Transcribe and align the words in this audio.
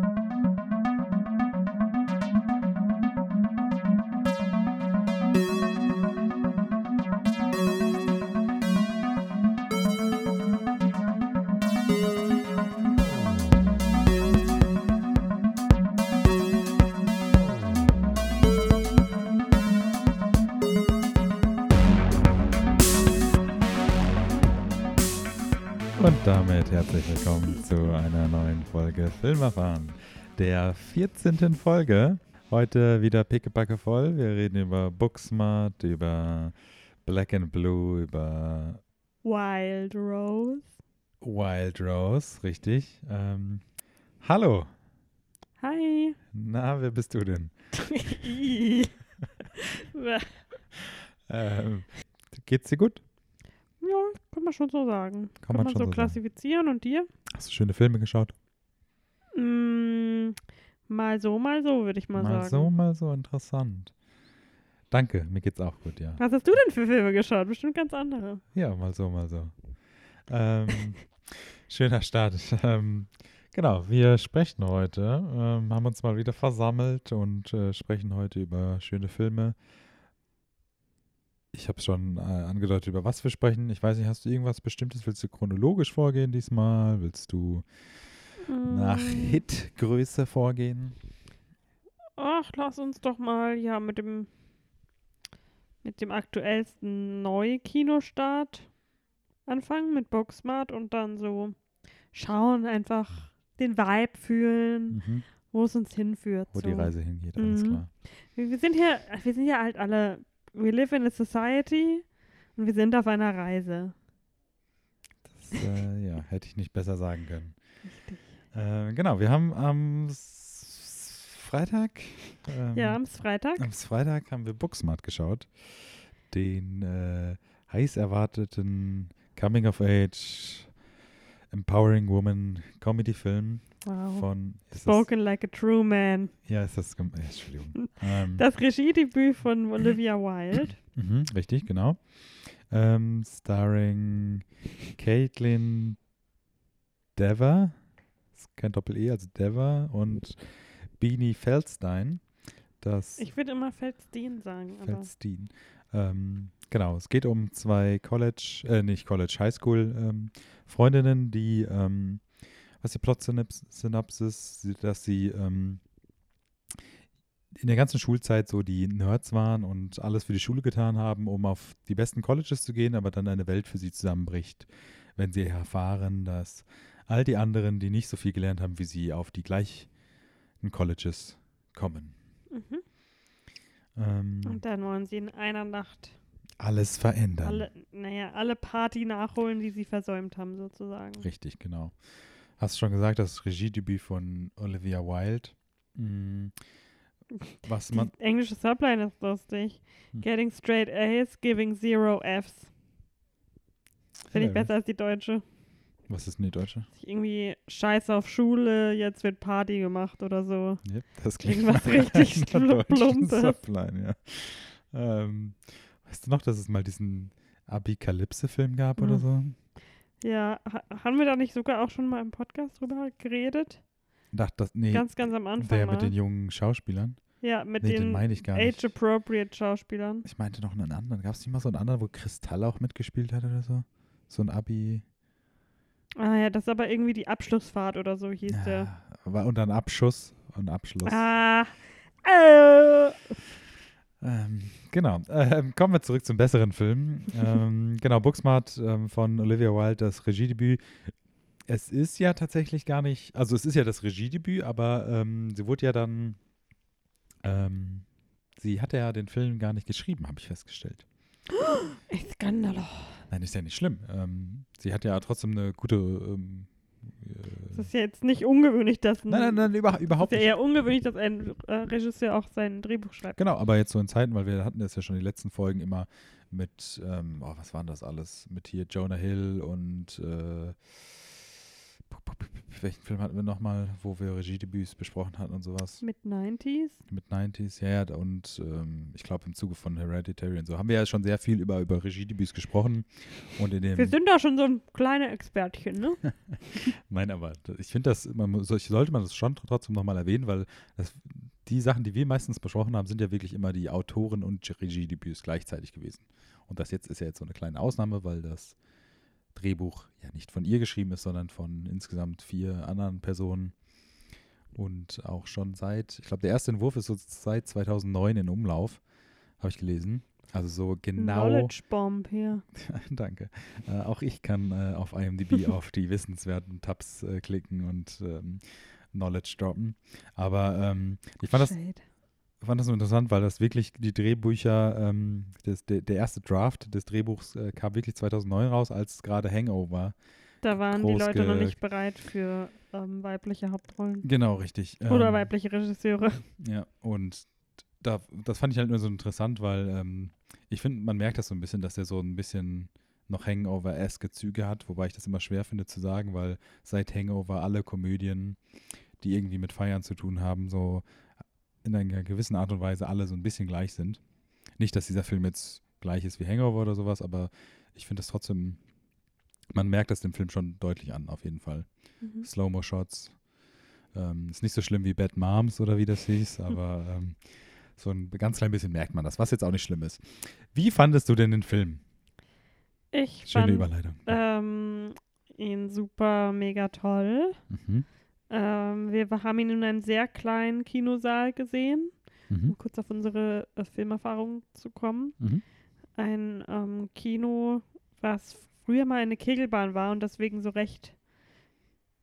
Und 0.00 0.27
damit 26.28 26.70
herzlich 26.70 27.08
willkommen 27.08 27.64
zu 27.64 27.74
einer 27.90 28.28
neuen 28.28 28.62
Folge 28.64 29.10
Film 29.22 29.40
erfahren, 29.40 29.90
der 30.36 30.74
14. 30.74 31.54
Folge. 31.54 32.18
Heute 32.50 33.00
wieder 33.00 33.24
pickepacke 33.24 33.78
voll. 33.78 34.14
Wir 34.14 34.36
reden 34.36 34.60
über 34.60 34.90
Booksmart, 34.90 35.82
über 35.84 36.52
Black 37.06 37.32
and 37.32 37.50
Blue, 37.50 38.02
über 38.02 38.78
Wild 39.22 39.94
Rose. 39.94 40.60
Wild 41.22 41.80
Rose, 41.80 42.42
richtig. 42.42 43.00
Ähm, 43.08 43.60
hallo, 44.28 44.66
Hi. 45.62 46.14
na, 46.34 46.78
wer 46.78 46.90
bist 46.90 47.14
du 47.14 47.20
denn? 47.20 47.48
ja, 49.94 50.18
Ähm, 51.30 51.84
geht's 52.44 52.68
dir 52.68 52.76
gut? 52.76 53.00
Kann 54.38 54.44
man 54.44 54.52
schon 54.52 54.68
so 54.68 54.86
sagen. 54.86 55.30
Kann 55.40 55.56
man 55.56 55.66
schon 55.66 55.74
so 55.74 55.78
sagen. 55.80 55.90
klassifizieren. 55.90 56.68
Und 56.68 56.84
dir? 56.84 57.06
Hast 57.34 57.48
du 57.48 57.52
schöne 57.52 57.72
Filme 57.72 57.98
geschaut? 57.98 58.32
Mm, 59.36 60.30
mal 60.86 61.20
so, 61.20 61.38
mal 61.38 61.62
so, 61.62 61.84
würde 61.84 61.98
ich 61.98 62.08
mal, 62.08 62.22
mal 62.22 62.44
sagen. 62.44 62.48
so, 62.48 62.70
mal 62.70 62.94
so, 62.94 63.12
interessant. 63.12 63.92
Danke, 64.90 65.26
mir 65.28 65.40
geht's 65.40 65.60
auch 65.60 65.78
gut, 65.80 65.98
ja. 65.98 66.14
Was 66.18 66.32
hast 66.32 66.46
du 66.46 66.52
denn 66.52 66.72
für 66.72 66.86
Filme 66.86 67.12
geschaut? 67.12 67.48
Bestimmt 67.48 67.74
ganz 67.74 67.92
andere. 67.92 68.40
Ja, 68.54 68.74
mal 68.74 68.94
so, 68.94 69.10
mal 69.10 69.28
so. 69.28 69.48
Ähm, 70.30 70.68
schöner 71.68 72.00
Start. 72.00 72.34
Ähm, 72.62 73.08
genau, 73.52 73.88
wir 73.88 74.18
sprechen 74.18 74.64
heute, 74.64 75.28
ähm, 75.34 75.74
haben 75.74 75.84
uns 75.84 76.02
mal 76.04 76.16
wieder 76.16 76.32
versammelt 76.32 77.10
und 77.10 77.52
äh, 77.52 77.72
sprechen 77.72 78.14
heute 78.14 78.40
über 78.40 78.80
schöne 78.80 79.08
Filme. 79.08 79.56
Ich 81.58 81.66
habe 81.68 81.80
schon 81.80 82.18
äh, 82.18 82.20
angedeutet, 82.20 82.86
über 82.86 83.02
was 83.04 83.24
wir 83.24 83.32
sprechen. 83.32 83.68
Ich 83.68 83.82
weiß 83.82 83.98
nicht, 83.98 84.06
hast 84.06 84.24
du 84.24 84.28
irgendwas 84.30 84.60
Bestimmtes? 84.60 85.04
Willst 85.08 85.20
du 85.24 85.28
chronologisch 85.28 85.92
vorgehen 85.92 86.30
diesmal? 86.30 87.00
Willst 87.00 87.32
du 87.32 87.64
nach 88.48 89.00
Mm, 89.00 89.30
Hitgröße 89.30 90.24
vorgehen? 90.26 90.92
Ach, 92.14 92.48
lass 92.54 92.78
uns 92.78 93.00
doch 93.00 93.18
mal 93.18 93.56
ja 93.58 93.80
mit 93.80 93.98
dem 93.98 94.28
mit 95.82 96.00
dem 96.00 96.12
aktuellsten 96.12 97.22
Neu-Kinostart 97.22 98.62
anfangen 99.46 99.94
mit 99.94 100.10
Booksmart 100.10 100.70
und 100.70 100.94
dann 100.94 101.18
so 101.18 101.54
schauen, 102.12 102.66
einfach 102.66 103.32
den 103.58 103.76
Vibe 103.76 104.16
fühlen, 104.16 105.02
Mhm. 105.06 105.22
wo 105.50 105.64
es 105.64 105.74
uns 105.74 105.92
hinführt. 105.94 106.48
Wo 106.52 106.60
so. 106.60 106.68
die 106.68 106.72
Reise 106.74 107.00
hingeht, 107.00 107.36
alles 107.36 107.62
Mhm. 107.62 107.66
klar. 107.66 107.88
Wir 108.36 108.48
wir 108.50 108.58
sind 108.58 108.74
hier, 108.74 109.00
wir 109.24 109.34
sind 109.34 109.46
ja 109.46 109.60
halt 109.62 109.76
alle, 109.76 110.20
we 110.54 110.70
live 110.70 110.92
in 110.92 111.06
a 111.06 111.10
society 111.10 112.02
und 112.56 112.66
wir 112.66 112.74
sind 112.74 112.94
auf 112.94 113.06
einer 113.06 113.34
Reise. 113.34 113.92
Das 115.50 115.62
äh, 115.62 116.06
ja, 116.06 116.22
hätte 116.28 116.46
ich 116.46 116.56
nicht 116.56 116.72
besser 116.72 116.96
sagen 116.96 117.26
können. 117.26 117.54
Richtig. 117.84 118.18
Äh, 118.54 118.92
genau, 118.94 119.20
wir 119.20 119.30
haben 119.30 119.52
am 119.52 120.08
Freitag. 121.48 122.00
Ähm, 122.48 122.76
Ja, 122.76 122.94
am 122.94 123.06
Freitag. 123.06 123.60
Am 123.60 123.72
Freitag 123.72 124.30
haben 124.30 124.44
wir 124.44 124.52
Booksmart 124.52 125.02
geschaut. 125.02 125.46
Den 126.34 126.82
äh, 126.82 127.36
heiß 127.72 127.96
erwarteten 127.96 129.08
Coming 129.36 129.66
of 129.66 129.80
Age 129.80 130.66
Empowering 131.52 132.08
Woman 132.08 132.62
Comedy 132.80 133.14
Film 133.14 133.60
Wow. 133.84 134.18
von 134.18 134.54
Spoken 134.74 135.20
like 135.20 135.44
a 135.44 135.46
true 135.46 135.84
man. 135.84 136.28
Das, 136.42 136.50
ja, 136.50 136.64
ist 136.64 136.78
das 136.78 136.94
äh, 136.94 137.02
Entschuldigung. 137.02 137.88
ähm, 138.02 138.36
Das 138.36 138.58
Regiedebüt 138.60 139.36
von 139.36 139.70
Olivia 139.72 140.16
Wilde. 140.16 140.74
mhm, 140.94 141.24
richtig, 141.34 141.66
genau. 141.66 141.96
Ähm, 142.70 143.24
starring 143.26 144.42
Caitlin 144.98 145.96
Dever, 147.18 147.72
ist 148.34 148.54
kein 148.56 148.72
Doppel-E, 148.72 149.10
also 149.10 149.26
Dever 149.36 149.88
und 149.92 150.36
Beanie 151.00 151.34
Feldstein. 151.34 152.20
Das 152.80 153.18
Ich 153.18 153.36
würde 153.36 153.52
immer 153.52 153.72
Feldstein 153.72 154.40
sagen, 154.40 154.76
aber 154.80 154.96
Feldstein. 154.96 155.48
Ähm, 155.92 156.50
genau, 156.70 156.96
es 156.96 157.08
geht 157.08 157.26
um 157.26 157.50
zwei 157.52 157.98
College, 157.98 158.64
äh, 158.68 158.82
nicht 158.82 159.06
College, 159.06 159.36
Highschool 159.38 159.94
ähm, 159.98 160.30
Freundinnen, 160.66 161.30
die, 161.30 161.62
ähm, 161.62 162.20
was 162.82 162.92
die 162.92 162.98
Plot-Synapsis, 162.98 164.68
dass 164.80 165.04
sie 165.04 165.28
ähm, 165.28 165.80
in 167.54 167.66
der 167.66 167.76
ganzen 167.76 167.98
Schulzeit 167.98 168.48
so 168.48 168.62
die 168.62 168.86
Nerds 168.86 169.32
waren 169.32 169.64
und 169.64 170.00
alles 170.00 170.24
für 170.24 170.32
die 170.32 170.40
Schule 170.40 170.62
getan 170.62 170.96
haben, 170.96 171.26
um 171.26 171.44
auf 171.44 171.74
die 171.88 171.94
besten 171.94 172.22
Colleges 172.22 172.62
zu 172.62 172.72
gehen, 172.72 172.94
aber 172.94 173.10
dann 173.10 173.26
eine 173.26 173.46
Welt 173.46 173.66
für 173.66 173.78
sie 173.78 173.90
zusammenbricht, 173.90 174.66
wenn 175.16 175.32
sie 175.32 175.46
erfahren, 175.46 176.24
dass 176.24 176.64
all 177.06 177.24
die 177.24 177.36
anderen, 177.36 177.80
die 177.80 177.90
nicht 177.90 178.08
so 178.08 178.16
viel 178.16 178.32
gelernt 178.32 178.60
haben 178.60 178.78
wie 178.78 178.84
sie, 178.84 179.12
auf 179.12 179.30
die 179.30 179.42
gleichen 179.42 179.88
Colleges 180.70 181.36
kommen. 181.74 182.14
mhm. 182.50 182.78
Ähm, 183.96 184.40
und 184.46 184.64
dann 184.64 184.82
wollen 184.82 185.06
sie 185.06 185.16
in 185.16 185.28
einer 185.30 185.64
Nacht 185.64 186.14
alles 186.58 186.96
verändern. 186.96 187.46
alle, 187.48 187.72
naja, 187.92 188.32
alle 188.32 188.56
Party 188.56 189.04
nachholen, 189.04 189.60
die 189.60 189.70
sie 189.70 189.84
versäumt 189.84 190.36
haben, 190.36 190.56
sozusagen. 190.56 191.14
Richtig, 191.22 191.58
genau. 191.58 191.92
Hast 192.58 192.74
du 192.74 192.78
schon 192.80 192.92
gesagt, 192.92 193.18
das 193.18 193.44
Regiedebüt 193.46 194.00
von 194.00 194.50
Olivia 194.56 195.00
Wilde. 195.00 195.50
Mm, 195.94 196.48
Was 197.68 197.92
man. 197.92 198.10
Die 198.18 198.22
englische 198.24 198.54
Subline 198.54 199.04
ist 199.04 199.20
lustig. 199.20 199.80
Hm. 200.12 200.20
Getting 200.22 200.50
straight 200.50 200.88
A's, 200.90 201.40
giving 201.40 201.74
zero 201.76 202.20
F's. 202.22 202.66
Finde 204.30 204.48
ich 204.48 204.54
besser 204.54 204.74
als 204.74 204.86
die 204.86 204.94
deutsche. 204.96 205.42
Was 206.08 206.26
ist 206.26 206.38
denn 206.38 206.46
die 206.46 206.50
deutsche? 206.50 206.86
Irgendwie 207.02 207.54
Scheiß 207.68 208.08
auf 208.10 208.28
Schule, 208.28 208.92
jetzt 208.94 209.22
wird 209.24 209.40
Party 209.40 209.78
gemacht 209.78 210.22
oder 210.22 210.42
so. 210.42 210.78
Yep, 210.90 211.04
das 211.22 211.38
klingt 211.38 211.58
Irgendwas 211.62 211.86
richtig 211.86 212.46
Plumpes. 212.50 213.40
Subline, 213.42 214.16
ja. 214.94 215.22
Ähm, 215.22 215.54
weißt 216.06 216.26
du 216.26 216.30
noch, 216.30 216.40
dass 216.40 216.58
es 216.58 216.68
mal 216.68 216.82
diesen 216.82 217.30
Abikalypse-Film 217.66 218.74
gab 218.76 219.02
oder 219.02 219.16
Hm. 219.16 219.18
so? 219.18 219.44
Ja, 220.24 220.58
ha 220.72 220.82
haben 221.04 221.18
wir 221.18 221.26
da 221.26 221.36
nicht 221.36 221.52
sogar 221.52 221.82
auch 221.82 221.90
schon 221.90 222.08
mal 222.08 222.20
im 222.20 222.30
Podcast 222.30 222.80
drüber 222.80 223.08
geredet? 223.18 223.82
Dachte, 224.32 224.54
das, 224.58 224.74
nee, 224.74 224.92
Ganz, 224.92 225.14
ganz 225.14 225.32
am 225.32 225.46
Anfang 225.46 225.68
der 225.78 225.86
mal. 225.86 225.92
mit 225.92 226.02
den 226.02 226.12
jungen 226.12 226.50
Schauspielern. 226.50 227.16
ja, 227.40 227.64
mit 227.64 227.82
Nee, 227.84 227.96
den 227.96 228.12
den. 228.12 228.16
Age-appropriate 228.16 229.56
Schauspielern. 229.56 230.22
Ich 230.26 230.36
meinte 230.38 230.60
noch 230.60 230.72
einen 230.72 230.90
anderen. 230.92 231.22
Gab 231.22 231.34
es 231.34 231.40
nicht 231.40 231.52
mal 231.52 231.60
so 231.60 231.68
einen 231.68 231.76
anderen, 231.76 232.00
wo 232.00 232.08
Kristall 232.10 232.64
auch 232.64 232.80
mitgespielt 232.80 233.32
hat 233.32 233.44
oder 233.44 233.62
so? 233.62 233.84
So 234.26 234.42
ein 234.42 234.50
Abi. 234.50 235.02
Ah 236.16 236.36
ja, 236.36 236.50
das 236.50 236.64
ist 236.64 236.68
aber 236.68 236.90
irgendwie 236.90 237.12
die 237.12 237.28
Abschlussfahrt 237.28 237.96
oder 237.96 238.16
so 238.16 238.30
hieß 238.32 238.64
der. 238.64 238.84
Ja, 239.24 239.32
war- 239.32 239.46
und 239.46 239.56
dann 239.56 239.70
Abschuss 239.70 240.34
und 240.56 240.68
Abschluss. 240.68 241.12
Ah, 241.12 241.62
äh, 242.24 243.10
Ähm, 244.22 244.62
genau. 244.90 245.20
Ähm, 245.28 245.74
kommen 245.76 245.92
wir 245.92 246.02
zurück 246.02 246.24
zum 246.24 246.36
besseren 246.36 246.72
Film. 246.72 247.24
ähm, 247.34 247.96
genau, 248.00 248.20
Booksmart 248.20 248.78
ähm, 248.78 249.08
von 249.08 249.38
Olivia 249.40 249.70
Wilde, 249.70 249.96
das 249.96 250.26
Regiedebüt. 250.26 250.80
Es 251.66 251.88
ist 251.90 252.18
ja 252.18 252.32
tatsächlich 252.32 252.86
gar 252.86 253.02
nicht, 253.02 253.36
also 253.36 253.54
es 253.54 253.66
ist 253.66 253.74
ja 253.74 253.84
das 253.84 254.02
Regiedebüt, 254.02 254.62
aber 254.62 255.06
ähm, 255.08 255.54
sie 255.54 255.66
wurde 255.66 255.86
ja 255.86 255.92
dann, 255.92 256.34
ähm, 257.42 258.02
sie 258.58 258.80
hatte 258.80 258.96
ja 258.96 259.12
den 259.12 259.28
Film 259.28 259.58
gar 259.58 259.72
nicht 259.72 259.86
geschrieben, 259.86 260.26
habe 260.26 260.40
ich 260.40 260.48
festgestellt. 260.48 261.04
echt 262.08 262.32
Skandalo. 262.32 262.84
Nein, 263.30 263.42
ist 263.42 263.54
ja 263.54 263.62
nicht 263.62 263.76
schlimm. 263.76 263.98
Ähm, 264.08 264.64
sie 264.78 264.92
hat 264.92 265.04
ja 265.04 265.18
trotzdem 265.20 265.52
eine 265.52 265.72
gute. 265.72 265.96
Das 267.68 267.78
äh, 267.78 267.80
ist 267.80 267.92
ja 267.92 268.00
jetzt 268.00 268.24
nicht 268.24 268.44
ungewöhnlich, 268.44 269.00
dass 269.00 269.24
ein, 269.24 269.30
nein, 269.30 269.40
nein, 269.40 269.54
nein, 269.54 269.74
über, 269.74 269.98
überhaupt 270.00 270.32
ist 270.32 270.40
ja 270.40 270.46
eher 270.46 270.60
ungewöhnlich, 270.60 271.02
dass 271.02 271.16
ein 271.16 271.54
äh, 271.66 271.74
Regisseur 271.74 272.36
auch 272.36 272.48
sein 272.54 272.82
Drehbuch 272.82 273.12
schreibt. 273.12 273.38
Genau, 273.38 273.56
aber 273.56 273.76
jetzt 273.76 273.92
so 273.92 274.00
in 274.00 274.08
Zeiten, 274.08 274.34
weil 274.34 274.46
wir 274.46 274.64
hatten 274.64 274.78
das 274.78 274.94
ja 274.96 275.02
schon 275.02 275.16
die 275.16 275.22
letzten 275.22 275.50
Folgen 275.50 275.80
immer 275.80 276.06
mit, 276.50 277.00
ähm, 277.04 277.42
oh, 277.42 277.52
was 277.56 277.74
waren 277.74 277.86
das 277.86 278.02
alles? 278.02 278.48
Mit 278.50 278.68
hier 278.68 278.86
Jonah 278.88 279.16
Hill 279.16 279.60
und 279.60 280.18
äh, 280.18 280.72
welchen 282.82 283.02
Film 283.02 283.20
hatten 283.20 283.36
wir 283.36 283.42
nochmal, 283.42 283.88
wo 284.02 284.18
wir 284.18 284.36
Regiedebüts 284.36 284.94
besprochen 284.94 285.38
hatten 285.38 285.52
und 285.52 285.62
sowas? 285.62 286.02
Mit 286.02 286.16
90s? 286.24 286.90
Mit 287.10 287.24
90s, 287.30 287.82
ja, 287.82 288.04
ja. 288.04 288.14
Und 288.14 288.60
ähm, 288.64 289.10
ich 289.14 289.22
glaube 289.22 289.44
im 289.46 289.54
Zuge 289.54 289.74
von 289.74 289.96
Hereditary 289.96 290.58
und 290.58 290.66
so 290.66 290.78
haben 290.78 290.88
wir 290.88 290.96
ja 290.96 291.06
schon 291.06 291.22
sehr 291.22 291.38
viel 291.38 291.60
über, 291.60 291.80
über 291.80 292.02
Regiedebüts 292.02 292.54
gesprochen. 292.54 293.04
Und 293.58 293.74
in 293.74 293.82
dem 293.82 293.98
Wir 293.98 294.06
sind 294.08 294.28
da 294.28 294.38
schon 294.38 294.56
so 294.56 294.64
ein 294.64 294.80
kleiner 294.92 295.32
Expertchen, 295.32 295.96
ne? 295.96 296.16
Nein, 297.10 297.30
aber 297.30 297.52
ich 297.78 297.88
finde 297.88 298.10
das, 298.10 298.28
man, 298.32 298.62
sollte 298.64 299.12
man 299.12 299.22
das 299.22 299.34
schon 299.34 299.56
trotzdem 299.56 299.94
nochmal 299.94 300.16
erwähnen, 300.16 300.46
weil 300.46 300.66
das, 300.96 301.14
die 301.68 301.80
Sachen, 301.80 302.04
die 302.04 302.14
wir 302.14 302.26
meistens 302.26 302.60
besprochen 302.60 302.96
haben, 302.96 303.06
sind 303.06 303.20
ja 303.20 303.30
wirklich 303.30 303.54
immer 303.54 303.72
die 303.72 303.90
Autoren- 303.90 304.42
und 304.42 304.68
Regiedebüts 304.80 305.42
gleichzeitig 305.42 305.92
gewesen. 305.92 306.20
Und 306.66 306.78
das 306.78 306.90
jetzt 306.90 307.08
ist 307.08 307.20
ja 307.20 307.26
jetzt 307.26 307.38
so 307.38 307.44
eine 307.44 307.54
kleine 307.54 307.80
Ausnahme, 307.80 308.24
weil 308.24 308.42
das 308.42 308.76
Drehbuch 309.60 310.08
ja 310.22 310.30
nicht 310.32 310.50
von 310.50 310.64
ihr 310.64 310.78
geschrieben 310.78 311.12
ist, 311.12 311.22
sondern 311.22 311.48
von 311.48 311.86
insgesamt 311.86 312.42
vier 312.42 312.88
anderen 312.88 313.20
Personen. 313.20 313.72
Und 314.72 315.24
auch 315.24 315.46
schon 315.46 315.74
seit, 315.74 316.18
ich 316.20 316.26
glaube, 316.26 316.42
der 316.42 316.50
erste 316.50 316.70
Entwurf 316.70 316.96
ist 316.96 317.06
so 317.06 317.16
seit 317.16 317.66
2009 317.66 318.36
in 318.36 318.48
Umlauf, 318.48 319.00
habe 319.58 319.70
ich 319.70 319.78
gelesen. 319.78 320.22
Also 320.52 320.68
so 320.68 320.98
genau. 321.00 321.46
Knowledge 321.46 321.82
Bomb 321.90 322.28
hier. 322.28 322.62
Danke. 323.10 323.50
Äh, 323.86 324.00
auch 324.00 324.22
ich 324.22 324.40
kann 324.40 324.70
äh, 324.72 324.94
auf 324.94 325.12
IMDb 325.12 325.68
auf 325.68 325.90
die 325.90 326.08
wissenswerten 326.10 326.80
Tabs 326.80 327.22
äh, 327.22 327.40
klicken 327.40 327.84
und 327.84 328.20
ähm, 328.22 328.60
Knowledge 329.12 329.56
droppen. 329.58 329.94
Aber 330.34 330.78
ähm, 330.78 331.18
ich 331.42 331.50
fand 331.50 331.62
das, 331.62 331.70
Shade. 331.70 332.00
Fand 332.66 332.80
das 332.80 332.86
so 332.86 332.92
interessant, 332.92 333.30
weil 333.30 333.40
das 333.40 333.60
wirklich 333.60 333.92
die 333.98 334.12
Drehbücher, 334.12 334.96
ähm, 334.98 335.46
das, 335.64 335.84
der, 335.84 336.00
der 336.02 336.16
erste 336.16 336.40
Draft 336.40 336.94
des 336.94 337.04
Drehbuchs 337.04 337.56
äh, 337.56 337.72
kam 337.72 337.94
wirklich 337.94 338.16
2009 338.16 338.68
raus, 338.68 338.90
als 338.90 339.22
gerade 339.22 339.50
Hangover. 339.50 340.14
Da 340.60 340.78
waren 340.78 341.06
die 341.06 341.12
Leute 341.14 341.44
noch 341.44 341.54
nicht 341.54 341.80
bereit 341.80 342.18
für 342.18 342.68
ähm, 342.92 343.22
weibliche 343.22 343.70
Hauptrollen. 343.70 344.26
Genau, 344.26 344.54
richtig. 344.54 345.00
Oder 345.00 345.28
Ähm, 345.28 345.34
weibliche 345.34 345.70
Regisseure. 345.70 346.32
Ja, 346.66 346.86
und 347.00 347.46
da, 348.02 348.20
das 348.32 348.58
fand 348.58 348.72
ich 348.72 348.78
halt 348.78 348.88
nur 348.88 348.98
so 348.98 349.06
interessant, 349.06 349.60
weil 349.60 349.88
ähm, 349.88 350.30
ich 350.68 350.80
finde, 350.80 351.02
man 351.04 351.16
merkt 351.16 351.38
das 351.38 351.48
so 351.48 351.54
ein 351.54 351.60
bisschen, 351.60 351.80
dass 351.80 351.98
er 351.98 352.04
so 352.04 352.20
ein 352.20 352.34
bisschen 352.36 352.88
noch 353.28 353.46
Hangover-eske 353.46 354.30
Züge 354.30 354.66
hat, 354.66 354.88
wobei 354.88 355.06
ich 355.06 355.12
das 355.12 355.26
immer 355.26 355.40
schwer 355.40 355.64
finde 355.64 355.86
zu 355.86 356.00
sagen, 356.00 356.34
weil 356.34 356.58
seit 356.82 357.14
Hangover 357.14 357.62
alle 357.62 357.82
Komödien, 357.82 358.56
die 359.22 359.34
irgendwie 359.36 359.58
mit 359.58 359.72
Feiern 359.72 360.02
zu 360.02 360.14
tun 360.14 360.40
haben, 360.40 360.68
so 360.68 361.02
in 361.84 361.94
einer 361.94 362.22
gewissen 362.22 362.56
Art 362.56 362.72
und 362.72 362.80
Weise 362.80 363.08
alle 363.08 363.26
so 363.26 363.34
ein 363.34 363.42
bisschen 363.42 363.66
gleich 363.66 363.92
sind. 363.94 364.20
Nicht, 364.78 364.94
dass 364.96 365.06
dieser 365.06 365.24
Film 365.24 365.44
jetzt 365.44 365.82
gleich 366.00 366.24
ist 366.24 366.38
wie 366.40 366.46
Hangover 366.46 366.82
oder 366.82 366.94
sowas, 366.94 367.22
aber 367.22 367.50
ich 367.94 368.06
finde 368.06 368.20
das 368.20 368.28
trotzdem, 368.28 368.76
man 369.74 369.88
merkt 369.88 370.10
das 370.10 370.20
dem 370.20 370.32
Film 370.32 370.50
schon 370.50 370.76
deutlich 370.80 371.12
an, 371.12 371.28
auf 371.28 371.44
jeden 371.44 371.60
Fall. 371.60 371.84
Mhm. 372.20 372.44
Slow-Mo-Shots. 372.44 373.32
Ähm, 374.16 374.48
ist 374.48 374.62
nicht 374.62 374.72
so 374.72 374.80
schlimm 374.82 375.04
wie 375.04 375.14
Bad 375.14 375.36
Moms 375.36 375.80
oder 375.80 375.98
wie 375.98 376.06
das 376.06 376.24
hieß, 376.26 376.60
aber 376.60 377.04
ähm, 377.08 377.34
so 377.96 378.10
ein 378.10 378.30
ganz 378.30 378.58
klein 378.58 378.70
bisschen 378.70 378.92
merkt 378.92 379.14
man 379.14 379.24
das, 379.24 379.38
was 379.38 379.50
jetzt 379.50 379.64
auch 379.64 379.70
nicht 379.72 379.82
schlimm 379.82 380.02
ist. 380.02 380.20
Wie 380.74 380.90
fandest 380.90 381.28
du 381.28 381.34
denn 381.34 381.50
den 381.50 381.62
Film? 381.62 382.00
Ich 383.10 383.44
Schöne 383.46 383.64
fand 383.64 383.74
Überleitung. 383.74 384.14
ähm, 384.26 385.14
ihn 385.56 385.88
super 385.90 386.52
mega 386.52 386.88
toll. 386.88 387.52
Mhm. 387.86 388.04
Ähm, 388.50 389.12
wir 389.12 389.28
haben 389.42 389.58
ihn 389.58 389.70
in 389.70 389.84
einem 389.84 390.00
sehr 390.00 390.26
kleinen 390.28 390.84
Kinosaal 390.84 391.52
gesehen, 391.52 392.10
Mhm. 392.48 392.70
um 392.70 392.78
kurz 392.78 392.98
auf 392.98 393.10
unsere 393.10 393.68
äh, 393.76 393.84
Filmerfahrung 393.84 394.62
zu 394.72 394.88
kommen. 394.90 395.34
Mhm. 395.38 395.62
Ein 396.16 396.64
ähm, 396.66 397.10
Kino, 397.14 397.82
was 398.22 398.56
früher 398.84 399.04
mal 399.04 399.20
eine 399.20 399.36
Kegelbahn 399.36 399.92
war 399.94 400.12
und 400.12 400.22
deswegen 400.22 400.62
so 400.62 400.70
recht 400.70 401.14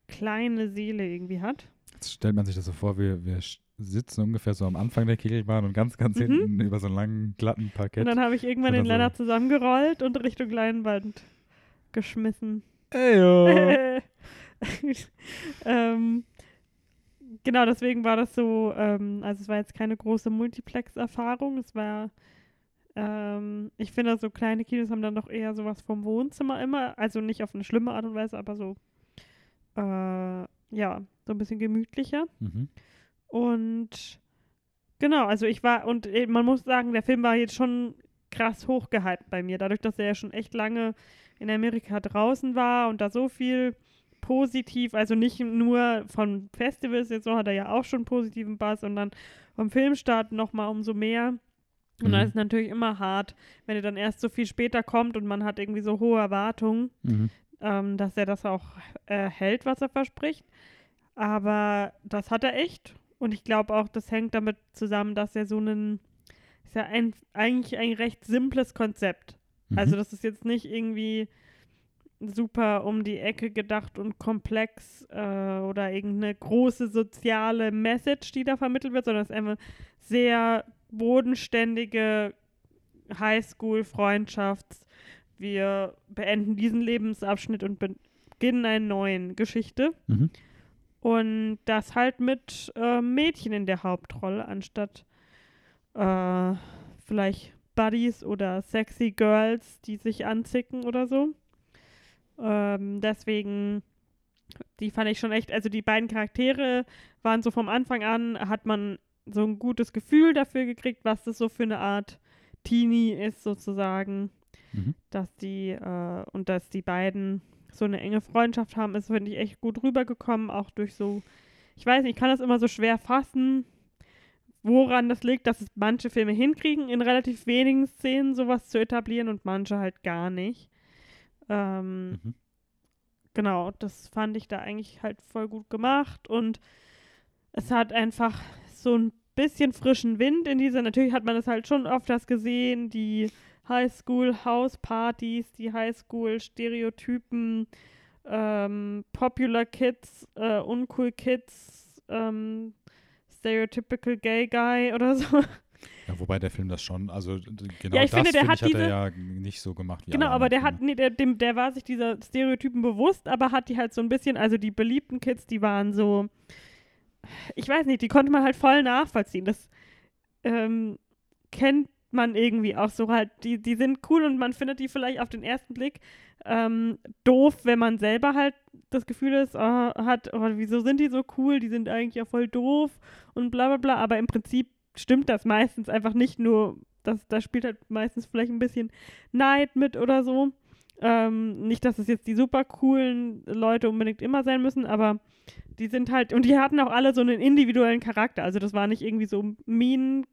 kleine 0.08 0.70
Seele 0.70 1.08
irgendwie 1.08 1.42
hat. 1.42 1.68
Jetzt 1.94 2.12
stellt 2.14 2.36
man 2.36 2.46
sich 2.46 2.56
das 2.56 2.66
so 2.66 2.72
vor, 2.72 2.98
wir, 2.98 3.24
wir 3.24 3.40
sitzen 3.78 4.22
ungefähr 4.22 4.54
so 4.54 4.66
am 4.66 4.76
Anfang 4.76 5.06
der 5.08 5.18
Kegelbahn 5.18 5.64
und 5.66 5.74
ganz, 5.74 5.96
ganz 5.98 6.18
Mhm. 6.18 6.24
hinten 6.24 6.62
über 6.62 6.80
so 6.80 6.88
einen 6.88 6.96
langen, 6.96 7.36
glatten 7.38 7.72
Parkett. 7.74 8.02
Und 8.02 8.08
dann 8.16 8.20
habe 8.24 8.36
ich 8.36 8.44
irgendwann 8.44 8.74
den 8.74 8.86
so. 8.86 8.92
Lennart 8.92 9.16
zusammengerollt 9.16 10.02
und 10.02 10.22
Richtung 10.24 10.50
Leinwand 10.50 11.22
geschmissen. 11.92 12.64
Eyo. 12.92 13.48
ähm, 15.66 16.24
genau, 17.44 17.66
deswegen 17.66 18.04
war 18.04 18.16
das 18.16 18.34
so, 18.34 18.74
ähm, 18.76 19.22
also 19.24 19.42
es 19.42 19.48
war 19.48 19.58
jetzt 19.58 19.74
keine 19.74 19.98
große 19.98 20.30
Multiplex-Erfahrung, 20.30 21.58
es 21.58 21.76
war, 21.76 22.10
ähm, 22.96 23.72
ich 23.78 23.92
finde, 23.92 24.18
so 24.18 24.30
kleine 24.30 24.66
Kinos 24.66 24.90
haben 24.90 25.02
dann 25.02 25.16
doch 25.16 25.30
eher 25.30 25.54
sowas 25.54 25.82
vom 25.82 26.04
Wohnzimmer 26.04 26.62
immer, 26.62 26.98
also 26.98 27.22
nicht 27.22 27.44
auf 27.44 27.54
eine 27.54 27.64
schlimme 27.64 27.92
Art 27.92 28.06
und 28.06 28.16
Weise, 28.16 28.38
aber 28.38 28.56
so, 28.56 28.76
äh, 29.76 30.46
ja, 30.72 31.02
so 31.26 31.34
ein 31.34 31.38
bisschen 31.38 31.60
gemütlicher. 31.60 32.26
Mhm. 32.40 32.70
Und 33.28 34.20
genau, 35.00 35.26
also 35.26 35.46
ich 35.46 35.64
war, 35.64 35.86
und 35.88 36.06
äh, 36.06 36.28
man 36.28 36.46
muss 36.46 36.64
sagen, 36.64 36.94
der 36.94 37.04
Film 37.04 37.24
war 37.24 37.36
jetzt 37.36 37.56
schon 37.56 37.96
krass 38.32 38.68
hochgehypt 38.68 39.30
bei 39.30 39.44
mir, 39.44 39.58
dadurch, 39.58 39.82
dass 39.82 40.00
er 40.00 40.08
ja 40.08 40.16
schon 40.16 40.32
echt 40.32 40.54
lange 40.54 40.94
in 41.40 41.50
Amerika 41.50 42.00
draußen 42.00 42.56
war 42.56 42.90
und 42.90 43.02
da 43.02 43.10
so 43.10 43.28
viel 43.30 43.76
positiv, 44.26 44.94
also 44.96 45.14
nicht 45.14 45.40
nur 45.40 46.04
von 46.08 46.50
Festivals, 46.58 47.10
jetzt 47.10 47.26
so 47.26 47.36
hat 47.36 47.48
er 47.48 47.54
ja 47.54 47.70
auch 47.70 47.84
schon 47.86 48.06
positiven 48.06 48.58
Buzz, 48.58 48.82
sondern 48.82 49.12
vom 49.56 49.70
Filmstart 49.70 50.32
nochmal 50.32 50.70
umso 50.70 50.94
mehr. 50.96 51.36
Und 52.02 52.12
da 52.12 52.18
Mhm. 52.18 52.24
ist 52.24 52.30
es 52.30 52.36
natürlich 52.36 52.70
immer 52.70 52.98
hart, 53.00 53.36
wenn 53.68 53.76
er 53.76 53.82
dann 53.84 53.98
erst 53.98 54.20
so 54.20 54.30
viel 54.30 54.48
später 54.48 54.82
kommt 54.84 55.16
und 55.16 55.26
man 55.26 55.44
hat 55.44 55.60
irgendwie 55.60 55.82
so 55.82 56.00
hohe 56.00 56.20
Erwartungen 56.20 56.90
Mhm. 57.04 57.30
ähm, 57.62 57.98
dass 57.98 58.18
er 58.18 58.26
das 58.26 58.46
auch 58.46 58.64
äh, 59.06 59.30
hält, 59.30 59.66
was 59.66 59.82
er 59.82 59.90
verspricht. 59.90 60.44
Aber 61.16 61.94
das 62.04 62.32
hat 62.32 62.44
er 62.44 62.56
echt. 62.58 62.94
Und 63.18 63.34
ich 63.34 63.44
glaube 63.44 63.74
auch, 63.74 63.88
das 63.88 64.12
hängt 64.12 64.34
damit 64.34 64.58
zusammen, 64.74 65.16
dass 65.16 65.36
er 65.36 65.46
so 65.46 65.58
einen, 65.58 66.00
ist 66.66 66.76
ja 66.76 66.84
ein, 66.84 67.14
eigentlich 67.34 67.78
ein 67.80 67.94
recht 67.94 68.26
simples 68.26 68.74
Konzept. 68.74 69.38
Mhm. 69.70 69.80
Also 69.80 69.96
das 69.96 70.12
ist 70.14 70.24
jetzt 70.24 70.44
nicht 70.46 70.66
irgendwie 70.66 71.30
super 72.20 72.86
um 72.86 73.04
die 73.04 73.18
Ecke 73.20 73.52
gedacht 73.52 74.00
und 74.00 74.18
komplex 74.18 75.06
äh, 75.10 75.60
oder 75.60 75.92
irgendeine 75.92 76.36
große 76.36 76.88
soziale 76.88 77.72
Message, 77.72 78.32
die 78.32 78.44
da 78.44 78.58
vermittelt 78.58 78.94
wird, 78.94 79.06
sondern 79.06 79.24
es 79.24 79.30
ist 79.30 79.36
einfach 79.36 79.58
sehr 80.00 80.66
bodenständige 80.92 82.34
Highschool-Freundschafts- 83.10 84.86
wir 85.38 85.96
beenden 86.08 86.56
diesen 86.56 86.82
Lebensabschnitt 86.82 87.64
und 87.64 87.80
beginnen 87.80 88.66
einen 88.66 88.88
neuen 88.88 89.36
Geschichte. 89.36 89.94
Mhm. 90.08 90.30
Und 91.02 91.60
das 91.66 91.94
halt 91.94 92.20
mit 92.20 92.72
äh, 92.76 93.02
Mädchen 93.02 93.54
in 93.54 93.66
der 93.66 93.84
Hauptrolle, 93.84 94.48
anstatt 94.48 95.06
äh, 95.94 96.54
vielleicht 97.06 97.54
Buddies 97.76 98.24
oder 98.24 98.62
sexy 98.62 99.12
Girls, 99.12 99.82
die 99.82 99.98
sich 99.98 100.26
anzicken 100.26 100.84
oder 100.84 101.06
so. 101.08 101.36
Ähm, 102.40 103.02
deswegen, 103.02 103.84
die 104.80 104.92
fand 104.92 105.10
ich 105.10 105.20
schon 105.20 105.32
echt, 105.32 105.52
also 105.52 105.70
die 105.70 105.82
beiden 105.82 106.10
Charaktere 106.10 106.86
waren 107.22 107.42
so 107.42 107.52
vom 107.52 107.70
Anfang 107.70 108.04
an, 108.04 108.40
hat 108.40 108.66
man 108.66 109.00
so 109.26 109.44
ein 109.44 109.58
gutes 109.60 109.94
Gefühl 109.94 110.34
dafür 110.34 110.66
gekriegt, 110.66 111.04
was 111.04 111.24
das 111.24 111.38
so 111.38 111.50
für 111.50 111.64
eine 111.64 111.80
Art 111.80 112.20
Teenie 112.64 113.14
ist 113.14 113.44
sozusagen 113.44 114.30
Mhm. 114.76 114.96
dass 115.10 115.34
die 115.38 115.70
äh, 115.70 116.24
und 116.34 116.50
dass 116.50 116.70
die 116.70 116.82
beiden 116.82 117.42
so 117.72 117.86
eine 117.86 118.00
enge 118.00 118.22
Freundschaft 118.22 118.76
haben, 118.76 118.96
ist, 118.96 119.08
finde 119.08 119.32
ich, 119.32 119.38
echt 119.38 119.62
gut 119.62 119.82
rübergekommen, 119.84 120.50
auch 120.50 120.70
durch 120.70 120.96
so, 120.96 121.22
ich 121.76 121.86
weiß 121.86 122.04
nicht, 122.04 122.16
ich 122.16 122.20
kann 122.20 122.30
das 122.30 122.40
immer 122.40 122.60
so 122.60 122.68
schwer 122.68 122.98
fassen, 122.98 123.66
woran 124.64 125.10
das 125.10 125.24
liegt, 125.24 125.48
dass 125.48 125.62
es 125.62 125.68
manche 125.76 126.10
Filme 126.10 126.32
hinkriegen, 126.32 126.90
in 126.90 127.02
relativ 127.02 127.46
wenigen 127.48 127.88
Szenen 127.88 128.34
sowas 128.34 128.68
zu 128.70 128.80
etablieren 128.80 129.30
und 129.30 129.46
manche 129.46 129.78
halt 129.78 130.04
gar 130.04 130.30
nicht. 130.30 130.70
Ähm, 131.50 132.12
Mhm. 132.24 132.34
genau, 133.34 133.72
das 133.80 134.08
fand 134.10 134.38
ich 134.38 134.48
da 134.48 134.60
eigentlich 134.60 135.02
halt 135.04 135.22
voll 135.22 135.48
gut 135.48 135.70
gemacht 135.70 136.28
und 136.30 136.60
es 137.54 137.72
hat 137.72 137.94
einfach 137.94 138.42
so 138.74 138.98
ein 138.98 139.12
bisschen 139.36 139.74
frischen 139.74 140.20
Wind 140.20 140.48
in 140.48 140.58
dieser, 140.58 140.82
natürlich 140.82 141.14
hat 141.14 141.26
man 141.26 141.36
das 141.36 141.48
halt 141.48 141.68
schon 141.68 141.88
oft 141.88 142.10
das 142.10 142.28
gesehen, 142.28 142.90
die 142.90 143.30
Highschool-House-Partys, 143.68 145.52
die 145.54 145.74
Highschool-Stereotypen, 145.74 147.68
ähm, 148.26 149.06
Popular 149.14 149.66
Kids, 149.66 150.28
äh, 150.36 150.60
Uncool 150.60 151.12
Kids, 151.12 152.02
ähm, 152.10 152.74
Stereotypical 153.32 154.18
Gay 154.18 154.48
Guy 154.48 154.94
oder 154.94 155.16
so. 155.16 155.42
Ja, 156.08 156.20
wobei 156.20 156.38
der 156.40 156.52
Film 156.52 156.70
das 156.70 156.84
schon, 156.84 157.10
also 157.10 157.40
genau 157.80 157.96
Ja, 157.98 158.04
ich 158.04 158.12
das 158.12 158.20
finde, 158.20 158.32
der 158.32 158.48
hat 158.48 158.56
ich, 158.58 158.64
hat 158.64 158.70
diese- 158.70 158.84
er 158.84 158.88
ja 159.08 159.12
nicht 159.16 159.62
so 159.62 159.74
gemacht 159.74 160.06
wie 160.08 160.12
Genau, 160.12 160.28
aber 160.28 160.50
der 160.50 160.60
anderen 160.60 160.76
hat, 160.76 160.82
nee, 160.82 160.96
der, 160.96 161.10
dem, 161.10 161.38
der 161.38 161.56
war 161.56 161.72
sich 161.72 161.84
dieser 161.84 162.18
Stereotypen 162.24 162.82
bewusst, 162.82 163.28
aber 163.28 163.52
hat 163.52 163.70
die 163.70 163.78
halt 163.78 163.94
so 163.94 164.02
ein 164.02 164.10
bisschen, 164.10 164.38
also 164.38 164.58
die 164.58 164.72
beliebten 164.72 165.20
Kids, 165.20 165.48
die 165.48 165.62
waren 165.62 165.94
so, 165.94 166.28
ich 167.56 167.68
weiß 167.68 167.86
nicht, 167.86 168.02
die 168.02 168.08
konnte 168.08 168.32
man 168.32 168.44
halt 168.44 168.56
voll 168.56 168.84
nachvollziehen. 168.84 169.46
Das 169.46 169.70
ähm, 170.44 170.98
kennt 171.52 171.90
man 172.12 172.36
irgendwie 172.36 172.76
auch 172.76 172.90
so 172.90 173.10
halt, 173.10 173.30
die, 173.44 173.62
die 173.62 173.76
sind 173.76 174.00
cool 174.10 174.24
und 174.24 174.38
man 174.38 174.54
findet 174.54 174.80
die 174.80 174.88
vielleicht 174.88 175.20
auf 175.20 175.30
den 175.30 175.44
ersten 175.44 175.74
Blick 175.74 176.00
ähm, 176.46 177.00
doof, 177.24 177.58
wenn 177.64 177.80
man 177.80 177.98
selber 177.98 178.34
halt 178.34 178.54
das 178.92 179.06
Gefühl 179.06 179.34
ist, 179.34 179.56
äh, 179.56 179.60
hat, 179.60 180.32
oh, 180.34 180.40
wieso 180.56 180.80
sind 180.82 181.00
die 181.00 181.08
so 181.10 181.24
cool, 181.38 181.60
die 181.60 181.68
sind 181.70 181.90
eigentlich 181.90 182.16
ja 182.16 182.26
voll 182.26 182.48
doof 182.48 182.92
und 183.34 183.50
bla 183.52 183.68
bla 183.68 183.78
bla, 183.78 183.96
aber 183.96 184.18
im 184.18 184.28
Prinzip 184.28 184.68
stimmt 185.00 185.30
das 185.30 185.46
meistens 185.46 185.90
einfach 185.90 186.14
nicht 186.14 186.40
nur, 186.40 186.78
das, 187.04 187.28
da 187.28 187.42
spielt 187.42 187.66
halt 187.66 187.78
meistens 187.90 188.26
vielleicht 188.26 188.52
ein 188.52 188.60
bisschen 188.60 188.92
Neid 189.32 189.76
mit 189.76 189.98
oder 189.98 190.24
so. 190.24 190.52
Ähm, 191.02 191.68
nicht, 191.68 191.84
dass 191.84 192.00
es 192.00 192.08
jetzt 192.08 192.26
die 192.28 192.36
super 192.36 192.64
coolen 192.64 193.44
Leute 193.46 193.90
unbedingt 193.90 194.22
immer 194.22 194.44
sein 194.44 194.62
müssen, 194.62 194.86
aber 194.86 195.20
die 195.78 195.88
sind 195.88 196.10
halt, 196.10 196.32
und 196.32 196.46
die 196.46 196.58
hatten 196.58 196.80
auch 196.80 196.92
alle 196.92 197.14
so 197.14 197.22
einen 197.22 197.42
individuellen 197.42 198.00
Charakter. 198.00 198.44
Also 198.44 198.60
das 198.60 198.74
war 198.74 198.88
nicht 198.88 199.02
irgendwie 199.02 199.26
so 199.26 199.56
Mean 199.66 200.26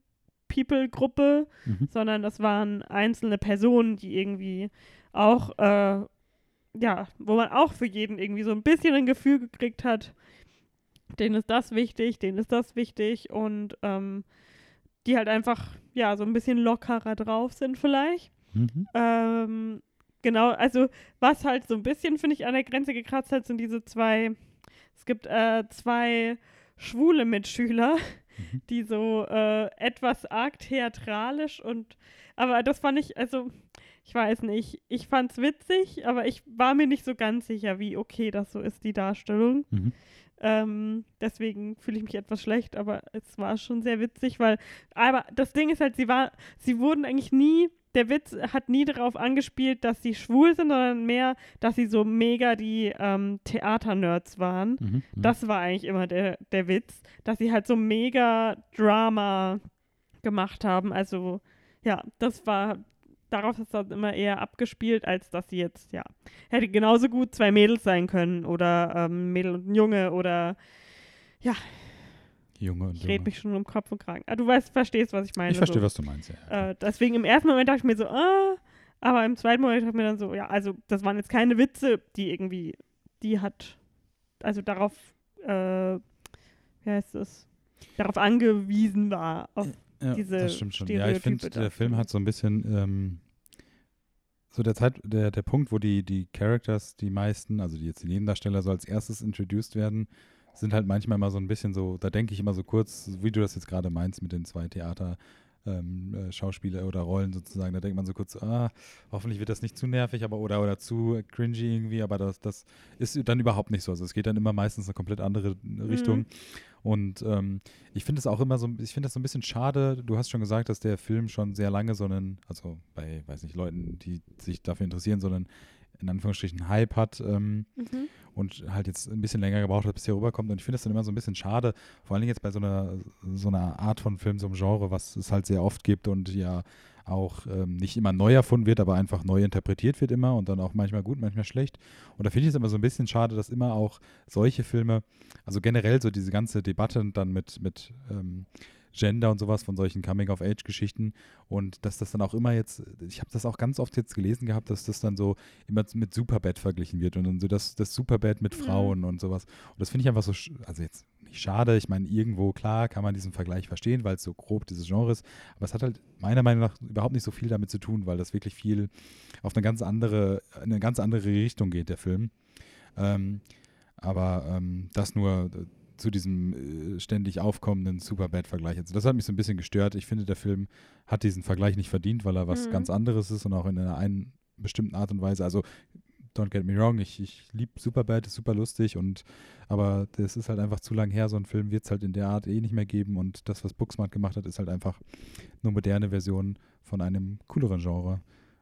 People-Gruppe, 0.49 1.47
mhm. 1.65 1.89
sondern 1.91 2.23
das 2.23 2.41
waren 2.41 2.83
einzelne 2.83 3.39
Personen, 3.39 3.97
die 3.97 4.17
irgendwie 4.17 4.71
auch, 5.13 5.59
äh, 5.59 6.05
ja, 6.79 7.09
wo 7.19 7.37
man 7.37 7.49
auch 7.49 7.73
für 7.73 7.87
jeden 7.87 8.19
irgendwie 8.19 8.43
so 8.43 8.53
ein 8.53 8.63
bisschen 8.63 8.95
ein 8.95 9.07
Gefühl 9.07 9.41
gekriegt 9.41 9.85
hat, 9.85 10.15
denen 11.19 11.35
ist 11.35 11.51
das 11.51 11.73
wichtig, 11.73 12.19
denen 12.19 12.39
ist 12.39 12.53
das 12.53 12.77
wichtig 12.77 13.31
und 13.31 13.77
ähm, 13.83 14.25
die 15.07 15.17
halt 15.17 15.29
einfach, 15.29 15.77
ja, 15.95 16.17
so 16.17 16.25
ein 16.25 16.33
bisschen 16.33 16.59
lockerer 16.59 17.17
drauf 17.17 17.53
sind 17.53 17.79
vielleicht. 17.79 18.33
Mhm. 18.55 18.87
Ähm, 18.95 19.83
genau, 20.23 20.51
also 20.51 20.89
was 21.21 21.45
halt 21.45 21.67
so 21.67 21.75
ein 21.75 21.83
bisschen, 21.83 22.19
finde 22.19 22.35
ich, 22.35 22.47
an 22.47 22.55
der 22.55 22.65
Grenze 22.65 22.95
gekratzt 22.95 23.33
hat, 23.33 23.47
sind 23.47 23.59
diese 23.59 23.85
zwei, 23.85 24.33
es 24.95 25.05
gibt 25.05 25.27
äh, 25.27 25.65
zwei 25.71 26.39
schwule 26.77 27.25
Mitschüler, 27.25 27.97
mhm. 28.53 28.63
die 28.71 28.83
so 28.83 29.27
äh, 29.29 29.67
etwas 29.77 30.27
arg 30.27 30.59
theatralisch 30.59 31.61
und, 31.63 31.97
aber 32.37 32.63
das 32.63 32.81
fand 32.81 32.99
ich, 32.99 33.17
also 33.17 33.51
ich 34.05 34.15
weiß 34.15 34.43
nicht, 34.43 34.83
ich 34.89 35.07
fand's 35.07 35.39
witzig, 35.39 36.07
aber 36.07 36.27
ich 36.27 36.43
war 36.47 36.75
mir 36.75 36.87
nicht 36.87 37.05
so 37.05 37.15
ganz 37.15 37.47
sicher, 37.47 37.79
wie 37.79 37.97
okay 37.97 38.31
das 38.31 38.53
so 38.53 38.61
ist, 38.61 38.83
die 38.85 38.93
Darstellung. 38.93 39.65
Mhm. 39.71 39.93
Ähm, 40.43 41.05
deswegen 41.21 41.77
fühle 41.77 41.99
ich 41.99 42.03
mich 42.03 42.15
etwas 42.17 42.43
schlecht, 42.43 42.77
aber 42.77 43.03
es 43.13 43.39
war 43.39 43.57
schon 43.57 43.81
sehr 43.81 44.01
witzig, 44.01 44.41
weil, 44.41 44.59
aber 44.95 45.25
das 45.33 45.53
Ding 45.53 45.71
ist 45.71 45.81
halt, 45.81 45.95
sie 45.95 46.09
war, 46.09 46.33
sie 46.59 46.81
wurden 46.81 47.05
eigentlich 47.05 47.31
nie, 47.31 47.69
der 47.95 48.09
Witz 48.09 48.35
hat 48.53 48.69
nie 48.69 48.85
darauf 48.85 49.17
angespielt, 49.17 49.85
dass 49.85 50.03
sie 50.03 50.15
schwul 50.15 50.57
sind, 50.57 50.71
sondern 50.71 51.07
mehr, 51.07 51.37
dass 51.61 51.77
sie 51.77 51.87
so 51.87 52.05
mega 52.05 52.57
die 52.57 52.93
ähm, 52.99 53.39
Theaternerds 53.45 54.39
waren. 54.39 54.79
Mhm, 54.81 54.87
mhm. 54.89 55.03
das 55.15 55.47
war 55.47 55.61
eigentlich 55.61 55.85
immer 55.85 56.07
der, 56.07 56.39
der 56.51 56.67
Witz, 56.67 57.03
dass 57.23 57.39
sie 57.39 57.53
halt 57.53 57.67
so 57.67 57.77
mega 57.77 58.57
Drama 58.77 59.61
gemacht 60.23 60.65
haben. 60.65 60.93
Also, 60.93 61.41
ja, 61.85 62.03
das 62.19 62.47
war 62.47 62.79
darauf 63.33 63.59
ist 63.59 63.73
das 63.73 63.91
immer 63.91 64.13
eher 64.15 64.41
abgespielt, 64.41 65.07
als 65.07 65.31
dass 65.31 65.49
sie 65.49 65.59
jetzt, 65.59 65.93
ja, 65.93 66.03
hätte 66.51 66.69
genauso 66.69 67.09
gut 67.09 67.35
zwei 67.35 67.51
Mädels 67.51 67.83
sein 67.83 68.07
können 68.07 68.45
oder 68.45 68.93
ähm, 68.95 69.33
Mädel 69.33 69.55
und 69.55 69.69
ein 69.69 69.75
Junge 69.75 70.13
oder, 70.13 70.57
ja. 71.41 71.55
Junge 72.59 72.89
und 72.89 72.97
Ich 72.97 73.07
rede 73.07 73.25
mich 73.25 73.39
schon 73.39 73.57
um 73.57 73.65
Kopf 73.65 73.91
und 73.91 73.99
Kragen. 73.99 74.23
Ah, 74.27 74.37
du 74.37 74.47
weißt, 74.47 74.73
verstehst, 74.73 75.13
was 75.13 75.27
ich 75.27 75.37
meine. 75.37 75.53
Ich 75.53 75.57
verstehe, 75.57 75.81
so. 75.81 75.87
was 75.87 75.95
du 75.95 76.03
meinst, 76.03 76.31
ja. 76.31 76.71
Äh, 76.71 76.77
deswegen 76.81 77.15
im 77.15 77.25
ersten 77.25 77.49
Moment 77.49 77.69
dachte 77.69 77.79
ich 77.79 77.85
mir 77.85 77.97
so, 77.97 78.07
ah, 78.07 78.57
aber 79.01 79.25
im 79.25 79.37
zweiten 79.37 79.63
Moment 79.63 79.83
dachte 79.83 79.91
ich 79.91 79.97
mir 79.97 80.05
dann 80.05 80.19
so, 80.19 80.35
ja, 80.35 80.47
also 80.47 80.75
das 80.89 81.03
waren 81.03 81.17
jetzt 81.17 81.29
keine 81.29 81.59
Witze, 81.59 82.01
die 82.17 82.31
irgendwie, 82.31 82.77
die 83.23 83.41
hat, 83.41 83.79
also 84.43 84.63
darauf, 84.63 84.95
äh, 85.45 85.97
wie 86.85 86.91
heißt 86.91 87.15
das, 87.15 87.49
darauf 87.97 88.17
angewiesen 88.17 89.11
war, 89.11 89.49
auf 89.55 89.69
ja, 90.03 90.15
diese 90.15 90.39
das 90.39 90.57
stimmt 90.57 90.75
schon. 90.77 90.89
Ja, 90.89 91.09
ich 91.09 91.21
finde, 91.21 91.51
der 91.51 91.71
Film 91.71 91.97
hat 91.97 92.09
so 92.09 92.19
ein 92.19 92.25
bisschen 92.25 92.65
ähm, 92.73 93.21
so 94.51 94.63
der 94.63 94.75
Zeit, 94.75 95.01
der, 95.05 95.31
der 95.31 95.43
Punkt, 95.43 95.73
wo 95.73 95.79
die, 95.79 96.03
die 96.03 96.27
Characters, 96.33 96.97
die 96.97 97.11
meisten, 97.11 97.61
also 97.61 97.77
die 97.77 97.87
jetzt 97.87 98.03
die 98.03 98.09
Nebendarsteller 98.09 98.63
so 98.63 98.71
als 98.71 98.85
erstes 98.85 99.23
introduced 99.23 99.77
werden, 99.77 100.09
sind 100.55 100.75
halt 100.75 100.87
manchmal 100.87 101.17
immer 101.17 101.31
so 101.31 101.39
ein 101.39 101.49
bisschen 101.49 101.73
so, 101.73 101.97
da 101.97 102.11
denke 102.11 102.35
ich 102.35 102.41
immer 102.41 102.53
so 102.53 102.63
kurz, 102.63 103.17
wie 103.21 103.33
du 103.33 103.41
das 103.41 103.55
jetzt 103.55 103.67
gerade 103.67 103.89
meinst 103.89 104.23
mit 104.23 104.33
den 104.33 104.45
zwei 104.45 104.69
Theater- 104.69 105.17
ähm, 105.67 106.15
äh, 106.15 106.33
Schauspieler 106.33 106.87
oder 106.87 107.01
Rollen 107.01 107.33
sozusagen. 107.33 107.73
Da 107.73 107.81
denkt 107.81 107.97
man 107.97 108.07
so 108.07 108.13
kurz, 108.13 108.37
ah, 108.37 108.71
hoffentlich 109.11 109.39
wird 109.39 109.49
das 109.49 109.63
nicht 109.63 109.77
zu 109.79 109.87
nervig, 109.87 110.25
aber 110.25 110.39
oder 110.39 110.63
oder 110.63 110.79
zu 110.79 111.23
cringy 111.31 111.77
irgendwie, 111.77 112.03
aber 112.03 112.19
das, 112.19 112.41
das 112.41 112.65
ist 112.99 113.21
dann 113.29 113.41
überhaupt 113.41 113.71
nicht 113.71 113.85
so. 113.85 113.93
Also 113.93 114.05
es 114.05 114.15
geht 114.15 114.27
dann 114.27 114.37
immer 114.37 114.53
meistens 114.53 114.87
eine 114.87 114.95
komplett 114.95 115.21
andere 115.21 115.57
Richtung. 115.79 116.19
Mhm. 116.21 116.27
Und 116.83 117.23
ähm, 117.23 117.61
ich 117.95 118.05
finde 118.05 118.19
es 118.19 118.27
auch 118.27 118.41
immer 118.41 118.59
so, 118.59 118.69
ich 118.79 118.93
finde 118.93 119.07
das 119.07 119.15
so 119.15 119.21
ein 119.21 119.23
bisschen 119.23 119.43
schade. 119.43 120.03
Du 120.05 120.17
hast 120.17 120.31
schon 120.31 120.41
gesagt, 120.41 120.69
dass 120.69 120.81
der 120.81 120.99
Film 120.99 121.29
schon 121.29 121.55
sehr 121.55 121.71
lange 121.71 121.95
so 121.95 122.05
einen, 122.05 122.39
also 122.49 122.79
bei, 122.95 123.23
weiß 123.27 123.45
nicht, 123.45 123.55
Leuten, 123.55 123.99
die 124.01 124.21
sich 124.39 124.63
dafür 124.63 124.85
interessieren, 124.85 125.21
so 125.21 125.29
einen 125.29 125.47
in 126.01 126.09
Anführungsstrichen 126.09 126.69
Hype 126.69 126.97
hat 126.97 127.21
ähm, 127.21 127.65
mhm. 127.77 128.09
und 128.35 128.65
halt 128.69 128.89
jetzt 128.89 129.09
ein 129.09 129.21
bisschen 129.21 129.41
länger 129.41 129.61
gebraucht 129.61 129.87
hat, 129.87 129.95
bis 129.95 130.05
hier 130.05 130.15
rüberkommt. 130.15 130.51
Und 130.51 130.59
ich 130.59 130.65
finde 130.65 130.75
das 130.75 130.83
dann 130.83 130.93
immer 130.93 131.05
so 131.05 131.13
ein 131.13 131.15
bisschen 131.15 131.35
schade, 131.35 131.75
vor 132.03 132.15
allen 132.15 132.23
Dingen 132.23 132.29
jetzt 132.31 132.43
bei 132.43 132.51
so 132.51 132.59
einer, 132.59 132.99
so 133.35 133.49
einer 133.49 133.79
Art 133.79 134.01
von 134.01 134.19
Film, 134.19 134.39
so 134.39 134.47
einem 134.47 134.57
Genre, 134.57 134.91
was 134.91 135.17
es 135.17 135.31
halt 135.31 135.47
sehr 135.47 135.63
oft 135.63 135.85
gibt 135.85 136.09
und 136.09 136.29
ja 136.35 136.63
auch 137.05 137.47
ähm, 137.47 137.77
nicht 137.77 137.97
immer 137.97 138.13
neu 138.13 138.35
erfunden 138.35 138.67
wird, 138.67 138.81
aber 138.81 138.95
einfach 138.95 139.25
neu 139.25 139.43
interpretiert 139.43 140.01
wird 140.01 140.13
immer 140.13 140.37
und 140.37 140.49
dann 140.49 140.61
auch 140.61 140.75
manchmal 140.75 141.03
gut, 141.03 141.21
manchmal 141.21 141.45
schlecht. 141.45 141.79
Und 142.19 142.25
da 142.25 142.31
finde 142.31 142.43
ich 142.45 142.49
es 142.49 142.55
immer 142.55 142.69
so 142.69 142.77
ein 142.77 142.81
bisschen 142.81 143.07
schade, 143.07 143.37
dass 143.37 143.49
immer 143.49 143.75
auch 143.75 144.01
solche 144.27 144.65
Filme, 144.65 145.03
also 145.45 145.61
generell 145.61 146.01
so 146.01 146.11
diese 146.11 146.31
ganze 146.31 146.63
Debatte 146.63 147.05
dann 147.13 147.33
mit, 147.33 147.61
mit 147.61 147.93
ähm, 148.11 148.47
Gender 148.93 149.31
und 149.31 149.39
sowas 149.39 149.63
von 149.63 149.77
solchen 149.77 150.03
Coming-of-Age-Geschichten 150.03 151.13
und 151.49 151.85
dass 151.85 151.99
das 151.99 152.13
dann 152.13 152.21
auch 152.21 152.35
immer 152.35 152.53
jetzt, 152.53 152.83
ich 153.01 153.21
habe 153.21 153.31
das 153.33 153.47
auch 153.47 153.57
ganz 153.57 153.79
oft 153.79 153.97
jetzt 153.97 154.15
gelesen 154.15 154.47
gehabt, 154.47 154.71
dass 154.71 154.85
das 154.85 155.01
dann 155.01 155.17
so 155.17 155.37
immer 155.67 155.85
mit 155.95 156.15
Superbad 156.15 156.59
verglichen 156.59 157.01
wird 157.01 157.17
und 157.17 157.25
dann 157.25 157.41
so 157.41 157.49
das, 157.49 157.75
das 157.75 157.95
Superbad 157.95 158.43
mit 158.43 158.59
mhm. 158.59 158.63
Frauen 158.63 158.99
mhm. 159.01 159.05
und 159.05 159.21
sowas. 159.21 159.45
Und 159.45 159.81
das 159.81 159.91
finde 159.91 160.03
ich 160.03 160.09
einfach 160.09 160.23
so, 160.23 160.33
also 160.67 160.83
jetzt 160.83 161.07
nicht 161.23 161.41
schade, 161.41 161.77
ich 161.77 161.89
meine, 161.89 162.07
irgendwo 162.09 162.53
klar 162.53 162.89
kann 162.89 163.03
man 163.03 163.15
diesen 163.15 163.33
Vergleich 163.33 163.69
verstehen, 163.69 164.05
weil 164.05 164.17
es 164.17 164.23
so 164.23 164.35
grob 164.35 164.67
dieses 164.67 164.87
Genre 164.87 165.13
ist, 165.13 165.25
aber 165.57 165.65
es 165.65 165.75
hat 165.75 165.83
halt 165.83 166.01
meiner 166.21 166.43
Meinung 166.43 166.61
nach 166.61 166.81
überhaupt 166.81 167.15
nicht 167.15 167.25
so 167.25 167.31
viel 167.31 167.49
damit 167.49 167.71
zu 167.71 167.79
tun, 167.79 168.07
weil 168.07 168.19
das 168.19 168.33
wirklich 168.33 168.55
viel 168.55 168.91
auf 169.43 169.57
eine 169.57 169.63
ganz 169.63 169.83
andere, 169.83 170.43
eine 170.61 170.79
ganz 170.81 171.01
andere 171.01 171.25
Richtung 171.25 171.71
geht, 171.71 171.89
der 171.89 171.97
Film. 171.97 172.31
Ähm, 172.97 173.41
aber 173.97 174.45
ähm, 174.49 174.91
das 174.93 175.15
nur 175.15 175.51
zu 175.97 176.11
diesem 176.11 176.97
äh, 176.97 177.01
ständig 177.01 177.41
aufkommenden 177.41 177.99
Superbad-Vergleich. 177.99 178.79
Also 178.79 178.95
das 178.95 179.05
hat 179.05 179.17
mich 179.17 179.25
so 179.25 179.33
ein 179.33 179.37
bisschen 179.37 179.57
gestört. 179.57 179.95
Ich 179.95 180.07
finde, 180.07 180.25
der 180.25 180.37
Film 180.37 180.69
hat 181.07 181.23
diesen 181.23 181.43
Vergleich 181.43 181.77
nicht 181.77 181.91
verdient, 181.91 182.25
weil 182.25 182.37
er 182.37 182.49
was 182.49 182.67
mhm. 182.67 182.73
ganz 182.73 182.91
anderes 182.91 183.31
ist 183.31 183.47
und 183.47 183.53
auch 183.53 183.67
in 183.67 183.79
einer 183.79 183.97
einen 183.97 184.33
bestimmten 184.57 184.95
Art 184.95 185.11
und 185.11 185.21
Weise. 185.21 185.45
Also 185.45 185.63
don't 186.35 186.51
get 186.51 186.65
me 186.65 186.77
wrong, 186.77 186.99
ich, 186.99 187.21
ich 187.21 187.53
liebe 187.53 187.79
Superbad, 187.79 188.27
ist 188.27 188.35
super 188.35 188.55
lustig 188.55 188.97
und 188.97 189.23
aber 189.69 190.09
das 190.13 190.37
ist 190.37 190.49
halt 190.49 190.59
einfach 190.59 190.81
zu 190.81 190.95
lang 190.95 191.11
her, 191.11 191.29
so 191.29 191.37
ein 191.37 191.45
Film 191.45 191.71
wird 191.71 191.85
es 191.85 191.91
halt 191.91 192.03
in 192.03 192.13
der 192.13 192.29
Art 192.29 192.47
eh 192.47 192.61
nicht 192.61 192.73
mehr 192.73 192.87
geben 192.87 193.17
und 193.17 193.49
das, 193.49 193.65
was 193.65 193.75
Booksmart 193.75 194.11
gemacht 194.11 194.37
hat, 194.37 194.47
ist 194.47 194.59
halt 194.59 194.69
einfach 194.69 195.01
eine 195.63 195.73
moderne 195.73 196.11
Version 196.11 196.59
von 196.83 197.01
einem 197.01 197.39
cooleren 197.49 197.81
Genre 197.81 198.21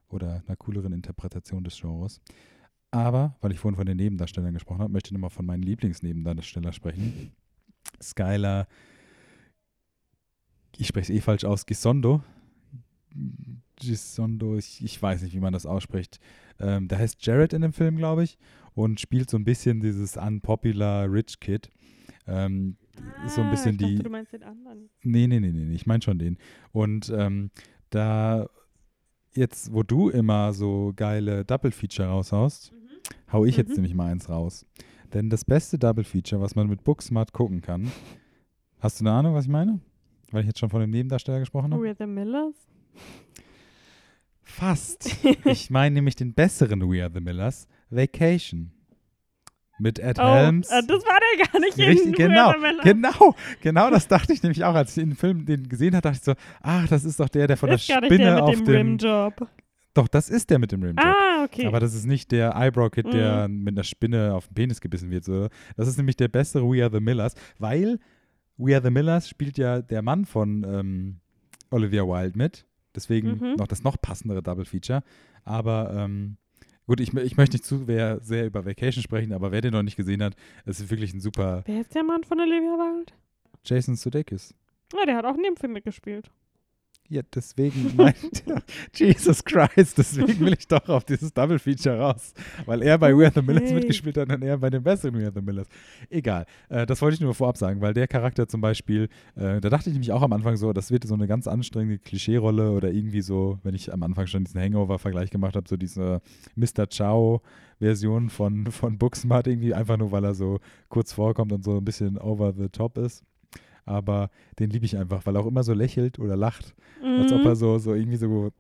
oder 0.09 0.43
einer 0.47 0.57
cooleren 0.57 0.93
Interpretation 0.93 1.65
des 1.65 1.81
Genres. 1.81 2.21
Aber, 2.91 3.37
weil 3.41 3.53
ich 3.53 3.59
vorhin 3.59 3.77
von 3.77 3.87
den 3.87 3.97
Nebendarstellern 3.97 4.53
gesprochen 4.53 4.81
habe, 4.81 4.93
möchte 4.93 5.09
ich 5.09 5.13
nochmal 5.13 5.31
von 5.31 5.47
meinen 5.47 5.63
Lieblingsnebendarstellern 5.63 6.73
sprechen. 6.73 7.33
Skylar, 8.03 8.67
ich 10.77 10.87
spreche 10.87 11.13
es 11.13 11.19
eh 11.19 11.21
falsch 11.21 11.45
aus, 11.45 11.67
Gisondo. 11.67 12.23
Gisondo, 13.77 14.57
ich, 14.57 14.85
ich, 14.85 15.01
weiß 15.01 15.23
nicht, 15.23 15.35
wie 15.35 15.41
man 15.41 15.53
das 15.53 15.67
ausspricht. 15.67 16.21
Ähm, 16.59 16.89
der 16.89 16.99
heißt 16.99 17.25
Jared 17.25 17.53
in 17.53 17.63
dem 17.63 17.73
Film, 17.73 17.97
glaube 17.97 18.25
ich, 18.25 18.39
und 18.75 19.01
spielt 19.01 19.31
so 19.31 19.37
ein 19.37 19.45
bisschen 19.45 19.81
dieses 19.81 20.17
unpopular 20.17 21.11
Rich 21.11 21.41
Kid. 21.41 21.71
Ähm, 22.27 22.77
ah, 22.97 23.29
so 23.29 23.41
ein 23.43 23.51
bisschen 23.51 23.73
ich 23.73 23.79
die. 23.79 23.95
Dachte, 23.95 24.05
du 24.05 24.11
meinst 24.11 24.33
den 24.33 24.43
anderen. 24.43 24.91
Nee, 25.03 25.27
nee, 25.27 25.41
nee, 25.41 25.53
nee, 25.53 25.75
ich 25.75 25.87
meine 25.87 26.03
schon 26.03 26.19
den. 26.19 26.39
Und 26.73 27.11
ähm, 27.15 27.51
da 27.91 28.49
jetzt, 29.35 29.73
wo 29.73 29.83
du 29.83 30.09
immer 30.09 30.53
so 30.53 30.93
geile 30.95 31.45
Double 31.45 31.71
Feature 31.71 32.09
raushaust, 32.09 32.73
mhm 32.73 32.81
hau 33.33 33.45
ich 33.45 33.57
jetzt 33.57 33.71
mhm. 33.71 33.77
nämlich 33.77 33.95
mal 33.95 34.11
eins 34.11 34.29
raus. 34.29 34.67
Denn 35.13 35.31
das 35.31 35.45
beste 35.45 35.79
Double 35.79 36.05
Feature, 36.05 36.41
was 36.41 36.55
man 36.55 36.69
mit 36.69 36.85
Booksmart 36.85 37.33
gucken 37.33 37.61
kann, 37.61 37.91
hast 38.79 39.01
du 39.01 39.05
eine 39.05 39.13
Ahnung, 39.13 39.35
was 39.35 39.45
ich 39.45 39.51
meine? 39.51 39.81
Weil 40.31 40.43
ich 40.43 40.47
jetzt 40.47 40.61
schon 40.61 40.71
von 40.71 40.81
dem 40.81 40.91
Nebendarsteller 40.91 41.41
gesprochen 41.41 41.73
habe. 41.73 41.97
The 41.99 42.07
Millers? 42.07 42.55
Fast. 44.43 45.17
ich 45.45 45.71
meine 45.71 45.95
nämlich 45.95 46.17
den 46.17 46.35
besseren 46.35 46.81
We 46.91 47.03
Are 47.03 47.11
the 47.13 47.21
Millers, 47.21 47.67
Vacation. 47.91 48.73
Mit 49.81 49.99
Ed 49.99 50.19
oh, 50.19 50.23
Helms. 50.23 50.69
Äh, 50.71 50.83
das 50.87 51.03
war 51.05 51.19
der 51.19 51.47
gar 51.47 51.61
nicht 51.61 51.79
Richtig, 51.79 52.15
genau, 52.15 52.53
genau, 52.83 53.35
genau 53.63 53.91
das 53.91 54.07
dachte 54.07 54.33
ich 54.33 54.43
nämlich 54.43 54.63
auch, 54.65 54.75
als 54.75 54.97
ich 54.97 55.03
den 55.03 55.15
Film 55.15 55.47
den 55.47 55.69
gesehen 55.69 55.95
habe, 55.95 56.03
dachte 56.03 56.19
ich 56.19 56.25
so, 56.25 56.35
ach, 56.61 56.87
das 56.89 57.05
ist 57.05 57.19
doch 57.19 57.31
der, 57.31 57.47
der 57.47 57.57
von 57.57 57.71
ist 57.71 57.89
der 57.89 57.97
Spinne 57.97 58.25
der 58.25 58.45
auf 58.45 58.57
dem, 58.57 58.65
dem 58.67 58.75
Rimjob. 58.75 59.49
Doch, 59.95 60.07
das 60.07 60.29
ist 60.29 60.51
der 60.51 60.59
mit 60.59 60.71
dem 60.71 60.83
Rimjob. 60.83 61.05
Ah, 61.05 61.45
okay. 61.45 61.67
Aber 61.67 61.81
das 61.81 61.95
ist 61.95 62.05
nicht 62.05 62.31
der 62.31 62.55
Eyebrow-Kid, 62.55 63.07
mm. 63.07 63.11
der 63.11 63.49
mhm. 63.49 63.63
mit 63.65 63.75
einer 63.75 63.85
Spinne 63.85 64.35
auf 64.35 64.47
den 64.49 64.55
Penis 64.55 64.81
gebissen 64.81 65.11
wird. 65.11 65.25
So. 65.25 65.49
Das 65.77 65.89
ist 65.89 65.97
nämlich 65.97 66.17
der 66.17 66.29
bessere 66.29 66.63
We 66.65 66.83
Are 66.83 66.93
the 66.93 67.01
Millers, 67.01 67.35
weil 67.59 67.99
We 68.59 68.75
Are 68.75 68.85
the 68.85 68.91
Millers 68.91 69.29
spielt 69.29 69.57
ja 69.57 69.81
der 69.81 70.03
Mann 70.03 70.27
von 70.27 70.65
ähm, 70.69 71.21
Olivia 71.71 72.03
Wilde 72.03 72.37
mit. 72.37 72.67
Deswegen 72.95 73.39
Mhm. 73.39 73.55
noch 73.57 73.67
das 73.67 73.83
noch 73.83 73.97
passendere 74.01 74.43
Double 74.43 74.65
Feature. 74.65 75.03
Aber 75.45 75.93
ähm, 75.97 76.37
gut, 76.91 76.99
ich, 76.99 77.15
ich 77.15 77.37
möchte 77.37 77.55
nicht 77.55 77.65
zu 77.65 77.85
sehr, 77.85 78.19
sehr 78.21 78.47
über 78.47 78.67
Vacation 78.67 79.01
sprechen, 79.01 79.33
aber 79.33 79.53
wer 79.53 79.61
den 79.61 79.73
noch 79.73 79.85
nicht 79.85 79.97
gesehen 79.97 80.25
hat, 80.25 80.35
es 80.65 80.81
ist 80.81 80.91
wirklich 80.91 81.15
ein 81.15 81.21
super 81.21 81.63
Wer 81.65 81.83
ist 81.83 81.95
der 81.95 82.03
Mann 82.03 82.25
von 82.25 82.41
Olivia 82.41 82.77
Wilde? 82.77 83.13
Jason 83.65 83.95
Sudeikis. 83.95 84.55
Ah, 84.95 85.07
der 85.07 85.17
hat 85.17 85.25
auch 85.25 85.37
in 85.37 85.45
dem 85.45 85.57
Film 85.57 85.73
mitgespielt. 85.75 86.29
Ja, 87.13 87.23
deswegen 87.35 87.97
meint 87.97 88.45
Jesus 88.95 89.45
Christ, 89.45 89.99
deswegen 89.99 90.39
will 90.39 90.53
ich 90.57 90.69
doch 90.69 90.89
auf 90.89 91.03
dieses 91.03 91.35
Double 91.35 91.59
Feature 91.59 91.99
raus, 91.99 92.33
weil 92.67 92.83
er 92.83 92.99
bei 92.99 93.17
We 93.17 93.25
Are 93.25 93.33
the 93.35 93.43
Millers 93.43 93.73
mitgespielt 93.73 94.17
hat 94.17 94.31
und 94.31 94.43
er 94.43 94.57
bei 94.59 94.71
dem 94.71 94.85
besseren 94.85 95.19
We 95.19 95.25
Are 95.25 95.33
the 95.35 95.41
Millers. 95.41 95.67
Egal, 96.09 96.47
äh, 96.69 96.87
das 96.87 97.03
wollte 97.03 97.15
ich 97.15 97.21
nur 97.21 97.35
vorab 97.35 97.57
sagen, 97.57 97.81
weil 97.81 97.95
der 97.95 98.07
Charakter 98.07 98.47
zum 98.47 98.61
Beispiel, 98.61 99.09
äh, 99.35 99.61
da 99.61 99.71
dachte 99.71 99.91
ich 99.91 99.95
nämlich 99.95 100.13
auch 100.13 100.23
am 100.23 100.33
Anfang 100.33 100.57
so, 100.57 100.73
das 100.73 100.93
wird 100.93 101.03
so 101.03 101.15
eine 101.15 101.27
ganz 101.27 101.49
anstrengende 101.49 101.99
Klischee-Rolle 101.99 102.71
oder 102.71 102.93
irgendwie 102.93 103.23
so, 103.23 103.59
wenn 103.65 103.75
ich 103.75 103.93
am 103.93 104.05
Anfang 104.05 104.29
schon 104.29 104.45
diesen 104.45 104.61
Hangover-Vergleich 104.61 105.31
gemacht 105.31 105.57
habe, 105.57 105.69
so 105.69 105.77
diese 105.77 106.23
Mr. 106.55 106.87
Chow-Version 106.87 108.31
von, 108.31 108.71
von 108.71 108.99
Booksmart 108.99 109.49
irgendwie, 109.49 109.75
einfach 109.75 109.97
nur, 109.97 110.13
weil 110.13 110.25
er 110.25 110.35
so 110.35 110.61
kurz 110.89 111.13
vorkommt 111.13 111.51
und 111.51 111.65
so 111.65 111.79
ein 111.79 111.85
bisschen 111.85 112.19
over 112.19 112.53
the 112.57 112.69
top 112.69 112.99
ist. 112.99 113.25
Aber 113.91 114.31
den 114.59 114.71
liebe 114.71 114.85
ich 114.87 114.97
einfach, 114.97 115.27
weil 115.27 115.37
er 115.37 115.43
auch 115.43 115.47
immer 115.47 115.63
so 115.65 115.73
lächelt 115.75 116.19
oder 116.19 116.37
lacht 116.37 116.75
als 117.03 117.33
ob 117.33 117.41
Mhm. 117.41 117.47
er 117.47 117.57
so, 117.57 117.79
so 117.79 117.95
irgendwie 117.95 118.17
so 118.17 118.51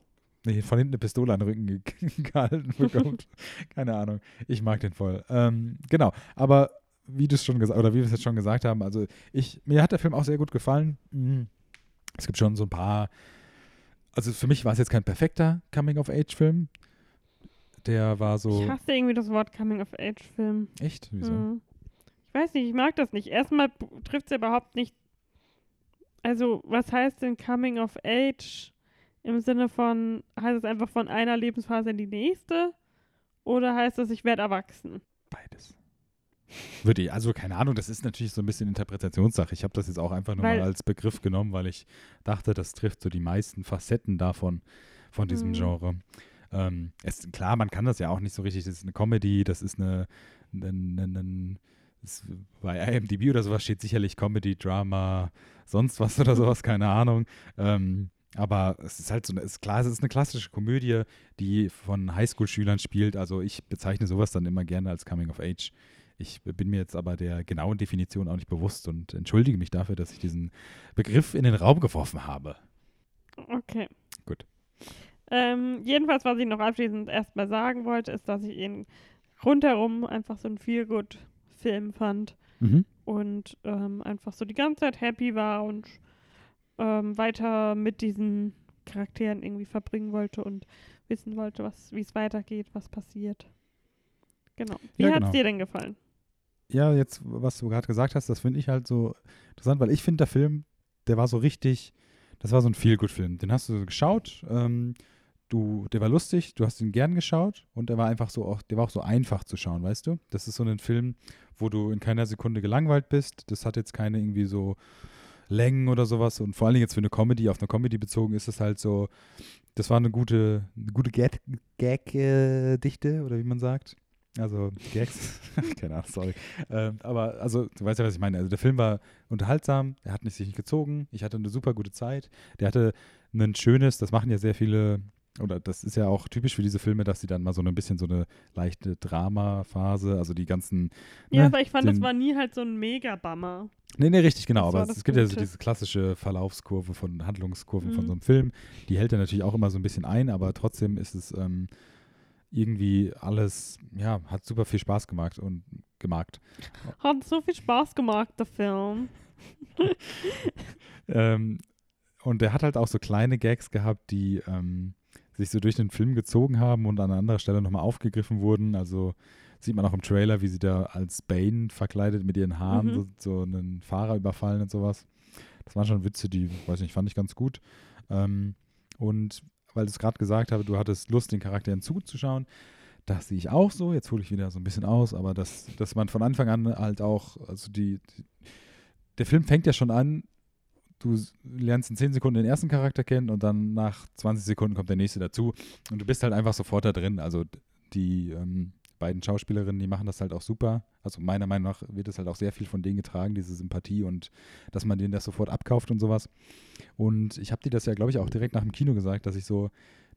nee, 0.44 0.60
von 0.62 0.78
hinten 0.78 0.92
eine 0.94 0.98
Pistole 0.98 1.32
an 1.32 1.40
den 1.40 1.48
Rücken 1.48 1.66
ge 1.66 1.80
gehalten 2.22 2.74
bekommt. 2.78 3.28
Keine 3.74 3.94
Ahnung. 3.96 4.20
Ich 4.48 4.62
mag 4.62 4.80
den 4.80 4.92
voll. 4.92 5.22
Ähm, 5.28 5.78
genau. 5.88 6.12
Aber 6.34 6.70
wie 7.06 7.28
du 7.28 7.34
es 7.34 7.44
schon 7.44 7.58
gesagt 7.58 7.78
oder 7.78 7.92
wie 7.92 7.98
wir 7.98 8.04
es 8.04 8.10
jetzt 8.10 8.22
schon 8.22 8.36
gesagt 8.36 8.64
haben, 8.64 8.82
also 8.82 9.06
ich, 9.32 9.60
mir 9.64 9.82
hat 9.82 9.92
der 9.92 9.98
Film 9.98 10.14
auch 10.14 10.24
sehr 10.24 10.38
gut 10.38 10.50
gefallen. 10.50 10.96
Mhm. 11.10 11.46
Es 12.18 12.26
gibt 12.26 12.38
schon 12.38 12.56
so 12.56 12.64
ein 12.64 12.70
paar, 12.70 13.08
also 14.14 14.32
für 14.32 14.46
mich 14.46 14.64
war 14.64 14.72
es 14.72 14.78
jetzt 14.78 14.90
kein 14.90 15.04
perfekter 15.04 15.60
Coming-of-Age-Film. 15.72 16.68
Der 17.86 18.18
war 18.20 18.38
so. 18.38 18.62
Ich 18.62 18.68
hasse 18.68 18.92
irgendwie 18.92 19.14
das 19.14 19.28
Wort 19.30 19.52
Coming-of-Age-Film. 19.56 20.68
Echt? 20.80 21.08
Wieso? 21.12 21.32
Mhm. 21.32 21.60
Ich 22.32 22.40
weiß 22.40 22.54
nicht, 22.54 22.68
ich 22.68 22.74
mag 22.74 22.94
das 22.96 23.12
nicht. 23.12 23.26
Erstmal 23.28 23.70
trifft 24.04 24.26
es 24.26 24.30
ja 24.30 24.36
überhaupt 24.36 24.76
nicht. 24.76 24.94
Also, 26.22 26.62
was 26.64 26.92
heißt 26.92 27.22
denn 27.22 27.36
Coming 27.36 27.78
of 27.78 27.96
Age 28.04 28.72
im 29.22 29.40
Sinne 29.40 29.68
von, 29.68 30.22
heißt 30.38 30.58
es 30.58 30.64
einfach 30.64 30.88
von 30.88 31.08
einer 31.08 31.36
Lebensphase 31.36 31.90
in 31.90 31.96
die 31.98 32.06
nächste? 32.06 32.72
Oder 33.44 33.74
heißt 33.74 33.98
es, 33.98 34.10
ich 34.10 34.24
werde 34.24 34.42
erwachsen? 34.42 35.00
Beides. 35.30 35.76
Würde 36.82 37.02
ich, 37.02 37.12
also 37.12 37.32
keine 37.32 37.56
Ahnung, 37.56 37.74
das 37.74 37.88
ist 37.88 38.04
natürlich 38.04 38.32
so 38.32 38.42
ein 38.42 38.46
bisschen 38.46 38.68
Interpretationssache. 38.68 39.52
Ich 39.54 39.62
habe 39.62 39.72
das 39.72 39.86
jetzt 39.86 39.98
auch 39.98 40.10
einfach 40.12 40.34
nur 40.34 40.44
Weil- 40.44 40.58
mal 40.58 40.66
als 40.66 40.82
Begriff 40.82 41.20
genommen, 41.20 41.52
weil 41.52 41.66
ich 41.66 41.86
dachte, 42.24 42.54
das 42.54 42.72
trifft 42.72 43.00
so 43.02 43.08
die 43.08 43.20
meisten 43.20 43.62
Facetten 43.64 44.18
davon, 44.18 44.60
von 45.10 45.28
diesem 45.28 45.48
Mhm. 45.50 45.52
Genre. 45.54 45.94
Ähm, 46.52 46.92
es, 47.04 47.28
klar, 47.30 47.54
man 47.56 47.70
kann 47.70 47.84
das 47.84 48.00
ja 48.00 48.08
auch 48.08 48.18
nicht 48.20 48.34
so 48.34 48.42
richtig. 48.42 48.64
Das 48.64 48.74
ist 48.74 48.82
eine 48.82 48.92
Comedy, 48.92 49.44
das 49.44 49.62
ist 49.62 49.78
eine, 49.78 50.06
eine, 50.52 50.68
eine, 50.68 51.18
eine 51.20 51.56
bei 52.60 52.78
IMDb 52.96 53.28
oder 53.30 53.42
sowas 53.42 53.62
steht 53.62 53.80
sicherlich 53.82 54.16
Comedy, 54.16 54.56
Drama, 54.56 55.30
sonst 55.70 56.00
was 56.00 56.18
oder 56.20 56.36
sowas, 56.36 56.62
keine 56.62 56.88
Ahnung. 56.88 57.26
Ähm, 57.58 58.10
aber 58.36 58.76
es 58.82 59.00
ist 59.00 59.10
halt 59.10 59.26
so, 59.26 59.32
eine- 59.32 59.40
es 59.40 59.52
ist 59.52 59.60
klar, 59.60 59.80
es 59.80 59.86
ist 59.86 60.00
eine 60.00 60.08
klassische 60.08 60.50
Komödie, 60.50 61.02
die 61.40 61.68
von 61.68 62.14
Highschool-Schülern 62.14 62.78
spielt. 62.78 63.16
Also 63.16 63.40
ich 63.40 63.64
bezeichne 63.64 64.06
sowas 64.06 64.30
dann 64.30 64.46
immer 64.46 64.64
gerne 64.64 64.90
als 64.90 65.04
Coming 65.04 65.30
of 65.30 65.40
Age. 65.40 65.72
Ich 66.18 66.42
bin 66.42 66.68
mir 66.68 66.76
jetzt 66.76 66.94
aber 66.94 67.16
der 67.16 67.44
genauen 67.44 67.78
Definition 67.78 68.28
auch 68.28 68.36
nicht 68.36 68.48
bewusst 68.48 68.86
und 68.88 69.14
entschuldige 69.14 69.56
mich 69.58 69.70
dafür, 69.70 69.96
dass 69.96 70.12
ich 70.12 70.18
diesen 70.18 70.50
Begriff 70.94 71.34
in 71.34 71.44
den 71.44 71.54
Raum 71.54 71.80
geworfen 71.80 72.26
habe. 72.26 72.56
Okay. 73.36 73.88
Gut. 74.26 74.44
Ähm, 75.30 75.80
jedenfalls, 75.84 76.24
was 76.24 76.38
ich 76.38 76.46
noch 76.46 76.60
abschließend 76.60 77.08
erstmal 77.08 77.48
sagen 77.48 77.84
wollte, 77.84 78.12
ist, 78.12 78.28
dass 78.28 78.42
ich 78.44 78.56
ihn 78.56 78.86
rundherum 79.44 80.04
einfach 80.04 80.36
so 80.38 80.48
ein 80.48 80.58
Feel-Good-Film 80.58 81.92
fand 81.94 82.36
Mhm. 82.62 82.84
Und 83.10 83.56
ähm, 83.64 84.02
einfach 84.02 84.32
so 84.32 84.44
die 84.44 84.54
ganze 84.54 84.80
Zeit 84.80 85.00
happy 85.00 85.34
war 85.34 85.64
und 85.64 85.88
ähm, 86.78 87.18
weiter 87.18 87.74
mit 87.74 88.02
diesen 88.02 88.52
Charakteren 88.86 89.42
irgendwie 89.42 89.64
verbringen 89.64 90.12
wollte 90.12 90.44
und 90.44 90.64
wissen 91.08 91.36
wollte, 91.36 91.64
was, 91.64 91.90
wie 91.92 92.02
es 92.02 92.14
weitergeht, 92.14 92.68
was 92.72 92.88
passiert. 92.88 93.50
Genau. 94.54 94.76
Wie 94.96 95.02
Ja, 95.02 95.08
hat's 95.08 95.18
genau. 95.18 95.32
dir 95.32 95.42
denn 95.42 95.58
gefallen? 95.58 95.96
Ja, 96.68 96.94
jetzt, 96.94 97.20
was 97.24 97.58
du 97.58 97.68
gerade 97.68 97.88
gesagt 97.88 98.14
hast, 98.14 98.28
das 98.28 98.38
finde 98.38 98.60
ich 98.60 98.68
halt 98.68 98.86
so 98.86 99.16
interessant, 99.48 99.80
weil 99.80 99.90
ich 99.90 100.04
finde, 100.04 100.18
der 100.18 100.26
Film, 100.28 100.64
der 101.08 101.16
war 101.16 101.26
so 101.26 101.38
richtig, 101.38 101.92
das 102.38 102.52
war 102.52 102.62
so 102.62 102.68
ein 102.68 102.74
Feel-Good-Film. 102.74 103.38
Den 103.38 103.50
hast 103.50 103.68
du 103.68 103.84
geschaut, 103.84 104.44
ähm, 104.48 104.94
du, 105.50 105.86
der 105.92 106.00
war 106.00 106.08
lustig, 106.08 106.54
du 106.54 106.64
hast 106.64 106.80
ihn 106.80 106.92
gern 106.92 107.14
geschaut 107.14 107.66
und 107.74 107.90
der 107.90 107.98
war 107.98 108.08
einfach 108.08 108.30
so 108.30 108.46
auch, 108.46 108.62
der 108.62 108.78
war 108.78 108.84
auch 108.84 108.90
so 108.90 109.02
einfach 109.02 109.44
zu 109.44 109.58
schauen, 109.58 109.82
weißt 109.82 110.06
du? 110.06 110.18
Das 110.30 110.48
ist 110.48 110.56
so 110.56 110.64
ein 110.64 110.78
Film, 110.78 111.16
wo 111.58 111.68
du 111.68 111.90
in 111.90 112.00
keiner 112.00 112.24
Sekunde 112.24 112.62
gelangweilt 112.62 113.10
bist. 113.10 113.50
Das 113.50 113.66
hat 113.66 113.76
jetzt 113.76 113.92
keine 113.92 114.18
irgendwie 114.18 114.46
so 114.46 114.76
Längen 115.48 115.88
oder 115.88 116.06
sowas 116.06 116.40
und 116.40 116.54
vor 116.54 116.68
allen 116.68 116.74
Dingen 116.74 116.84
jetzt 116.84 116.94
für 116.94 117.00
eine 117.00 117.10
Comedy, 117.10 117.48
auf 117.48 117.58
eine 117.58 117.68
Comedy 117.68 117.98
bezogen 117.98 118.34
ist 118.34 118.48
es 118.48 118.60
halt 118.60 118.78
so, 118.78 119.08
das 119.74 119.90
war 119.90 119.98
eine 119.98 120.10
gute, 120.10 120.64
eine 120.76 120.92
gute 120.92 121.10
Gag-Dichte 121.10 123.22
oder 123.24 123.38
wie 123.38 123.44
man 123.44 123.58
sagt. 123.58 123.96
Also 124.38 124.70
Gags, 124.92 125.40
keine 125.80 125.94
Ahnung, 125.94 126.06
sorry. 126.08 126.34
Ähm, 126.70 126.98
aber 127.02 127.40
also, 127.40 127.68
du 127.76 127.84
weißt 127.84 127.98
ja, 127.98 128.04
was 128.04 128.14
ich 128.14 128.20
meine. 128.20 128.38
Also 128.38 128.48
der 128.48 128.58
Film 128.58 128.78
war 128.78 129.00
unterhaltsam, 129.28 129.96
er 130.04 130.12
hat 130.12 130.24
nicht 130.24 130.34
sich 130.34 130.46
nicht 130.46 130.56
gezogen, 130.56 131.08
ich 131.10 131.24
hatte 131.24 131.36
eine 131.36 131.48
super 131.48 131.74
gute 131.74 131.90
Zeit. 131.90 132.30
Der 132.60 132.68
hatte 132.68 132.92
ein 133.34 133.56
schönes, 133.56 133.98
das 133.98 134.12
machen 134.12 134.30
ja 134.30 134.38
sehr 134.38 134.54
viele, 134.54 135.00
oder 135.40 135.60
das 135.60 135.84
ist 135.84 135.96
ja 135.96 136.06
auch 136.08 136.28
typisch 136.28 136.54
für 136.54 136.62
diese 136.62 136.78
Filme, 136.78 137.04
dass 137.04 137.20
sie 137.20 137.26
dann 137.26 137.42
mal 137.42 137.52
so 137.52 137.62
ein 137.62 137.74
bisschen 137.74 137.98
so 137.98 138.06
eine 138.06 138.26
leichte 138.54 138.96
Drama-Phase, 138.96 140.16
also 140.18 140.34
die 140.34 140.46
ganzen. 140.46 140.90
Ja, 141.30 141.42
ne, 141.42 141.46
aber 141.46 141.60
ich 141.60 141.70
fand, 141.70 141.86
das 141.88 141.96
den- 141.96 142.02
war 142.02 142.12
nie 142.12 142.34
halt 142.36 142.54
so 142.54 142.60
ein 142.62 142.76
Mega-Bummer. 142.76 143.68
Nee, 143.98 144.10
nee, 144.10 144.18
richtig, 144.20 144.46
genau. 144.46 144.66
Das 144.66 144.74
Aber 144.74 144.82
es, 144.82 144.88
das 144.88 144.96
es 144.98 145.04
gibt 145.04 145.16
ja 145.18 145.26
so 145.26 145.36
diese 145.36 145.58
klassische 145.58 146.14
Verlaufskurve 146.16 146.94
von 146.94 147.26
Handlungskurven 147.26 147.90
von 147.92 148.04
Mhm. 148.04 148.06
so 148.06 148.12
einem 148.12 148.20
Film. 148.20 148.52
Die 148.88 148.96
hält 148.98 149.12
er 149.12 149.18
natürlich 149.18 149.42
auch 149.44 149.54
immer 149.54 149.70
so 149.70 149.78
ein 149.78 149.82
bisschen 149.82 150.04
ein, 150.04 150.30
aber 150.30 150.54
trotzdem 150.54 150.96
ist 150.96 151.14
es 151.14 151.36
ähm, 151.36 151.66
irgendwie 152.52 153.12
alles, 153.20 153.78
ja, 153.96 154.20
hat 154.26 154.44
super 154.44 154.64
viel 154.64 154.78
Spaß 154.78 155.06
gemacht 155.06 155.38
und 155.38 155.64
gemacht. 155.98 156.40
Hat 157.00 157.22
so 157.24 157.40
viel 157.42 157.54
Spaß 157.54 157.94
gemacht, 157.94 158.32
der 158.38 158.46
Film. 158.46 159.08
Ähm, 161.08 161.58
und 162.22 162.42
er 162.42 162.52
hat 162.52 162.62
halt 162.62 162.76
auch 162.76 162.86
so 162.88 162.98
kleine 162.98 163.38
Gags 163.38 163.70
gehabt, 163.70 164.10
die 164.10 164.42
ähm, 164.46 164.94
sich 165.40 165.50
so 165.50 165.60
durch 165.60 165.74
den 165.76 165.90
Film 165.90 166.14
gezogen 166.14 166.60
haben 166.60 166.86
und 166.86 167.00
an 167.00 167.10
anderer 167.10 167.38
Stelle 167.38 167.60
nochmal 167.62 167.82
aufgegriffen 167.82 168.40
wurden. 168.40 168.74
Also 168.74 169.14
sieht 169.60 169.74
man 169.74 169.84
auch 169.84 169.92
im 169.92 170.02
Trailer, 170.02 170.40
wie 170.40 170.48
sie 170.48 170.58
da 170.58 170.84
als 170.84 171.22
Bane 171.22 171.68
verkleidet 171.70 172.24
mit 172.24 172.36
ihren 172.36 172.58
Haaren 172.58 172.86
Mhm. 172.88 172.92
so, 172.94 173.06
so 173.18 173.42
einen 173.42 173.82
Fahrer 173.82 174.16
überfallen 174.16 174.62
und 174.62 174.70
sowas. 174.70 175.06
Das 175.64 175.76
waren 175.76 175.86
schon 175.86 176.04
Witze, 176.04 176.28
die, 176.28 176.50
weiß 176.66 176.80
nicht, 176.80 176.92
fand 176.92 177.08
ich 177.08 177.14
ganz 177.14 177.34
gut. 177.34 177.60
Ähm, 178.08 178.54
und 178.98 179.42
weil 179.74 179.86
du 179.86 179.90
es 179.90 179.98
gerade 179.98 180.18
gesagt 180.18 180.50
habe, 180.52 180.64
du 180.64 180.76
hattest 180.78 181.10
Lust, 181.10 181.32
den 181.32 181.40
Charakteren 181.40 181.80
zuzuschauen. 181.80 182.46
Das 183.06 183.28
sehe 183.28 183.38
ich 183.38 183.48
auch 183.50 183.70
so. 183.70 183.92
Jetzt 183.94 184.10
hole 184.10 184.22
ich 184.22 184.30
wieder 184.32 184.50
so 184.50 184.58
ein 184.58 184.64
bisschen 184.64 184.84
aus, 184.84 185.14
aber 185.14 185.32
dass, 185.34 185.66
dass 185.76 185.94
man 185.94 186.08
von 186.08 186.22
Anfang 186.22 186.48
an 186.48 186.66
halt 186.74 187.00
auch, 187.00 187.36
also 187.48 187.70
die, 187.70 187.98
die 188.16 188.24
der 189.18 189.26
Film 189.26 189.44
fängt 189.44 189.66
ja 189.66 189.72
schon 189.72 189.90
an, 189.90 190.24
du 191.00 191.18
lernst 191.44 191.90
in 191.90 191.96
10 191.96 192.12
Sekunden 192.12 192.36
den 192.42 192.46
ersten 192.46 192.68
Charakter 192.68 193.02
kennen 193.04 193.28
und 193.30 193.42
dann 193.42 193.74
nach 193.74 194.06
20 194.16 194.44
Sekunden 194.44 194.74
kommt 194.76 194.88
der 194.88 194.96
nächste 194.96 195.18
dazu 195.18 195.52
und 195.90 196.00
du 196.00 196.04
bist 196.06 196.22
halt 196.22 196.32
einfach 196.32 196.54
sofort 196.54 196.84
da 196.84 196.92
drin. 196.92 197.18
Also 197.18 197.44
die 197.92 198.30
ähm, 198.30 198.72
beiden 199.00 199.22
Schauspielerinnen, 199.22 199.80
die 199.80 199.86
machen 199.88 200.06
das 200.06 200.20
halt 200.20 200.32
auch 200.32 200.42
super. 200.42 200.84
Also 201.02 201.20
meiner 201.20 201.46
Meinung 201.46 201.72
nach 201.72 201.82
wird 201.88 202.06
es 202.08 202.18
halt 202.18 202.28
auch 202.28 202.36
sehr 202.36 202.52
viel 202.52 202.66
von 202.66 202.82
denen 202.82 202.96
getragen, 202.98 203.34
diese 203.34 203.54
Sympathie 203.54 204.04
und 204.04 204.30
dass 204.72 204.84
man 204.84 204.98
denen 204.98 205.10
das 205.12 205.24
sofort 205.24 205.48
abkauft 205.48 205.90
und 205.90 205.98
sowas. 205.98 206.28
Und 206.96 207.38
ich 207.38 207.50
habe 207.50 207.62
dir 207.62 207.70
das 207.70 207.86
ja, 207.86 207.94
glaube 207.94 208.10
ich, 208.10 208.18
auch 208.18 208.28
direkt 208.30 208.54
nach 208.54 208.62
dem 208.62 208.72
Kino 208.72 208.92
gesagt, 208.94 209.24
dass 209.26 209.36
ich 209.36 209.46
so 209.46 209.70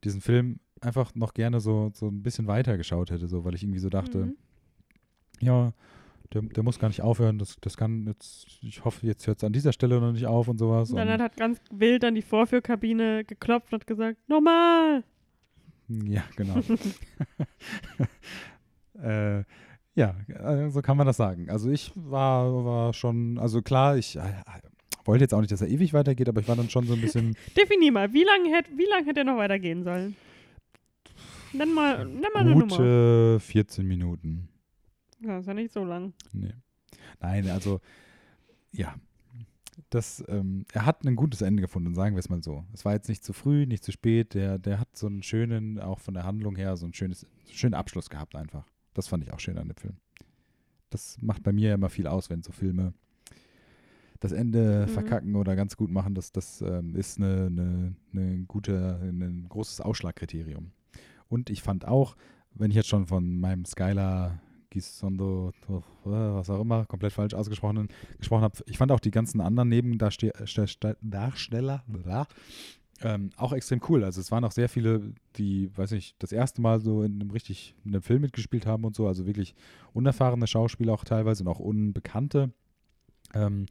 diesen 0.04 0.20
Film 0.20 0.60
einfach 0.82 1.14
noch 1.14 1.32
gerne 1.32 1.60
so, 1.60 1.90
so 1.94 2.08
ein 2.08 2.22
bisschen 2.22 2.46
weiter 2.46 2.76
geschaut 2.76 3.10
hätte, 3.10 3.26
so, 3.26 3.44
weil 3.44 3.54
ich 3.54 3.62
irgendwie 3.62 3.78
so 3.80 3.88
dachte, 3.88 4.26
Mhm. 4.26 4.36
ja, 5.40 5.72
der, 6.32 6.42
der 6.42 6.62
muss 6.62 6.78
gar 6.78 6.88
nicht 6.88 7.02
aufhören, 7.02 7.38
das, 7.38 7.56
das 7.60 7.76
kann 7.76 8.06
jetzt, 8.06 8.46
ich 8.62 8.84
hoffe, 8.84 9.06
jetzt 9.06 9.26
hört 9.26 9.38
es 9.38 9.44
an 9.44 9.52
dieser 9.52 9.72
Stelle 9.72 10.00
noch 10.00 10.12
nicht 10.12 10.26
auf 10.26 10.48
und 10.48 10.58
sowas. 10.58 10.90
Und 10.90 10.96
dann 10.96 11.08
und, 11.08 11.20
hat 11.22 11.36
ganz 11.36 11.60
wild 11.70 12.04
an 12.04 12.14
die 12.14 12.22
Vorführkabine 12.22 13.24
geklopft 13.24 13.72
und 13.72 13.86
gesagt, 13.86 14.18
nochmal! 14.28 15.04
ja, 15.88 16.24
genau. 16.36 16.56
äh, 19.02 19.44
ja, 19.94 20.16
äh, 20.28 20.70
so 20.70 20.82
kann 20.82 20.96
man 20.96 21.06
das 21.06 21.16
sagen. 21.16 21.48
Also 21.50 21.70
ich 21.70 21.92
war, 21.94 22.64
war 22.64 22.92
schon, 22.92 23.38
also 23.38 23.62
klar, 23.62 23.96
ich 23.96 24.16
äh, 24.16 24.22
wollte 25.04 25.24
jetzt 25.24 25.34
auch 25.34 25.40
nicht, 25.40 25.52
dass 25.52 25.60
er 25.60 25.68
ewig 25.68 25.92
weitergeht, 25.92 26.28
aber 26.28 26.40
ich 26.40 26.48
war 26.48 26.56
dann 26.56 26.70
schon 26.70 26.86
so 26.86 26.94
ein 26.94 27.00
bisschen, 27.00 27.36
Definier 27.56 27.92
mal, 27.92 28.12
wie 28.12 28.24
lange 28.24 28.50
hätte 28.50 28.70
lang 28.90 29.04
hätte 29.04 29.20
er 29.20 29.24
noch 29.24 29.36
weitergehen 29.36 29.84
sollen? 29.84 30.16
Nenn 31.52 31.72
mal, 31.72 32.04
nenn 32.04 32.22
mal 32.32 32.40
eine 32.40 32.50
Nummer. 32.50 32.66
gute 32.66 33.38
14 33.40 33.86
Minuten. 33.86 34.48
Ja, 35.24 35.38
ist 35.38 35.46
ja 35.46 35.54
nicht 35.54 35.72
so 35.72 35.84
lang. 35.84 36.12
Nee. 36.32 36.52
Nein, 37.20 37.48
also 37.48 37.80
ja. 38.72 38.94
das, 39.90 40.22
ähm, 40.28 40.64
er 40.72 40.86
hat 40.86 41.04
ein 41.04 41.16
gutes 41.16 41.40
Ende 41.42 41.60
gefunden, 41.62 41.94
sagen 41.94 42.14
wir 42.14 42.20
es 42.20 42.28
mal 42.28 42.42
so. 42.42 42.64
Es 42.72 42.84
war 42.84 42.92
jetzt 42.92 43.08
nicht 43.08 43.24
zu 43.24 43.32
früh, 43.32 43.66
nicht 43.66 43.84
zu 43.84 43.92
spät. 43.92 44.34
Der, 44.34 44.58
der 44.58 44.78
hat 44.80 44.96
so 44.96 45.06
einen 45.06 45.22
schönen, 45.22 45.80
auch 45.80 45.98
von 46.00 46.14
der 46.14 46.24
Handlung 46.24 46.56
her, 46.56 46.76
so 46.76 46.86
einen 46.86 46.94
schönes, 46.94 47.26
schönen 47.50 47.74
Abschluss 47.74 48.10
gehabt 48.10 48.36
einfach. 48.36 48.66
Das 48.94 49.08
fand 49.08 49.24
ich 49.24 49.32
auch 49.32 49.40
schön 49.40 49.58
an 49.58 49.68
dem 49.68 49.76
Film. 49.76 49.96
Das 50.90 51.18
macht 51.20 51.42
bei 51.42 51.52
mir 51.52 51.74
immer 51.74 51.88
viel 51.90 52.06
aus, 52.06 52.30
wenn 52.30 52.42
so 52.42 52.52
Filme 52.52 52.94
das 54.20 54.32
Ende 54.32 54.86
Mhm. 54.86 54.92
verkacken 54.92 55.36
oder 55.36 55.56
ganz 55.56 55.76
gut 55.76 55.90
machen. 55.90 56.14
Das, 56.14 56.32
das 56.32 56.62
ähm, 56.62 56.94
ist 56.94 57.18
eine, 57.18 57.46
eine, 57.46 57.96
eine 58.12 58.44
gute, 58.46 59.00
ein 59.02 59.46
großes 59.48 59.80
Ausschlagkriterium. 59.80 60.70
Und 61.28 61.50
ich 61.50 61.62
fand 61.62 61.84
auch, 61.86 62.16
wenn 62.54 62.70
ich 62.70 62.76
jetzt 62.76 62.88
schon 62.88 63.06
von 63.06 63.40
meinem 63.40 63.64
Skylar 63.64 64.40
Gisondo, 64.74 65.52
was 66.04 66.50
auch 66.50 66.60
immer, 66.60 66.84
komplett 66.86 67.12
falsch 67.12 67.34
ausgesprochen 67.34 67.88
gesprochen 68.18 68.42
habe, 68.42 68.58
ich 68.66 68.76
fand 68.76 68.90
auch 68.92 69.00
die 69.00 69.12
ganzen 69.12 69.40
anderen 69.40 69.68
Nebendarsteller 69.68 70.96
ähm, 73.02 73.30
auch 73.36 73.52
extrem 73.52 73.80
cool. 73.88 74.04
Also 74.04 74.20
es 74.20 74.30
waren 74.30 74.44
auch 74.44 74.52
sehr 74.52 74.68
viele, 74.68 75.12
die, 75.36 75.70
weiß 75.76 75.92
ich, 75.92 76.14
das 76.18 76.32
erste 76.32 76.60
Mal 76.60 76.80
so 76.80 77.02
in 77.02 77.20
einem 77.20 77.30
richtig, 77.30 77.74
in 77.84 77.92
einem 77.92 78.02
Film 78.02 78.22
mitgespielt 78.22 78.66
haben 78.66 78.84
und 78.84 78.94
so, 78.94 79.06
also 79.06 79.26
wirklich 79.26 79.54
unerfahrene 79.92 80.46
Schauspieler 80.46 80.92
auch 80.92 81.04
teilweise 81.04 81.42
und 81.42 81.48
auch 81.48 81.58
unbekannte. 81.58 82.52
Ähm, 83.34 83.66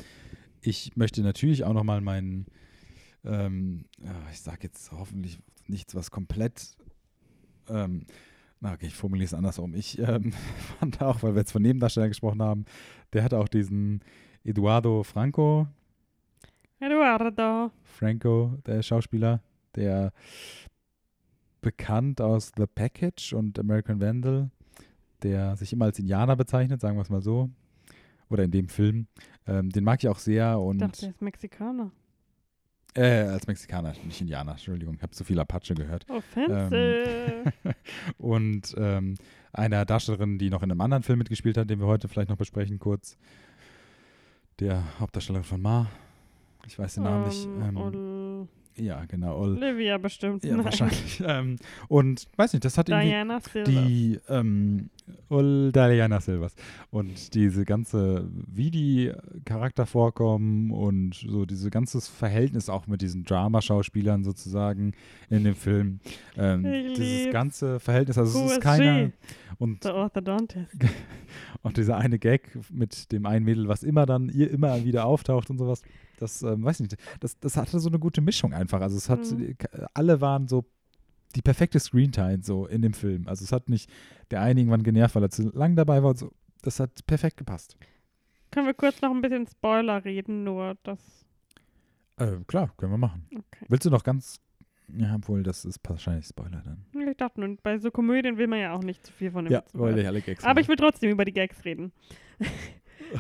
ich 0.61 0.95
möchte 0.95 1.21
natürlich 1.21 1.63
auch 1.63 1.73
nochmal 1.73 2.01
meinen, 2.01 2.45
ähm, 3.25 3.85
ich 4.31 4.41
sage 4.41 4.59
jetzt 4.63 4.91
hoffentlich 4.91 5.39
nichts, 5.67 5.95
was 5.95 6.11
komplett, 6.11 6.75
ähm, 7.69 8.05
na 8.63 8.73
okay, 8.73 8.87
ich 8.87 8.95
formuliere 8.95 9.25
es 9.25 9.33
andersrum. 9.33 9.75
Ich 9.75 9.99
ähm, 9.99 10.31
fand 10.79 11.01
auch, 11.01 11.21
weil 11.21 11.35
wir 11.35 11.41
jetzt 11.41 11.51
von 11.51 11.61
Nebendarstellern 11.61 12.09
gesprochen 12.09 12.41
haben, 12.41 12.65
der 13.11 13.23
hat 13.23 13.33
auch 13.33 13.47
diesen 13.47 14.01
Eduardo 14.43 15.03
Franco, 15.03 15.67
Eduardo. 16.79 17.71
Franco, 17.83 18.57
der 18.65 18.81
Schauspieler, 18.81 19.41
der 19.75 20.11
bekannt 21.61 22.19
aus 22.19 22.51
The 22.57 22.65
Package 22.65 23.33
und 23.33 23.57
American 23.57 24.01
Vandal, 24.01 24.49
der 25.21 25.55
sich 25.55 25.71
immer 25.71 25.85
als 25.85 25.99
Indianer 25.99 26.35
bezeichnet, 26.35 26.81
sagen 26.81 26.97
wir 26.97 27.01
es 27.03 27.09
mal 27.09 27.21
so. 27.21 27.49
Oder 28.29 28.43
in 28.43 28.51
dem 28.51 28.67
Film. 28.67 29.07
Ähm, 29.45 29.69
den 29.69 29.83
mag 29.83 30.03
ich 30.03 30.09
auch 30.09 30.19
sehr 30.19 30.53
Ich 30.53 30.61
und 30.61 30.79
dachte, 30.79 31.05
er 31.05 31.11
ist 31.11 31.21
Mexikaner. 31.21 31.91
Äh, 32.95 33.23
als 33.23 33.47
Mexikaner, 33.47 33.93
nicht 34.03 34.21
Indianer, 34.21 34.51
Entschuldigung, 34.51 34.95
ich 34.95 35.01
habe 35.01 35.11
zu 35.11 35.23
viel 35.23 35.39
Apache 35.39 35.73
gehört. 35.73 36.05
Offensive. 36.09 37.53
und 38.17 38.75
ähm, 38.77 39.15
einer 39.51 39.85
Darstellerin, 39.85 40.37
die 40.37 40.49
noch 40.49 40.63
in 40.63 40.71
einem 40.71 40.81
anderen 40.81 41.03
Film 41.03 41.19
mitgespielt 41.19 41.57
hat, 41.57 41.69
den 41.69 41.79
wir 41.79 41.87
heute 41.87 42.07
vielleicht 42.07 42.29
noch 42.29 42.37
besprechen, 42.37 42.79
kurz. 42.79 43.17
Der 44.59 44.83
Hauptdarsteller 44.99 45.43
von 45.43 45.61
Ma. 45.61 45.87
Ich 46.65 46.77
weiß 46.77 46.95
den 46.95 47.03
Namen 47.03 47.27
nicht. 47.27 47.45
Ähm, 47.45 47.77
Ähm, 47.77 48.32
ja, 48.75 49.05
genau. 49.05 49.39
Ol 49.39 49.57
Olivia 49.57 49.97
bestimmt. 49.97 50.43
ja, 50.43 50.55
Nein. 50.55 50.65
wahrscheinlich. 50.65 51.23
ähm, 51.25 51.57
und 51.87 52.27
weiß 52.35 52.53
nicht, 52.53 52.65
das 52.65 52.77
hat 52.77 52.89
irgendwie 52.89 53.07
Diana 53.09 53.39
Silva. 53.39 53.69
die 53.69 54.19
ähm, 54.29 54.89
Ol 55.29 55.71
Diana 55.71 56.19
Silvers 56.21 56.55
und 56.89 57.33
diese 57.33 57.65
ganze, 57.65 58.29
wie 58.47 58.71
die 58.71 59.11
Charakter 59.45 59.85
vorkommen 59.85 60.71
und 60.71 61.15
so 61.15 61.45
dieses 61.45 61.69
ganzes 61.71 62.07
Verhältnis 62.07 62.69
auch 62.69 62.87
mit 62.87 63.01
diesen 63.01 63.23
Drama-Schauspielern 63.23 64.23
sozusagen 64.23 64.93
in 65.29 65.43
dem 65.43 65.55
Film. 65.55 65.99
Ähm, 66.37 66.65
Ich 66.65 66.93
dieses 66.93 67.31
ganze 67.31 67.79
Verhältnis, 67.79 68.17
also 68.17 68.39
Who 68.39 68.45
es 68.45 68.51
ist 68.51 68.57
is 68.57 68.63
keiner 68.63 69.11
und 69.59 69.85
und 71.61 71.77
dieser 71.77 71.97
eine 71.97 72.19
Gag 72.19 72.57
mit 72.71 73.11
dem 73.11 73.25
einen 73.25 73.45
Mädel, 73.45 73.67
was 73.67 73.83
immer 73.83 74.05
dann 74.05 74.29
ihr 74.29 74.49
immer 74.51 74.83
wieder 74.83 75.05
auftaucht 75.05 75.49
und 75.49 75.57
sowas, 75.57 75.81
das 76.19 76.41
ähm, 76.43 76.63
weiß 76.63 76.79
nicht, 76.81 76.95
das, 77.19 77.39
das 77.39 77.57
hatte 77.57 77.79
so 77.79 77.89
eine 77.89 77.99
gute 77.99 78.21
Mischung 78.21 78.53
einfach. 78.53 78.81
Also 78.81 78.97
es 78.97 79.09
hat, 79.09 79.19
Mhm. 79.31 79.55
alle 79.93 80.21
waren 80.21 80.47
so 80.47 80.65
die 81.35 81.41
perfekte 81.41 81.79
Screentime 81.79 82.43
so 82.43 82.67
in 82.67 82.81
dem 82.81 82.93
Film. 82.93 83.27
Also 83.27 83.43
es 83.43 83.51
hat 83.51 83.67
nicht 83.69 83.89
der 84.31 84.41
eine 84.41 84.59
irgendwann 84.59 84.83
genervt, 84.83 85.15
weil 85.15 85.23
er 85.23 85.29
zu 85.31 85.49
lang 85.55 85.75
dabei 85.75 86.03
war. 86.03 86.11
und 86.11 86.17
So. 86.19 86.31
Das 86.61 86.79
hat 86.79 87.05
perfekt 87.07 87.37
gepasst. 87.37 87.75
Können 88.51 88.67
wir 88.67 88.73
kurz 88.75 89.01
noch 89.01 89.09
ein 89.11 89.21
bisschen 89.21 89.47
Spoiler 89.47 90.05
reden, 90.05 90.43
nur 90.43 90.77
das. 90.83 90.99
Äh, 92.17 92.37
klar, 92.47 92.71
können 92.77 92.91
wir 92.93 92.97
machen. 92.99 93.25
Okay. 93.31 93.65
Willst 93.67 93.85
du 93.85 93.89
noch 93.89 94.03
ganz, 94.03 94.39
ja, 94.95 95.15
obwohl 95.15 95.41
das 95.41 95.65
ist 95.65 95.79
wahrscheinlich 95.89 96.27
Spoiler 96.27 96.61
dann. 96.63 96.85
Ich 97.09 97.17
dachte 97.17 97.41
nur, 97.41 97.57
bei 97.63 97.79
so 97.79 97.89
Komödien 97.89 98.37
will 98.37 98.47
man 98.47 98.59
ja 98.59 98.73
auch 98.73 98.83
nicht 98.83 99.03
zu 99.05 99.11
viel 99.11 99.31
von 99.31 99.45
dem 99.45 99.51
Ja, 99.53 99.63
wollte 99.73 100.01
ich 100.01 100.07
alle 100.07 100.21
Gags 100.21 100.43
Aber 100.43 100.59
ich 100.61 100.67
machen. 100.67 100.77
will 100.79 100.85
trotzdem 100.87 101.09
über 101.09 101.25
die 101.25 101.33
Gags 101.33 101.65
reden. 101.65 101.91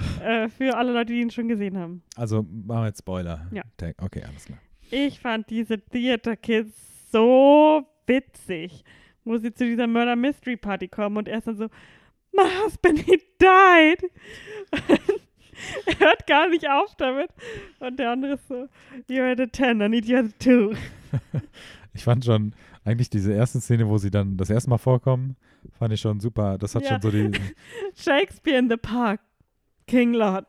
äh, 0.23 0.49
für 0.49 0.75
alle 0.75 0.91
Leute, 0.93 1.13
die 1.13 1.21
ihn 1.21 1.31
schon 1.31 1.47
gesehen 1.47 1.77
haben. 1.77 2.03
Also 2.15 2.43
machen 2.43 2.81
wir 2.83 2.87
jetzt 2.87 2.99
Spoiler. 2.99 3.47
Ja. 3.51 3.63
Okay, 3.97 4.23
alles 4.23 4.45
klar. 4.45 4.59
Ich 4.91 5.19
fand 5.19 5.49
diese 5.49 5.79
Theater 5.79 6.35
Kids 6.35 7.11
so 7.11 7.83
witzig, 8.07 8.83
wo 9.23 9.37
sie 9.37 9.53
zu 9.53 9.65
dieser 9.65 9.87
Murder 9.87 10.15
Mystery 10.15 10.57
Party 10.57 10.87
kommen 10.87 11.17
und 11.17 11.27
er 11.27 11.37
ist 11.39 11.47
dann 11.47 11.57
so, 11.57 11.67
My 12.35 12.43
husband, 12.63 12.99
he 12.99 13.17
died. 13.39 14.11
er 15.85 15.99
hört 15.99 16.25
gar 16.27 16.49
nicht 16.49 16.67
auf 16.67 16.95
damit. 16.95 17.29
Und 17.79 17.97
der 17.99 18.11
andere 18.11 18.33
ist 18.33 18.47
so, 18.47 18.67
You're 19.07 19.31
at 19.31 19.39
a 19.39 19.45
10, 19.51 19.81
I 19.81 19.89
need 19.89 20.05
you 20.05 20.17
at 20.17 20.25
a 20.25 20.39
2. 20.39 20.75
Ich 21.95 22.03
fand 22.05 22.25
schon 22.25 22.55
eigentlich 22.83 23.11
diese 23.11 23.33
erste 23.33 23.61
Szene, 23.61 23.87
wo 23.87 23.99
sie 23.99 24.09
dann 24.09 24.35
das 24.35 24.49
erste 24.49 24.67
Mal 24.67 24.79
vorkommen, 24.79 25.35
fand 25.77 25.93
ich 25.93 26.01
schon 26.01 26.19
super. 26.19 26.57
Das 26.57 26.73
hat 26.73 26.81
Ja. 26.81 26.89
schon 26.89 27.01
so 27.01 27.11
die, 27.11 27.29
Shakespeare 27.95 28.57
in 28.57 28.67
the 28.67 28.77
Park, 28.77 29.21
King 29.87 30.13
Lot. 30.13 30.45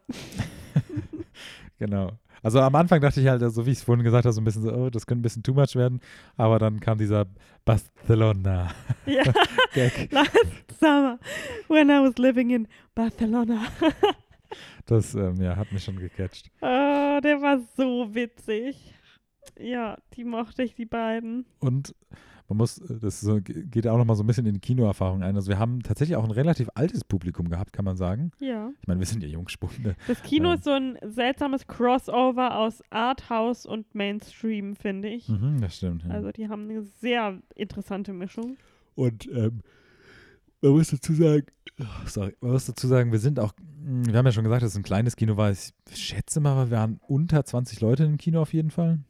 genau. 1.78 2.12
Also 2.42 2.60
am 2.60 2.74
Anfang 2.74 3.00
dachte 3.00 3.20
ich 3.22 3.26
halt, 3.26 3.42
also 3.42 3.64
wie 3.64 3.70
ich 3.70 3.78
es 3.78 3.84
vorhin 3.84 4.04
gesagt 4.04 4.26
habe, 4.26 4.32
so 4.34 4.40
ein 4.40 4.44
bisschen 4.44 4.62
so, 4.62 4.72
oh, 4.72 4.90
das 4.90 5.06
könnte 5.06 5.20
ein 5.20 5.22
bisschen 5.22 5.42
too 5.42 5.54
much 5.54 5.74
werden. 5.76 6.00
Aber 6.36 6.58
dann 6.58 6.78
kam 6.78 6.98
dieser 6.98 7.26
Barcelona-Gag. 7.64 8.74
Ja, 9.74 9.92
last 10.10 10.78
summer, 10.78 11.18
when 11.68 11.88
I 11.88 12.02
was 12.02 12.18
living 12.18 12.50
in 12.50 12.68
Barcelona. 12.94 13.62
Das 14.86 15.14
ähm, 15.14 15.40
ja, 15.40 15.56
hat 15.56 15.72
mich 15.72 15.84
schon 15.84 15.96
gecatcht. 15.98 16.50
Oh, 16.60 17.20
der 17.22 17.40
war 17.40 17.60
so 17.76 18.14
witzig. 18.14 18.94
Ja, 19.58 19.96
die 20.14 20.24
mochte 20.24 20.62
ich, 20.62 20.74
die 20.74 20.84
beiden. 20.84 21.46
Und 21.60 21.94
man 22.48 22.58
muss, 22.58 22.78
äh, 22.78 22.98
das 23.00 23.20
so, 23.20 23.40
geht 23.40 23.86
auch 23.86 23.96
nochmal 23.98 24.16
so 24.16 24.22
ein 24.22 24.26
bisschen 24.26 24.46
in 24.46 24.54
die 24.54 24.60
Kinoerfahrung 24.60 25.22
ein. 25.22 25.36
Also 25.36 25.48
wir 25.48 25.58
haben 25.58 25.82
tatsächlich 25.82 26.16
auch 26.16 26.24
ein 26.24 26.30
relativ 26.30 26.68
altes 26.74 27.04
Publikum 27.04 27.48
gehabt, 27.48 27.72
kann 27.72 27.84
man 27.84 27.96
sagen. 27.96 28.30
Ja. 28.38 28.70
Ich 28.80 28.86
meine, 28.88 29.00
wir 29.00 29.06
sind 29.06 29.22
ja 29.22 29.28
Jungspunde. 29.28 29.96
Das 30.06 30.22
Kino 30.22 30.48
Ähm. 30.50 30.54
ist 30.54 30.64
so 30.64 30.70
ein 30.72 30.98
seltsames 31.02 31.66
Crossover 31.66 32.58
aus 32.58 32.82
Arthouse 32.90 33.66
und 33.66 33.94
Mainstream, 33.94 34.76
finde 34.76 35.08
ich. 35.08 35.28
Mhm, 35.28 35.60
das 35.60 35.76
stimmt. 35.76 36.04
Ja. 36.04 36.10
Also 36.10 36.30
die 36.32 36.48
haben 36.48 36.68
eine 36.68 36.82
sehr 36.82 37.38
interessante 37.54 38.12
Mischung. 38.12 38.56
Und 38.94 39.26
ähm, 39.28 39.60
man 40.60 40.72
muss 40.72 40.88
dazu 40.88 41.12
sagen, 41.14 41.46
oh, 41.80 41.84
sorry, 42.06 42.34
man 42.40 42.52
muss 42.52 42.66
dazu 42.66 42.86
sagen, 42.86 43.12
wir 43.12 43.18
sind 43.18 43.38
auch, 43.40 43.52
wir 43.82 44.16
haben 44.16 44.26
ja 44.26 44.32
schon 44.32 44.44
gesagt, 44.44 44.62
dass 44.62 44.70
es 44.72 44.76
ein 44.76 44.82
kleines 44.82 45.16
Kino 45.16 45.36
war. 45.36 45.50
Ich 45.50 45.72
schätze 45.94 46.40
mal, 46.40 46.70
wir 46.70 46.76
waren 46.76 47.00
unter 47.06 47.44
20 47.44 47.80
Leute 47.80 48.04
im 48.04 48.16
Kino 48.18 48.40
auf 48.40 48.52
jeden 48.52 48.70
Fall. 48.70 49.00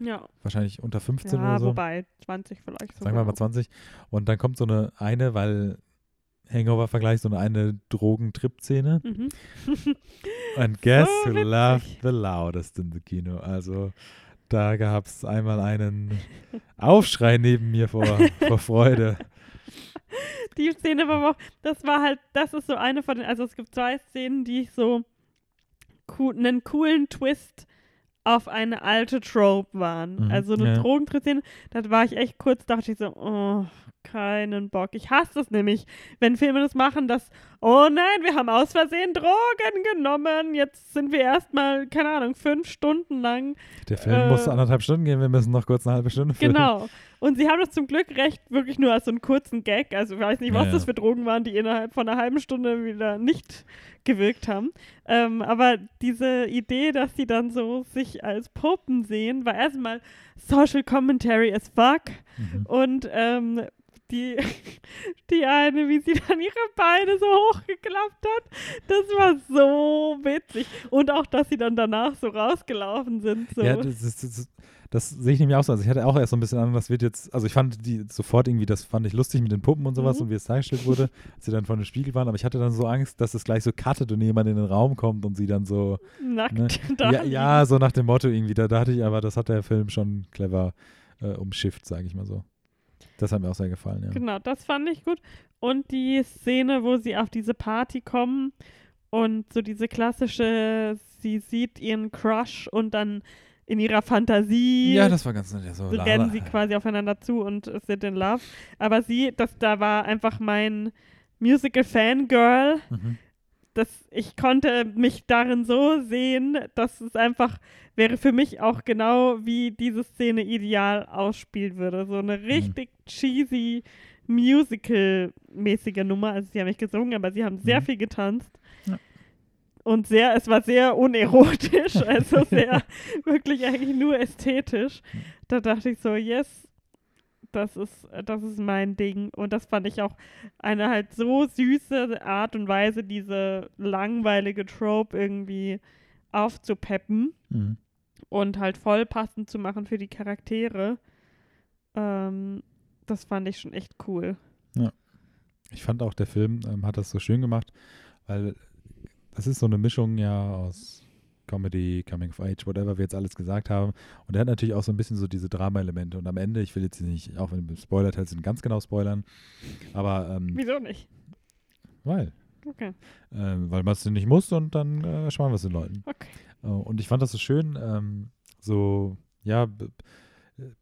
Ja, 0.00 0.26
Wahrscheinlich 0.42 0.82
unter 0.82 0.98
15 1.00 1.38
ja 1.38 1.50
oder 1.50 1.58
so. 1.60 1.66
wobei 1.66 2.06
20 2.24 2.60
vielleicht. 2.62 2.98
Sagen 2.98 3.14
wir 3.14 3.24
mal 3.24 3.34
20. 3.34 3.68
Und 4.08 4.28
dann 4.28 4.38
kommt 4.38 4.56
so 4.56 4.64
eine, 4.64 4.92
eine 4.96 5.34
weil 5.34 5.78
Hangover-Vergleich, 6.50 7.20
so 7.20 7.28
eine, 7.28 7.38
eine 7.38 7.78
Drogentrip-Szene. 7.90 9.02
Mhm. 9.04 9.28
And 10.56 10.80
guess 10.82 11.08
So 11.24 11.30
who 11.30 11.42
laughed 11.42 11.98
the 12.02 12.08
loudest 12.08 12.78
in 12.78 12.90
the 12.92 13.00
Kino? 13.00 13.38
Also 13.38 13.92
da 14.48 14.76
gab 14.76 15.06
es 15.06 15.24
einmal 15.24 15.60
einen 15.60 16.18
Aufschrei 16.76 17.38
neben 17.38 17.70
mir 17.70 17.88
vor, 17.88 18.18
vor 18.48 18.58
Freude. 18.58 19.16
Die 20.56 20.72
Szene 20.72 21.06
war 21.06 21.30
auch, 21.30 21.36
das 21.62 21.84
war 21.84 22.02
halt, 22.02 22.18
das 22.32 22.52
ist 22.52 22.66
so 22.66 22.74
eine 22.74 23.02
von 23.02 23.18
den, 23.18 23.26
also 23.26 23.44
es 23.44 23.54
gibt 23.54 23.72
zwei 23.74 23.96
Szenen, 23.98 24.44
die 24.44 24.62
ich 24.62 24.72
so 24.72 25.04
cool, 26.18 26.36
einen 26.36 26.64
coolen 26.64 27.08
Twist 27.08 27.68
auf 28.24 28.48
eine 28.48 28.82
alte 28.82 29.20
Trope 29.20 29.68
waren. 29.78 30.16
Mhm, 30.26 30.30
Also 30.30 30.54
eine 30.54 30.74
ja. 30.74 30.74
Drogentritt-Szene, 30.74 31.42
da 31.70 31.88
war 31.90 32.04
ich 32.04 32.16
echt 32.16 32.38
kurz, 32.38 32.66
dachte 32.66 32.92
ich 32.92 32.98
so, 32.98 33.14
oh, 33.16 33.66
keinen 34.02 34.70
Bock. 34.70 34.90
Ich 34.92 35.10
hasse 35.10 35.32
das 35.34 35.50
nämlich, 35.50 35.86
wenn 36.20 36.36
Filme 36.36 36.60
das 36.60 36.74
machen, 36.74 37.08
dass, 37.08 37.28
oh 37.60 37.88
nein, 37.90 38.22
wir 38.22 38.34
haben 38.34 38.48
aus 38.48 38.72
Versehen 38.72 39.12
Drogen 39.14 39.82
genommen, 39.94 40.54
jetzt 40.54 40.92
sind 40.92 41.12
wir 41.12 41.20
erstmal, 41.20 41.86
keine 41.86 42.10
Ahnung, 42.10 42.34
fünf 42.34 42.68
Stunden 42.68 43.20
lang 43.20 43.56
Der 43.88 43.98
Film 43.98 44.16
Äh, 44.16 44.28
musste 44.30 44.50
anderthalb 44.50 44.82
Stunden 44.82 45.04
gehen, 45.04 45.20
wir 45.20 45.28
müssen 45.28 45.52
noch 45.52 45.66
kurz 45.66 45.86
eine 45.86 45.96
halbe 45.96 46.10
Stunde 46.10 46.34
filmen. 46.34 46.54
Genau. 46.54 46.88
Und 47.20 47.36
sie 47.36 47.48
haben 47.48 47.60
das 47.60 47.70
zum 47.70 47.86
Glück 47.86 48.16
recht 48.16 48.40
wirklich 48.50 48.78
nur 48.78 48.92
als 48.92 49.04
so 49.04 49.10
einen 49.10 49.20
kurzen 49.20 49.62
Gag. 49.62 49.94
Also 49.94 50.14
ich 50.14 50.20
weiß 50.20 50.40
nicht, 50.40 50.54
was 50.54 50.66
Ja, 50.66 50.72
das 50.72 50.84
für 50.86 50.94
Drogen 50.94 51.26
waren, 51.26 51.44
die 51.44 51.56
innerhalb 51.56 51.92
von 51.94 52.08
einer 52.08 52.20
halben 52.20 52.40
Stunde 52.40 52.84
wieder 52.84 53.18
nicht 53.18 53.64
gewirkt 54.04 54.48
haben. 54.48 54.72
Ähm, 55.06 55.42
aber 55.42 55.76
diese 56.00 56.46
Idee, 56.46 56.92
dass 56.92 57.14
sie 57.14 57.26
dann 57.26 57.50
so 57.50 57.84
sich 57.92 58.24
als 58.24 58.48
Puppen 58.48 59.04
sehen, 59.04 59.44
war 59.44 59.54
erstmal 59.54 60.00
Social 60.36 60.82
Commentary 60.82 61.52
as 61.52 61.68
fuck. 61.68 62.02
Mhm. 62.38 62.66
Und 62.66 63.10
ähm, 63.12 63.62
die, 64.10 64.36
die 65.30 65.44
eine, 65.44 65.88
wie 65.88 66.00
sie 66.00 66.20
dann 66.26 66.40
ihre 66.40 66.54
Beine 66.74 67.18
so 67.18 67.26
hochgeklappt 67.26 68.26
hat, 68.26 68.44
das 68.88 69.06
war 69.16 69.36
so 69.48 70.18
witzig. 70.22 70.66
Und 70.90 71.10
auch, 71.10 71.26
dass 71.26 71.48
sie 71.48 71.56
dann 71.56 71.76
danach 71.76 72.14
so 72.14 72.28
rausgelaufen 72.28 73.20
sind. 73.20 73.54
So. 73.54 73.62
Ja, 73.62 73.76
das, 73.76 74.02
ist, 74.02 74.22
das, 74.22 74.38
ist, 74.38 74.50
das 74.90 75.08
sehe 75.10 75.34
ich 75.34 75.40
nämlich 75.40 75.56
auch 75.56 75.62
so. 75.62 75.72
Also 75.72 75.84
ich 75.84 75.88
hatte 75.88 76.04
auch 76.04 76.16
erst 76.16 76.30
so 76.30 76.36
ein 76.36 76.40
bisschen 76.40 76.58
an, 76.58 76.72
das 76.72 76.90
wird 76.90 77.02
jetzt, 77.02 77.32
also 77.32 77.46
ich 77.46 77.52
fand 77.52 77.86
die 77.86 78.04
sofort 78.10 78.48
irgendwie, 78.48 78.66
das 78.66 78.84
fand 78.84 79.06
ich 79.06 79.12
lustig 79.12 79.40
mit 79.40 79.52
den 79.52 79.60
Puppen 79.60 79.86
und 79.86 79.94
sowas 79.94 80.16
Mhm. 80.18 80.24
und 80.24 80.30
wie 80.30 80.34
es 80.34 80.44
dargestellt 80.44 80.84
wurde, 80.84 81.10
als 81.36 81.44
sie 81.44 81.52
dann 81.52 81.64
vor 81.64 81.76
dem 81.76 81.84
Spiegel 81.84 82.12
waren, 82.14 82.26
aber 82.26 82.34
ich 82.36 82.44
hatte 82.44 82.58
dann 82.58 82.72
so 82.72 82.86
Angst, 82.86 83.20
dass 83.20 83.34
es 83.34 83.44
gleich 83.44 83.62
so 83.62 83.70
cuttet 83.72 84.10
und 84.10 84.20
jemand 84.20 84.48
in 84.48 84.56
den 84.56 84.64
Raum 84.64 84.96
kommt 84.96 85.24
und 85.24 85.36
sie 85.36 85.46
dann 85.46 85.64
so, 85.64 85.98
Nackt 86.22 86.58
ne? 86.58 86.66
da 86.98 87.12
ja, 87.12 87.22
ja, 87.22 87.66
so 87.66 87.78
nach 87.78 87.92
dem 87.92 88.06
Motto 88.06 88.28
irgendwie, 88.28 88.54
da 88.54 88.66
dachte 88.66 88.90
ich 88.92 89.04
aber, 89.04 89.20
das 89.20 89.36
hat 89.36 89.48
der 89.48 89.62
Film 89.62 89.88
schon 89.90 90.26
clever 90.32 90.74
äh, 91.20 91.34
umschifft, 91.34 91.86
sage 91.86 92.06
ich 92.06 92.14
mal 92.14 92.26
so. 92.26 92.42
Das 93.18 93.30
hat 93.32 93.42
mir 93.42 93.50
auch 93.50 93.54
sehr 93.54 93.68
gefallen, 93.68 94.02
ja. 94.02 94.10
Genau, 94.10 94.38
das 94.40 94.64
fand 94.64 94.88
ich 94.88 95.04
gut. 95.04 95.20
Und 95.60 95.90
die 95.90 96.22
Szene, 96.24 96.82
wo 96.82 96.96
sie 96.96 97.16
auf 97.16 97.30
diese 97.30 97.54
Party 97.54 98.00
kommen 98.00 98.52
und 99.10 99.52
so 99.52 99.60
diese 99.62 99.88
klassische, 99.88 100.96
sie 101.20 101.38
sieht 101.38 101.78
ihren 101.78 102.10
Crush 102.10 102.66
und 102.68 102.92
dann 102.94 103.22
in 103.70 103.78
ihrer 103.78 104.02
Fantasie 104.02 104.94
Ja, 104.94 105.08
das 105.08 105.24
war 105.24 105.32
ganz 105.32 105.54
nett. 105.54 105.74
So 105.76 105.88
rennen 105.88 106.30
sie 106.32 106.40
quasi 106.40 106.74
aufeinander 106.74 107.20
zu 107.20 107.40
und 107.42 107.70
sind 107.86 108.02
in 108.04 108.14
Love. 108.16 108.42
Aber 108.78 109.02
sie, 109.02 109.32
das 109.36 109.56
da 109.58 109.78
war 109.78 110.04
einfach 110.04 110.40
mein 110.40 110.90
Musical-Fangirl. 111.38 112.80
Mhm. 112.90 113.18
Das, 113.74 113.88
ich 114.10 114.36
konnte 114.36 114.84
mich 114.96 115.24
darin 115.26 115.64
so 115.64 116.02
sehen, 116.02 116.58
dass 116.74 117.00
es 117.00 117.14
einfach 117.14 117.58
wäre 117.94 118.16
für 118.16 118.32
mich 118.32 118.60
auch 118.60 118.82
genau 118.84 119.38
wie 119.46 119.70
diese 119.70 120.02
Szene 120.02 120.42
ideal 120.42 121.06
ausspielen 121.06 121.76
würde. 121.76 122.04
So 122.06 122.16
eine 122.16 122.42
richtig 122.42 122.90
cheesy 123.06 123.84
Musical-mäßige 124.26 126.04
Nummer. 126.04 126.32
Also 126.32 126.48
sie 126.52 126.60
haben 126.60 126.66
nicht 126.66 126.80
gesungen, 126.80 127.14
aber 127.14 127.32
sie 127.32 127.44
haben 127.44 127.58
sehr 127.58 127.80
Mhm. 127.80 127.84
viel 127.84 127.96
getanzt. 127.96 128.50
Ja. 129.84 129.92
Und 129.92 130.06
sehr, 130.06 130.34
es 130.36 130.46
war 130.48 130.62
sehr 130.62 130.96
unerotisch, 130.96 131.96
also 132.06 132.44
sehr 132.44 132.82
wirklich 133.24 133.64
eigentlich 133.66 133.96
nur 133.96 134.18
ästhetisch. 134.18 135.02
Da 135.48 135.60
dachte 135.60 135.90
ich 135.90 135.98
so, 136.00 136.14
yes, 136.14 136.68
das 137.52 137.76
ist, 137.76 138.06
das 138.24 138.42
ist 138.42 138.58
mein 138.60 138.96
Ding. 138.96 139.30
Und 139.34 139.52
das 139.52 139.66
fand 139.66 139.86
ich 139.86 140.00
auch 140.02 140.16
eine 140.58 140.88
halt 140.88 141.12
so 141.12 141.46
süße 141.46 142.22
Art 142.24 142.54
und 142.54 142.68
Weise, 142.68 143.02
diese 143.02 143.70
langweilige 143.76 144.66
Trope 144.66 145.18
irgendwie 145.18 145.80
aufzupeppen 146.32 147.32
Mhm. 147.48 147.76
und 148.28 148.58
halt 148.60 148.78
voll 148.78 149.04
passend 149.06 149.50
zu 149.50 149.58
machen 149.58 149.86
für 149.86 149.98
die 149.98 150.06
Charaktere. 150.06 150.98
Ähm, 151.96 152.62
das 153.06 153.24
fand 153.24 153.48
ich 153.48 153.58
schon 153.58 153.72
echt 153.72 153.96
cool. 154.06 154.36
Ich 155.72 155.84
fand 155.84 156.02
auch, 156.02 156.14
der 156.14 156.26
Film 156.26 156.60
ähm, 156.68 156.84
hat 156.84 156.96
das 156.96 157.10
so 157.10 157.18
schön 157.20 157.40
gemacht, 157.40 157.72
weil 158.26 158.54
das 159.34 159.46
ist 159.46 159.58
so 159.58 159.66
eine 159.66 159.78
Mischung 159.78 160.18
ja 160.18 160.54
aus 160.54 161.02
Comedy, 161.46 162.04
Coming 162.08 162.30
of 162.30 162.40
Age, 162.40 162.66
whatever 162.66 162.96
wir 162.96 163.04
jetzt 163.04 163.14
alles 163.14 163.34
gesagt 163.34 163.70
haben. 163.70 163.92
Und 164.26 164.34
er 164.36 164.40
hat 164.40 164.46
natürlich 164.46 164.74
auch 164.74 164.84
so 164.84 164.92
ein 164.92 164.96
bisschen 164.96 165.16
so 165.16 165.26
diese 165.26 165.48
Drama-Elemente. 165.48 166.16
Und 166.16 166.26
am 166.28 166.36
Ende, 166.36 166.62
ich 166.62 166.74
will 166.76 166.82
jetzt 166.84 167.00
nicht, 167.00 167.36
auch 167.38 167.50
wenn 167.50 167.68
wir 167.68 167.76
Spoiler-Teil 167.76 168.28
sind, 168.28 168.42
ganz 168.42 168.62
genau 168.62 168.80
spoilern, 168.80 169.24
aber 169.92 170.36
ähm, 170.36 170.52
Wieso 170.54 170.78
nicht? 170.78 171.08
weil. 172.04 172.32
Okay. 172.66 172.92
Ähm, 173.32 173.70
weil 173.70 173.82
man 173.82 173.92
es 173.92 174.04
nicht 174.04 174.26
muss 174.26 174.52
und 174.52 174.74
dann 174.74 175.02
äh, 175.02 175.30
sparen 175.30 175.50
wir 175.50 175.56
es 175.56 175.62
den 175.62 175.72
Leuten. 175.72 176.02
Okay. 176.04 176.28
Äh, 176.62 176.66
und 176.66 177.00
ich 177.00 177.08
fand 177.08 177.22
das 177.22 177.32
so 177.32 177.38
schön, 177.38 177.78
ähm, 177.82 178.30
so, 178.60 179.16
ja, 179.42 179.66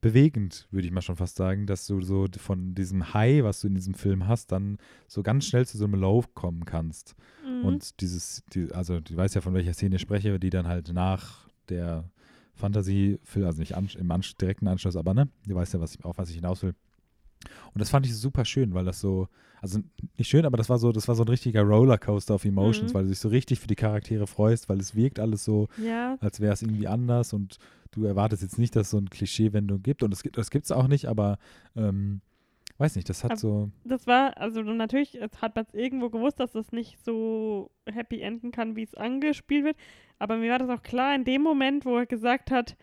bewegend, 0.01 0.67
würde 0.71 0.87
ich 0.87 0.93
mal 0.93 1.03
schon 1.03 1.17
fast 1.17 1.37
sagen, 1.37 1.67
dass 1.67 1.87
du 1.87 2.01
so 2.01 2.27
von 2.39 2.75
diesem 2.75 3.15
High, 3.15 3.45
was 3.45 3.61
du 3.61 3.69
in 3.69 3.75
diesem 3.75 3.95
Film 3.95 4.27
hast, 4.27 4.53
dann 4.53 4.79
so 5.07 5.23
ganz 5.23 5.47
schnell 5.47 5.67
zu 5.67 5.79
so 5.79 5.85
einem 5.85 5.95
Low 5.95 6.25
kommen 6.35 6.65
kannst. 6.65 7.15
Mhm. 7.45 7.65
Und 7.65 8.01
dieses, 8.01 8.43
die, 8.53 8.73
also 8.73 9.01
du 9.01 9.17
weißt 9.17 9.35
ja, 9.35 9.41
von 9.41 9.55
welcher 9.55 9.75
Szene 9.75 9.97
ich 9.97 10.03
spreche, 10.03 10.39
die 10.39 10.51
dann 10.51 10.67
halt 10.67 10.93
nach 10.93 11.49
der 11.69 12.11
Fantasie-Film, 12.55 13.47
also 13.47 13.61
nicht 13.61 13.77
an, 13.77 13.89
im 13.99 14.11
Ansch 14.11 14.35
direkten 14.37 14.69
Anschluss, 14.69 14.97
aber 14.97 15.15
ne, 15.15 15.29
du 15.47 15.55
weißt 15.55 15.75
ja, 15.75 15.81
was 15.81 15.95
ich, 15.95 16.05
auf 16.05 16.19
was 16.19 16.31
ich 16.31 16.37
hinaus 16.37 16.63
will. 16.63 16.75
Und 17.73 17.81
das 17.81 17.91
fand 17.91 18.07
ich 18.07 18.17
super 18.17 18.45
schön, 18.45 18.75
weil 18.75 18.85
das 18.85 19.01
so, 19.01 19.29
also 19.61 19.81
nicht 20.17 20.29
schön, 20.29 20.45
aber 20.47 20.57
das 20.57 20.69
war 20.69 20.79
so, 20.79 20.93
das 20.93 21.09
war 21.09 21.15
so 21.15 21.23
ein 21.25 21.29
richtiger 21.29 21.63
Rollercoaster 21.63 22.35
of 22.35 22.45
Emotions, 22.45 22.93
Mhm. 22.93 22.95
weil 22.97 23.03
du 23.05 23.09
dich 23.11 23.19
so 23.19 23.29
richtig 23.29 23.61
für 23.61 23.67
die 23.67 23.75
Charaktere 23.75 24.27
freust, 24.27 24.69
weil 24.69 24.79
es 24.79 24.95
wirkt 24.95 25.19
alles 25.21 25.45
so, 25.45 25.69
ja, 25.83 26.17
als 26.21 26.41
wäre 26.41 26.53
es 26.53 26.63
irgendwie 26.63 26.87
anders 26.87 27.33
und 27.33 27.59
du 27.93 28.05
erwartest 28.05 28.43
jetzt 28.43 28.59
nicht, 28.59 28.77
dass 28.77 28.89
es 28.89 28.91
so 28.91 28.99
ein 28.99 29.11
Klischee-Wendung 29.11 29.83
gibt 29.83 30.03
und 30.03 30.13
es 30.13 30.23
gibt 30.23 30.39
es 30.39 30.51
gibt's 30.51 30.71
auch 30.71 30.89
nicht, 30.89 31.07
aber 31.07 31.39
ähm, 31.77 32.21
weiß 32.79 32.95
nicht, 32.97 33.09
das 33.09 33.25
hat 33.25 33.33
Ab- 33.33 33.39
so, 33.39 33.71
das 33.85 34.07
war, 34.07 34.37
also 34.39 34.63
natürlich 34.63 35.17
es 35.21 35.43
hat 35.43 35.57
man 35.57 35.67
irgendwo 35.73 36.11
gewusst, 36.11 36.39
dass 36.39 36.55
es 36.55 36.71
nicht 36.71 37.03
so 37.05 37.71
happy 37.91 38.21
enden 38.21 38.53
kann, 38.53 38.77
wie 38.77 38.85
es 38.85 38.95
angespielt 38.95 39.65
wird. 39.65 39.77
Aber 40.21 40.37
mir 40.37 40.51
war 40.53 40.59
das 40.61 40.69
auch 40.71 40.83
klar 40.83 41.15
in 41.15 41.25
dem 41.25 41.43
Moment, 41.43 41.85
wo 41.85 41.97
er 41.97 42.07
gesagt 42.07 42.51
hat, 42.53 42.77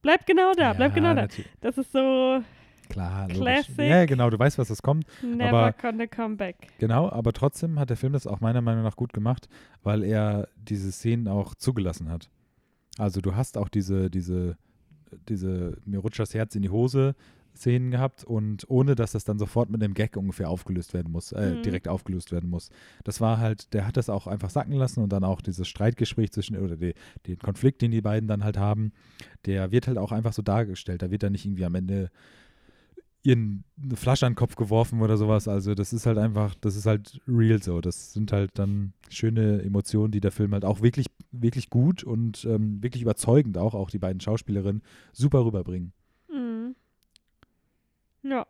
bleib 0.00 0.24
genau 0.26 0.52
da, 0.54 0.72
bleib 0.72 0.96
Ja, 0.96 1.02
genau 1.02 1.14
da. 1.14 1.28
Das 1.60 1.76
ist 1.76 1.92
so 1.92 2.42
Klar, 2.92 3.22
logisch. 3.28 3.38
Classic. 3.38 3.78
Ja, 3.78 4.04
genau, 4.06 4.30
du 4.30 4.38
weißt, 4.38 4.58
was 4.58 4.68
das 4.68 4.82
kommt. 4.82 5.06
never 5.22 5.52
Aber- 5.58 5.72
gonna 5.80 6.06
come 6.06 6.36
back. 6.36 6.56
Genau, 6.78 7.08
aber 7.10 7.32
trotzdem 7.32 7.78
hat 7.78 7.90
der 7.90 7.96
Film 7.96 8.12
das 8.12 8.26
auch 8.26 8.40
meiner 8.40 8.60
Meinung 8.60 8.84
nach 8.84 8.96
gut 8.96 9.12
gemacht, 9.12 9.48
weil 9.82 10.04
er 10.04 10.48
diese 10.56 10.92
Szenen 10.92 11.28
auch 11.28 11.54
zugelassen 11.54 12.08
hat. 12.10 12.28
Also 12.98 13.20
du 13.20 13.34
hast 13.34 13.56
auch 13.58 13.68
diese, 13.68 14.10
diese, 14.10 14.56
diese 15.28 15.78
mir 15.84 15.98
rutscht 16.00 16.20
das 16.20 16.34
Herz 16.34 16.54
in 16.54 16.62
die 16.62 16.70
Hose 16.70 17.14
Szenen 17.54 17.90
gehabt 17.90 18.24
und 18.24 18.64
ohne, 18.70 18.94
dass 18.94 19.12
das 19.12 19.24
dann 19.24 19.38
sofort 19.38 19.68
mit 19.68 19.82
einem 19.84 19.92
Gag 19.92 20.16
ungefähr 20.16 20.48
aufgelöst 20.48 20.94
werden 20.94 21.12
muss, 21.12 21.32
äh, 21.32 21.56
Mhm. 21.56 21.62
direkt 21.62 21.86
aufgelöst 21.86 22.32
werden 22.32 22.48
muss. 22.48 22.70
Das 23.04 23.20
war 23.20 23.36
halt, 23.36 23.74
der 23.74 23.86
hat 23.86 23.98
das 23.98 24.08
auch 24.08 24.26
einfach 24.26 24.48
sacken 24.48 24.72
lassen 24.72 25.02
und 25.02 25.12
dann 25.12 25.22
auch 25.22 25.42
dieses 25.42 25.68
Streitgespräch 25.68 26.32
zwischen, 26.32 26.56
oder 26.56 26.76
die, 26.76 26.94
den 27.26 27.38
Konflikt, 27.38 27.82
den 27.82 27.90
die 27.90 28.00
beiden 28.00 28.26
dann 28.26 28.42
halt 28.42 28.56
haben, 28.56 28.92
der 29.44 29.70
wird 29.70 29.86
halt 29.86 29.98
auch 29.98 30.12
einfach 30.12 30.32
so 30.32 30.40
dargestellt. 30.40 31.02
Da 31.02 31.10
wird 31.10 31.22
dann 31.24 31.32
nicht 31.32 31.44
irgendwie 31.44 31.66
am 31.66 31.74
Ende 31.74 32.10
ihren 33.24 33.64
eine 33.80 33.96
Flasche 33.96 34.26
an 34.26 34.32
den 34.32 34.36
Kopf 34.36 34.56
geworfen 34.56 35.00
oder 35.00 35.16
sowas. 35.16 35.46
Also 35.48 35.74
das 35.74 35.92
ist 35.92 36.06
halt 36.06 36.18
einfach, 36.18 36.54
das 36.56 36.74
ist 36.76 36.86
halt 36.86 37.20
real 37.28 37.62
so. 37.62 37.80
Das 37.80 38.12
sind 38.12 38.32
halt 38.32 38.50
dann 38.54 38.92
schöne 39.08 39.62
Emotionen, 39.62 40.10
die 40.10 40.20
der 40.20 40.32
Film 40.32 40.52
halt 40.52 40.64
auch 40.64 40.82
wirklich, 40.82 41.06
wirklich 41.30 41.70
gut 41.70 42.02
und 42.02 42.44
ähm, 42.44 42.82
wirklich 42.82 43.02
überzeugend 43.02 43.58
auch, 43.58 43.74
auch 43.74 43.90
die 43.90 43.98
beiden 43.98 44.20
Schauspielerinnen, 44.20 44.82
super 45.12 45.44
rüberbringen. 45.44 45.92
Mhm. 46.28 46.74
Ja, 48.24 48.46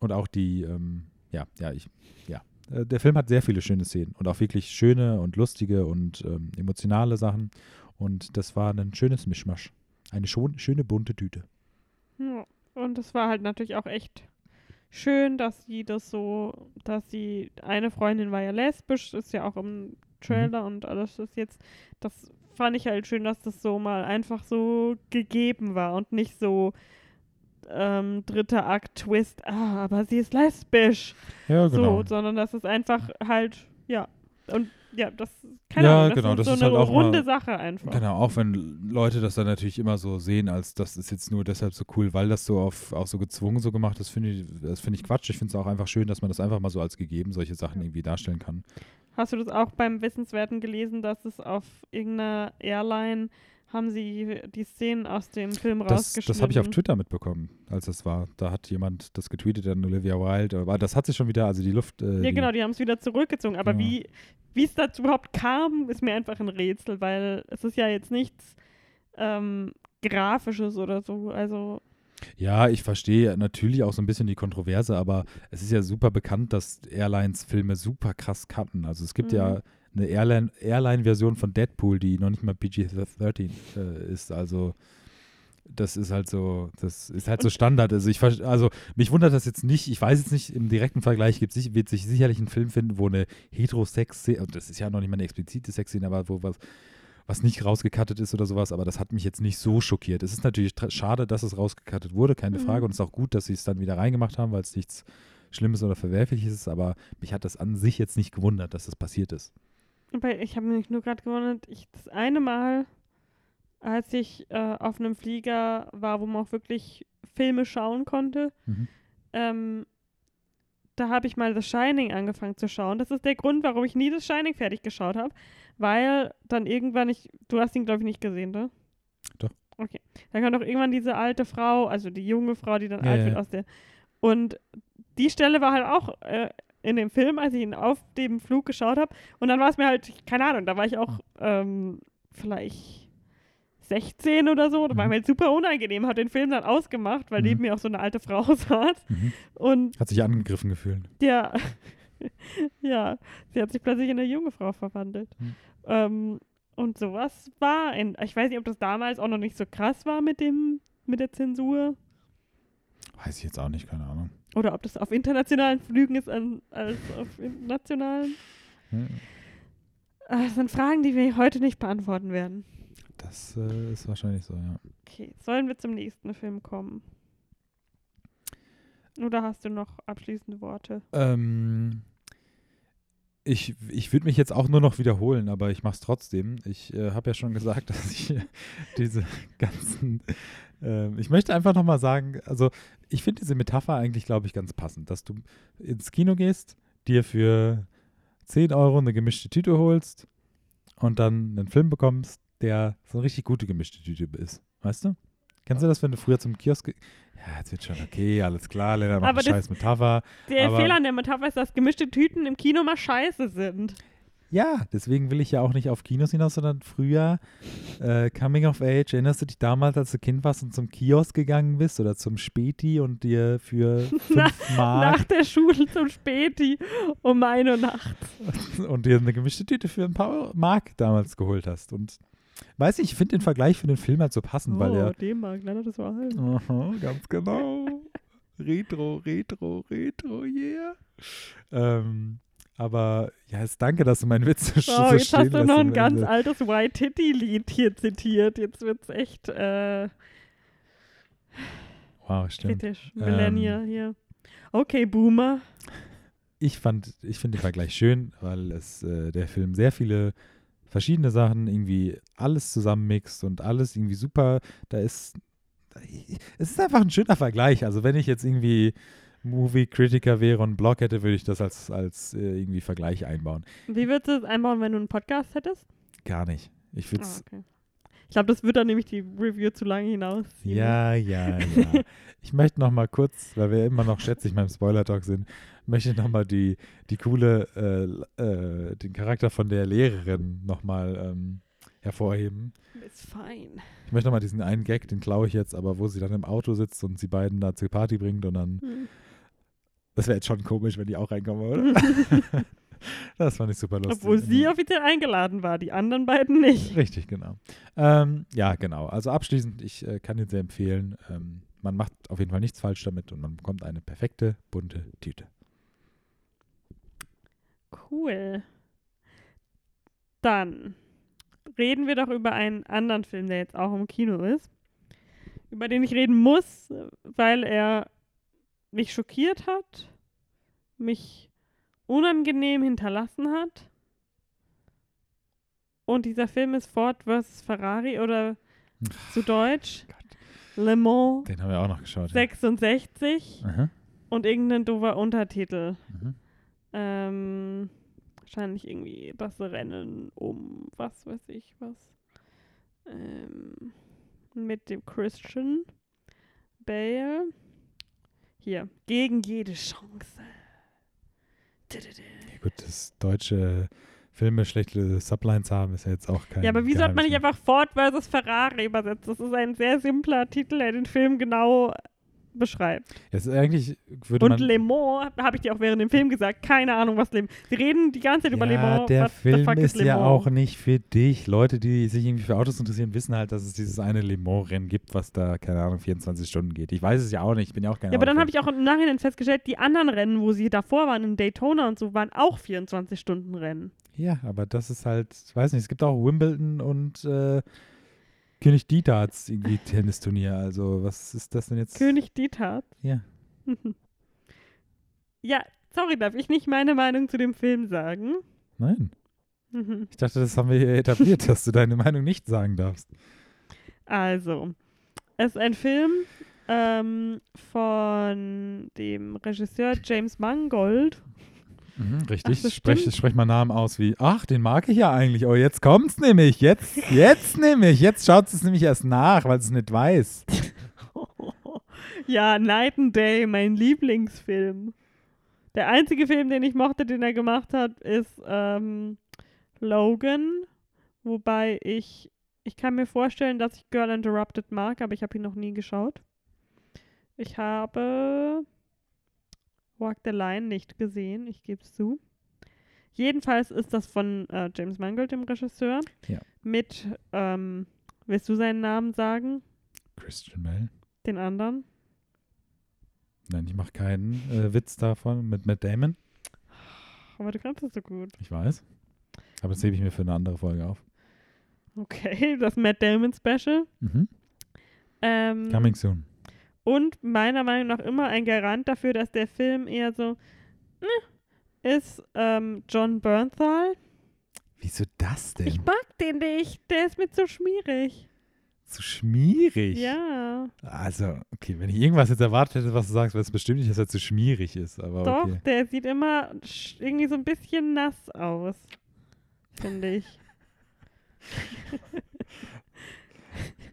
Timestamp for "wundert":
89.10-89.32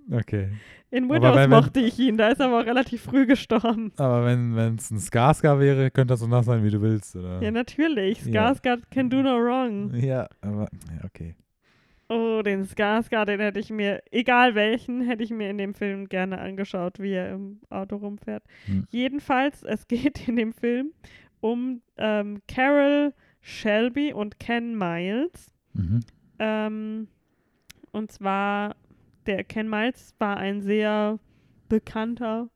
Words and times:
Okay. 0.09 0.49
In 0.89 1.09
Windows 1.09 1.35
wenn- 1.35 1.49
mochte 1.49 1.79
ich 1.81 1.99
ihn, 1.99 2.17
da 2.17 2.29
ist 2.29 2.39
er 2.39 2.45
aber 2.47 2.61
auch 2.61 2.65
relativ 2.65 3.01
früh 3.01 3.25
gestorben. 3.25 3.91
Aber 3.97 4.25
wenn 4.25 4.55
es 4.75 4.89
ein 4.89 4.99
Skarsgård 4.99 5.59
wäre, 5.59 5.91
könnte 5.91 6.13
das 6.13 6.21
so 6.21 6.27
nass 6.27 6.45
sein, 6.45 6.63
wie 6.63 6.69
du 6.69 6.81
willst, 6.81 7.15
oder? 7.15 7.41
Ja, 7.41 7.51
natürlich. 7.51 8.23
Ja. 8.25 8.51
Skarsgård 8.53 8.83
can 8.89 9.09
do 9.09 9.21
no 9.21 9.37
wrong. 9.37 9.93
Ja, 9.95 10.27
aber, 10.41 10.69
ja, 10.89 11.03
okay. 11.05 11.35
Oh, 12.09 12.41
den 12.41 12.63
Skarsgård, 12.65 13.25
den 13.25 13.41
hätte 13.41 13.59
ich 13.59 13.69
mir, 13.69 14.01
egal 14.11 14.55
welchen, 14.55 15.01
hätte 15.01 15.23
ich 15.25 15.29
mir 15.29 15.49
in 15.49 15.57
dem 15.57 15.73
Film 15.73 16.07
gerne 16.07 16.39
angeschaut, 16.39 16.99
wie 16.99 17.11
er 17.11 17.33
im 17.33 17.59
Auto 17.69 17.97
rumfährt. 17.97 18.43
Hm. 18.65 18.87
Jedenfalls, 18.89 19.63
es 19.63 19.87
geht 19.89 20.25
in 20.29 20.37
dem 20.37 20.53
Film 20.53 20.93
um 21.41 21.81
ähm, 21.97 22.41
Carol 22.47 23.13
Shelby 23.41 24.13
und 24.13 24.39
Ken 24.39 24.77
Miles. 24.77 25.53
Mhm. 25.73 25.99
Ähm, 26.39 27.07
und 27.91 28.11
zwar, 28.11 28.75
der 29.27 29.43
Ken 29.43 29.69
Miles 29.69 30.15
war 30.19 30.37
ein 30.37 30.61
sehr 30.61 31.19
bekannter 31.69 32.49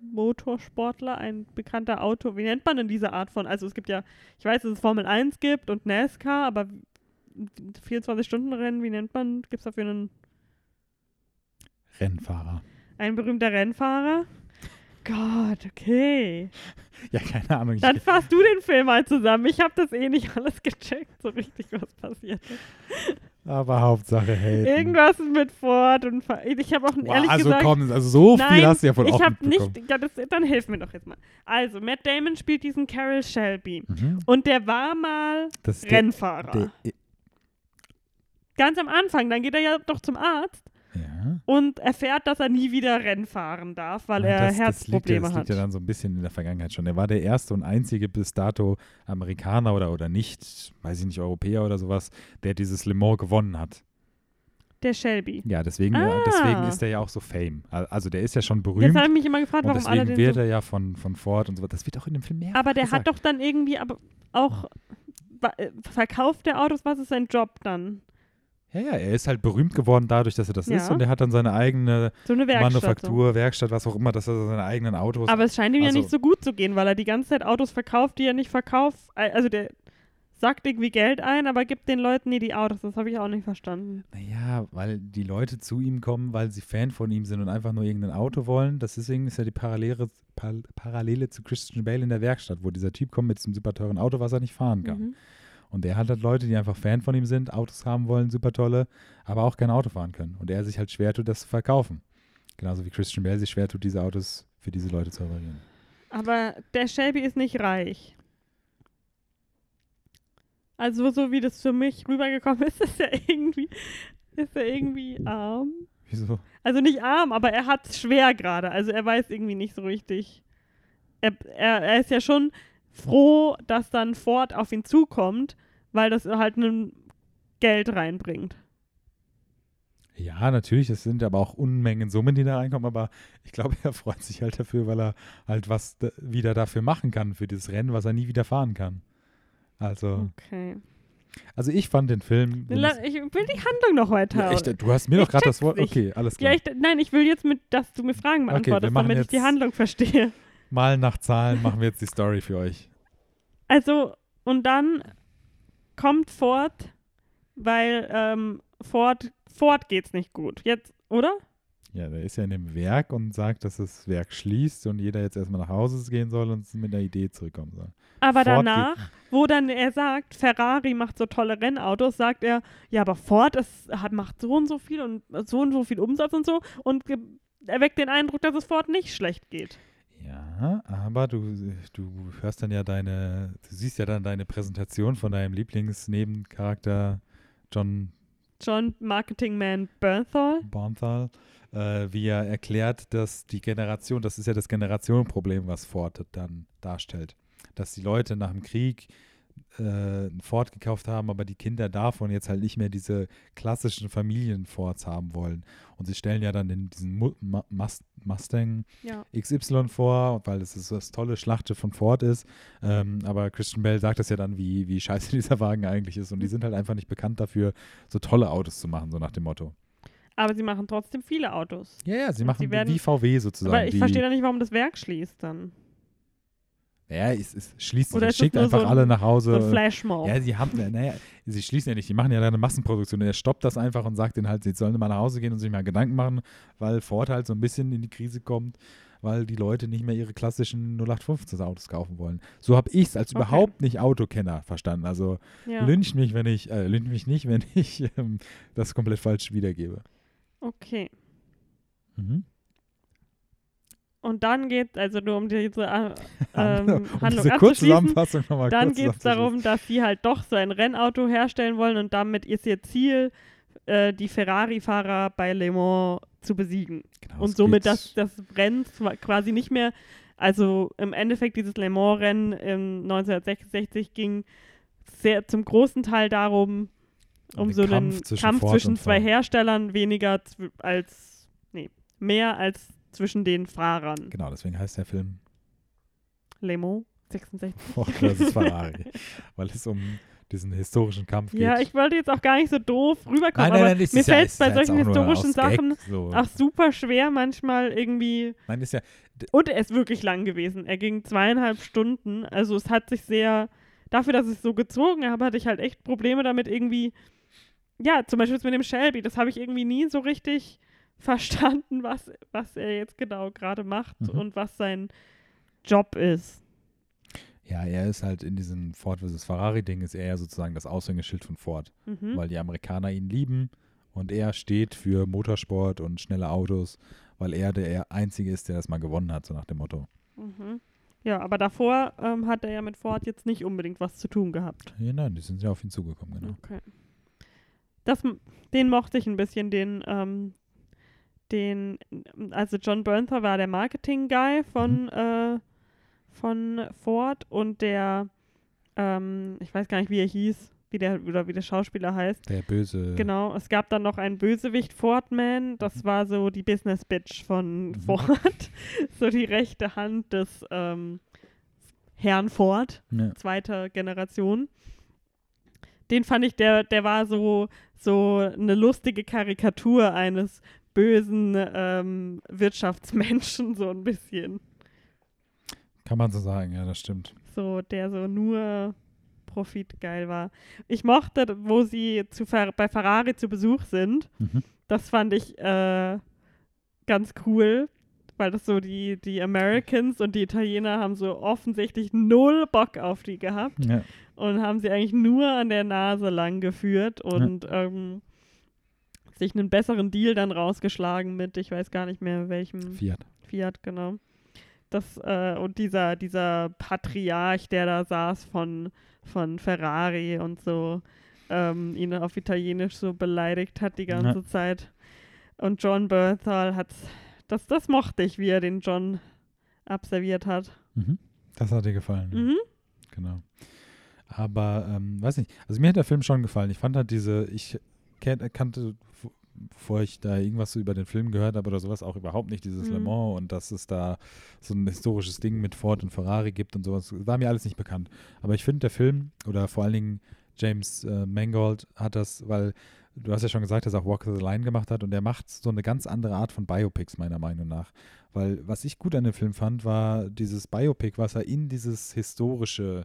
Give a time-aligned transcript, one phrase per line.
[0.00, 2.36] Motorsportler, ein bekannter Auto.
[2.36, 3.46] Wie nennt man denn diese Art von?
[3.46, 4.02] Also es gibt ja,
[4.38, 6.68] ich weiß, dass es Formel 1 gibt und NASCAR, aber
[7.88, 9.42] 24-Stunden-Rennen, wie nennt man?
[9.42, 10.10] Gibt es dafür einen,
[11.98, 12.62] Rennfahrer.
[12.98, 14.26] einen berühmter Rennfahrer?
[15.04, 16.50] Gott, okay.
[17.12, 17.78] Ja, keine Ahnung.
[17.80, 19.46] Dann fasst du den Film mal zusammen.
[19.46, 23.20] Ich habe das eh nicht alles gecheckt, so richtig, was passiert ist.
[23.46, 24.64] Aber Hauptsache hey.
[24.66, 26.24] Irgendwas mit Ford und
[26.56, 28.92] ich habe auch Wow, ehrlich also gesagt komm, also so viel Nein, hast du ja
[28.94, 31.16] von ich habe nicht, ja, das, dann hilf mir doch jetzt mal.
[31.44, 34.18] Also, Matt Damon spielt diesen Carol Shelby Mhm.
[34.26, 36.70] und der war mal Das ist der, Rennfahrer.
[36.84, 36.92] der,
[38.56, 40.69] Ganz am Anfang, dann geht er ja doch zum Arzt
[41.24, 41.40] ja.
[41.46, 44.64] und erfährt, dass er nie wieder Rennen fahren darf, weil er das, das liegt, ja-
[44.66, 45.48] Herzprobleme das liegt hat.
[45.48, 46.86] ja dann so ein bisschen in der Vergangenheit schon.
[46.86, 51.18] Er war der erste und einzige bis dato Amerikaner oder, oder nicht, weiß ich nicht,
[51.20, 52.10] Europäer oder sowas,
[52.42, 53.82] der dieses Le Mans gewonnen hat.
[54.82, 55.42] Der Shelby.
[55.44, 56.08] Ja, deswegen, Ah.
[56.08, 57.62] ja, deswegen ist er ja auch so Fame.
[57.70, 59.86] Al- Also der ist ja schon Jetzt berühmt habe ich mich immer gefragt, und warum
[59.86, 61.76] alle deswegen den wird so er ja von, von Ford und so weiter.
[61.76, 63.06] Das wird auch in dem Film mehr Aber der gesagt.
[63.06, 63.98] hat doch dann irgendwie aber
[64.32, 64.64] auch
[65.58, 68.00] äh, verkauft der Autos, was ist sein Job dann?
[68.72, 70.76] Ja, ja, er ist halt berühmt geworden dadurch, dass er das Ja.
[70.76, 72.60] ist und er hat dann seine eigene So Werkstatt.
[72.62, 75.32] Manufaktur, Werkstatt, was auch immer, dass er seine eigenen Autos So.
[75.32, 77.30] Aber es scheint ihm ja Also- nicht so gut zu gehen, weil er die ganze
[77.30, 78.98] Zeit Autos verkauft, die er nicht verkauft.
[79.16, 79.70] Also der
[80.36, 82.80] sagt irgendwie Geld ein, aber gibt den Leuten nie die Autos.
[82.80, 84.04] Das habe ich auch nicht verstanden.
[84.14, 87.72] Naja, weil die Leute zu ihm kommen, weil sie Fan von ihm sind und einfach
[87.72, 88.78] nur irgendein Auto wollen.
[88.78, 92.70] Das deswegen ist ja die Parallele, Par Parallele zu Christian Bale in der Werkstatt, wo
[92.70, 94.98] dieser Typ kommt mit diesem super teuren Auto, was er nicht fahren kann.
[94.98, 95.14] Mhm.
[95.70, 98.52] Und er hat halt Leute, die einfach Fan von ihm sind, Autos haben wollen, super
[98.52, 98.88] tolle,
[99.24, 100.36] aber auch kein Auto fahren können.
[100.40, 102.02] Und er sich halt schwer tut, das zu verkaufen.
[102.56, 105.60] Genauso wie Christian Bale sich schwer tut, diese Autos für diese Leute zu reparieren.
[106.10, 108.16] Aber der Shelby ist nicht reich.
[110.76, 113.68] Also so wie das für mich rübergekommen ist, ist er irgendwie,
[114.34, 115.72] ist er irgendwie arm.
[116.10, 116.40] Wieso?
[116.64, 118.70] Also nicht arm, aber er hat es schwer gerade.
[118.70, 120.42] Also er weiß irgendwie nicht so richtig.
[121.20, 122.50] Er, er, er ist ja schon
[123.00, 125.56] froh, dass dann Ford auf ihn zukommt,
[125.92, 126.92] weil das halt ein
[127.60, 128.56] Geld reinbringt.
[130.16, 133.08] Ja, natürlich, es sind aber auch Unmengen Summen, die da reinkommen, aber
[133.42, 135.14] ich glaube, er freut sich halt dafür, weil er
[135.48, 139.00] halt was wieder dafür machen kann für dieses Rennen, was er nie wieder fahren kann.
[139.78, 140.76] Also, Okay.
[141.56, 142.66] also ich fand den Film.
[142.68, 144.40] Ich will die Handlung noch weiter.
[144.44, 145.78] ja, echt, du hast mir Ich doch gerade das Wort.
[145.78, 146.52] Okay, alles klar.
[146.52, 149.22] Ja, ich, nein, ich will jetzt mit, dass du mir Fragen Okay, beantwortest, machen damit
[149.22, 150.32] ich die Handlung verstehe.
[150.70, 152.89] Mal nach Zahlen machen wir jetzt die Story für euch.
[153.70, 155.04] Also, und dann
[155.94, 156.92] kommt Ford,
[157.54, 160.60] weil ähm, Ford, Ford geht's nicht gut.
[160.64, 161.38] Jetzt, oder?
[161.92, 165.20] Ja, der ist ja in dem Werk und sagt, dass das Werk schließt und jeder
[165.20, 167.92] jetzt erstmal nach Hause gehen soll und mit einer Idee zurückkommen soll.
[168.18, 173.02] Aber Ford danach, wo dann er sagt, Ferrari macht so tolle Rennautos, sagt er, ja,
[173.02, 176.32] aber Ford ist, hat, macht so und so viel und so und so viel Umsatz
[176.32, 177.04] und so und
[177.68, 179.78] erweckt den Eindruck, dass es Ford nicht schlecht geht.
[180.24, 181.56] Ja, aber du,
[181.92, 187.20] du hörst dann ja deine, du siehst ja dann deine Präsentation von deinem Lieblingsnebencharakter
[187.72, 188.12] John
[188.60, 190.60] John Marketingman Bernthal.
[190.64, 191.30] Bonthal,
[191.72, 196.66] äh, wie er erklärt, dass die Generation, das ist ja das Generationenproblem, was Ford dann
[196.82, 197.36] darstellt.
[197.74, 199.08] Dass die Leute nach dem Krieg
[199.78, 204.08] äh, einen Ford gekauft haben, aber die Kinder davon jetzt halt nicht mehr diese klassischen
[204.08, 205.64] Familien-Fords haben wollen.
[205.96, 209.24] Und sie stellen ja dann den, diesen Mu Ma Mus Mustang Ja.
[209.34, 212.46] XY vor, weil es das, das tolle Schlachtschiff von Ford ist.
[212.82, 216.30] Ähm, aber Christian Bell sagt das ja dann, wie, wie scheiße dieser Wagen eigentlich ist.
[216.32, 217.72] Und die sind halt einfach nicht bekannt dafür,
[218.08, 219.74] so tolle Autos zu machen, so nach dem Motto.
[220.36, 221.98] Aber sie machen trotzdem viele Autos.
[222.04, 223.74] Ja, ja, sie Und machen sie werden- wie VW sozusagen.
[223.74, 225.72] Aber ich verstehe dann nicht, warum das Werk schließt dann.
[227.10, 229.56] Ja, es, es schließt Oder schickt einfach so ein- alle nach So Hause.
[229.56, 230.28] ein Flashmob.
[230.28, 233.20] ja, sie haben, naja, sie schließen ja nicht, die machen ja da eine Massenproduktion.
[233.20, 235.58] Er stoppt das einfach und sagt denen halt, sie sollen mal nach Hause gehen und
[235.58, 236.40] sich mal Gedanken machen,
[236.78, 238.78] weil Ford halt so ein bisschen in die Krise kommt,
[239.22, 242.40] weil die Leute nicht mehr ihre klassischen 0815 Autos kaufen wollen.
[242.60, 243.42] So habe ich es als Okay.
[243.42, 245.04] überhaupt nicht Autokenner verstanden.
[245.04, 245.84] Also ja.
[245.84, 248.38] lynch mich, wenn ich, äh, lynch mich nicht, wenn ich ähm,
[248.76, 250.02] das komplett falsch wiedergebe.
[250.60, 251.10] Okay.
[252.16, 252.44] Mhm.
[254.22, 256.10] Und dann geht also nur um diese äh,
[256.54, 257.56] um ähm, Handlung diese.
[257.56, 261.96] Kurzzusammenfassung nochmal Dann geht es darum, dass sie halt doch so ein Rennauto herstellen wollen
[261.96, 263.32] und damit ist ihr Ziel,
[263.86, 267.02] äh, die Ferrari-Fahrer bei Le Mans zu besiegen.
[267.20, 268.84] Genau, und somit das, das Rennen
[269.20, 269.92] quasi nicht mehr,
[270.36, 274.44] also im Endeffekt dieses Le Mans-Rennen im 1966 ging
[275.04, 276.88] sehr zum großen Teil darum,
[277.56, 279.20] Um um so einen Kampf zwischen Kampf Ford zwischen zwei.
[279.20, 280.40] Herstellern, weniger
[280.78, 284.30] als, nee, mehr als zwischen den Fahrern.
[284.30, 285.38] Genau, deswegen heißt der Film
[286.60, 287.80] Le Mans 66.
[287.94, 288.52] Ford vs.
[288.52, 289.04] Ferrari,
[289.56, 290.18] weil es um
[290.50, 291.60] diesen historischen Kampf geht.
[291.60, 294.12] Ja, ich wollte jetzt auch gar nicht so doof rüberkommen, nein, nein, aber nein, das
[294.12, 296.30] mir ist fällt es ist bei ja jetzt solchen historischen aus Gag, Sachen So.
[296.34, 298.54] auch super schwer manchmal irgendwie.
[298.66, 299.00] Nein, ist ja,
[299.52, 300.86] Und er ist wirklich lang gewesen.
[300.86, 302.44] Er ging zweieinhalb Stunden.
[302.46, 303.68] Also es hat sich sehr,
[304.10, 307.12] dafür, dass ich es so gezogen habe, hatte ich halt echt Probleme damit irgendwie,
[307.98, 310.80] ja, zum Beispiel das mit dem Shelby, das habe ich irgendwie nie so richtig
[311.20, 314.30] verstanden, was, was er jetzt genau gerade macht Mhm.
[314.30, 315.08] und was sein
[315.84, 316.62] Job ist.
[317.64, 319.44] ja, er ist halt in diesem Ford vs.
[319.44, 322.36] Ferrari-Ding, ist er ja sozusagen das Aushängeschild von Ford, Mhm.
[322.36, 323.70] weil die Amerikaner ihn lieben
[324.12, 326.98] und er steht für Motorsport und schnelle Autos,
[327.38, 330.08] weil er der Einzige ist, der das mal gewonnen hat, so nach dem Motto.
[330.36, 330.80] Mhm.
[331.22, 334.52] Ja, aber davor ähm, hat er ja mit Ford jetzt nicht unbedingt was zu tun
[334.52, 334.92] gehabt.
[334.98, 336.54] Ja, nein, die sind ja auf ihn zugekommen, genau.
[336.62, 336.80] Okay.
[338.04, 338.22] Das,
[338.72, 340.54] den mochte ich ein bisschen, den, ähm,
[341.52, 341.98] den,
[342.50, 345.58] also John Bernthal war der Marketing-Guy von, äh,
[346.32, 348.28] von Ford und der,
[348.96, 352.48] ähm, ich weiß gar nicht, wie er hieß, wie der, oder wie der Schauspieler heißt.
[352.48, 353.14] Der böse.
[353.14, 357.94] Genau, es gab dann noch einen Bösewicht, Fordman, das war so die Business-Bitch von Mhm.
[358.00, 358.70] Ford,
[359.18, 361.20] so die rechte Hand des ähm,
[362.16, 363.34] Herrn Ford Ja.
[363.34, 364.68] zweiter Generation.
[366.10, 370.60] Den fand ich, der, der war so, so eine lustige Karikatur eines
[371.00, 374.60] bösen ähm, Wirtschaftsmenschen, so ein bisschen.
[376.04, 377.34] Kann man so sagen, ja, das stimmt.
[377.54, 378.94] So, der so nur
[379.46, 380.50] profitgeil war.
[380.88, 384.28] Ich mochte, wo sie zu Fer bei Ferrari zu Besuch sind.
[384.38, 384.62] Mhm.
[384.88, 386.18] Das fand ich äh,
[387.06, 387.88] ganz cool,
[388.36, 393.22] weil das so die, die Americans und die Italiener haben so offensichtlich null Bock auf
[393.22, 394.02] die gehabt Ja.
[394.36, 398.20] und haben sie eigentlich nur an der Nase lang geführt und ähm,
[399.40, 403.26] sich einen besseren Deal dann rausgeschlagen mit, ich weiß gar nicht mehr welchem Fiat.
[403.42, 404.14] Fiat, genau.
[404.90, 408.90] Das, äh, und dieser, dieser Patriarch, der da saß von,
[409.24, 411.02] von Ferrari und so,
[411.48, 414.44] ähm, ihn auf Italienisch so beleidigt hat die ganze Ja.
[414.44, 414.92] Zeit.
[415.58, 416.88] Und John Berthal hat
[417.48, 419.18] das, das mochte ich, wie er den John
[419.84, 420.70] abserviert hat.
[420.94, 421.18] Mhm.
[421.56, 422.30] Das hat dir gefallen.
[422.32, 422.56] Mhm.
[423.10, 423.42] Genau.
[424.28, 426.70] Aber, ähm, weiß nicht, also mir hat der Film schon gefallen.
[426.70, 427.78] Ich fand halt diese, ich
[428.20, 428.94] kannte
[429.54, 432.64] bevor ich da irgendwas so über den Film gehört habe oder sowas, auch überhaupt nicht
[432.64, 432.94] dieses Mhm.
[432.94, 434.18] Le Mans und dass es da
[434.60, 437.14] so ein historisches Ding mit Ford und Ferrari gibt und sowas.
[437.26, 438.08] War mir alles nicht bekannt.
[438.42, 440.20] Aber ich finde, der Film oder vor allen Dingen
[440.56, 442.74] James äh, Mangold hat das, weil
[443.16, 445.20] du hast ja schon gesagt, dass er auch Walk the Line gemacht hat und er
[445.20, 447.92] macht so eine ganz andere Art von Biopics, meiner Meinung nach.
[448.32, 452.12] Weil was ich gut an dem Film fand, war dieses Biopic, was er in dieses
[452.12, 453.04] historische,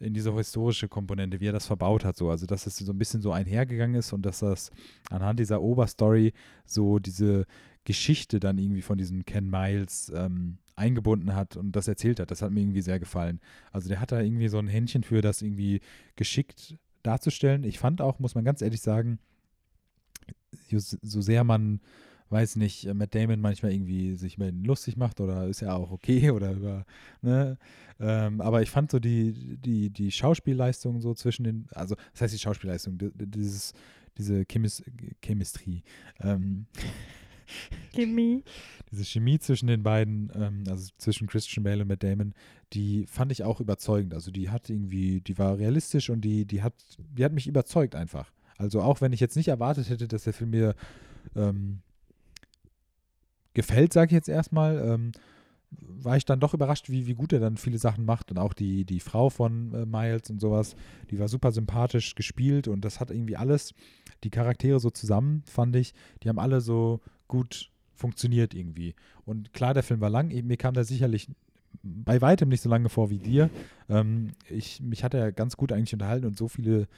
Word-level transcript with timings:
in 0.00 0.14
diese 0.14 0.34
historische 0.34 0.88
Komponente, 0.88 1.40
wie 1.40 1.48
er 1.48 1.52
das 1.52 1.66
verbaut 1.66 2.04
hat, 2.04 2.16
so. 2.16 2.30
Also, 2.30 2.46
dass 2.46 2.66
es 2.66 2.76
so 2.76 2.92
ein 2.92 2.98
bisschen 2.98 3.20
so 3.20 3.32
einhergegangen 3.32 3.96
ist 3.96 4.12
und 4.12 4.22
dass 4.22 4.40
das 4.40 4.70
anhand 5.10 5.38
dieser 5.38 5.60
Oberstory 5.60 6.32
so 6.64 6.98
diese 6.98 7.46
Geschichte 7.84 8.40
dann 8.40 8.58
irgendwie 8.58 8.82
von 8.82 8.98
diesem 8.98 9.24
Ken 9.24 9.48
Miles 9.48 10.10
ähm, 10.14 10.58
eingebunden 10.76 11.34
hat 11.34 11.56
und 11.56 11.72
das 11.72 11.88
erzählt 11.88 12.20
hat. 12.20 12.30
Das 12.30 12.42
hat 12.42 12.50
mir 12.50 12.60
irgendwie 12.60 12.80
sehr 12.80 12.98
gefallen. 12.98 13.40
Also 13.72 13.88
der 13.88 14.00
hat 14.00 14.12
da 14.12 14.20
irgendwie 14.20 14.48
so 14.48 14.58
ein 14.58 14.68
Händchen 14.68 15.02
für, 15.02 15.20
das 15.20 15.42
irgendwie 15.42 15.80
geschickt 16.16 16.76
darzustellen. 17.02 17.64
Ich 17.64 17.78
fand 17.78 18.00
auch, 18.00 18.18
muss 18.18 18.34
man 18.34 18.44
ganz 18.44 18.62
ehrlich 18.62 18.80
sagen, 18.80 19.18
so, 20.70 20.78
so 20.78 21.20
sehr 21.20 21.44
man, 21.44 21.80
weiß 22.30 22.56
nicht, 22.56 22.86
äh, 22.86 22.94
Matt 22.94 23.14
Damon 23.14 23.40
manchmal 23.40 23.72
irgendwie 23.72 24.14
sich 24.16 24.36
über 24.36 24.48
ihn 24.48 24.64
lustig 24.64 24.96
macht 24.96 25.20
oder 25.20 25.46
ist 25.48 25.60
ja 25.60 25.74
auch 25.74 25.90
okay 25.90 26.30
oder 26.32 26.52
über, 26.52 26.84
ne, 27.22 27.58
ähm, 27.98 28.40
aber 28.40 28.62
ich 28.62 28.70
fand 28.70 28.90
so 28.90 28.98
die, 28.98 29.56
die, 29.58 29.90
die 29.90 30.10
Schauspielleistung 30.10 31.00
so 31.00 31.14
zwischen 31.14 31.44
den, 31.44 31.66
also 31.74 31.96
das 32.12 32.22
heißt 32.22 32.34
die 32.34 32.38
Schauspielleistung, 32.38 32.98
di- 32.98 33.10
di- 33.14 33.26
dieses, 33.26 33.72
diese 34.16 34.44
Chemis 34.44 34.82
Chemistrie, 35.22 35.82
ähm, 36.20 36.66
Gimme. 37.92 38.42
diese 38.92 39.04
Chemie 39.04 39.38
zwischen 39.38 39.66
den 39.66 39.82
beiden, 39.82 40.30
ähm, 40.34 40.64
also 40.68 40.90
zwischen 40.98 41.26
Christian 41.26 41.64
Bale 41.64 41.82
und 41.82 41.88
Matt 41.88 42.02
Damon, 42.02 42.32
die 42.72 43.06
fand 43.06 43.32
ich 43.32 43.42
auch 43.42 43.60
überzeugend. 43.60 44.14
Also 44.14 44.30
die 44.30 44.50
hat 44.50 44.70
irgendwie, 44.70 45.20
die 45.20 45.36
war 45.36 45.58
realistisch 45.58 46.10
und 46.10 46.20
die, 46.20 46.44
die 46.44 46.62
hat, 46.62 46.74
die 47.16 47.24
hat 47.24 47.32
mich 47.32 47.48
überzeugt 47.48 47.96
einfach. 47.96 48.30
Also 48.56 48.82
auch 48.82 49.00
wenn 49.00 49.12
ich 49.12 49.18
jetzt 49.20 49.36
nicht 49.36 49.48
erwartet 49.48 49.88
hätte, 49.90 50.06
dass 50.06 50.24
der 50.24 50.32
Film 50.32 50.50
mir 50.50 50.74
ähm, 51.34 51.80
gefällt, 53.54 53.92
sage 53.92 54.06
ich 54.06 54.12
jetzt 54.12 54.28
erstmal, 54.28 54.78
ähm, 54.78 55.12
war 55.70 56.16
ich 56.16 56.24
dann 56.24 56.40
doch 56.40 56.54
überrascht, 56.54 56.90
wie, 56.90 57.06
wie 57.06 57.14
gut 57.14 57.32
er 57.32 57.40
dann 57.40 57.56
viele 57.56 57.78
Sachen 57.78 58.04
macht 58.04 58.30
und 58.30 58.38
auch 58.38 58.54
die, 58.54 58.84
die 58.84 59.00
Frau 59.00 59.30
von 59.30 59.72
äh, 59.74 59.86
Miles 59.86 60.30
und 60.30 60.40
sowas, 60.40 60.74
die 61.10 61.18
war 61.18 61.28
super 61.28 61.52
sympathisch 61.52 62.14
gespielt 62.14 62.68
und 62.68 62.84
das 62.84 63.00
hat 63.00 63.10
irgendwie 63.10 63.36
alles, 63.36 63.74
die 64.24 64.30
Charaktere 64.30 64.80
so 64.80 64.90
zusammen, 64.90 65.42
fand 65.46 65.76
ich, 65.76 65.94
die 66.22 66.28
haben 66.28 66.38
alle 66.38 66.60
so 66.60 67.00
gut 67.28 67.70
funktioniert 67.94 68.54
irgendwie. 68.54 68.94
Und 69.24 69.52
klar, 69.52 69.74
der 69.74 69.82
Film 69.82 70.00
war 70.00 70.10
lang, 70.10 70.28
mir 70.28 70.56
kam 70.56 70.74
der 70.74 70.84
sicherlich 70.84 71.28
bei 71.82 72.20
weitem 72.20 72.48
nicht 72.48 72.62
so 72.62 72.68
lange 72.68 72.88
vor 72.88 73.10
wie 73.10 73.18
dir. 73.18 73.50
Ähm, 73.88 74.32
ich, 74.48 74.80
mich 74.80 75.04
hat 75.04 75.14
er 75.14 75.32
ganz 75.32 75.56
gut 75.56 75.72
eigentlich 75.72 75.92
unterhalten 75.92 76.26
und 76.26 76.36
so 76.36 76.48
viele 76.48 76.88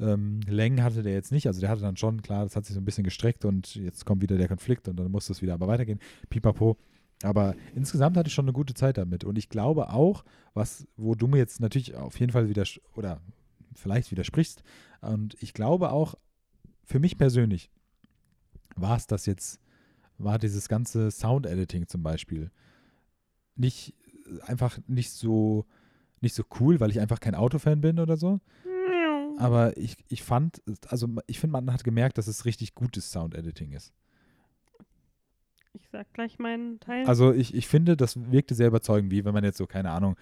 ähm, 0.00 0.40
Längen 0.46 0.82
hatte 0.82 1.02
der 1.02 1.12
jetzt 1.12 1.32
nicht. 1.32 1.46
Also 1.46 1.60
der 1.60 1.70
hatte 1.70 1.82
dann 1.82 1.96
schon, 1.96 2.22
klar, 2.22 2.44
das 2.44 2.56
hat 2.56 2.64
sich 2.64 2.74
so 2.74 2.80
ein 2.80 2.84
bisschen 2.84 3.04
gestreckt 3.04 3.44
und 3.44 3.74
jetzt 3.74 4.04
kommt 4.04 4.22
wieder 4.22 4.36
der 4.36 4.48
Konflikt 4.48 4.88
und 4.88 4.96
dann 4.96 5.10
muss 5.10 5.30
es 5.30 5.42
wieder 5.42 5.54
aber 5.54 5.68
weitergehen. 5.68 6.00
Pipapo. 6.30 6.76
Aber 7.22 7.56
insgesamt 7.74 8.16
hatte 8.16 8.28
ich 8.28 8.34
schon 8.34 8.44
eine 8.44 8.52
gute 8.52 8.74
Zeit 8.74 8.96
damit. 8.96 9.24
Und 9.24 9.38
ich 9.38 9.48
glaube 9.48 9.90
auch, 9.90 10.24
was, 10.54 10.86
wo 10.96 11.14
du 11.14 11.26
mir 11.26 11.38
jetzt 11.38 11.60
natürlich 11.60 11.96
auf 11.96 12.18
jeden 12.20 12.32
Fall 12.32 12.48
wieder 12.48 12.64
oder 12.94 13.20
vielleicht 13.74 14.10
widersprichst, 14.10 14.62
und 15.00 15.36
ich 15.40 15.54
glaube 15.54 15.92
auch, 15.92 16.16
für 16.84 16.98
mich 16.98 17.18
persönlich 17.18 17.70
war 18.76 18.96
es 18.96 19.06
das 19.06 19.26
jetzt, 19.26 19.60
war 20.16 20.38
dieses 20.38 20.68
ganze 20.68 21.10
Sound-Editing 21.10 21.86
zum 21.86 22.02
Beispiel 22.02 22.50
nicht 23.54 23.94
einfach 24.46 24.78
nicht 24.86 25.10
so 25.10 25.66
nicht 26.20 26.34
so 26.34 26.42
cool, 26.58 26.80
weil 26.80 26.90
ich 26.90 27.00
einfach 27.00 27.20
kein 27.20 27.34
Autofan 27.34 27.80
bin 27.80 28.00
oder 28.00 28.16
so. 28.16 28.40
Aber 29.38 29.76
ich, 29.76 29.96
ich 30.08 30.22
fand, 30.22 30.62
also 30.88 31.08
ich 31.26 31.38
finde, 31.38 31.52
man 31.52 31.72
hat 31.72 31.84
gemerkt, 31.84 32.18
dass 32.18 32.26
es 32.26 32.44
richtig 32.44 32.74
gutes 32.74 33.12
Sound-Editing 33.12 33.72
ist. 33.72 33.92
Ich 35.74 35.88
sag 35.90 36.12
gleich 36.12 36.38
meinen 36.38 36.80
Teil. 36.80 37.06
Also 37.06 37.32
ich, 37.32 37.54
ich 37.54 37.68
finde, 37.68 37.96
das 37.96 38.18
wirkte 38.32 38.54
sehr 38.54 38.68
überzeugend, 38.68 39.12
wie 39.12 39.24
wenn 39.24 39.34
man 39.34 39.44
jetzt 39.44 39.58
so, 39.58 39.66
keine 39.66 39.90
Ahnung, 39.90 40.16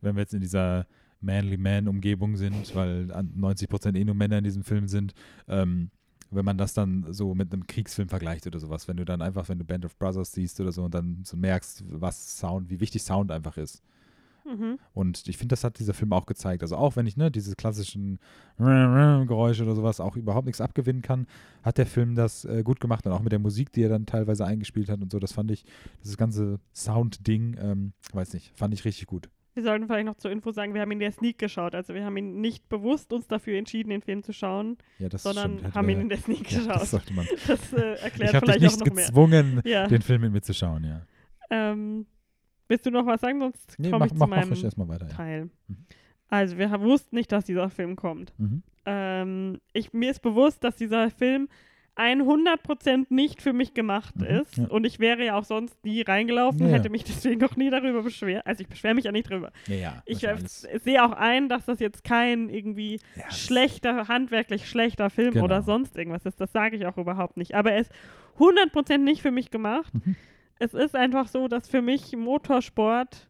wenn 0.00 0.16
wir 0.16 0.20
jetzt 0.20 0.34
in 0.34 0.40
dieser 0.40 0.86
Manly 1.20 1.56
Man-Umgebung 1.56 2.36
sind, 2.36 2.74
weil 2.74 3.10
an 3.12 3.32
90 3.34 3.68
Prozent 3.68 3.96
eh 3.96 4.04
nur 4.04 4.14
Männer 4.14 4.38
in 4.38 4.44
diesem 4.44 4.62
Film 4.62 4.86
sind, 4.86 5.14
ähm, 5.48 5.90
wenn 6.30 6.44
man 6.44 6.58
das 6.58 6.74
dann 6.74 7.06
so 7.12 7.34
mit 7.34 7.52
einem 7.52 7.66
Kriegsfilm 7.66 8.08
vergleicht 8.08 8.46
oder 8.46 8.58
sowas, 8.58 8.86
wenn 8.86 8.98
du 8.98 9.04
dann 9.04 9.22
einfach, 9.22 9.48
wenn 9.48 9.58
du 9.58 9.64
Band 9.64 9.86
of 9.86 9.96
Brothers 9.96 10.32
siehst 10.32 10.60
oder 10.60 10.72
so 10.72 10.84
und 10.84 10.94
dann 10.94 11.22
so 11.24 11.36
merkst, 11.36 11.84
was 11.88 12.38
Sound, 12.38 12.68
wie 12.68 12.80
wichtig 12.80 13.02
Sound 13.02 13.32
einfach 13.32 13.56
ist. 13.56 13.82
Mhm. 14.44 14.78
Und 14.94 15.26
ich 15.28 15.36
finde, 15.38 15.52
das 15.52 15.64
hat 15.64 15.78
dieser 15.78 15.94
Film 15.94 16.12
auch 16.12 16.26
gezeigt. 16.26 16.62
Also 16.62 16.76
auch 16.76 16.96
wenn 16.96 17.06
ich 17.06 17.16
ne, 17.16 17.30
diese 17.30 17.54
klassischen 17.56 18.18
Geräusche 18.58 19.62
oder 19.64 19.74
sowas 19.74 20.00
auch 20.00 20.16
überhaupt 20.16 20.46
nichts 20.46 20.60
abgewinnen 20.60 21.02
kann, 21.02 21.26
hat 21.62 21.78
der 21.78 21.86
Film 21.86 22.14
das 22.14 22.44
äh, 22.44 22.62
gut 22.62 22.80
gemacht 22.80 23.06
und 23.06 23.12
auch 23.12 23.22
mit 23.22 23.32
der 23.32 23.38
Musik, 23.38 23.72
die 23.72 23.82
er 23.82 23.88
dann 23.88 24.06
teilweise 24.06 24.44
eingespielt 24.44 24.88
hat 24.88 25.00
und 25.00 25.12
so, 25.12 25.18
das 25.18 25.32
fand 25.32 25.50
ich, 25.50 25.64
dieses 26.02 26.16
ganze 26.16 26.58
Sound-Ding, 26.74 27.56
ähm, 27.60 27.92
weiß 28.12 28.34
nicht, 28.34 28.52
fand 28.56 28.74
ich 28.74 28.84
richtig 28.84 29.06
gut. 29.06 29.28
Wir 29.54 29.64
sollten 29.64 29.86
vielleicht 29.88 30.06
noch 30.06 30.16
zur 30.16 30.30
Info 30.30 30.52
sagen, 30.52 30.72
wir 30.74 30.80
haben 30.82 30.90
ihn 30.92 30.98
in 30.98 31.00
der 31.00 31.10
Sneak 31.12 31.36
geschaut. 31.38 31.74
Also 31.74 31.92
wir 31.92 32.04
haben 32.04 32.16
ihn 32.16 32.40
nicht 32.40 32.68
bewusst 32.68 33.12
uns 33.12 33.26
dafür 33.26 33.58
entschieden, 33.58 33.90
den 33.90 34.02
Film 34.02 34.22
zu 34.22 34.32
schauen, 34.32 34.76
Ja, 35.00 35.08
das 35.08 35.24
sondern 35.24 35.58
stimmt. 35.58 35.74
Haben 35.74 35.88
wir- 35.88 35.94
ihn 35.96 36.00
in 36.02 36.08
der 36.08 36.18
Sneak 36.18 36.50
ja, 36.52 36.58
geschaut. 36.64 36.80
das 36.82 36.90
sollte 36.92 37.12
man. 37.12 37.26
Das 37.48 37.72
äh, 37.72 37.76
erklärt 38.02 38.30
Ich 38.30 38.34
habe 38.36 38.46
dich 38.46 38.54
vielleicht 38.54 38.60
nicht 38.60 38.74
auch 38.82 38.86
noch 38.86 38.94
mehr. 38.94 39.06
gezwungen, 39.06 39.60
Ja. 39.64 39.86
den 39.88 40.02
Film 40.02 40.20
mit 40.20 40.32
mir 40.32 40.42
zu 40.42 40.54
schauen, 40.54 40.84
ja. 40.84 41.02
Ähm, 41.50 42.06
willst 42.68 42.86
du 42.86 42.90
noch 42.90 43.06
was 43.06 43.20
sagen, 43.20 43.40
sonst 43.40 43.74
Nee, 43.78 43.90
komme 43.90 44.00
mach, 44.00 44.06
ich 44.06 44.12
zu 44.12 44.18
mach, 44.18 44.26
mach 44.28 44.36
meinem 44.38 44.52
ich 44.52 44.64
erstmal 44.64 44.88
weiter. 44.88 45.06
Ja. 45.08 45.14
Teil. 45.14 45.50
Mhm. 45.68 45.76
Also 46.28 46.58
wir 46.58 46.70
wussten 46.82 47.16
nicht, 47.16 47.32
dass 47.32 47.44
dieser 47.46 47.70
Film 47.70 47.96
kommt. 47.96 48.32
Mhm. 48.38 48.62
Ähm, 48.86 49.60
ich, 49.72 49.92
mir 49.92 50.10
ist 50.10 50.20
bewusst, 50.20 50.62
dass 50.64 50.76
dieser 50.76 51.10
Film 51.10 51.48
100% 51.96 53.06
nicht 53.10 53.42
für 53.42 53.52
mich 53.52 53.74
gemacht 53.74 54.14
Mhm, 54.16 54.24
ist. 54.24 54.56
ja. 54.56 54.66
Und 54.68 54.84
ich 54.84 55.00
wäre 55.00 55.24
ja 55.24 55.36
auch 55.36 55.44
sonst 55.44 55.84
nie 55.84 56.02
reingelaufen, 56.02 56.60
Ja, 56.60 56.68
ja. 56.68 56.74
hätte 56.76 56.90
mich 56.90 57.02
deswegen 57.04 57.42
auch 57.44 57.56
nie 57.56 57.70
darüber 57.70 58.02
beschwert. 58.02 58.46
Also 58.46 58.60
ich 58.62 58.68
beschwere 58.68 58.94
mich 58.94 59.04
ja 59.06 59.12
nicht 59.12 59.28
drüber. 59.28 59.50
Ja, 59.66 59.74
ja. 59.74 60.02
Ich 60.06 60.22
äh, 60.26 60.36
sehe 60.78 61.04
auch 61.04 61.12
ein, 61.12 61.48
dass 61.48 61.64
das 61.64 61.80
jetzt 61.80 62.04
kein 62.04 62.48
irgendwie 62.50 63.00
ja, 63.16 63.30
schlechter, 63.30 64.06
handwerklich 64.08 64.68
schlechter 64.68 65.10
Film 65.10 65.32
Genau. 65.34 65.44
oder 65.46 65.62
sonst 65.62 65.96
irgendwas 65.96 66.24
ist. 66.24 66.40
Das 66.40 66.52
sage 66.52 66.76
ich 66.76 66.86
auch 66.86 66.98
überhaupt 66.98 67.36
nicht. 67.36 67.54
Aber 67.54 67.72
er 67.72 67.80
ist 67.80 67.90
100% 68.38 68.98
nicht 68.98 69.22
für 69.22 69.32
mich 69.32 69.50
gemacht. 69.50 69.92
Mhm. 69.94 70.14
Es 70.58 70.74
ist 70.74 70.94
einfach 70.96 71.28
so, 71.28 71.48
dass 71.48 71.68
für 71.68 71.82
mich 71.82 72.16
Motorsport 72.16 73.28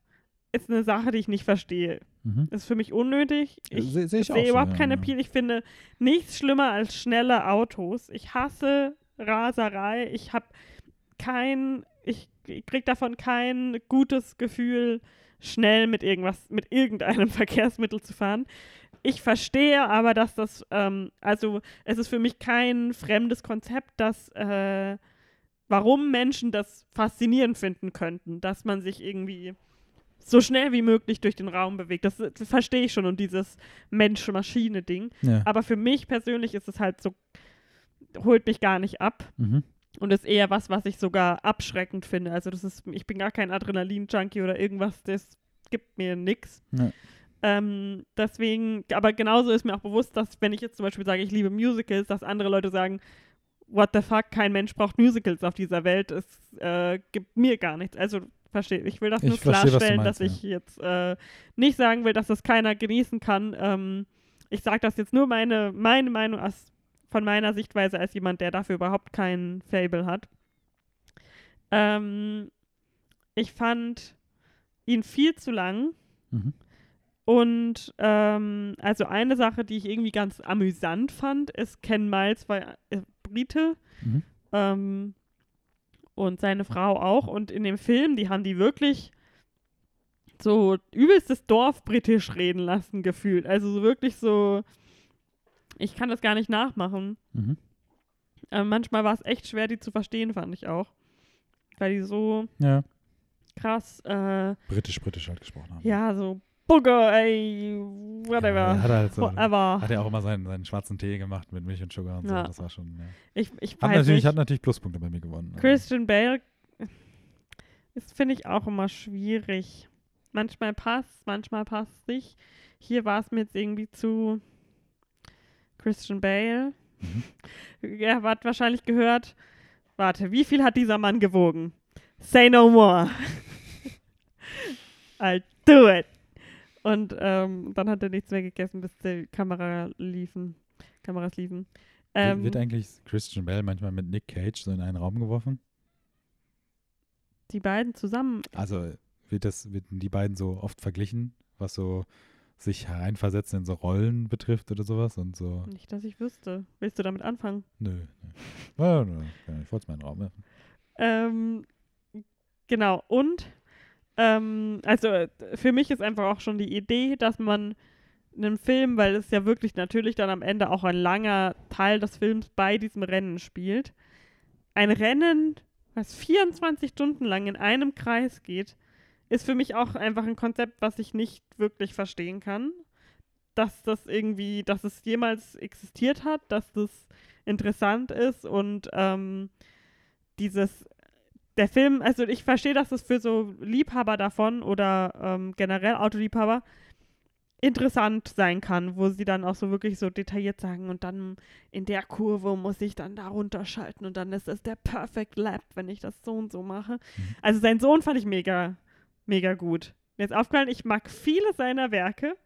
ist 0.53 0.70
eine 0.70 0.83
Sache, 0.83 1.11
die 1.11 1.18
ich 1.18 1.29
nicht 1.29 1.45
verstehe. 1.45 2.01
Mhm. 2.24 2.49
Ist 2.51 2.64
für 2.66 2.74
mich 2.74 2.93
unnötig. 2.93 3.59
Ich 3.70 3.93
Seh- 3.93 4.07
seh 4.07 4.20
auch 4.20 4.35
sehe 4.37 4.45
so, 4.47 4.51
überhaupt 4.51 4.79
ja. 4.79 4.87
Appeal. 4.87 5.20
Ich 5.20 5.29
finde 5.31 5.62
nichts 5.99 6.39
schlimmer 6.39 6.70
als 6.72 6.95
schnelle 6.97 7.47
Autos. 7.49 8.09
Ich 8.09 8.35
hasse 8.35 8.97
Raserei. 9.18 10.11
Ich 10.12 10.33
habe 10.33 10.47
kein, 11.18 11.85
ich, 12.05 12.29
ich 12.47 12.64
krieg 12.66 12.85
davon 12.87 13.16
kein 13.16 13.79
gutes 13.89 14.39
Gefühl, 14.39 15.01
schnell 15.41 15.87
mit 15.87 16.03
irgendwas, 16.03 16.49
mit 16.51 16.66
irgendeinem 16.70 17.29
Verkehrsmittel 17.29 18.01
zu 18.01 18.12
fahren. 18.12 18.47
Ich 19.03 19.22
verstehe 19.22 19.89
aber, 19.89 20.12
dass 20.14 20.35
das, 20.35 20.64
ähm, 20.70 21.12
also 21.20 21.61
es 21.85 21.99
ist 21.99 22.09
für 22.09 22.18
mich 22.18 22.39
kein 22.41 22.93
fremdes 22.95 23.43
Konzept, 23.43 23.93
dass, 23.99 24.29
äh, 24.31 24.97
warum 25.69 26.11
Menschen 26.11 26.51
das 26.51 26.87
faszinierend 26.95 27.59
finden 27.59 27.93
könnten, 27.93 28.41
dass 28.41 28.64
man 28.64 28.81
sich 28.81 29.03
irgendwie 29.03 29.55
so 30.19 30.41
schnell 30.41 30.73
wie 30.73 30.83
möglich 30.83 31.21
durch 31.21 31.37
den 31.37 31.49
Raum 31.49 31.77
bewegt. 31.77 32.05
Das, 32.05 32.16
das 32.19 32.49
verstehe 32.49 32.83
ich 32.85 32.93
schon 32.93 33.07
und 33.07 33.19
dieses 33.21 33.57
Mensch-Maschine-Ding. 33.91 35.11
Ja. 35.23 35.43
Aber 35.45 35.62
für 35.62 35.77
mich 35.77 36.07
persönlich 36.09 36.55
ist 36.55 36.69
es 36.69 36.81
halt 36.81 37.01
so, 37.01 37.14
holt 38.25 38.47
mich 38.47 38.61
gar 38.61 38.79
nicht 38.79 39.01
ab 39.01 39.25
Mhm. 39.37 39.62
und 40.01 40.12
ist 40.12 40.25
eher 40.25 40.51
was, 40.51 40.69
was 40.71 40.85
ich 40.87 40.99
sogar 40.99 41.45
abschreckend 41.45 42.05
finde. 42.05 42.33
Also 42.33 42.51
das 42.51 42.64
ist, 42.64 42.83
ich 42.91 43.07
bin 43.07 43.19
gar 43.19 43.31
kein 43.31 43.51
Adrenalin-Junkie 43.51 44.43
oder 44.43 44.59
irgendwas, 44.59 45.03
das 45.03 45.29
gibt 45.71 45.97
mir 45.99 46.16
nix. 46.16 46.62
Ja. 46.73 46.91
Ähm, 47.41 48.05
deswegen, 48.16 48.85
aber 48.93 49.12
genauso 49.12 49.51
ist 49.53 49.64
mir 49.64 49.75
auch 49.75 49.81
bewusst, 49.81 50.16
dass 50.16 50.41
wenn 50.41 50.53
ich 50.53 50.61
jetzt 50.61 50.77
zum 50.77 50.85
Beispiel 50.85 51.05
sage, 51.07 51.23
ich 51.23 51.31
liebe 51.31 51.51
Musicals, 51.51 52.09
dass 52.09 52.23
andere 52.23 52.49
Leute 52.49 52.71
sagen, 52.71 53.01
what 53.69 53.91
the 53.93 54.03
fuck, 54.03 54.31
kein 54.31 54.53
Mensch 54.53 54.75
braucht 54.75 54.99
Musicals 54.99 55.43
auf 55.45 55.55
dieser 55.55 55.85
Welt, 55.85 56.11
es 56.11 56.27
äh, 56.59 56.99
gibt 57.12 57.37
mir 57.37 57.59
gar 57.59 57.77
nichts. 57.77 57.97
Also 57.97 58.21
verstehe, 58.51 58.81
ich 58.81 59.01
will 59.01 59.11
das 59.11 59.23
Ich 59.23 59.29
nur 59.29 59.39
verstehe, 59.39 59.71
du 59.71 59.79
klarstellen, 59.79 60.03
meinst, 60.03 60.21
dass 60.21 60.27
ich 60.27 60.43
jetzt 60.43 60.81
äh, 60.81 61.16
nicht 61.57 61.77
sagen 61.77 62.05
will, 62.05 62.12
dass 62.12 62.27
das 62.27 62.43
keiner 62.43 62.75
genießen 62.75 63.21
kann. 63.21 63.55
Ähm, 63.59 64.07
ich 64.51 64.62
sage 64.62 64.81
das 64.81 64.97
jetzt 64.97 65.12
nur 65.12 65.27
meine, 65.27 65.73
meine 65.73 66.11
Meinung 66.11 66.41
aus, 66.41 66.73
von 67.11 67.25
meiner 67.25 67.53
Sichtweise 67.55 67.99
als 67.99 68.14
jemand, 68.14 68.41
der 68.41 68.51
dafür 68.51 68.77
überhaupt 68.77 69.12
kein 69.12 69.62
Fable 69.71 70.07
hat. 70.07 70.29
Ähm, 71.71 72.51
ich 73.35 73.53
fand 73.53 74.14
ihn 74.87 75.03
viel 75.03 75.35
zu 75.35 75.51
lang 75.51 75.95
Mhm. 76.31 76.53
Und 77.29 77.93
ähm, 77.99 78.74
also 78.81 79.05
eine 79.05 79.37
Sache, 79.37 79.62
die 79.62 79.76
ich 79.76 79.85
irgendwie 79.87 80.12
ganz 80.12 80.41
amüsant 80.41 81.12
fand, 81.12 81.51
ist 81.51 81.83
Ken 81.83 82.09
Miles 82.09 82.49
war 82.49 82.79
äh, 82.89 83.03
Brite 83.22 83.76
Mhm. 84.01 84.22
ähm, 84.53 85.14
und 86.14 86.41
seine 86.41 86.64
Frau 86.64 86.99
auch. 86.99 87.26
Und 87.26 87.51
in 87.51 87.64
dem 87.64 87.76
Film, 87.76 88.16
die 88.16 88.31
haben 88.31 88.45
die 88.45 88.57
wirklich 88.57 89.11
so 90.41 90.79
übelstes 90.95 91.45
Dorf 91.45 91.85
britisch 91.85 92.35
reden 92.35 92.61
lassen 92.61 93.03
gefühlt. 93.03 93.47
Also 93.47 93.70
so 93.72 93.83
wirklich 93.83 94.16
so, 94.16 94.62
ich 95.76 95.97
kann 95.97 96.09
das 96.09 96.22
gar 96.22 96.35
nicht 96.35 96.49
nachmachen. 96.49 97.18
Mhm. 97.35 97.59
Aber 98.49 98.64
manchmal 98.64 99.05
war 99.05 99.12
es 99.12 99.24
echt 99.26 99.47
schwer, 99.49 99.68
die 99.68 99.79
zu 99.79 99.91
verstehen, 99.91 100.33
fand 100.33 100.55
ich 100.55 100.66
auch. 100.66 100.95
Weil 101.76 101.93
die 101.93 102.03
so 102.05 102.47
Ja. 102.59 102.85
krass, 103.55 104.01
äh, 104.07 104.55
Britisch-britisch 104.68 105.29
halt 105.29 105.41
gesprochen 105.41 105.74
haben. 105.74 105.87
ja, 105.87 106.14
so 106.14 106.41
Bugger, 106.69 107.12
ey, 107.14 107.81
whatever. 108.27 108.75
Ja, 108.75 108.83
hat 108.83 108.91
halt 108.91 109.14
so, 109.14 109.23
whatever. 109.23 109.81
hat 109.81 109.91
er 109.91 110.03
auch 110.03 110.07
immer 110.07 110.21
seinen, 110.21 110.45
seinen 110.45 110.64
schwarzen 110.66 110.99
Tee 110.99 111.19
gemacht 111.19 111.51
mit 111.51 111.64
Milch 111.64 111.83
und 111.83 111.93
Sugar 111.93 112.19
und 112.19 112.29
so. 112.29 112.35
Ja. 112.35 112.43
Das 112.45 112.59
war 112.59 112.69
schon. 112.69 112.97
Ja. 112.99 113.05
Ich, 113.35 113.51
ich 113.61 113.73
Hat, 113.73 113.83
natürlich, 113.91 114.09
nicht. 114.09 114.27
hat 114.27 114.35
natürlich 114.37 114.62
Pluspunkte 114.62 115.01
bei 115.01 115.09
mir 115.09 115.21
gewonnen. 115.21 115.57
Christian 115.57 116.07
Bale 116.07 116.41
ist, 117.95 118.14
finde 118.14 118.35
ich, 118.35 118.47
auch 118.47 118.66
immer 118.66 118.89
schwierig. 118.89 119.89
Manchmal 120.33 120.75
passt, 120.75 121.27
manchmal 121.27 121.64
passt 121.64 122.07
nicht. 122.07 122.37
Hier 122.79 123.05
war 123.05 123.21
es 123.21 123.31
mir 123.31 123.41
jetzt 123.41 123.57
irgendwie 123.57 123.91
zu 123.91 124.41
Christian 125.79 126.21
Bale. 126.21 126.73
Mhm. 127.01 127.23
Er 128.01 128.23
hat 128.23 128.45
wahrscheinlich 128.45 128.83
gehört, 128.83 129.35
warte, 129.97 130.33
wie 130.33 130.45
viel 130.45 130.62
hat 130.64 130.77
dieser 130.77 130.99
Mann 130.99 131.21
gewogen? 131.21 131.73
Say 132.19 132.51
no 132.51 132.69
more. 132.69 133.09
I'll 135.21 135.43
do 135.64 135.89
it. 135.89 136.07
Und 136.93 137.14
ähm, 137.18 137.72
dann 137.74 137.89
hat 137.89 138.03
er 138.03 138.09
nichts 138.09 138.30
mehr 138.30 138.43
gegessen, 138.43 138.80
bis 138.80 138.97
die 138.99 139.26
Kamera 139.30 139.91
liefen. 139.99 140.55
Kameras 141.03 141.36
liefen. 141.36 141.59
Wird- 141.59 141.68
Ähm, 142.14 142.43
Wird 142.45 142.57
eigentlich 142.57 142.89
Christian 143.05 143.45
Bell 143.45 143.62
manchmal 143.62 143.93
mit 143.93 144.07
Nick 144.07 144.28
Cage 144.28 144.62
so 144.62 144.70
in 144.72 144.80
einen 144.80 144.97
Raum 144.97 145.18
geworfen? 145.20 145.61
die 147.51 147.61
beiden 147.61 147.95
zusammen 147.95 148.43
Also 148.55 148.93
wird 149.30 149.45
das, 149.45 149.72
wird 149.72 149.84
die 149.89 150.09
beiden 150.11 150.36
so 150.36 150.59
oft 150.61 150.80
verglichen, 150.80 151.34
was 151.59 151.74
so 151.74 152.05
sich 152.59 152.89
hereinversetzen 152.89 153.61
in 153.61 153.64
so 153.64 153.72
Rollen 153.74 154.28
betrifft 154.28 154.70
oder 154.70 154.82
sowas 154.84 155.16
und 155.16 155.36
so. 155.36 155.64
Nicht, 155.72 155.91
dass 155.93 156.05
ich 156.05 156.18
wüsste. 156.20 156.64
Willst 156.80 156.99
du 156.99 157.03
damit 157.03 157.22
anfangen? 157.22 157.64
Nö, 157.78 157.93
nö. 158.22 158.84
Ja, 158.84 159.05
nö. 159.05 159.22
Ich 159.62 159.70
wollte 159.72 159.84
es 159.84 159.89
mal 159.89 159.95
in 159.95 160.01
den 160.01 160.07
Raum 160.07 160.18
werfen. 160.20 160.45
Ähm, 160.97 161.64
genau. 162.66 163.03
Und 163.09 163.47
ähm, 164.19 164.81
also 164.85 165.09
äh, 165.09 165.29
für 165.55 165.73
mich 165.73 165.91
ist 165.91 166.03
einfach 166.03 166.25
auch 166.25 166.41
schon 166.41 166.59
die 166.59 166.77
Idee, 166.77 167.16
dass 167.16 167.39
man 167.39 167.75
einen 168.37 168.59
Film, 168.59 168.97
weil 168.97 169.14
es 169.16 169.31
ja 169.31 169.45
wirklich 169.45 169.75
natürlich 169.77 170.14
dann 170.16 170.31
am 170.31 170.43
Ende 170.43 170.71
auch 170.71 170.85
ein 170.85 170.97
langer 170.97 171.55
Teil 171.71 172.01
des 172.01 172.19
Films 172.19 172.51
bei 172.51 172.79
diesem 172.79 173.03
Rennen 173.03 173.39
spielt, 173.39 173.95
ein 174.75 174.91
Rennen, 174.91 175.57
was 175.95 176.14
24 176.14 176.91
Stunden 176.91 177.25
lang 177.25 177.47
in 177.47 177.57
einem 177.57 177.95
Kreis 177.95 178.43
geht, 178.43 178.77
ist 179.29 179.45
für 179.45 179.55
mich 179.55 179.75
auch 179.75 179.95
einfach 179.95 180.25
ein 180.25 180.37
Konzept, 180.37 180.81
was 180.81 180.99
ich 180.99 181.14
nicht 181.14 181.45
wirklich 181.57 181.95
verstehen 181.95 182.41
kann. 182.41 182.73
Dass 183.55 183.83
das 183.83 184.07
irgendwie, 184.07 184.62
dass 184.62 184.85
es 184.85 185.05
jemals 185.05 185.57
existiert 185.57 186.25
hat, 186.25 186.41
dass 186.49 186.73
das 186.73 187.09
interessant 187.45 188.11
ist 188.11 188.45
und 188.45 188.89
ähm, 188.93 189.51
dieses, 190.39 190.85
der 191.59 191.69
Film, 191.69 192.01
also 192.03 192.23
ich 192.23 192.45
verstehe, 192.45 192.75
dass 192.75 192.93
es 192.93 193.03
für 193.03 193.21
so 193.21 193.55
Liebhaber 193.61 194.17
davon 194.17 194.63
oder 194.63 195.13
ähm, 195.21 195.55
generell 195.57 195.97
Autoliebhaber 195.97 196.63
interessant 197.61 198.29
sein 198.29 198.61
kann, 198.61 198.97
wo 198.97 199.09
sie 199.09 199.25
dann 199.25 199.45
auch 199.45 199.57
so 199.57 199.71
wirklich 199.71 199.99
so 199.99 200.11
detailliert 200.11 200.61
sagen 200.61 200.89
und 200.89 201.03
dann 201.03 201.37
in 201.73 201.85
der 201.85 202.03
Kurve 202.03 202.57
muss 202.57 202.81
ich 202.81 202.95
dann 202.95 203.17
da 203.17 203.27
runterschalten 203.27 204.07
und 204.07 204.17
dann 204.17 204.33
ist 204.33 204.47
es 204.47 204.63
der 204.63 204.77
Perfect 204.77 205.37
Lap, 205.37 205.63
wenn 205.75 205.89
ich 205.89 205.99
das 205.99 206.23
so 206.23 206.35
und 206.35 206.53
so 206.53 206.63
mache. 206.63 206.93
Mhm. 206.93 207.37
Also 207.43 207.61
sein 207.61 207.81
Sohn 207.81 208.03
fand 208.03 208.17
ich 208.17 208.27
mega, 208.27 208.77
mega 209.27 209.55
gut. 209.55 209.95
Mir 210.17 210.25
ist 210.25 210.33
aufgefallen, 210.33 210.69
ich 210.69 210.85
mag 210.85 211.11
viele 211.11 211.53
seiner 211.55 211.91
Werke. 211.91 212.37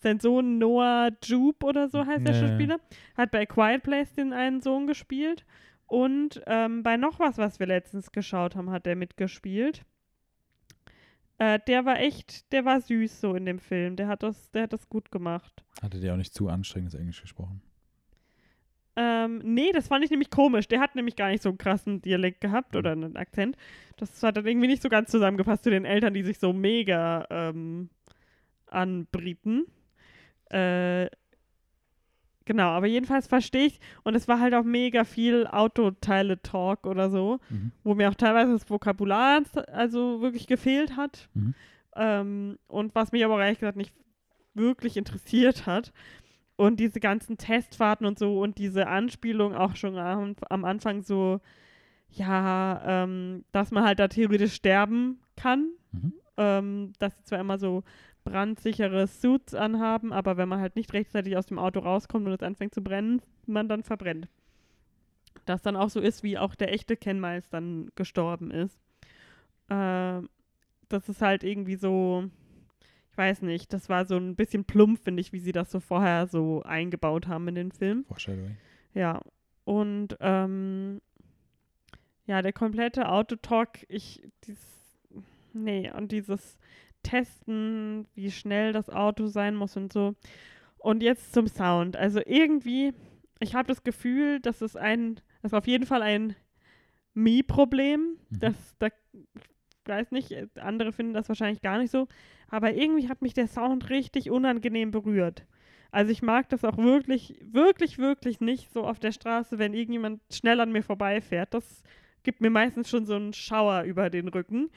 Sein 0.00 0.20
Sohn 0.20 0.58
Noah 0.58 1.10
Jupe 1.24 1.66
oder 1.66 1.88
so 1.88 2.04
heißt 2.06 2.26
der 2.26 2.34
Ja, 2.34 2.40
ja. 2.40 2.48
Schauspieler, 2.48 2.80
hat 3.16 3.30
bei 3.30 3.46
Quiet 3.46 3.82
Place 3.82 4.12
den 4.12 4.32
einen 4.32 4.60
Sohn 4.60 4.86
gespielt 4.86 5.44
und 5.88 6.42
ähm, 6.46 6.82
bei 6.82 6.98
noch 6.98 7.18
was, 7.18 7.38
was 7.38 7.58
wir 7.58 7.66
letztens 7.66 8.12
geschaut 8.12 8.54
haben, 8.54 8.70
hat 8.70 8.86
er 8.86 8.94
mitgespielt. 8.94 9.84
Äh, 11.38 11.58
der 11.66 11.86
war 11.86 11.98
echt, 11.98 12.52
der 12.52 12.66
war 12.66 12.80
süß 12.80 13.20
so 13.22 13.34
in 13.34 13.46
dem 13.46 13.58
Film. 13.58 13.96
Der 13.96 14.06
hat 14.06 14.22
das, 14.22 14.50
der 14.50 14.64
hat 14.64 14.72
das 14.74 14.88
gut 14.90 15.10
gemacht. 15.10 15.64
Hatte 15.80 15.98
der 15.98 16.12
auch 16.12 16.18
nicht 16.18 16.34
zu 16.34 16.48
anstrengendes 16.48 16.94
Englisch 16.94 17.22
gesprochen? 17.22 17.62
Ähm, 18.96 19.38
nee, 19.44 19.72
das 19.72 19.88
fand 19.88 20.04
ich 20.04 20.10
nämlich 20.10 20.28
komisch. 20.28 20.68
Der 20.68 20.80
hat 20.80 20.94
nämlich 20.94 21.16
gar 21.16 21.30
nicht 21.30 21.42
so 21.42 21.48
einen 21.48 21.58
krassen 21.58 22.02
Dialekt 22.02 22.42
gehabt 22.42 22.76
oder 22.76 22.92
einen 22.92 23.16
Akzent. 23.16 23.56
Das 23.96 24.22
hat 24.22 24.36
dann 24.36 24.46
irgendwie 24.46 24.66
nicht 24.66 24.82
so 24.82 24.90
ganz 24.90 25.10
zusammengepasst 25.10 25.64
zu 25.64 25.70
den 25.70 25.86
Eltern, 25.86 26.12
die 26.12 26.22
sich 26.22 26.38
so 26.38 26.52
mega 26.52 27.26
ähm, 27.30 27.88
anbrieten. 28.66 29.66
Äh, 30.50 31.08
genau, 32.48 32.70
aber 32.70 32.86
jedenfalls 32.88 33.28
verstehe 33.28 33.66
ich 33.66 33.78
und 34.02 34.16
es 34.16 34.26
war 34.26 34.40
halt 34.40 34.54
auch 34.54 34.64
mega 34.64 35.04
viel 35.04 35.46
Autoteile-Talk 35.46 36.86
oder 36.86 37.10
so, 37.10 37.38
Mhm. 37.50 37.70
wo 37.84 37.94
mir 37.94 38.08
auch 38.08 38.14
teilweise 38.16 38.52
das 38.52 38.68
Vokabular 38.68 39.42
also 39.72 40.20
wirklich 40.20 40.48
gefehlt 40.48 40.96
hat. 40.96 41.28
Mhm. 41.34 41.54
Ähm, 41.94 42.58
und 42.66 42.94
was 42.96 43.12
mich 43.12 43.24
aber 43.24 43.34
auch 43.36 43.40
ehrlich 43.40 43.60
gesagt 43.60 43.76
nicht 43.76 43.94
wirklich 44.54 44.96
interessiert 44.96 45.66
hat. 45.66 45.92
Und 46.56 46.80
diese 46.80 46.98
ganzen 46.98 47.36
Testfahrten 47.38 48.04
und 48.06 48.18
so 48.18 48.40
und 48.40 48.58
diese 48.58 48.88
Anspielung 48.88 49.54
auch 49.54 49.76
schon 49.76 49.96
am, 49.96 50.34
am 50.50 50.64
Anfang 50.64 51.02
so, 51.02 51.40
ja, 52.10 52.80
ähm, 53.04 53.44
dass 53.52 53.70
man 53.70 53.84
halt 53.84 54.00
da 54.00 54.08
theoretisch 54.08 54.54
sterben 54.54 55.20
kann. 55.36 55.68
Mhm. 55.92 56.12
Ähm, 56.36 56.92
dass 56.98 57.16
sie 57.16 57.24
zwar 57.24 57.40
immer 57.40 57.58
so 57.58 57.82
brandsichere 58.28 59.06
Suits 59.06 59.54
anhaben, 59.54 60.12
aber 60.12 60.36
wenn 60.36 60.48
man 60.48 60.60
halt 60.60 60.76
nicht 60.76 60.92
rechtzeitig 60.92 61.36
aus 61.36 61.46
dem 61.46 61.58
Auto 61.58 61.80
rauskommt 61.80 62.26
und 62.26 62.32
es 62.32 62.42
anfängt 62.42 62.74
zu 62.74 62.82
brennen, 62.82 63.22
man 63.46 63.68
dann 63.68 63.82
verbrennt. 63.82 64.28
Das 65.46 65.62
dann 65.62 65.76
auch 65.76 65.88
so 65.88 66.00
ist, 66.00 66.22
wie 66.22 66.36
auch 66.36 66.54
der 66.54 66.72
echte 66.72 66.96
Ken 66.96 67.20
Miles 67.20 67.48
dann 67.48 67.90
gestorben 67.94 68.50
ist. 68.50 68.78
Ähm, 69.70 70.28
das 70.88 71.08
ist 71.08 71.22
halt 71.22 71.42
irgendwie 71.42 71.76
so, 71.76 72.28
ich 73.10 73.18
weiß 73.18 73.42
nicht, 73.42 73.72
das 73.72 73.88
war 73.88 74.04
so 74.04 74.16
ein 74.16 74.36
bisschen 74.36 74.64
plump, 74.64 74.98
finde 75.02 75.20
ich, 75.20 75.32
wie 75.32 75.40
sie 75.40 75.52
das 75.52 75.70
so 75.70 75.80
vorher 75.80 76.26
so 76.26 76.62
eingebaut 76.62 77.28
haben 77.28 77.48
in 77.48 77.54
den 77.54 77.72
Film. 77.72 78.04
Foreshadowing. 78.04 78.56
Ja. 78.94 79.20
Und 79.64 80.16
ähm, 80.20 81.00
ja, 82.26 82.42
der 82.42 82.52
komplette 82.52 83.08
Autotalk, 83.08 83.86
ich, 83.88 84.22
dies, 84.44 84.58
nee, 85.52 85.90
und 85.90 86.12
dieses 86.12 86.58
Testen, 87.08 88.06
wie 88.14 88.30
schnell 88.30 88.72
das 88.72 88.90
Auto 88.90 89.28
sein 89.28 89.54
muss 89.54 89.76
und 89.76 89.92
so. 89.92 90.14
Und 90.76 91.02
jetzt 91.02 91.32
zum 91.32 91.46
Sound. 91.46 91.96
Also 91.96 92.20
irgendwie, 92.24 92.92
ich 93.40 93.54
habe 93.54 93.66
das 93.66 93.82
Gefühl, 93.82 94.40
das 94.40 94.60
ist 94.60 94.76
ein, 94.76 95.16
das 95.42 95.52
ist 95.52 95.58
auf 95.58 95.66
jeden 95.66 95.86
Fall 95.86 96.02
ein 96.02 96.36
Me-Problem. 97.14 98.18
Mhm. 98.28 98.40
Das, 98.40 98.54
da, 98.78 98.88
ich 99.12 99.86
weiß 99.86 100.10
nicht, 100.10 100.36
andere 100.58 100.92
finden 100.92 101.14
das 101.14 101.28
wahrscheinlich 101.28 101.62
gar 101.62 101.78
nicht 101.78 101.90
so. 101.90 102.08
Aber 102.48 102.74
irgendwie 102.74 103.08
hat 103.08 103.22
mich 103.22 103.32
der 103.32 103.48
Sound 103.48 103.88
richtig 103.88 104.30
unangenehm 104.30 104.90
berührt. 104.90 105.46
Also 105.90 106.12
ich 106.12 106.20
mag 106.20 106.50
das 106.50 106.64
auch 106.64 106.76
wirklich, 106.76 107.40
wirklich, 107.42 107.96
wirklich 107.96 108.40
nicht 108.40 108.70
so 108.70 108.84
auf 108.84 108.98
der 108.98 109.12
Straße, 109.12 109.58
wenn 109.58 109.72
irgendjemand 109.72 110.20
schnell 110.30 110.60
an 110.60 110.72
mir 110.72 110.82
vorbeifährt. 110.82 111.54
Das 111.54 111.82
gibt 112.22 112.42
mir 112.42 112.50
meistens 112.50 112.90
schon 112.90 113.06
so 113.06 113.14
einen 113.14 113.32
Schauer 113.32 113.84
über 113.84 114.10
den 114.10 114.28
Rücken. 114.28 114.68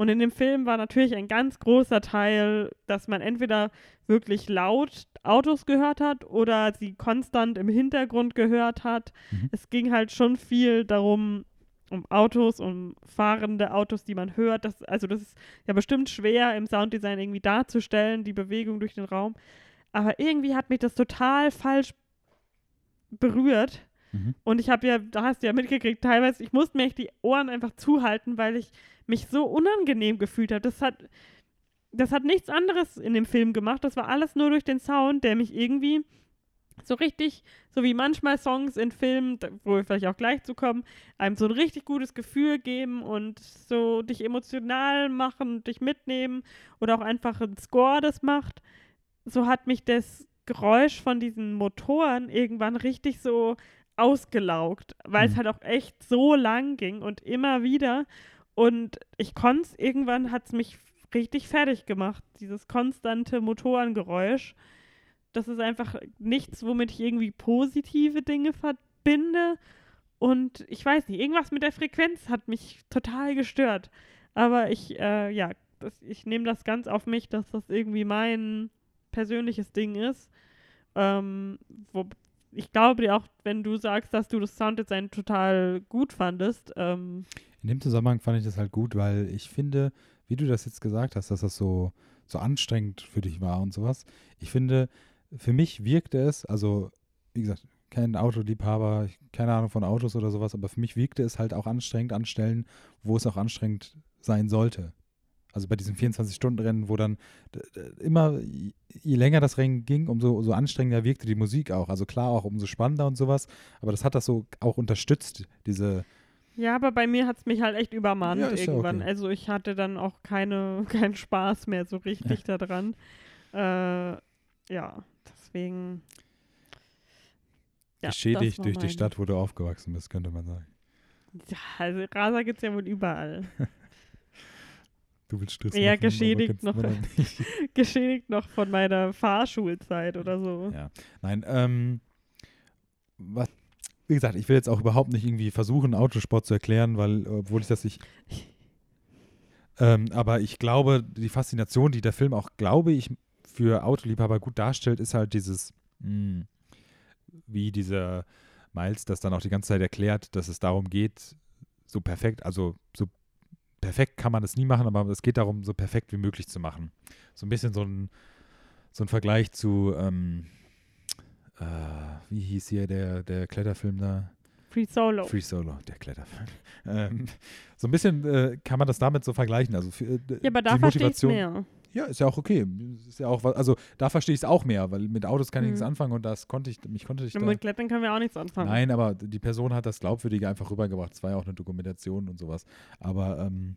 Und 0.00 0.08
in 0.08 0.18
dem 0.18 0.30
Film 0.30 0.64
war 0.64 0.78
natürlich 0.78 1.14
ein 1.14 1.28
ganz 1.28 1.58
großer 1.58 2.00
Teil, 2.00 2.70
dass 2.86 3.06
man 3.06 3.20
entweder 3.20 3.70
wirklich 4.06 4.48
laut 4.48 5.06
Autos 5.22 5.66
gehört 5.66 6.00
hat 6.00 6.24
oder 6.24 6.72
sie 6.72 6.94
konstant 6.94 7.58
im 7.58 7.68
Hintergrund 7.68 8.34
gehört 8.34 8.82
hat. 8.82 9.12
Mhm. 9.30 9.50
Es 9.52 9.68
ging 9.68 9.92
halt 9.92 10.10
schon 10.10 10.38
viel 10.38 10.86
darum, 10.86 11.44
um 11.90 12.06
Autos, 12.06 12.60
um 12.60 12.94
fahrende 13.04 13.74
Autos, 13.74 14.02
die 14.02 14.14
man 14.14 14.38
hört. 14.38 14.64
Das, 14.64 14.82
also 14.84 15.06
das 15.06 15.20
ist 15.20 15.36
ja 15.66 15.74
bestimmt 15.74 16.08
schwer 16.08 16.56
im 16.56 16.66
Sounddesign 16.66 17.18
irgendwie 17.18 17.40
darzustellen, 17.40 18.24
die 18.24 18.32
Bewegung 18.32 18.80
durch 18.80 18.94
den 18.94 19.04
Raum. 19.04 19.34
Aber 19.92 20.18
irgendwie 20.18 20.54
hat 20.54 20.70
mich 20.70 20.78
das 20.78 20.94
total 20.94 21.50
falsch 21.50 21.92
berührt. 23.10 23.86
Mhm. 24.12 24.34
Und 24.44 24.60
ich 24.60 24.70
habe 24.70 24.86
ja, 24.86 24.98
da 24.98 25.22
hast 25.22 25.42
du 25.42 25.46
ja 25.46 25.52
mitgekriegt, 25.52 26.02
teilweise, 26.02 26.42
ich 26.42 26.52
musste 26.52 26.76
mir 26.76 26.84
echt 26.84 26.98
die 26.98 27.10
Ohren 27.22 27.48
einfach 27.48 27.72
zuhalten, 27.76 28.38
weil 28.38 28.56
ich 28.56 28.70
mich 29.06 29.28
so 29.28 29.44
unangenehm 29.44 30.18
gefühlt 30.18 30.52
habe. 30.52 30.60
Das 30.60 30.82
hat, 30.82 31.08
das 31.92 32.12
hat 32.12 32.24
nichts 32.24 32.48
anderes 32.48 32.96
in 32.96 33.14
dem 33.14 33.26
Film 33.26 33.52
gemacht. 33.52 33.84
Das 33.84 33.96
war 33.96 34.08
alles 34.08 34.34
nur 34.36 34.50
durch 34.50 34.64
den 34.64 34.78
Sound, 34.78 35.24
der 35.24 35.36
mich 35.36 35.54
irgendwie 35.54 36.04
so 36.84 36.94
richtig, 36.94 37.42
so 37.74 37.82
wie 37.82 37.94
manchmal 37.94 38.38
Songs 38.38 38.76
in 38.76 38.90
Filmen, 38.90 39.38
wo 39.64 39.76
wir 39.76 39.84
vielleicht 39.84 40.06
auch 40.06 40.16
gleich 40.16 40.42
zu 40.44 40.54
kommen, 40.54 40.84
einem 41.18 41.36
so 41.36 41.46
ein 41.46 41.50
richtig 41.50 41.84
gutes 41.84 42.14
Gefühl 42.14 42.58
geben 42.58 43.02
und 43.02 43.38
so 43.38 44.02
dich 44.02 44.24
emotional 44.24 45.08
machen, 45.08 45.62
dich 45.64 45.80
mitnehmen 45.80 46.42
oder 46.80 46.96
auch 46.96 47.02
einfach 47.02 47.40
ein 47.40 47.56
Score 47.58 48.00
das 48.00 48.22
macht. 48.22 48.62
so 49.24 49.46
hat 49.46 49.66
mich 49.66 49.84
das 49.84 50.26
Geräusch 50.46 51.00
von 51.00 51.20
diesen 51.20 51.54
Motoren 51.54 52.28
irgendwann 52.28 52.76
richtig 52.76 53.20
so 53.20 53.56
ausgelaugt, 54.00 54.96
weil 55.04 55.26
es 55.26 55.32
Mhm. 55.32 55.36
halt 55.38 55.46
auch 55.48 55.62
echt 55.62 56.02
so 56.02 56.34
lang 56.34 56.76
ging 56.76 57.02
und 57.02 57.20
immer 57.20 57.62
wieder. 57.62 58.06
Und 58.54 58.98
ich 59.16 59.34
konnte 59.34 59.62
es, 59.62 59.74
irgendwann 59.78 60.30
hat 60.32 60.46
es 60.46 60.52
mich 60.52 60.78
richtig 61.14 61.48
fertig 61.48 61.86
gemacht, 61.86 62.22
dieses 62.40 62.68
konstante 62.68 63.40
Motorengeräusch. 63.40 64.54
Das 65.32 65.48
ist 65.48 65.60
einfach 65.60 65.94
nichts, 66.18 66.64
womit 66.64 66.90
ich 66.90 67.00
irgendwie 67.00 67.30
positive 67.30 68.22
Dinge 68.22 68.52
verbinde. 68.52 69.56
Und 70.18 70.64
ich 70.68 70.84
weiß 70.84 71.08
nicht, 71.08 71.20
irgendwas 71.20 71.50
mit 71.52 71.62
der 71.62 71.72
Frequenz 71.72 72.28
hat 72.28 72.48
mich 72.48 72.80
total 72.90 73.34
gestört. 73.34 73.90
Aber 74.34 74.70
ich, 74.70 74.98
äh, 74.98 75.30
ja, 75.30 75.50
das, 75.78 76.02
ich 76.02 76.26
nehme 76.26 76.44
das 76.44 76.64
ganz 76.64 76.86
auf 76.86 77.06
mich, 77.06 77.28
dass 77.28 77.50
das 77.50 77.68
irgendwie 77.70 78.04
mein 78.04 78.70
persönliches 79.12 79.72
Ding 79.72 79.94
ist. 79.94 80.30
Ähm, 80.94 81.58
wo, 81.92 82.04
ich 82.52 82.72
glaube 82.72 83.02
dir 83.02 83.16
auch, 83.16 83.26
wenn 83.44 83.62
du 83.62 83.76
sagst, 83.76 84.12
dass 84.12 84.28
du 84.28 84.40
das 84.40 84.56
Sounddesign 84.56 85.10
total 85.10 85.80
gut 85.88 86.12
fandest, 86.12 86.72
ähm, 86.76 87.24
In 87.62 87.68
dem 87.68 87.80
Zusammenhang 87.80 88.20
fand 88.20 88.38
ich 88.38 88.44
das 88.44 88.56
halt 88.56 88.72
gut, 88.72 88.94
weil 88.94 89.28
ich 89.28 89.48
finde, 89.48 89.92
wie 90.28 90.36
du 90.36 90.46
das 90.46 90.64
jetzt 90.64 90.80
gesagt 90.80 91.16
hast, 91.16 91.30
dass 91.30 91.40
das 91.40 91.56
so, 91.56 91.92
so 92.26 92.38
anstrengend 92.38 93.02
für 93.02 93.20
dich 93.20 93.40
war 93.40 93.60
und 93.60 93.74
sowas. 93.74 94.04
Ich 94.38 94.50
finde, 94.50 94.88
für 95.36 95.52
mich 95.52 95.84
wirkte 95.84 96.18
es, 96.18 96.44
also 96.44 96.90
wie 97.34 97.42
gesagt, 97.42 97.66
kein 97.90 98.16
Autoliebhaber, 98.16 99.08
keine 99.32 99.52
Ahnung 99.52 99.70
von 99.70 99.84
Autos 99.84 100.16
oder 100.16 100.30
sowas, 100.30 100.54
aber 100.54 100.68
für 100.68 100.80
mich 100.80 100.96
wirkte 100.96 101.22
es 101.22 101.38
halt 101.38 101.52
auch 101.52 101.66
anstrengend 101.66 102.12
an 102.12 102.24
Stellen, 102.24 102.66
wo 103.02 103.16
es 103.16 103.26
auch 103.26 103.36
anstrengend 103.36 103.96
sein 104.20 104.48
sollte. 104.48 104.92
Also 105.52 105.66
bei 105.68 105.76
diesem 105.76 105.94
24-Stunden-Rennen, 105.96 106.88
wo 106.88 106.96
dann 106.96 107.18
immer, 107.98 108.38
je 109.02 109.16
länger 109.16 109.40
das 109.40 109.58
Rennen 109.58 109.84
ging, 109.84 110.08
umso, 110.08 110.36
umso 110.36 110.52
anstrengender 110.52 111.04
wirkte 111.04 111.26
die 111.26 111.34
Musik 111.34 111.70
auch. 111.70 111.88
Also 111.88 112.06
klar 112.06 112.28
auch 112.28 112.44
umso 112.44 112.66
spannender 112.66 113.06
und 113.06 113.16
sowas, 113.16 113.46
aber 113.80 113.90
das 113.92 114.04
hat 114.04 114.14
das 114.14 114.24
so 114.24 114.46
auch 114.60 114.76
unterstützt, 114.78 115.46
diese, 115.66 116.04
ja, 116.56 116.74
aber 116.74 116.92
bei 116.92 117.06
mir 117.06 117.26
hat 117.26 117.38
es 117.38 117.46
mich 117.46 117.62
halt 117.62 117.76
echt 117.76 117.94
übermannt 117.94 118.40
Ja, 118.40 118.48
ist 118.48 118.66
ja 118.66 118.72
irgendwann. 118.72 118.96
okay. 119.00 119.08
Also 119.08 119.30
ich 119.30 119.48
hatte 119.48 119.74
dann 119.74 119.96
auch 119.96 120.22
keine, 120.22 120.84
keinen 120.88 121.14
Spaß 121.14 121.68
mehr 121.68 121.86
so 121.86 121.96
richtig 121.98 122.42
daran. 122.44 122.94
Äh, 123.52 123.58
ja, 124.68 125.02
deswegen. 125.28 126.02
Ja, 128.02 128.10
geschädigt 128.10 128.58
durch 128.58 128.74
die 128.76 128.80
meine- 128.80 128.90
Stadt, 128.90 129.18
wo 129.18 129.24
du 129.24 129.36
aufgewachsen 129.36 129.92
bist, 129.92 130.10
könnte 130.10 130.30
man 130.30 130.44
sagen. 130.44 130.66
Ja, 131.48 131.58
also 131.78 132.04
Raser 132.12 132.44
gibt 132.44 132.58
es 132.58 132.62
ja 132.62 132.74
wohl 132.74 132.86
überall. 132.86 133.44
Du 135.30 135.40
willst 135.40 135.54
Stress 135.54 135.74
machen, 135.74 135.86
aber 135.86 135.96
geschädigt 135.96 136.62
noch. 136.64 136.74
Geschädigt 137.74 138.28
noch 138.28 138.48
von 138.48 138.68
meiner 138.68 139.12
Fahrschulzeit 139.12 140.16
oder 140.16 140.40
so. 140.40 140.72
Ja. 140.74 140.90
Nein, 141.22 141.44
ähm, 141.46 142.00
was, 143.16 143.48
wie 144.08 144.14
gesagt, 144.14 144.34
ich 144.34 144.48
will 144.48 144.56
jetzt 144.56 144.68
auch 144.68 144.80
überhaupt 144.80 145.12
nicht 145.12 145.24
irgendwie 145.24 145.52
versuchen, 145.52 145.94
Autosport 145.94 146.46
zu 146.46 146.54
erklären, 146.54 146.96
weil, 146.96 147.28
obwohl 147.28 147.60
ich 147.62 147.68
das 147.68 147.84
nicht. 147.84 148.02
Ähm, 149.82 150.12
aber 150.12 150.42
ich 150.42 150.58
glaube, 150.58 151.02
die 151.02 151.30
Faszination, 151.30 151.90
die 151.90 152.02
der 152.02 152.12
Film 152.12 152.34
auch, 152.34 152.50
glaube 152.58 152.92
ich, 152.92 153.08
für 153.50 153.82
Autoliebhaber 153.82 154.38
gut 154.38 154.58
darstellt, 154.58 155.00
ist 155.00 155.14
halt 155.14 155.32
dieses, 155.32 155.72
mh, 156.00 156.44
wie 157.46 157.72
dieser 157.72 158.26
Miles 158.74 159.06
das 159.06 159.20
dann 159.20 159.32
auch 159.32 159.40
die 159.40 159.48
ganze 159.48 159.68
Zeit 159.68 159.80
erklärt, 159.80 160.36
dass 160.36 160.48
es 160.48 160.58
darum 160.58 160.90
geht, 160.90 161.34
so 161.86 162.02
perfekt, 162.02 162.44
also 162.44 162.76
so 162.94 163.06
perfekt 163.80 164.16
kann 164.16 164.32
man 164.32 164.42
es 164.42 164.56
nie 164.56 164.64
machen, 164.64 164.86
aber 164.86 165.08
es 165.10 165.22
geht 165.22 165.36
darum, 165.36 165.64
so 165.64 165.74
perfekt 165.74 166.12
wie 166.12 166.16
möglich 166.16 166.48
zu 166.48 166.60
machen. 166.60 166.92
So 167.34 167.46
ein 167.46 167.48
bisschen 167.48 167.72
so 167.72 167.82
ein, 167.82 168.10
so 168.92 169.04
ein 169.04 169.08
Vergleich 169.08 169.52
zu, 169.52 169.94
ähm, 169.96 170.46
äh, 171.58 171.64
wie 172.28 172.40
hieß 172.40 172.68
hier 172.68 172.86
der, 172.86 173.22
der 173.22 173.46
Kletterfilm 173.46 173.98
da? 173.98 174.30
Free 174.70 174.86
Solo. 174.86 175.24
Free 175.24 175.40
Solo, 175.40 175.78
der 175.88 175.96
Kletterfilm. 175.96 176.46
ähm, 176.86 177.26
so 177.76 177.88
ein 177.88 177.90
bisschen 177.90 178.24
äh, 178.24 178.56
kann 178.64 178.78
man 178.78 178.86
das 178.86 178.98
damit 178.98 179.24
so 179.24 179.32
vergleichen. 179.32 179.74
Also 179.74 179.90
für, 179.90 180.04
äh, 180.04 180.18
ja, 180.42 180.50
aber 180.50 180.62
da 180.62 180.78
verstehe 180.78 181.10
ich 181.10 181.22
mehr. 181.22 181.64
Ja, 181.92 182.04
ist 182.04 182.20
ja 182.20 182.26
auch 182.26 182.38
okay. 182.38 182.64
Ist 183.08 183.18
ja 183.18 183.26
auch 183.28 183.44
also 183.44 183.76
da 183.98 184.08
verstehe 184.10 184.34
ich 184.34 184.40
es 184.40 184.44
auch 184.44 184.64
mehr, 184.64 184.90
weil 184.90 185.08
mit 185.08 185.26
Autos 185.26 185.50
kann 185.50 185.64
ich 185.64 185.68
Mhm. 185.68 185.72
nichts 185.72 185.82
anfangen 185.82 186.12
und 186.12 186.22
das 186.22 186.46
konnte 186.48 186.70
ich, 186.70 186.78
mich 186.88 187.04
konnte 187.04 187.24
ich 187.24 187.32
da. 187.32 187.40
Mit 187.40 187.60
Klettern 187.60 187.88
können 187.88 188.02
wir 188.02 188.14
auch 188.14 188.18
nichts 188.18 188.36
anfangen. 188.36 188.68
Nein, 188.70 188.90
aber 188.90 189.14
die 189.14 189.38
Person 189.38 189.72
hat 189.74 189.86
das 189.86 190.00
Glaubwürdige 190.00 190.48
einfach 190.48 190.70
rübergebracht. 190.70 191.12
Es 191.14 191.22
war 191.22 191.30
ja 191.30 191.36
auch 191.36 191.44
eine 191.44 191.54
Dokumentation 191.54 192.28
und 192.28 192.38
sowas. 192.38 192.64
Aber 193.00 193.38
ähm, 193.40 193.76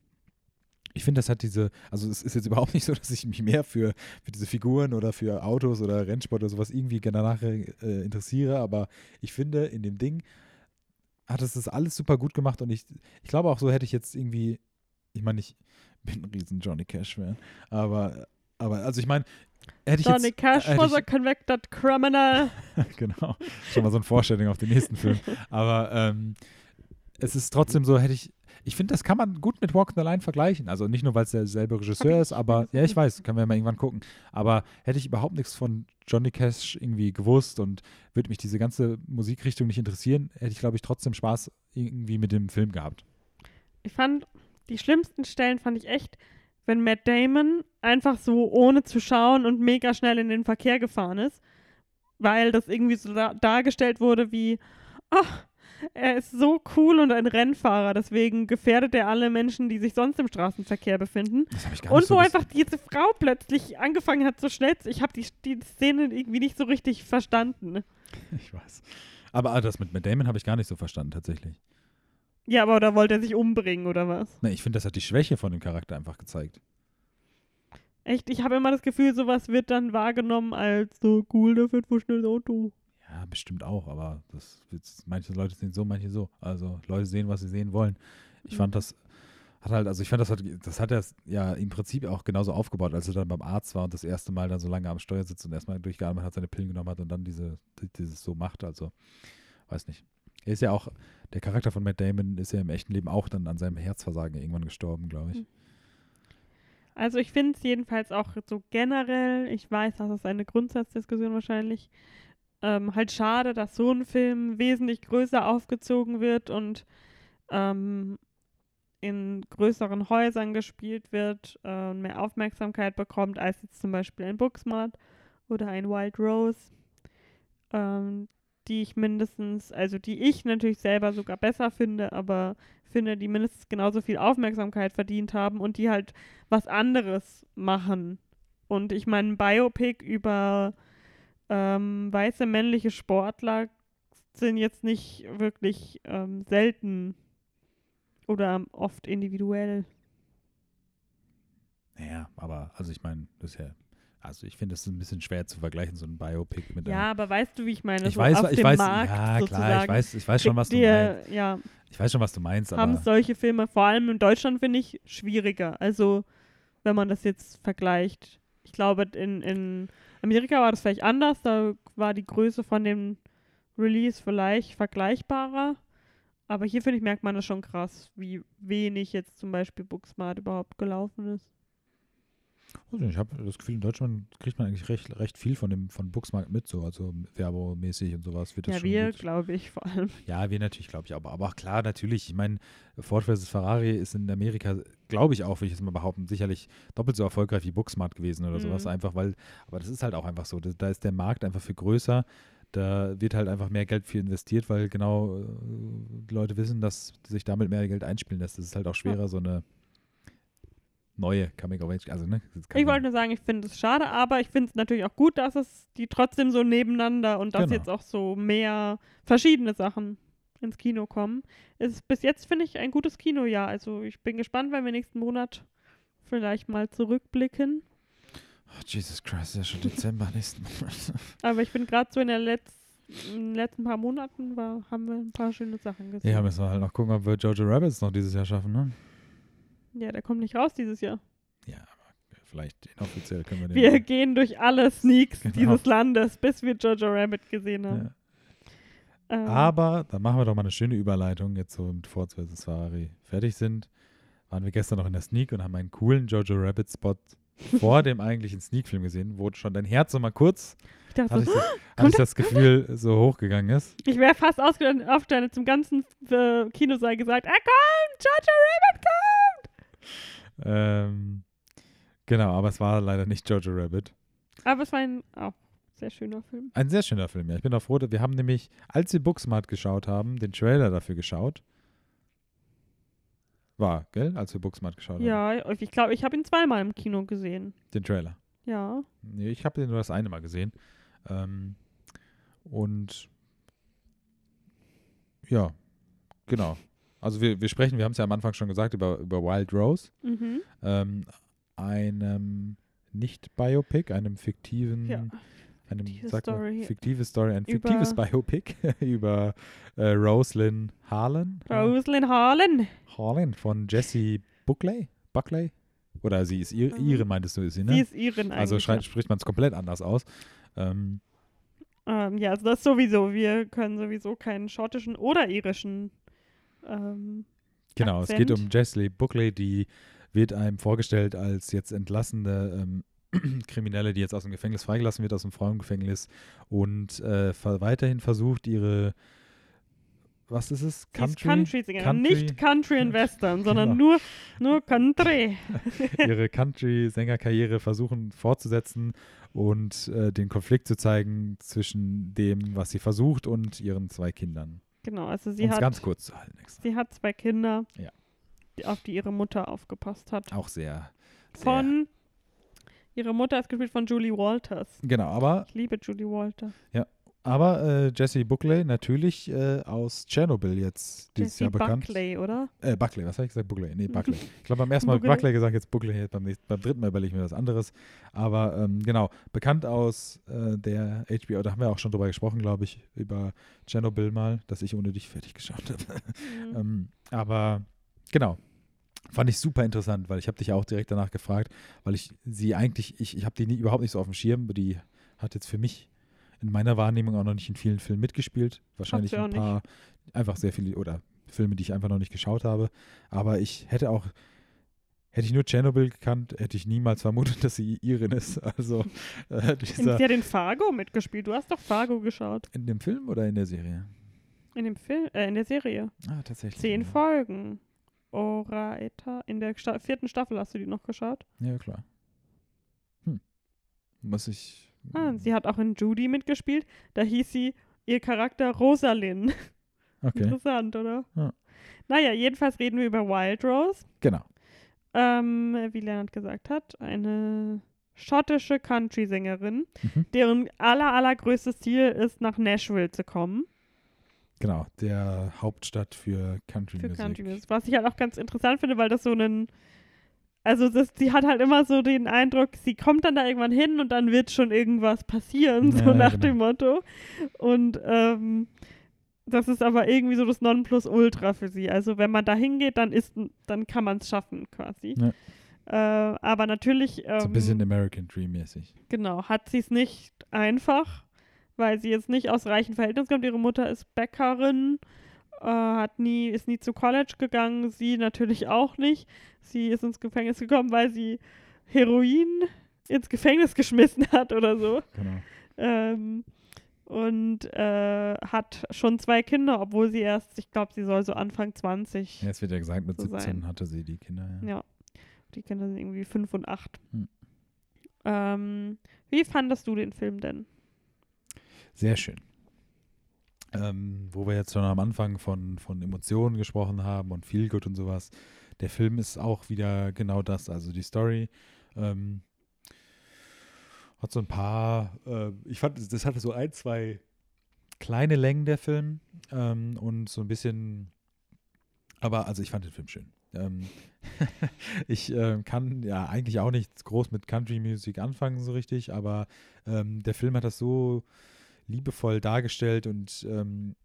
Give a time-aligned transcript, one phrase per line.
[0.96, 3.42] ich finde, das hat diese, also es ist jetzt überhaupt nicht so, dass ich mich
[3.42, 7.64] mehr für, für diese Figuren oder für Autos oder Rennsport oder sowas irgendwie danach äh,
[7.82, 8.88] interessiere, aber
[9.22, 10.22] ich finde, in dem Ding
[11.26, 12.86] hat es das alles super gut gemacht und ich,
[13.24, 14.60] ich glaube auch so hätte ich jetzt irgendwie,
[15.14, 15.56] ich meine, ich
[16.04, 17.38] bin ein riesen Johnny Cash-Fan,
[17.70, 18.28] aber,
[18.58, 19.26] aber also ich meine,
[19.86, 22.50] hätte ich Johnny jetzt, Cash hätte was ich- a convicted criminal.
[22.98, 23.36] genau.
[23.72, 25.20] Schon mal so eine Vorstellung auf den nächsten Film.
[25.50, 26.36] Aber ähm,
[27.20, 28.32] es ist trotzdem so, hätte ich.
[28.66, 30.70] Ich finde, das kann man gut mit Walk the Line vergleichen.
[30.70, 33.56] Also nicht nur, weil es derselbe Regisseur ist, aber ja, ich weiß, können wir mal
[33.56, 34.00] irgendwann gucken.
[34.32, 37.82] Aber hätte ich überhaupt nichts von Johnny Cash irgendwie gewusst und
[38.14, 42.32] würde mich diese ganze Musikrichtung nicht interessieren, hätte ich, glaube ich, trotzdem Spaß irgendwie mit
[42.32, 43.04] dem Film gehabt.
[43.82, 44.28] Ich fand,
[44.70, 46.18] die schlimmsten Stellen fand ich echt,
[46.66, 51.18] wenn Matt Damon einfach so ohne zu schauen und mega schnell in den Verkehr gefahren
[51.18, 51.42] ist,
[52.20, 54.60] weil das irgendwie so da dargestellt wurde wie,
[55.10, 55.46] ach,
[55.94, 60.20] er ist so cool und ein Rennfahrer, deswegen gefährdet er alle Menschen, die sich sonst
[60.20, 61.46] im Straßenverkehr befinden.
[61.52, 64.78] Das habe ich gar Und so wo einfach diese Frau plötzlich angefangen hat, so schnell
[64.78, 64.90] zu.
[64.90, 67.84] Ich habe die, die Szene irgendwie nicht so richtig verstanden.
[68.38, 68.84] Ich weiß.
[69.32, 71.60] Aber ah, das mit Matt Damon habe ich gar nicht so verstanden, tatsächlich.
[72.46, 74.42] Ja, aber da wollte er sich umbringen oder was?
[74.42, 76.60] Ne, ich finde, das hat die Schwäche von dem Charakter einfach gezeigt.
[78.04, 81.90] Echt, ich habe immer das Gefühl, sowas wird dann wahrgenommen als so cool, der fährt
[81.90, 82.74] wohl schnell Auto.
[83.10, 84.62] Ja, bestimmt auch, aber das
[85.06, 86.30] manche Leute sehen so, manche so.
[86.42, 87.96] Also Leute sehen, was sie sehen wollen.
[88.44, 88.58] Ich Mhm.
[88.58, 88.96] fand das
[89.62, 92.52] hat halt, also ich fand das hat, das hat er ja im Prinzip auch genauso
[92.52, 95.00] aufgebaut, als er dann beim Arzt war und das erste Mal dann so lange am
[95.00, 97.58] Steuer sitzt und erstmal durchgeatmet hat, seine Pillen genommen hat und dann diese,
[97.98, 98.66] dieses so macht.
[98.66, 98.92] Also,
[99.70, 100.04] weiß nicht.
[100.44, 100.90] Er ist ja auch,
[101.34, 104.40] der Charakter von Matt Damon ist ja im echten Leben auch dann an seinem Herzversagen
[104.40, 105.40] irgendwann gestorben, glaube ich.
[105.40, 105.48] Mhm.
[106.96, 111.90] Also ich finde es jedenfalls auch so generell, ich weiß, das ist eine Grundsatzdiskussion wahrscheinlich,
[112.62, 116.86] ähm, halt schade, dass so ein Film wesentlich größer aufgezogen wird und
[117.50, 118.20] ähm,
[119.02, 124.38] in größeren Häusern gespielt wird, äh, und mehr Aufmerksamkeit bekommt, als jetzt zum Beispiel ein
[124.38, 124.94] Booksmart
[125.50, 126.72] oder ein Wild Rose,
[127.72, 128.30] ähm,
[128.68, 132.56] die ich mindestens, also die ich natürlich selber sogar besser finde, aber
[132.86, 136.14] finde, die mindestens genauso viel Aufmerksamkeit verdient haben und die halt
[136.50, 138.20] was anderes machen.
[138.68, 140.74] Und ich meine, ein Biopic über
[141.50, 143.68] ähm, weiße männliche Sportler
[144.34, 147.16] sind jetzt nicht wirklich ähm, selten
[148.28, 149.86] oder oft individuell.
[151.96, 153.76] Naja, aber, also ich meine, das ist ja
[154.24, 156.94] Also ich finde, es ist ein bisschen schwer zu vergleichen, so ein Biopic mit Ja,
[156.96, 157.06] einer.
[157.10, 158.08] aber weißt du, wie ich meine?
[158.08, 160.56] Ich so weiß, auf ich dem weiß, Markt ja klar, ich weiß, ich weiß schon,
[160.56, 161.30] was du dir, meinst.
[161.32, 161.60] Ja,
[161.92, 165.02] Ich weiß schon, was du meinst, haben solche Filme, vor allem in Deutschland, finde ich,
[165.06, 165.80] schwieriger.
[165.82, 166.24] Also,
[166.84, 168.40] wenn man das jetzt vergleicht.
[168.64, 169.90] Ich glaube, in, in
[170.22, 171.42] Amerika war das vielleicht anders.
[171.42, 173.18] Da war die Größe von dem
[173.78, 175.76] Release vielleicht vergleichbarer.
[176.48, 180.40] Aber hier, finde ich, merkt man das schon krass, wie wenig jetzt zum Beispiel Booksmart
[180.40, 181.53] überhaupt gelaufen ist.
[183.00, 186.12] Ich habe das Gefühl, in Deutschland kriegt man eigentlich recht, recht viel von dem von
[186.12, 189.86] Booksmarkt mit, so also werbemäßig und sowas wird das ja, schon wir, glaube ich, vor
[189.86, 190.10] allem.
[190.28, 192.30] Ja, wir natürlich, glaube ich, aber, aber auch klar, natürlich.
[192.30, 192.60] Ich meine,
[193.00, 193.48] Ford vs.
[193.48, 197.24] Ferrari ist in Amerika, glaube ich auch, will ich jetzt mal behaupten, sicherlich doppelt so
[197.24, 198.86] erfolgreich wie Booksmart gewesen oder sowas.
[198.86, 198.92] Mhm.
[198.92, 199.36] Einfach, weil,
[199.68, 200.60] aber das ist halt auch einfach so.
[200.60, 202.26] Da, da ist der Markt einfach viel größer.
[202.72, 205.46] Da wird halt einfach mehr Geld für investiert, weil genau äh,
[206.30, 208.58] die Leute wissen, dass sich damit mehr Geld einspielen lässt.
[208.58, 209.64] Das ist halt auch schwerer, so eine
[211.16, 212.10] neue Coming of Age.
[212.10, 212.42] Also, ne?
[212.74, 215.38] Ich wollte nur sagen, ich finde es schade, aber ich finde es natürlich auch gut,
[215.38, 217.74] dass es die trotzdem so nebeneinander und dass Genau.
[217.74, 220.18] jetzt auch so mehr verschiedene Sachen
[220.62, 221.44] ins Kino kommen.
[221.78, 223.68] Es ist bis jetzt, finde ich, ein gutes Kinojahr.
[223.68, 225.64] Also ich bin gespannt, wenn wir nächsten Monat
[226.24, 227.84] vielleicht mal zurückblicken.
[228.70, 231.14] Oh, Jesus Christ, ist ja schon Dezember nächsten Monat.
[231.44, 232.72] Aber ich bin gerade so in, der Letz
[233.28, 236.32] in den letzten paar Monaten, war, haben wir ein paar schöne Sachen gesehen.
[236.32, 238.92] Ja, müssen wir halt noch gucken, ob wir Jojo Rabbits noch dieses Jahr schaffen, ne?
[239.94, 241.20] Ja, der kommt nicht raus dieses Jahr.
[241.66, 242.14] Ja, aber
[242.50, 243.76] vielleicht inoffiziell können wir den.
[243.76, 245.56] Wir gehen durch alle Sneaks Genau.
[245.56, 248.02] dieses Landes, bis wir Jojo Rabbit gesehen haben.
[248.06, 248.12] ja.
[249.30, 252.66] Ähm, Aber dann machen wir doch mal eine schöne Überleitung, jetzt so mit Ford vs.
[252.66, 253.90] Ferrari fertig sind.
[254.50, 257.16] Waren wir gestern noch in der Sneak und haben einen coolen Jojo Rabbit Spot
[257.80, 260.76] vor dem eigentlichen Sneak-Film gesehen, wo schon dein Herz so mal kurz,
[261.10, 261.66] ich dachte hatte so, ich, das,
[261.98, 263.96] hatte ich das Gefühl, so hochgegangen ist.
[264.06, 269.53] Ich wäre fast aufgestanden, zum ganzen äh, Kinosaal gesagt, er kommt, Jojo Rabbit kommt.
[270.64, 271.44] Ähm,
[272.26, 274.14] genau, aber es war leider nicht Jojo Rabbit.
[274.64, 275.54] Aber es war ein auch
[275.96, 276.72] sehr schöner Film.
[276.74, 277.56] Ein sehr schöner Film, ja.
[277.56, 280.90] Ich bin auch froh, dass wir haben nämlich, als wir Booksmart geschaut haben, den Trailer
[280.90, 281.64] dafür geschaut.
[283.78, 284.38] War, gell?
[284.38, 285.26] Als wir Booksmart geschaut haben.
[285.26, 287.74] Ja, ich glaube, ich habe ihn zweimal im Kino gesehen.
[287.94, 288.38] Den Trailer.
[288.66, 289.04] Ja.
[289.22, 290.72] Nee, ich habe den nur das eine Mal gesehen.
[291.28, 291.76] Ähm,
[292.64, 293.28] und
[295.50, 295.72] ja,
[296.48, 296.78] genau.
[297.24, 299.74] Also wir, wir sprechen, wir haben es ja am Anfang schon gesagt, über, über Wild
[299.74, 300.62] Rose, Mhm.
[300.82, 301.26] ähm,
[301.76, 302.76] einem
[303.14, 305.24] Nicht-Biopic, einem fiktiven, Ja.
[305.90, 306.84] einem, Fiktive sag mal, Story.
[306.84, 309.54] fiktive Story, ein Über- fiktives Biopic über
[309.96, 311.60] äh, Roslyn Harlan.
[311.70, 312.88] Rosalind Harlan.
[313.18, 315.08] Harlan von Jessie Buckley?
[315.34, 315.72] Buckley?
[316.24, 317.06] Oder sie ist ihr, Mhm.
[317.10, 317.94] ihre, meintest du, ist sie, ne?
[318.06, 318.52] Sie ist eigentlich.
[318.58, 319.02] Also ja.
[319.02, 320.24] spricht man es komplett anders aus.
[320.76, 321.20] Ähm,
[322.06, 323.32] Ähm, ja, also das sowieso.
[323.34, 326.12] Wir können sowieso keinen schottischen oder irischen.
[326.88, 327.46] Ähm,
[327.96, 328.60] genau, es geht Akzent.
[328.60, 329.88] um Jessie Buckley, die
[330.32, 333.04] wird einem vorgestellt als jetzt entlassene ähm,
[333.68, 336.28] Kriminelle, die jetzt aus dem Gefängnis freigelassen wird, aus dem Frauengefängnis
[336.70, 339.14] und äh, weiterhin versucht, ihre,
[340.50, 341.08] was ist es?
[341.16, 342.04] sie ist Country-Sängerin.
[342.06, 344.04] Country- Nicht Country and Western, sondern Genau.
[344.12, 344.20] nur,
[344.60, 345.58] nur Country.
[346.20, 349.14] ihre Country-Sängerkarriere versuchen fortzusetzen
[349.52, 354.82] und äh, den Konflikt zu zeigen zwischen dem, was sie versucht und ihren zwei Kindern.
[355.04, 356.58] Genau, also sie hat, ganz kurz zu halten.
[356.60, 356.82] Extra.
[356.84, 358.10] sie hat zwei Kinder, Ja.
[358.78, 360.52] die, auf die ihre Mutter aufgepasst hat.
[360.54, 361.12] Auch sehr,
[361.54, 361.64] sehr.
[361.64, 362.08] Von,
[363.16, 365.00] ihre Mutter ist gespielt von Julie Walters.
[365.04, 366.74] Genau, aber Ich liebe Julie Walters.
[367.46, 372.08] Aber äh, Jesse Buckley natürlich äh, aus Tschernobyl jetzt dieses Jessie Jahr bekannt.
[372.08, 372.70] Buckley, oder?
[372.80, 373.68] Äh, Buckley, was habe ich gesagt?
[373.68, 373.94] Buckley.
[373.96, 374.36] Nee, Buckley.
[374.36, 375.30] Ich glaube, beim ersten Mal Buckley.
[375.30, 376.18] Buckley gesagt, jetzt Buckley.
[376.18, 377.92] Jetzt beim, nächsten, beim dritten Mal überlege ich mir was anderes.
[378.32, 382.60] Aber ähm, genau, bekannt aus äh, der HBO, da haben wir auch schon drüber gesprochen,
[382.60, 383.52] glaube ich, über
[383.88, 386.22] Tschernobyl mal, dass ich ohne dich fertig geschaut habe.
[386.72, 386.76] Mhm.
[386.78, 387.82] ähm, aber
[388.32, 388.58] genau.
[389.32, 391.74] Fand ich super interessant, weil ich habe dich auch direkt danach gefragt,
[392.04, 394.68] weil ich sie eigentlich, ich, ich habe die nie, überhaupt nicht so auf dem Schirm.
[394.74, 394.98] Die
[395.40, 396.08] hat jetzt für mich
[396.64, 398.82] in meiner Wahrnehmung auch noch nicht in vielen Filmen mitgespielt.
[398.98, 399.84] Wahrscheinlich ein paar,
[400.34, 402.90] einfach sehr viele, oder Filme, die ich einfach noch nicht geschaut habe.
[403.30, 404.26] Aber ich hätte auch,
[405.30, 408.58] hätte ich nur Tschernobyl gekannt, hätte ich niemals vermutet, dass sie Irin ist.
[408.60, 409.06] Also
[409.50, 411.48] äh, dieser, Sie hat in Fargo mitgespielt.
[411.48, 412.70] Du hast doch Fargo geschaut.
[412.74, 414.08] in dem Film oder in der Serie?
[414.74, 416.10] In dem Film, äh, in der Serie.
[416.28, 416.80] Ah, tatsächlich.
[416.80, 417.08] Zehn ja.
[417.08, 417.80] Folgen.
[418.32, 419.42] Oraeta.
[419.46, 421.46] In der Sta vierten Staffel hast du die noch geschaut.
[421.60, 422.04] Ja, klar.
[423.26, 423.40] Hm.
[424.24, 424.93] Muss ich.
[425.14, 426.86] Ah, sie hat auch in Judy mitgespielt.
[427.14, 427.76] Da hieß sie
[428.06, 429.54] ihr Charakter Rosalind.
[430.26, 431.26] Okay, Interessant, oder?
[431.36, 431.52] Ja.
[432.08, 434.06] Naja, jedenfalls reden wir über Wild Rose.
[434.22, 434.40] genau.
[435.14, 437.82] Ähm, wie Leonard gesagt hat, eine
[438.16, 440.26] schottische Country-Sängerin, Mhm.
[440.34, 443.66] deren aller, allergrößtes Ziel ist, nach Nashville zu kommen.
[444.62, 447.22] Genau, der Hauptstadt für Country Für Music.
[447.22, 447.70] Country Music.
[447.70, 449.68] Was ich halt auch ganz interessant finde, weil das so ein
[450.64, 454.00] also das, sie hat halt immer so den Eindruck, sie kommt dann da irgendwann hin
[454.00, 456.42] und dann wird schon irgendwas passieren, so Ja, nach genau.
[456.48, 457.04] dem Motto.
[457.60, 458.68] Und ähm,
[459.46, 461.90] das ist aber irgendwie so das Nonplusultra für sie.
[461.90, 463.34] Also wenn man da hingeht, dann ist,
[463.66, 465.16] dann kann man es schaffen quasi.
[465.18, 465.34] Ja.
[465.86, 468.94] Äh, aber natürlich, ähm, So ein bisschen American Dream mäßig.
[469.10, 471.26] genau, hat sie es nicht einfach,
[471.76, 473.44] weil sie jetzt nicht aus reichen Verhältnissen kommt.
[473.44, 474.98] Ihre Mutter ist Bäckerin,
[475.62, 479.28] äh, hat nie, ist nie zu College gegangen, sie natürlich auch nicht.
[479.62, 481.40] Sie ist ins Gefängnis gekommen, weil sie
[481.86, 482.48] Heroin
[483.08, 485.02] ins Gefängnis geschmissen hat oder so.
[485.16, 485.38] Genau.
[485.78, 486.44] Ähm,
[487.06, 491.76] und äh, hat schon zwei Kinder, obwohl sie erst, ich glaube, sie soll so Anfang
[491.76, 492.42] 20.
[492.42, 493.68] Ja, es wird ja gesagt, mit So 17 sein.
[493.68, 494.50] hatte sie die Kinder.
[494.62, 494.68] Ja.
[494.70, 494.84] Ja.
[495.54, 497.00] Die Kinder sind irgendwie fünf und acht.
[497.12, 497.28] Hm.
[498.26, 498.98] Ähm,
[499.30, 500.66] wie fandest du den Film denn?
[501.94, 502.38] Sehr schön.
[503.74, 507.88] Ähm, wo wir jetzt schon am Anfang von, von Emotionen gesprochen haben und Feel Good
[507.88, 508.30] und sowas.
[508.80, 510.70] Der Film ist auch wieder genau das.
[510.70, 511.50] Also die Story
[511.96, 512.42] ähm,
[514.20, 517.20] hat so ein paar, äh, ich fand, das hatte so ein, zwei
[518.00, 519.20] kleine Längen der Film
[519.52, 521.12] ähm, und so ein bisschen,
[522.20, 523.32] aber also ich fand den Film schön.
[523.54, 523.88] Ähm,
[525.08, 529.48] ich äh, kann ja eigentlich auch nicht groß mit Country Music anfangen so richtig, aber
[529.86, 531.24] ähm, der Film hat das so
[531.88, 533.96] liebevoll dargestellt und ähm,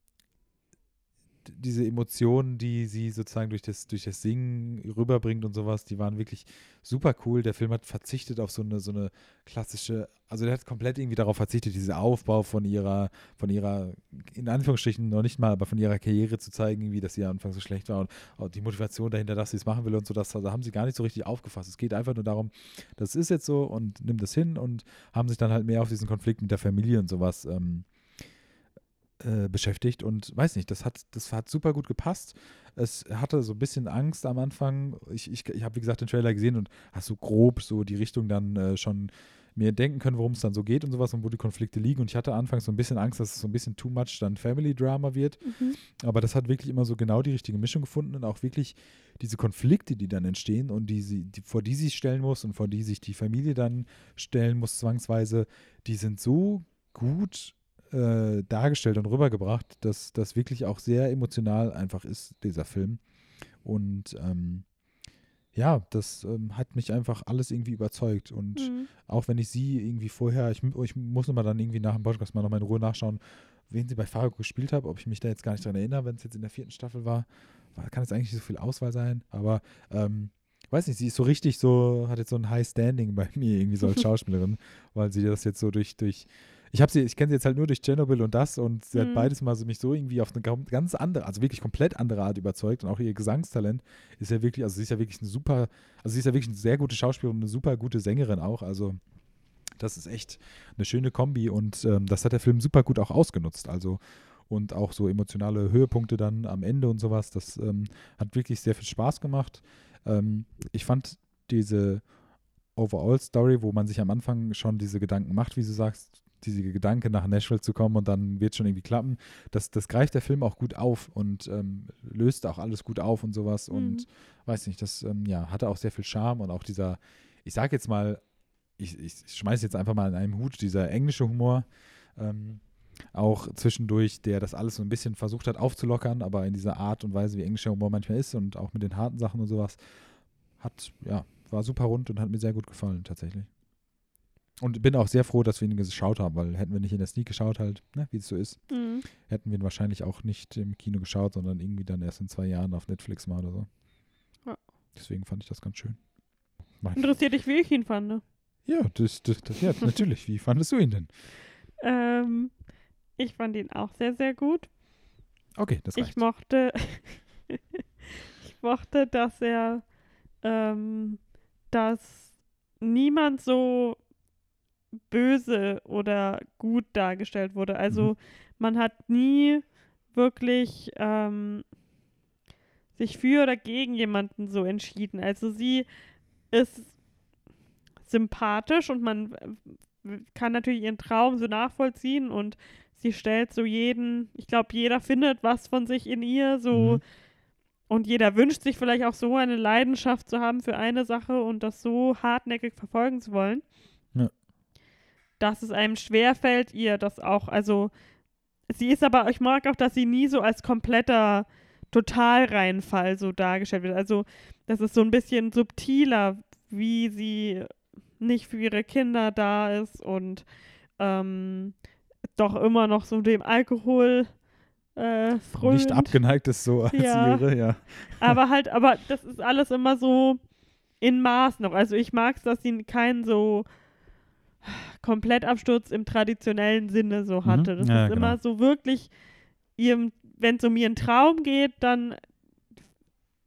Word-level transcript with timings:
diese 1.57 1.85
Emotionen, 1.85 2.59
die 2.59 2.87
sie 2.87 3.11
sozusagen 3.11 3.51
durch 3.51 3.63
das, 3.63 3.87
durch 3.87 4.05
das 4.05 4.23
Singen 4.23 4.81
rüberbringt 4.97 5.45
und 5.45 5.55
sowas, 5.55 5.85
die 5.85 5.99
waren 5.99 6.19
wirklich 6.19 6.45
super 6.83 7.15
cool. 7.25 7.43
Der 7.43 7.55
Film 7.55 7.73
hat 7.73 7.85
verzichtet 7.85 8.41
auf 8.41 8.51
so 8.51 8.63
eine, 8.63 8.81
so 8.81 8.91
eine 8.91 9.11
klassische, 9.45 10.09
also 10.29 10.45
der 10.45 10.55
hat 10.55 10.65
komplett 10.65 10.99
irgendwie 10.99 11.15
darauf 11.15 11.37
verzichtet, 11.37 11.75
diesen 11.75 11.95
Aufbau 11.95 12.43
von 12.43 12.65
ihrer, 12.65 13.11
von 13.37 13.51
ihrer, 13.51 13.93
in 14.35 14.49
Anführungsstrichen 14.49 15.09
noch 15.09 15.23
nicht 15.23 15.39
mal, 15.39 15.53
aber 15.53 15.67
von 15.67 15.79
ihrer 15.79 15.99
Karriere 15.99 16.39
zu 16.39 16.51
zeigen, 16.51 16.93
wie 16.93 17.01
dass 17.01 17.15
sie 17.15 17.25
am 17.25 17.33
Anfang 17.33 17.53
so 17.53 17.61
schlecht 17.61 17.89
war 17.89 18.07
und 18.37 18.55
die 18.55 18.61
Motivation 18.61 19.11
dahinter, 19.11 19.35
dass 19.35 19.51
sie 19.51 19.57
es 19.57 19.67
machen 19.67 19.85
will 19.85 19.95
und 19.95 20.07
so, 20.07 20.15
das 20.15 20.31
da 20.31 20.51
haben 20.51 20.63
sie 20.63 20.71
gar 20.71 20.87
nicht 20.87 20.97
so 20.97 21.03
richtig 21.03 21.27
aufgefasst. 21.27 21.69
Es 21.69 21.79
geht 21.79 21.95
einfach 21.95 22.15
nur 22.15 22.25
darum, 22.25 22.51
das 22.97 23.17
ist 23.17 23.31
jetzt 23.31 23.47
so 23.47 23.65
und 23.65 24.05
nimm 24.05 24.19
das 24.19 24.35
hin 24.35 24.59
und 24.59 24.85
haben 25.13 25.29
sich 25.29 25.39
dann 25.39 25.51
halt 25.51 25.67
mehr 25.67 25.83
auf 25.83 25.89
diesen 25.89 26.09
Konflikt 26.09 26.43
mit 26.43 26.51
der 26.51 26.59
Familie 26.59 26.99
und 26.99 27.09
sowas 27.09 27.45
ähm, 27.45 27.85
äh, 29.25 29.49
beschäftigt 29.49 30.03
und 30.03 30.33
weiß 30.37 30.57
nicht, 30.57 30.71
das 30.71 30.85
hat, 30.85 31.03
das 31.11 31.33
hat 31.33 31.49
super 31.49 31.73
gut 31.73 31.89
gepasst. 31.89 32.35
Es 32.77 33.05
hatte 33.11 33.43
so 33.43 33.53
ein 33.55 33.59
bisschen 33.59 33.89
Angst 33.89 34.25
am 34.27 34.39
Anfang. 34.39 34.97
Ich, 35.11 35.31
ich, 35.31 35.49
ich 35.49 35.63
habe, 35.63 35.77
wie 35.77 35.81
gesagt, 35.81 36.01
den 36.01 36.09
Trailer 36.09 36.33
gesehen 36.35 36.57
und 36.57 36.69
hast 36.93 37.07
so 37.07 37.17
grob 37.17 37.63
so 37.63 37.85
die 37.85 37.97
Richtung 37.97 38.29
dann 38.29 38.57
äh, 38.57 38.77
schon 38.77 39.11
mir 39.59 39.73
denken 39.73 39.99
können, 39.99 40.17
worum 40.17 40.33
es 40.33 40.41
dann 40.41 40.55
so 40.55 40.63
geht 40.63 40.85
und 40.85 40.93
sowas 40.93 41.13
und 41.13 41.25
wo 41.25 41.29
die 41.29 41.37
Konflikte 41.37 41.81
liegen. 41.81 42.01
Und 42.01 42.11
ich 42.11 42.17
hatte 42.17 42.33
anfangs 42.33 42.65
so 42.65 42.73
ein 42.73 42.77
bisschen 42.77 42.97
Angst, 42.97 43.19
dass 43.19 43.35
es 43.35 43.41
so 43.41 43.49
ein 43.49 43.53
bisschen 43.53 43.77
too 43.77 43.91
much 43.91 44.19
dann 44.21 44.37
Family 44.37 44.75
Drama 44.75 45.15
wird. 45.15 45.39
Aber 46.05 46.21
das 46.21 46.35
hat 46.35 46.49
wirklich 46.49 46.71
immer 46.71 46.85
so 46.85 46.95
genau 46.97 47.23
die 47.23 47.33
richtige 47.33 47.59
Mischung 47.59 47.83
gefunden 47.83 48.15
und 48.15 48.25
auch 48.25 48.43
wirklich 48.43 48.77
diese 49.21 49.37
Konflikte, 49.37 49.97
die 49.97 50.07
dann 50.07 50.25
entstehen 50.25 50.71
und 50.71 50.87
die 50.87 51.03
sie, 51.03 51.25
die, 51.25 51.41
vor 51.41 51.61
die 51.61 51.75
sie 51.75 51.87
sich 51.87 51.97
stellen 51.97 52.23
muss 52.23 52.45
und 52.45 52.55
vor 52.55 52.69
die 52.69 52.85
sich 52.85 53.01
die 53.01 53.15
Familie 53.15 53.55
dann 53.55 53.87
stellen 54.15 54.59
muss, 54.59 54.79
zwangsweise, 54.79 55.47
die 55.89 55.97
sind 55.97 56.21
so 56.21 56.63
gut 56.95 57.55
äh, 57.93 58.43
dargestellt 58.49 58.99
und 58.99 59.07
rübergebracht, 59.07 59.77
dass 59.81 60.13
das 60.13 60.37
wirklich 60.37 60.65
auch 60.65 60.79
sehr 60.79 61.11
emotional 61.11 61.73
einfach 61.73 62.05
ist, 62.05 62.35
dieser 62.43 62.65
Film. 62.65 62.99
Und 63.63 64.17
ähm, 64.23 64.65
ja, 65.53 65.85
das 65.91 66.25
ähm, 66.25 66.57
hat 66.57 66.77
mich 66.77 66.93
einfach 66.93 67.23
alles 67.27 67.51
irgendwie 67.51 67.73
überzeugt. 67.73 68.31
Und 68.31 68.61
Mhm. 68.61 68.87
auch 69.07 69.27
wenn 69.29 69.39
ich 69.39 69.49
sie 69.49 69.81
irgendwie 69.81 70.09
vorher, 70.09 70.51
ich, 70.51 70.63
ich 70.63 70.97
muss 70.97 71.27
nochmal 71.27 71.45
dann 71.45 71.59
irgendwie 71.59 71.81
nach 71.81 71.95
dem 71.95 72.03
Podcast 72.03 72.35
mal 72.35 72.43
nochmal 72.43 72.61
in 72.61 72.67
Ruhe 72.67 72.79
nachschauen, 72.79 73.19
wen 73.71 73.89
sie 73.89 73.95
bei 73.97 74.07
Fargo 74.07 74.37
gespielt 74.37 74.73
habe, 74.73 74.89
ob 74.89 74.99
ich 74.99 75.07
mich 75.07 75.21
da 75.21 75.29
jetzt 75.29 75.43
gar 75.43 75.53
nicht 75.53 75.65
dran 75.65 75.75
erinnere, 75.75 76.05
wenn 76.05 76.17
es 76.17 76.23
jetzt 76.23 76.37
in 76.37 76.41
der 76.43 76.51
vierten 76.51 76.71
Staffel 76.71 77.05
war. 77.05 77.27
war 77.75 77.91
kann 77.91 78.03
jetzt 78.03 78.13
eigentlich 78.13 78.33
nicht 78.33 78.41
so 78.43 78.47
viel 78.47 78.57
Auswahl 78.57 78.93
sein, 78.93 79.23
aber 79.31 79.61
ähm, 79.91 80.31
weiß 80.71 80.87
nicht, 80.87 80.97
sie 80.97 81.09
ist 81.09 81.17
so 81.17 81.23
richtig 81.23 81.59
so, 81.59 82.07
hat 82.09 82.19
jetzt 82.19 82.31
so 82.31 82.37
ein 82.37 82.49
High 82.51 82.67
Standing 82.67 83.15
bei 83.15 83.29
mir 83.35 83.59
irgendwie 83.59 83.77
so 83.77 83.89
als 83.89 84.01
Schauspielerin, 84.01 84.57
weil 84.95 85.13
sie 85.13 85.23
das 85.23 85.45
jetzt 85.45 85.61
so 85.61 85.71
durch, 85.71 85.97
durch 85.97 86.27
ich 86.73 86.83
habe 86.83 86.91
sie, 86.93 87.01
ich 87.01 87.17
kenne 87.17 87.31
sie 87.31 87.35
jetzt 87.37 87.45
halt 87.47 87.57
nur 87.57 87.67
durch 87.67 87.81
Chernobyl 87.83 88.23
und 88.23 88.35
das 88.35 88.59
und 88.59 88.85
sie 88.85 89.01
hat 89.01 89.09
Mhm. 89.09 89.15
beides 89.15 89.41
mal 89.43 89.55
so 89.57 89.65
mich 89.65 89.79
so 89.79 89.95
irgendwie 89.95 90.21
auf 90.21 90.33
eine 90.33 90.43
ga- 90.43 90.57
ganz 90.67 90.95
andere, 90.95 91.27
also 91.27 91.41
wirklich 91.43 91.61
komplett 91.61 91.97
andere 91.99 92.23
Art 92.23 92.39
überzeugt 92.39 92.85
und 92.85 92.91
auch 92.91 93.01
ihr 93.01 93.15
Gesangstalent 93.15 93.83
ist 94.19 94.31
ja 94.31 94.43
wirklich, 94.43 94.65
also 94.65 94.77
sie 94.77 94.83
ist 94.83 94.91
ja 94.91 94.99
wirklich 94.99 95.21
eine 95.21 95.29
super, 95.29 95.69
also 96.03 96.13
sie 96.15 96.19
ist 96.21 96.27
ja 96.27 96.33
wirklich 96.35 96.49
eine 96.49 96.57
sehr 96.57 96.79
gute 96.79 96.95
Schauspielerin 96.97 97.37
und 97.37 97.43
eine 97.43 97.49
super 97.49 97.77
gute 97.77 98.01
Sängerin 98.01 98.39
auch, 98.41 98.63
also 98.63 98.95
das 99.79 99.97
ist 99.97 100.07
echt 100.07 100.39
eine 100.77 100.85
schöne 100.85 101.11
Kombi 101.11 101.49
und 101.51 101.85
ähm, 101.85 102.07
das 102.07 102.25
hat 102.25 102.33
der 102.33 102.41
Film 102.41 102.61
super 102.61 102.83
gut 102.83 102.99
auch 102.99 103.11
ausgenutzt, 103.11 103.69
also 103.69 103.99
und 104.49 104.73
auch 104.73 104.93
so 104.93 105.09
emotionale 105.09 105.71
Höhepunkte 105.71 106.17
dann 106.17 106.47
am 106.47 106.63
Ende 106.63 106.89
und 106.89 106.99
sowas, 107.01 107.31
das 107.31 107.59
ähm, 107.59 107.85
hat 108.19 108.35
wirklich 108.35 108.61
sehr 108.61 108.75
viel 108.75 108.87
Spaß 108.87 109.21
gemacht. 109.21 109.61
Ähm, 110.07 110.47
ich 110.73 110.87
fand 110.87 111.19
diese 111.51 112.01
Overall-Story, 112.75 113.63
wo 113.63 113.73
man 113.73 113.87
sich 113.87 114.01
am 114.01 114.11
Anfang 114.11 114.55
schon 114.55 114.79
diese 114.79 115.01
Gedanken 115.01 115.35
macht, 115.35 115.57
wie 115.57 115.63
du 115.63 115.71
sagst, 115.73 116.23
diese 116.45 116.63
Gedanke 116.63 117.11
nach 117.11 117.27
Nashville 117.27 117.61
zu 117.61 117.73
kommen 117.73 117.97
und 117.97 118.09
dann 118.09 118.41
wird 118.41 118.55
schon 118.55 118.67
irgendwie 118.67 118.83
klappen, 118.83 119.17
das, 119.51 119.71
das 119.71 119.89
greift 119.89 120.15
der 120.15 120.23
Film 120.23 120.43
auch 120.43 120.57
gut 120.57 120.77
auf 120.77 121.09
und 121.15 121.49
ähm, 121.49 121.87
löst 122.03 122.47
auch 122.47 122.59
alles 122.59 122.85
gut 122.85 123.01
auf 123.01 123.25
und 123.25 123.33
sowas 123.35 123.69
und 123.69 124.07
weiß 124.47 124.67
nicht, 124.67 124.81
das 124.81 125.03
ähm, 125.03 125.27
ja, 125.27 125.51
hatte 125.51 125.69
auch 125.69 125.77
sehr 125.77 125.91
viel 125.91 126.05
Charme 126.05 126.41
und 126.41 126.51
auch 126.51 126.63
dieser, 126.63 126.99
ich 127.45 127.55
sag 127.55 127.73
jetzt 127.73 127.89
mal, 127.89 128.21
ich, 128.79 128.99
ich 128.99 129.25
schmeiße 129.27 129.65
jetzt 129.65 129.77
einfach 129.77 129.95
mal 129.95 130.09
in 130.09 130.15
einem 130.15 130.39
Hut, 130.39 130.61
dieser 130.61 130.91
englische 130.91 131.29
Humor, 131.29 131.65
ähm, 132.17 132.61
auch 133.13 133.53
zwischendurch, 133.55 134.23
der 134.23 134.41
das 134.41 134.55
alles 134.55 134.77
so 134.77 134.83
ein 134.83 134.89
bisschen 134.89 135.15
versucht 135.15 135.47
hat 135.47 135.57
aufzulockern, 135.57 136.23
aber 136.23 136.47
in 136.47 136.55
dieser 136.55 136.79
Art 136.79 137.05
und 137.05 137.15
Weise, 137.15 137.39
wie 137.39 137.43
englischer 137.43 137.71
Humor 137.71 137.91
manchmal 137.91 138.19
ist 138.19 138.35
und 138.35 138.57
auch 138.57 138.73
mit 138.73 138.83
den 138.83 138.97
harten 138.97 139.19
Sachen 139.19 139.41
und 139.41 139.47
sowas, 139.47 139.77
hat, 140.59 140.93
ja, 141.05 141.25
war 141.51 141.63
super 141.63 141.85
rund 141.85 142.11
und 142.11 142.21
hat 142.21 142.31
mir 142.31 142.39
sehr 142.39 142.53
gut 142.53 142.67
gefallen, 142.67 143.05
tatsächlich. 143.05 143.45
Und 144.61 144.83
bin 144.83 144.97
auch 144.97 145.07
sehr 145.09 145.23
froh, 145.25 145.43
dass 145.43 145.61
wir 145.61 145.69
ihn 145.69 145.77
geschaut 145.77 146.19
haben, 146.19 146.35
weil 146.35 146.57
hätten 146.57 146.73
wir 146.73 146.81
nicht 146.81 146.93
in 146.93 146.99
der 146.99 147.07
Sneak 147.07 147.27
geschaut, 147.27 147.59
halt, 147.61 147.83
ne, 147.95 148.09
wie 148.11 148.17
es 148.17 148.27
so 148.29 148.37
ist, 148.37 148.59
Mhm. 148.73 149.03
hätten 149.29 149.51
wir 149.51 149.59
ihn 149.59 149.63
wahrscheinlich 149.63 150.03
auch 150.03 150.25
nicht 150.25 150.57
im 150.57 150.77
Kino 150.77 150.99
geschaut, 150.99 151.35
sondern 151.35 151.61
irgendwie 151.61 151.85
dann 151.85 152.03
erst 152.03 152.21
in 152.21 152.29
zwei 152.29 152.47
Jahren 152.47 152.75
auf 152.75 152.89
Netflix 152.89 153.27
mal 153.27 153.39
oder 153.45 153.53
so. 153.53 153.67
Ja. 154.47 154.57
Deswegen 154.97 155.25
fand 155.25 155.43
ich 155.45 155.49
das 155.49 155.61
ganz 155.61 155.77
schön. 155.79 155.97
Mein- 156.81 156.97
Interessiert 156.97 157.33
dich, 157.35 157.47
wie 157.47 157.61
ich 157.61 157.71
ihn 157.71 157.85
fand? 157.85 158.21
Ja, 158.67 158.81
das, 158.95 159.23
das, 159.23 159.41
das, 159.43 159.61
ja, 159.61 159.73
natürlich. 159.81 160.27
Wie 160.29 160.39
fandest 160.39 160.73
du 160.73 160.79
ihn 160.79 160.91
denn? 160.91 161.09
Ähm, 161.83 162.51
ich 163.17 163.35
fand 163.35 163.55
ihn 163.57 163.71
auch 163.71 163.95
sehr, 163.95 164.15
sehr 164.15 164.35
gut. 164.35 164.69
Okay, 165.57 165.81
das 165.85 165.97
Ich 165.97 166.05
reicht. 166.07 166.17
mochte, 166.19 166.73
ich 167.49 168.61
mochte, 168.63 169.07
dass 169.07 169.41
er, 169.41 169.83
ähm, 170.43 171.19
dass 171.71 172.33
niemand 172.81 173.41
so 173.41 173.97
böse 175.11 175.81
oder 175.85 176.41
gut 176.59 176.85
dargestellt 176.93 177.55
wurde. 177.55 177.77
Also 177.77 178.13
Mhm. 178.13 178.17
man 178.59 178.79
hat 178.79 179.09
nie 179.09 179.61
wirklich 180.15 180.91
ähm, 180.97 181.65
sich 182.97 183.19
für 183.19 183.43
oder 183.45 183.57
gegen 183.57 183.95
jemanden 183.95 184.49
so 184.49 184.65
entschieden. 184.65 185.21
Also 185.23 185.51
sie 185.51 185.87
ist 186.51 186.83
sympathisch 188.07 188.91
und 188.91 189.03
man 189.03 189.33
äh, 190.05 190.19
kann 190.35 190.53
natürlich 190.53 190.83
ihren 190.83 190.99
Traum 190.99 191.39
so 191.39 191.47
nachvollziehen 191.47 192.31
und 192.31 192.57
sie 192.97 193.13
stellt 193.13 193.53
so 193.53 193.65
jeden, 193.65 194.31
ich 194.35 194.47
glaube, 194.47 194.69
jeder 194.73 195.01
findet 195.01 195.43
was 195.43 195.69
von 195.69 195.87
sich 195.87 196.07
in 196.07 196.23
ihr, 196.23 196.59
so 196.59 196.99
Mhm. 196.99 197.03
und 197.89 198.07
jeder 198.07 198.37
wünscht 198.37 198.63
sich 198.63 198.77
vielleicht 198.79 199.05
auch 199.05 199.15
so 199.15 199.37
eine 199.37 199.57
Leidenschaft 199.57 200.29
zu 200.29 200.41
haben 200.41 200.63
für 200.63 200.77
eine 200.77 201.05
Sache 201.05 201.43
und 201.43 201.63
das 201.63 201.83
so 201.83 202.17
hartnäckig 202.23 202.75
verfolgen 202.77 203.21
zu 203.21 203.33
wollen. 203.33 203.63
Dass 205.39 205.63
es 205.63 205.71
einem 205.71 205.97
schwerfällt, 205.97 206.75
ihr 206.75 206.99
das 206.99 207.21
auch, 207.21 207.49
also 207.49 207.91
sie 208.73 208.89
ist 208.89 209.05
aber, 209.05 209.29
ich 209.31 209.41
mag 209.41 209.67
auch, 209.67 209.77
dass 209.77 209.95
sie 209.95 210.07
nie 210.07 210.29
so 210.29 210.41
als 210.41 210.63
kompletter 210.63 211.47
Totalreinfall 211.91 213.19
so 213.19 213.33
dargestellt 213.33 213.83
wird. 213.83 213.97
Also, 213.97 214.25
dass 214.67 214.81
es 214.81 214.93
so 214.93 215.01
ein 215.01 215.11
bisschen 215.11 215.53
subtiler 215.53 216.37
wie 216.71 217.09
sie 217.09 217.65
nicht 218.19 218.47
für 218.47 218.59
ihre 218.59 218.85
Kinder 218.85 219.31
da 219.31 219.73
ist 219.79 220.03
und 220.03 220.45
ähm, 220.99 221.75
doch 222.37 222.57
immer 222.57 222.87
noch 222.87 223.05
so 223.05 223.21
dem 223.21 223.43
Alkohol 223.43 224.27
äh, 224.97 225.39
frönt. 225.39 225.75
Nicht 225.75 225.93
abgeneigt 225.93 226.49
ist 226.49 226.65
so 226.65 226.83
als 226.83 226.93
Ja. 226.93 227.41
wäre, 227.41 227.57
ja. 227.57 227.77
Aber 228.21 228.49
halt, 228.49 228.69
aber 228.69 228.99
das 229.09 229.25
ist 229.25 229.41
alles 229.41 229.71
immer 229.71 229.97
so 229.97 230.39
in 231.01 231.23
Maß 231.23 231.61
noch. 231.61 231.73
Also 231.73 231.95
ich 231.95 232.13
mag 232.13 232.37
es, 232.37 232.43
dass 232.43 232.63
sie 232.63 232.83
keinen 232.83 233.25
so 233.25 233.65
Komplettabsturz 235.03 235.91
im 235.91 236.05
traditionellen 236.05 236.89
Sinne 236.89 237.25
so 237.25 237.45
hatte. 237.45 237.75
Mhm. 237.75 237.79
Das 237.79 237.89
Ja, 237.89 238.07
ist 238.07 238.13
immer 238.13 238.37
genau. 238.37 238.43
so 238.43 238.59
wirklich 238.59 239.11
wenn 239.81 240.57
es 240.57 240.65
um 240.65 240.77
ihren 240.77 240.97
Traum 240.97 241.43
geht, 241.43 241.73
dann 241.81 242.15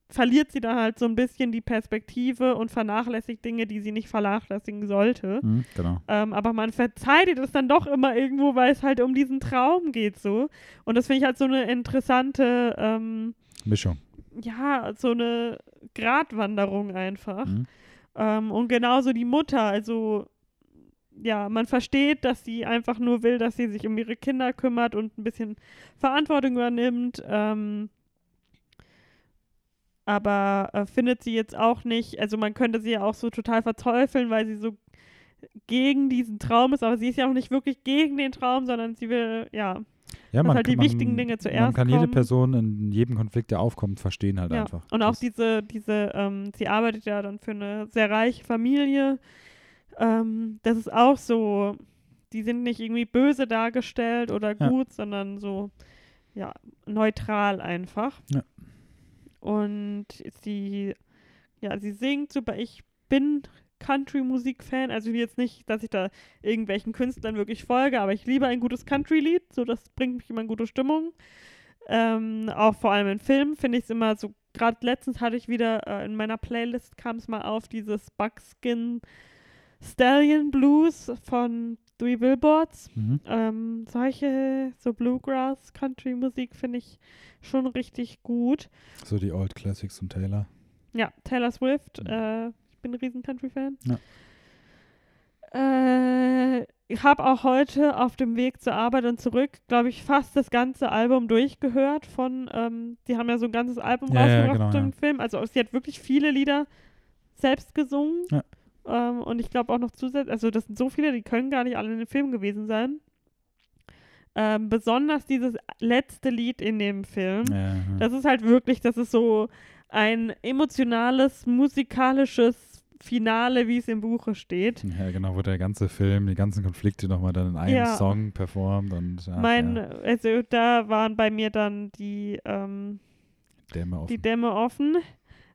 verliert 0.10 0.52
sie 0.52 0.60
da 0.60 0.76
halt 0.76 1.00
so 1.00 1.06
ein 1.06 1.16
bisschen 1.16 1.54
die 1.54 1.62
Perspektive 1.62 2.56
und 2.56 2.70
vernachlässigt 2.70 3.46
Dinge, 3.46 3.66
die 3.66 3.80
sie 3.80 3.94
nicht 3.94 4.10
vernachlässigen 4.10 4.86
sollte. 4.86 5.40
Mhm, 5.42 5.64
genau. 5.76 6.02
Ähm, 6.10 6.34
aber 6.34 6.52
man 6.52 6.74
verzeiht 6.74 7.28
ihr 7.30 7.36
das 7.36 7.52
dann 7.52 7.70
doch 7.70 7.88
immer 7.88 8.16
irgendwo, 8.16 8.54
weil 8.56 8.72
es 8.74 8.84
halt 8.84 9.00
um 9.00 9.14
diesen 9.14 9.40
Traum 9.40 9.94
geht 9.94 10.20
so. 10.20 10.50
Und 10.84 10.96
das 10.96 11.08
finde 11.08 11.20
ich 11.20 11.24
halt 11.26 11.38
so 11.38 11.46
eine 11.46 11.64
interessante, 11.64 12.76
ähm, 12.78 13.36
Mischung. 13.64 13.98
ja, 14.42 14.92
so 14.98 15.12
eine 15.12 15.58
Gratwanderung 15.96 16.94
einfach. 16.94 17.46
Mhm. 17.46 17.68
Ähm, 18.16 18.52
und 18.52 18.68
genauso 18.68 19.14
die 19.14 19.24
Mutter, 19.26 19.62
also 19.62 20.28
ja, 21.24 21.50
man 21.50 21.66
versteht, 21.66 22.24
dass 22.26 22.44
sie 22.44 22.66
einfach 22.66 23.00
nur 23.00 23.24
will, 23.24 23.38
dass 23.38 23.56
sie 23.58 23.68
sich 23.68 23.86
um 23.88 23.98
ihre 23.98 24.16
Kinder 24.16 24.54
kümmert 24.54 24.96
und 24.96 25.18
ein 25.18 25.24
bisschen 25.24 25.56
Verantwortung 25.98 26.54
übernimmt. 26.54 27.22
Ähm, 27.28 27.90
aber 30.06 30.70
äh, 30.74 30.86
findet 30.86 31.24
sie 31.24 31.34
jetzt 31.36 31.56
auch 31.56 31.84
nicht, 31.84 32.20
also 32.20 32.38
man 32.38 32.54
könnte 32.54 32.82
sie 32.82 32.92
ja 32.92 33.02
auch 33.04 33.14
so 33.14 33.30
total 33.30 33.62
verteufeln, 33.62 34.30
weil 34.30 34.46
sie 34.48 34.56
so 34.56 34.76
gegen 35.68 36.10
diesen 36.10 36.40
Traum 36.40 36.74
ist, 36.74 36.84
aber 36.84 36.98
sie 36.98 37.10
ist 37.10 37.18
ja 37.18 37.28
auch 37.28 37.34
nicht 37.34 37.52
wirklich 37.52 37.84
gegen 37.84 38.18
den 38.18 38.32
Traum, 38.32 38.66
sondern 38.66 38.96
sie 38.96 39.10
will, 39.10 39.48
ja, 39.52 39.82
Ja, 40.32 40.44
Dass 40.44 40.56
halt 40.56 40.68
die 40.68 40.76
man, 40.76 40.86
wichtigen 40.86 41.18
Dinge 41.18 41.34
Man 41.34 41.40
zuerst 41.40 41.76
kann 41.76 41.88
jede 41.90 42.02
kommen. 42.02 42.12
Person 42.12 42.54
in 42.54 42.92
jedem 42.92 43.16
Konflikt, 43.16 43.52
der 43.52 43.60
aufkommt, 43.60 44.00
verstehen 44.00 44.40
halt 44.40 44.52
Ja, 44.52 44.64
einfach. 44.64 44.84
und 44.92 45.02
auch 45.04 45.12
Das- 45.12 45.20
diese, 45.20 45.62
diese, 45.64 46.12
ähm, 46.14 46.52
sie 46.56 46.68
arbeitet 46.68 47.06
ja 47.06 47.22
dann 47.22 47.40
für 47.40 47.52
eine 47.52 47.88
sehr 47.88 48.10
reiche 48.10 48.44
Familie. 48.44 49.20
Ähm, 49.98 50.60
das 50.64 50.78
ist 50.78 50.92
auch 50.92 51.18
so, 51.18 51.76
die 52.34 52.44
sind 52.44 52.64
nicht 52.64 52.80
irgendwie 52.80 53.06
böse 53.06 53.48
dargestellt 53.48 54.32
oder 54.32 54.56
Ja. 54.60 54.70
gut, 54.70 54.94
sondern 54.94 55.38
so, 55.40 55.72
ja, 56.34 56.54
neutral 56.86 57.62
einfach. 57.62 58.22
Ja. 58.30 58.44
Und 59.40 60.06
sie, 60.44 60.94
ja, 61.60 61.78
sie 61.80 61.92
singt 61.92 62.32
super. 62.32 62.58
Ich 62.58 62.84
bin 63.10 63.44
Country-Musik-Fan, 63.80 64.92
also 64.92 65.10
jetzt 65.10 65.38
nicht, 65.38 65.68
dass 65.70 65.84
ich 65.84 65.90
da 65.90 66.10
irgendwelchen 66.42 66.94
Künstlern 66.94 67.36
wirklich 67.36 67.64
folge, 67.64 68.00
aber 68.00 68.14
ich 68.14 68.26
liebe 68.26 68.48
ein 68.48 68.60
gutes 68.60 68.86
Country-Lied, 68.86 69.52
so 69.52 69.66
das 69.66 69.90
bringt 69.90 70.18
mich 70.18 70.30
immer 70.30 70.42
in 70.42 70.48
gute 70.48 70.68
Stimmung. 70.68 71.14
Ähm, 71.88 72.50
auch 72.56 72.76
vor 72.76 72.92
allem 72.92 73.08
in 73.08 73.20
Filmen 73.20 73.56
finde 73.56 73.80
ich 73.80 73.86
es 73.86 73.90
immer 73.90 74.16
so, 74.16 74.34
gerade 74.54 74.78
letztens 74.82 75.20
hatte 75.20 75.36
ich 75.36 75.48
wieder 75.48 75.88
äh, 75.88 76.06
in 76.06 76.16
meiner 76.16 76.38
Playlist 76.38 76.96
kam 76.96 77.16
es 77.18 77.28
mal 77.28 77.42
auf 77.42 77.68
dieses 77.68 78.12
Buckskin 78.12 79.02
Stallion 79.82 80.52
Blues 80.52 81.12
von 81.24 81.78
Three 81.98 82.16
Billboards. 82.16 82.90
Mhm. 82.96 83.20
Ähm, 83.26 83.86
solche, 83.90 84.74
so 84.78 84.94
Bluegrass, 84.94 85.74
Country-Musik 85.74 86.56
finde 86.56 86.78
ich 86.80 87.00
schon 87.42 87.68
richtig 87.68 88.22
gut. 88.24 88.70
So 89.06 89.18
die 89.18 89.32
Old 89.32 89.56
Classics 89.56 90.00
von 90.00 90.10
Taylor. 90.10 90.48
Ja, 90.94 91.12
Taylor 91.24 91.52
Swift, 91.52 92.02
Mhm. 92.04 92.08
äh, 92.08 92.48
ich 92.50 92.78
bin 92.82 92.92
ein 92.94 93.00
riesen 93.00 93.22
Country-Fan. 93.24 93.78
Ja. 93.86 93.98
Äh, 95.54 96.66
ich 96.88 97.04
habe 97.04 97.24
auch 97.26 97.44
heute 97.44 97.98
auf 97.98 98.16
dem 98.16 98.36
Weg 98.36 98.62
zur 98.62 98.74
Arbeit 98.74 99.06
und 99.06 99.20
zurück, 99.20 99.60
glaube 99.68 99.90
ich, 99.90 100.04
fast 100.04 100.36
das 100.36 100.50
ganze 100.50 100.92
Album 100.92 101.28
durchgehört 101.28 102.06
von, 102.06 102.50
ähm, 102.54 102.98
die 103.08 103.18
haben 103.18 103.30
ja 103.30 103.38
so 103.38 103.46
ein 103.46 103.52
ganzes 103.52 103.78
Album 103.78 104.10
Ja, 104.14 104.28
ja, 104.28 104.40
rausgebracht 104.46 104.58
genau, 104.58 104.72
zum 104.72 104.92
ja. 104.92 104.98
Film. 105.00 105.20
Also 105.20 105.46
sie 105.46 105.60
hat 105.60 105.72
wirklich 105.74 106.00
viele 106.00 106.32
Lieder 106.32 106.68
selbst 107.36 107.74
gesungen. 107.74 108.24
Ja. 108.30 108.44
Ähm, 108.86 109.22
und 109.22 109.40
ich 109.40 109.50
glaube 109.50 109.72
auch 109.74 109.78
noch 109.80 109.92
zusätzlich, 109.92 110.32
also 110.32 110.50
das 110.52 110.66
sind 110.66 110.78
so 110.78 110.90
viele, 110.90 111.12
die 111.14 111.22
können 111.22 111.50
gar 111.50 111.64
nicht 111.64 111.78
alle 111.78 111.92
in 111.92 112.00
dem 112.00 112.08
Film 112.08 112.32
gewesen 112.32 112.68
sein. 112.68 113.00
Ähm, 114.34 114.70
besonders 114.70 115.26
dieses 115.26 115.56
letzte 115.80 116.30
Lied 116.30 116.62
in 116.62 116.80
dem 116.80 117.04
Film. 117.04 117.46
Ja. 117.52 117.76
Das 118.00 118.14
ist 118.14 118.24
halt 118.26 118.44
wirklich, 118.44 118.80
das 118.80 118.96
ist 118.98 119.12
so 119.12 119.50
ein 119.90 120.34
emotionales, 120.42 121.46
musikalisches 121.46 122.56
Finale, 123.02 123.68
wie 123.68 123.78
es 123.78 123.88
im 123.88 124.00
Buche 124.00 124.36
steht. 124.36 124.84
ja, 124.84 125.12
genau, 125.12 125.36
wo 125.36 125.42
der 125.42 125.58
ganze 125.58 125.90
Film, 125.90 126.28
die 126.28 126.36
ganzen 126.36 126.64
Konflikte 126.64 127.08
nochmal 127.08 127.34
dann 127.34 127.50
in 127.50 127.58
einem 127.58 127.76
Ja. 127.76 127.98
Song 127.98 128.32
performt 128.32 128.94
und 128.94 129.28
ach, 129.30 129.42
mein, 129.42 129.76
ja, 129.76 129.90
also 129.90 130.42
da 130.48 130.88
waren 130.88 131.18
bei 131.18 131.30
mir 131.32 131.50
dann 131.50 131.92
die, 131.94 132.40
ähm, 132.46 133.00
Dämme 133.74 133.98
offen. 134.02 134.08
die 134.08 134.22
Dämme 134.22 134.52
offen. 134.54 134.98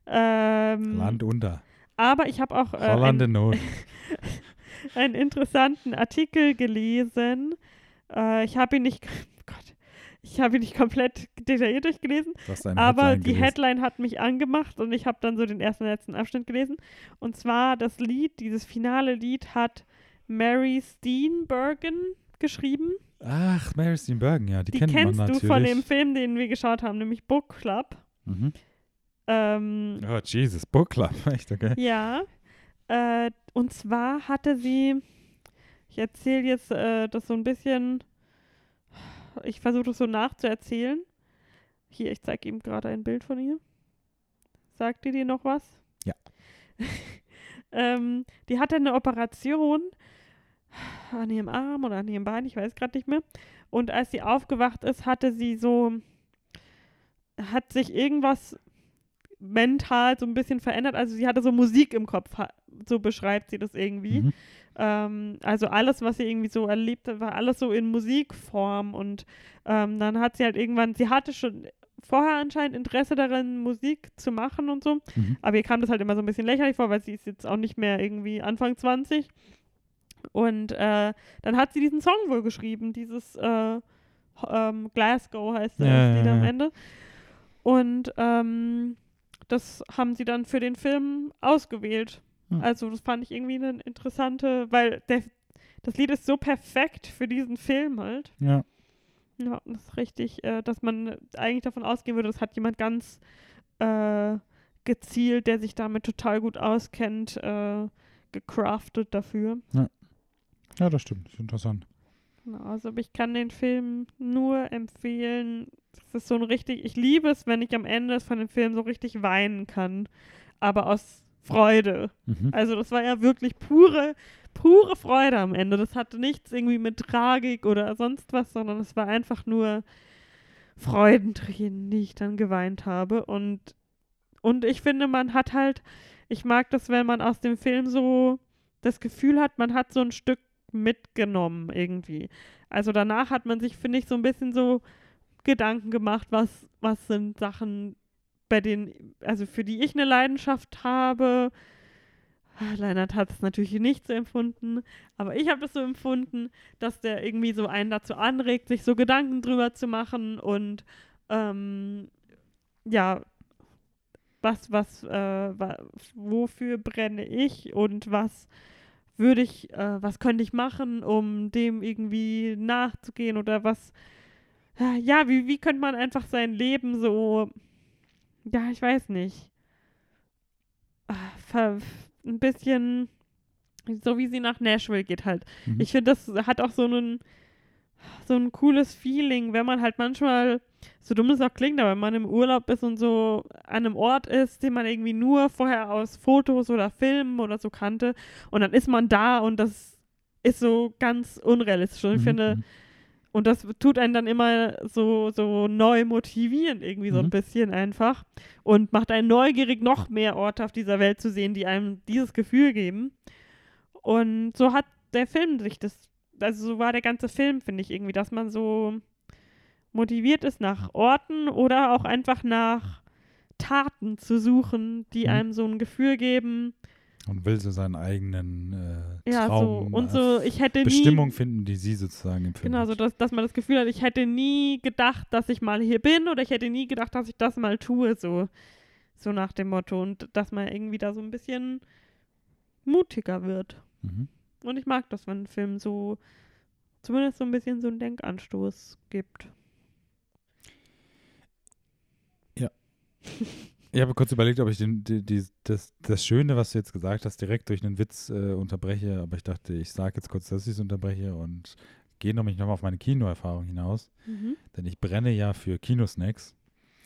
Ähm, 0.05 0.97
Land 0.97 1.23
unter. 1.23 1.61
Aber 1.97 2.27
ich 2.29 2.39
habe 2.39 2.55
auch 2.55 2.73
äh, 2.73 2.77
ein, 2.77 3.21
einen 4.95 5.15
interessanten 5.15 5.93
Artikel 5.93 6.55
gelesen. 6.55 7.55
Äh, 8.13 8.45
ich 8.45 8.57
habe 8.57 8.77
ihn 8.77 8.83
nicht, 8.83 9.05
Gott, 9.45 9.75
ich 10.21 10.39
habe 10.39 10.55
ihn 10.57 10.61
nicht 10.61 10.75
komplett 10.75 11.27
detailliert 11.39 11.85
durchgelesen, 11.85 12.33
Aber 12.75 13.03
Headline 13.03 13.21
die 13.21 13.23
gelesen. 13.33 13.43
Headline 13.43 13.81
hat 13.81 13.99
mich 13.99 14.19
angemacht 14.19 14.79
und 14.79 14.91
ich 14.91 15.05
habe 15.05 15.17
dann 15.21 15.35
so 15.37 15.45
den 15.45 15.59
ersten 15.61 15.83
und 15.83 15.89
letzten 15.89 16.15
Abschnitt 16.15 16.47
gelesen. 16.47 16.77
Und 17.19 17.35
zwar 17.35 17.75
das 17.77 17.99
Lied, 17.99 18.39
dieses 18.39 18.63
finale 18.65 19.15
Lied 19.15 19.55
hat 19.55 19.85
Mary 20.27 20.81
Steenburgen 20.81 21.95
geschrieben. 22.39 22.91
Ach, 23.19 23.75
Mary 23.75 23.97
Steenburgen, 23.97 24.47
ja, 24.47 24.61
die, 24.63 24.71
Die 24.71 24.79
kennt 24.79 24.93
man 24.93 25.03
kennst 25.05 25.19
natürlich. 25.19 25.41
du 25.41 25.47
von 25.47 25.63
dem 25.63 25.83
Film, 25.83 26.13
den 26.13 26.35
wir 26.37 26.47
geschaut 26.47 26.83
haben, 26.83 26.97
nämlich 26.99 27.23
Book 27.23 27.55
Club. 27.59 27.97
Mhm. 28.25 28.53
Ähm, 29.27 30.01
Oh, 30.07 30.19
Jesus, 30.23 30.65
Book 30.65 30.91
Club, 30.91 31.11
echt, 31.31 31.51
okay. 31.51 31.73
ja. 31.77 32.23
Äh, 32.87 33.31
und 33.53 33.73
zwar 33.73 34.27
hatte 34.27 34.55
sie, 34.55 35.01
ich 35.89 35.97
erzähle 35.97 36.47
jetzt 36.47 36.71
äh, 36.71 37.07
das 37.09 37.27
so 37.27 37.33
ein 37.33 37.43
bisschen, 37.43 38.03
ich 39.43 39.59
versuche 39.59 39.83
das 39.83 39.97
so 39.97 40.05
nachzuerzählen. 40.05 41.01
Hier, 41.89 42.11
ich 42.11 42.21
zeige 42.21 42.47
ihm 42.47 42.59
gerade 42.59 42.89
ein 42.89 43.03
Bild 43.03 43.23
von 43.23 43.39
ihr. 43.39 43.59
Sagt 44.73 45.05
ihr 45.05 45.11
dir 45.11 45.25
noch 45.25 45.43
was? 45.43 45.63
Ja. 46.05 46.13
ähm, 47.71 48.25
die 48.47 48.59
hatte 48.59 48.75
eine 48.75 48.93
Operation 48.93 49.81
an 51.11 51.29
ihrem 51.29 51.49
Arm 51.49 51.83
oder 51.83 51.97
an 51.97 52.07
ihrem 52.07 52.23
Bein, 52.23 52.45
ich 52.45 52.55
weiß 52.55 52.75
gerade 52.75 52.97
nicht 52.97 53.07
mehr. 53.07 53.21
Und 53.69 53.91
als 53.91 54.11
sie 54.11 54.21
aufgewacht 54.21 54.83
ist, 54.83 55.05
hatte 55.05 55.33
sie 55.33 55.55
so, 55.55 55.93
hat 57.51 57.73
sich 57.73 57.93
irgendwas 57.93 58.57
mental 59.39 60.17
so 60.17 60.25
ein 60.25 60.33
bisschen 60.33 60.59
verändert. 60.59 60.95
Also 60.95 61.15
sie 61.15 61.27
hatte 61.27 61.41
so 61.41 61.51
Musik 61.51 61.93
im 61.93 62.05
Kopf, 62.05 62.29
so 62.87 62.99
beschreibt 62.99 63.49
sie 63.49 63.59
das 63.59 63.73
irgendwie. 63.73 64.21
Mhm. 64.21 64.33
Ähm, 64.77 65.39
also 65.43 65.67
alles, 65.67 66.01
was 66.01 66.17
sie 66.17 66.29
irgendwie 66.29 66.49
so 66.49 66.67
erlebt 66.67 67.07
hat, 67.07 67.19
war 67.19 67.35
alles 67.35 67.59
so 67.59 67.71
in 67.71 67.89
Musikform. 67.89 68.93
Und 68.93 69.25
ähm, 69.65 69.99
dann 69.99 70.19
hat 70.19 70.37
sie 70.37 70.43
halt 70.43 70.55
irgendwann, 70.55 70.95
sie 70.95 71.09
hatte 71.09 71.33
schon 71.33 71.67
vorher 72.01 72.37
anscheinend 72.37 72.75
Interesse 72.75 73.15
daran, 73.15 73.59
Musik 73.59 74.09
zu 74.17 74.31
machen 74.31 74.69
und 74.69 74.83
so. 74.83 74.95
Mhm. 75.15 75.37
Aber 75.41 75.57
ihr 75.57 75.63
kam 75.63 75.81
das 75.81 75.89
halt 75.89 76.01
immer 76.01 76.15
so 76.15 76.21
ein 76.21 76.25
bisschen 76.25 76.45
lächerlich 76.45 76.75
vor, 76.75 76.89
weil 76.89 77.01
sie 77.01 77.13
ist 77.13 77.25
jetzt 77.25 77.45
auch 77.45 77.57
nicht 77.57 77.77
mehr 77.77 77.99
irgendwie 77.99 78.41
Anfang 78.41 78.77
20. 78.77 79.27
Und 80.31 80.71
äh, 80.71 81.13
dann 81.41 81.57
hat 81.57 81.73
sie 81.73 81.79
diesen 81.79 82.01
Song 82.01 82.17
wohl 82.27 82.43
geschrieben, 82.43 82.93
dieses 82.93 83.35
äh, 83.35 83.79
ähm, 84.47 84.91
Glasgow 84.93 85.55
heißt 85.55 85.79
das 85.79 85.87
Ja, 85.87 86.15
Lied 86.15 86.25
ja, 86.25 86.33
am 86.33 86.43
ja. 86.43 86.49
Ende. 86.49 86.71
Und 87.63 88.13
ähm, 88.17 88.95
das 89.47 89.83
haben 89.95 90.15
sie 90.15 90.25
dann 90.25 90.45
für 90.45 90.59
den 90.59 90.75
Film 90.75 91.33
ausgewählt. 91.41 92.21
Hm. 92.49 92.61
Also 92.61 92.89
das 92.89 93.01
fand 93.01 93.23
ich 93.23 93.31
irgendwie 93.31 93.55
eine 93.55 93.81
interessante, 93.81 94.71
weil 94.71 95.01
der, 95.09 95.23
das 95.83 95.97
Lied 95.97 96.11
ist 96.11 96.25
so 96.25 96.37
perfekt 96.37 97.07
für 97.07 97.27
diesen 97.27 97.57
Film 97.57 97.99
halt. 97.99 98.33
Ja. 98.39 98.63
Ja, 99.39 99.61
das 99.65 99.83
ist 99.83 99.97
richtig, 99.97 100.43
äh, 100.43 100.63
dass 100.63 100.81
man 100.81 101.15
eigentlich 101.35 101.61
davon 101.61 101.83
ausgehen 101.83 102.15
würde, 102.15 102.29
das 102.29 102.41
hat 102.41 102.55
jemand 102.55 102.79
ganz 102.79 103.19
äh, 103.77 104.37
gezielt, 104.83 105.45
der 105.45 105.59
sich 105.59 105.75
damit 105.75 106.03
total 106.03 106.41
gut 106.41 106.57
auskennt, 106.57 107.37
äh, 107.37 107.87
gecraftet 108.31 109.13
dafür. 109.13 109.57
ja, 110.79 110.89
das 110.89 111.01
stimmt. 111.03 111.27
Das 111.27 111.33
ist 111.35 111.39
interessant. 111.39 111.87
Genau, 112.47 112.63
also 112.63 112.91
ich 112.95 113.11
kann 113.11 113.33
den 113.33 113.51
Film 113.51 114.07
nur 114.17 114.71
empfehlen. 114.71 115.67
Das 115.91 116.23
ist 116.23 116.27
so 116.29 116.35
ein 116.35 116.43
richtig, 116.43 116.85
ich 116.85 116.95
liebe 116.95 117.27
es, 117.29 117.45
wenn 117.45 117.61
ich 117.61 117.75
am 117.75 117.83
Ende 117.83 118.21
von 118.21 118.39
dem 118.39 118.47
Film 118.47 118.73
so 118.73 118.81
richtig 118.81 119.21
weinen 119.21 119.67
kann, 119.67 120.07
aber 120.61 120.87
aus 120.87 121.25
Freude. 121.41 122.09
Mhm. 122.25 122.51
Also 122.53 122.77
das 122.77 122.91
war 122.91 123.03
ja 123.03 123.21
wirklich 123.21 123.57
pure, 123.59 124.15
pure 124.53 124.95
Freude 124.95 125.39
am 125.39 125.53
Ende. 125.53 125.75
Das 125.75 125.93
hatte 125.95 126.19
nichts 126.19 126.53
irgendwie 126.53 126.79
mit 126.79 126.95
Tragik 126.97 127.65
oder 127.65 127.93
sonst 127.95 128.31
was, 128.31 128.53
sondern 128.53 128.79
es 128.79 128.95
war 128.95 129.07
einfach 129.07 129.45
nur 129.45 129.83
Freudentränen, 130.77 131.89
die 131.89 131.99
ich 131.99 132.15
dann 132.15 132.37
geweint 132.37 132.85
habe. 132.85 133.25
Und, 133.25 133.75
und 134.41 134.63
ich 134.63 134.81
finde, 134.81 135.09
man 135.09 135.33
hat 135.33 135.51
halt 135.51 135.83
ich 136.29 136.45
mag 136.45 136.69
das, 136.69 136.89
wenn 136.89 137.05
man 137.05 137.21
aus 137.21 137.39
dem 137.39 137.57
Film 137.57 137.87
so 137.87 138.39
das 138.81 138.99
Gefühl 138.99 139.39
hat, 139.39 139.57
man 139.57 139.73
hat 139.73 139.93
so 139.93 140.01
ein 140.01 140.11
Stück 140.11 140.39
mitgenommen 140.73 141.69
irgendwie. 141.71 142.29
Also 142.69 142.91
danach 142.91 143.29
hat 143.29 143.45
man 143.45 143.59
sich, 143.59 143.77
finde 143.77 143.99
ich, 143.99 144.07
so 144.07 144.15
ein 144.15 144.21
bisschen 144.21 144.53
so 144.53 144.81
Gedanken 145.43 145.91
gemacht, 145.91 146.27
was, 146.29 146.67
was 146.81 147.07
sind 147.07 147.37
Sachen, 147.37 147.95
bei 148.49 148.61
denen, 148.61 149.15
also 149.21 149.45
für 149.45 149.63
die 149.63 149.83
ich 149.83 149.95
eine 149.95 150.05
Leidenschaft 150.05 150.83
habe. 150.83 151.51
Leinert 152.77 153.13
hat 153.13 153.29
es 153.29 153.41
natürlich 153.41 153.73
nicht 153.73 154.07
so 154.07 154.13
empfunden, 154.13 154.81
aber 155.17 155.35
ich 155.35 155.49
habe 155.49 155.65
es 155.65 155.73
so 155.73 155.79
empfunden, 155.79 156.49
dass 156.79 156.99
der 157.01 157.23
irgendwie 157.23 157.53
so 157.53 157.67
einen 157.67 157.89
dazu 157.89 158.15
anregt, 158.15 158.67
sich 158.67 158.83
so 158.83 158.95
Gedanken 158.95 159.41
drüber 159.41 159.73
zu 159.73 159.87
machen 159.87 160.39
und 160.39 160.83
ähm, 161.29 162.09
ja, 162.83 163.21
was, 164.41 164.71
was, 164.71 165.03
äh, 165.03 165.53
wofür 166.15 166.77
brenne 166.77 167.25
ich 167.25 167.73
und 167.73 168.11
was 168.11 168.47
würde 169.17 169.41
ich, 169.41 169.73
äh, 169.73 170.01
was 170.01 170.19
könnte 170.19 170.43
ich 170.43 170.53
machen, 170.53 171.03
um 171.03 171.51
dem 171.51 171.81
irgendwie 171.81 172.55
nachzugehen 172.57 173.37
oder 173.37 173.63
was, 173.63 173.91
äh, 174.79 174.97
ja, 174.99 175.27
wie, 175.27 175.47
wie 175.47 175.57
könnte 175.57 175.81
man 175.81 175.95
einfach 175.95 176.25
sein 176.27 176.53
Leben 176.53 176.99
so, 176.99 177.49
ja, 178.45 178.69
ich 178.71 178.81
weiß 178.81 179.09
nicht, 179.09 179.49
ver, 181.47 181.77
ein 182.25 182.39
bisschen, 182.39 183.09
so 184.03 184.17
wie 184.17 184.27
sie 184.27 184.39
nach 184.39 184.59
Nashville 184.59 185.03
geht 185.03 185.25
halt. 185.25 185.45
Mhm. 185.65 185.79
Ich 185.79 185.91
finde, 185.91 186.11
das 186.11 186.27
hat 186.45 186.61
auch 186.61 186.71
so 186.71 186.85
einen, 186.85 187.19
so 188.27 188.35
ein 188.35 188.51
cooles 188.51 188.93
Feeling, 188.93 189.53
wenn 189.53 189.65
man 189.65 189.81
halt 189.81 189.97
manchmal, 189.97 190.61
so 191.01 191.13
dumm 191.15 191.29
es 191.31 191.41
auch 191.41 191.53
klingt, 191.53 191.79
aber 191.79 191.91
wenn 191.91 191.99
man 191.99 192.15
im 192.15 192.25
Urlaub 192.25 192.69
ist 192.69 192.83
und 192.83 192.97
so 192.97 193.43
an 193.63 193.85
einem 193.85 193.95
Ort 193.95 194.27
ist, 194.27 194.63
den 194.63 194.73
man 194.73 194.85
irgendwie 194.85 195.13
nur 195.13 195.49
vorher 195.49 195.91
aus 195.91 196.17
Fotos 196.17 196.69
oder 196.69 196.89
Filmen 196.89 197.39
oder 197.39 197.57
so 197.57 197.69
kannte 197.69 198.13
und 198.51 198.61
dann 198.61 198.73
ist 198.73 198.87
man 198.87 199.07
da 199.09 199.39
und 199.39 199.57
das 199.59 199.97
ist 200.43 200.59
so 200.59 200.93
ganz 200.99 201.37
unrealistisch. 201.43 202.03
Und 202.05 202.15
ich 202.15 202.21
Mhm, 202.21 202.23
finde, 202.23 202.57
mhm. 202.57 202.63
und 203.33 203.47
das 203.47 203.67
tut 203.79 203.99
einen 203.99 204.13
dann 204.13 204.27
immer 204.27 204.75
so, 204.87 205.29
so 205.31 205.67
neu 205.67 206.05
motivieren, 206.05 206.81
irgendwie 206.81 207.11
so 207.11 207.19
ein 207.19 207.25
Mhm. 207.25 207.29
bisschen 207.29 207.73
einfach. 207.73 208.23
Und 208.63 208.93
macht 208.93 209.11
einen 209.11 209.27
neugierig, 209.27 209.81
noch 209.81 210.09
mehr 210.09 210.35
Orte 210.37 210.63
auf 210.65 210.71
dieser 210.71 210.99
Welt 210.99 211.19
zu 211.21 211.29
sehen, 211.31 211.53
die 211.53 211.65
einem 211.65 212.01
dieses 212.07 212.33
Gefühl 212.33 212.73
geben. 212.73 213.11
Und 214.01 214.55
so 214.55 214.73
hat 214.73 214.85
der 215.13 215.27
Film 215.27 215.59
sich 215.59 215.79
das, 215.79 215.99
also 216.39 216.65
so 216.65 216.79
war 216.79 216.91
der 216.91 217.01
ganze 217.01 217.29
Film, 217.29 217.61
finde 217.61 217.81
ich 217.81 217.91
irgendwie, 217.91 218.13
dass 218.13 218.31
man 218.31 218.49
so 218.49 218.95
motiviert 219.97 220.43
ist 220.45 220.61
nach 220.61 220.93
Orten 220.93 221.49
oder 221.49 221.93
auch 221.93 222.05
einfach 222.05 222.43
nach 222.43 223.01
Taten 223.57 224.17
zu 224.17 224.39
suchen, 224.39 225.05
die 225.13 225.23
Mhm. 225.25 225.29
einem 225.29 225.53
so 225.53 225.65
ein 225.65 225.79
Gefühl 225.79 226.15
geben. 226.17 226.73
Und 227.27 227.43
will 227.43 227.59
so 227.59 227.71
seinen 227.71 227.95
eigenen 227.97 228.71
äh, 229.25 229.29
Ja, 229.31 229.47
Traum, 229.47 229.89
so. 229.91 229.97
Und 229.97 230.05
äh, 230.05 230.09
so, 230.11 230.41
ich 230.41 230.61
hätte 230.61 230.79
nie. 230.79 230.85
Bestimmung 230.85 231.31
finden, 231.31 231.65
die 231.65 231.75
sie 231.75 231.95
sozusagen 231.95 232.53
Film 232.53 232.71
Genau, 232.71 232.85
so 232.85 232.95
dass, 232.95 233.17
dass 233.17 233.31
man 233.31 233.43
das 233.43 233.53
Gefühl 233.53 233.79
hat, 233.79 233.87
ich 233.87 234.01
hätte 234.01 234.25
nie 234.25 234.79
gedacht, 234.81 235.27
dass 235.31 235.49
ich 235.49 235.61
mal 235.61 235.81
hier 235.81 235.99
bin 235.99 236.29
oder 236.29 236.41
ich 236.41 236.51
hätte 236.51 236.69
nie 236.69 236.87
gedacht, 236.87 237.13
dass 237.15 237.27
ich 237.27 237.35
das 237.35 237.57
mal 237.57 237.77
tue, 237.77 238.15
so, 238.15 238.47
so 239.17 239.31
nach 239.33 239.51
dem 239.51 239.69
Motto. 239.69 240.01
Und 240.01 240.29
dass 240.33 240.53
man 240.53 240.69
irgendwie 240.69 240.99
da 240.99 241.11
so 241.11 241.19
ein 241.19 241.31
bisschen 241.31 241.81
mutiger 242.85 243.43
wird. 243.43 243.81
Mhm. 244.03 244.27
Und 244.63 244.77
ich 244.77 244.85
mag 244.85 245.09
das, 245.09 245.27
wenn 245.27 245.41
ein 245.43 245.47
Film 245.47 245.79
so 245.79 246.17
zumindest 247.01 247.39
so 247.39 247.43
ein 247.45 247.51
bisschen 247.51 247.81
so 247.81 247.87
einen 247.89 247.99
Denkanstoß 247.99 248.97
gibt. 249.09 249.49
Ich 253.91 254.01
habe 254.01 254.13
kurz 254.13 254.31
überlegt, 254.31 254.59
ob 254.59 254.69
ich 254.69 254.77
den, 254.77 255.03
die, 255.03 255.23
die, 255.23 255.43
das, 255.63 255.93
das 256.01 256.23
Schöne, 256.25 256.55
was 256.55 256.71
du 256.71 256.77
jetzt 256.77 256.91
gesagt 256.93 257.25
hast, 257.25 257.41
direkt 257.41 257.69
durch 257.69 257.83
einen 257.83 257.97
Witz 257.97 258.29
äh, 258.29 258.53
unterbreche, 258.53 259.19
aber 259.21 259.37
ich 259.37 259.43
dachte, 259.43 259.73
ich 259.73 259.91
sage 259.91 260.15
jetzt 260.17 260.29
kurz, 260.29 260.49
dass 260.49 260.67
ich 260.67 260.73
es 260.73 260.79
unterbreche 260.79 261.33
und 261.33 261.75
gehe 262.19 262.33
nämlich 262.33 262.57
nochmal 262.57 262.73
auf 262.73 262.81
meine 262.81 262.97
Kinoerfahrung 262.97 263.65
hinaus, 263.65 264.11
Mhm. 264.27 264.57
denn 264.75 264.85
ich 264.85 264.99
brenne 264.99 265.31
ja 265.31 265.53
für 265.53 265.79
Kinosnacks 265.79 266.53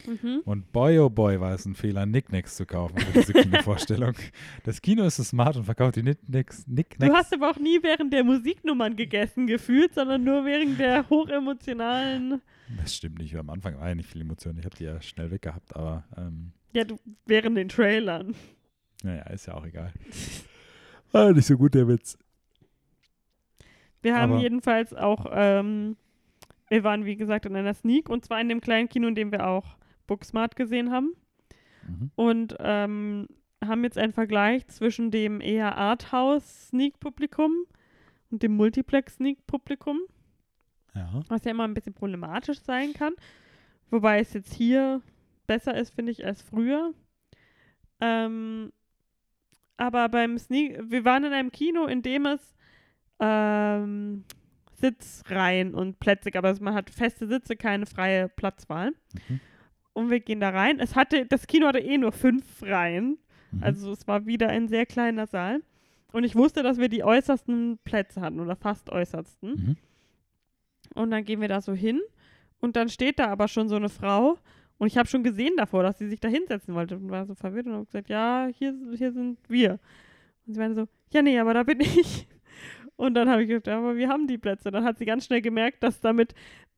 Mhm. 0.07 0.41
und 0.45 0.72
boy 0.72 0.98
oh 0.99 1.10
boy 1.10 1.40
war 1.40 1.53
es 1.53 1.65
ein 1.65 1.76
Fehler, 1.76 2.06
Nicknacks 2.06 2.56
zu 2.56 2.65
kaufen 2.65 2.98
für 2.99 3.19
diese 3.19 3.34
Kinovorstellung. 3.34 4.14
Das 4.64 4.82
Kino 4.82 5.03
ist 5.06 5.18
so 5.18 5.23
smart 5.23 5.56
und 5.57 5.64
verkauft 5.65 5.95
die 5.95 6.03
Nicknacks. 6.03 6.65
Du 6.65 6.73
Nicknacks. 6.73 7.14
hast 7.15 7.34
aber 7.34 7.52
auch 7.52 7.57
nie 7.57 7.80
während 7.82 8.11
der 8.14 8.23
Musiknummern 8.23 8.95
gegessen 8.95 9.48
gefühlt, 9.48 9.94
sondern 9.94 10.23
nur 10.23 10.45
während 10.45 10.80
der 10.80 11.10
hochemotionalen, 11.10 12.41
Das 12.82 12.95
stimmt 12.95 13.19
nicht, 13.19 13.36
am 13.36 13.49
Anfang 13.49 13.78
war 13.80 13.88
ja 13.90 13.95
nicht 13.95 14.10
viel 14.10 14.22
Emotion, 14.22 14.57
ich 14.57 14.65
habe 14.65 14.76
die 14.76 14.86
ja 14.86 15.02
schnell 15.02 15.32
weggehabt, 15.32 15.76
aber 15.76 16.03
ähm, 16.18 16.52
ja, 16.73 16.84
du, 16.84 16.98
während 17.26 17.57
den 17.57 17.69
Trailern. 17.69 18.34
naja, 19.03 19.23
ist 19.23 19.45
ja 19.48 19.53
auch 19.56 19.65
egal. 19.65 19.91
Ah, 21.14 21.30
nicht 21.34 21.45
so 21.45 21.57
gut 21.57 21.73
der 21.73 21.90
Witz. 21.90 22.18
Wir 24.02 24.15
haben 24.15 24.32
Aber- 24.34 24.41
jedenfalls 24.41 24.94
auch, 24.94 25.26
ähm, 25.32 25.98
wir 26.69 26.84
waren 26.86 27.03
wie 27.06 27.18
gesagt 27.18 27.45
in 27.45 27.56
einer 27.56 27.73
Sneak 27.73 28.07
und 28.10 28.23
zwar 28.23 28.40
in 28.40 28.48
dem 28.48 28.61
kleinen 28.61 28.88
Kino, 28.88 29.07
in 29.10 29.15
dem 29.15 29.32
wir 29.32 29.45
auch 29.45 29.76
Booksmart 30.11 30.55
gesehen 30.57 30.91
haben 30.91 31.13
Mhm. 31.88 32.11
und 32.15 32.55
ähm, 32.59 33.27
haben 33.63 33.83
jetzt 33.83 33.97
einen 33.97 34.11
Vergleich 34.13 34.67
zwischen 34.67 35.09
dem 35.09 35.39
eher 35.41 35.77
Arthouse-Sneak-Publikum 35.77 37.51
und 38.29 38.43
dem 38.43 38.55
Multiplex-Sneak-Publikum, 38.55 39.99
Ja. 40.93 41.21
was 41.29 41.43
ja 41.45 41.51
immer 41.51 41.63
ein 41.63 41.73
bisschen 41.73 41.93
problematisch 41.93 42.59
sein 42.61 42.93
kann, 42.93 43.13
wobei 43.89 44.19
es 44.19 44.33
jetzt 44.33 44.53
hier 44.53 45.01
besser 45.47 45.75
ist, 45.75 45.93
finde 45.95 46.11
ich, 46.11 46.25
als 46.25 46.41
früher. 46.41 46.93
Ähm, 47.99 48.71
aber 49.77 50.09
beim 50.09 50.38
Sneak, 50.38 50.79
wir 50.91 51.05
waren 51.05 51.23
in 51.23 51.33
einem 51.33 51.51
Kino, 51.51 51.85
in 51.85 52.01
dem 52.01 52.25
es 52.25 52.55
ähm, 53.19 54.23
Sitzreihen 54.79 55.73
und 55.75 55.99
Plätze 55.99 56.31
gab. 56.31 56.43
Also 56.45 56.63
man 56.63 56.73
hat 56.73 56.89
feste 56.89 57.27
Sitze, 57.27 57.55
keine 57.55 57.85
freie 57.85 58.29
Platzwahl. 58.29 58.91
Mhm. 59.29 59.39
Und 59.93 60.09
wir 60.09 60.19
gehen 60.19 60.39
da 60.39 60.49
rein. 60.49 60.80
Es 60.80 60.95
hatte, 60.95 61.26
das 61.26 61.47
Kino 61.47 61.68
hatte 61.68 61.80
eh 61.80 61.97
nur 61.97 62.11
fünf 62.11 62.61
Reihen. 62.61 63.18
Mhm. 63.51 63.63
Also 63.63 63.91
es 63.91 64.07
war 64.07 64.26
wieder 64.26 64.49
ein 64.49 64.68
sehr 64.68 64.85
kleiner 64.85 65.27
Saal. 65.27 65.61
Und 66.11 66.23
ich 66.23 66.35
wusste, 66.35 66.63
dass 66.63 66.77
wir 66.77 66.89
die 66.89 67.03
äußersten 67.03 67.80
Plätze 67.84 68.22
hatten 68.22 68.39
oder 68.39 68.55
fast 68.55 68.89
äußersten. 68.89 69.49
Mhm. 69.49 69.77
Und 70.93 71.11
dann 71.11 71.23
gehen 71.23 71.41
wir 71.41 71.47
da 71.47 71.61
so 71.61 71.73
hin 71.73 72.01
und 72.59 72.76
dann 72.76 72.89
steht 72.89 73.19
da 73.19 73.27
aber 73.27 73.47
schon 73.47 73.69
so 73.69 73.76
eine 73.76 73.89
Frau 73.89 74.38
und 74.77 74.88
ich 74.88 74.97
habe 74.97 75.07
schon 75.07 75.23
gesehen 75.23 75.53
davor, 75.57 75.84
dass 75.84 75.99
sie 75.99 76.09
sich 76.09 76.19
da 76.19 76.27
hinsetzen 76.27 76.73
wollte 76.73 76.95
und 76.95 77.09
war 77.09 77.26
so 77.26 77.35
verwirrt 77.35 77.68
und 77.68 77.73
habe 77.73 77.85
gesagt, 77.85 78.09
ja, 78.09 78.49
hier, 78.51 78.76
hier 78.95 79.11
sind 79.11 79.38
wir. 79.47 79.80
Und 80.45 80.53
sie 80.53 80.59
meinte 80.59 80.76
so, 80.76 80.88
ja, 81.11 81.22
nee, 81.22 81.38
aber 81.38 81.53
da 81.53 81.63
bin 81.63 81.80
ich. 81.81 82.27
Und 82.95 83.13
dann 83.13 83.30
habe 83.30 83.43
ich 83.43 83.47
gesagt, 83.47 83.68
ja, 83.68 83.77
aber 83.77 83.95
wir 83.95 84.09
haben 84.09 84.27
die 84.27 84.38
Plätze. 84.38 84.72
Dann 84.72 84.84
hat 84.84 84.97
sie 84.97 85.05
ganz 85.05 85.26
schnell 85.26 85.41
gemerkt, 85.41 85.84
dass 85.84 85.99
damit 85.99 86.34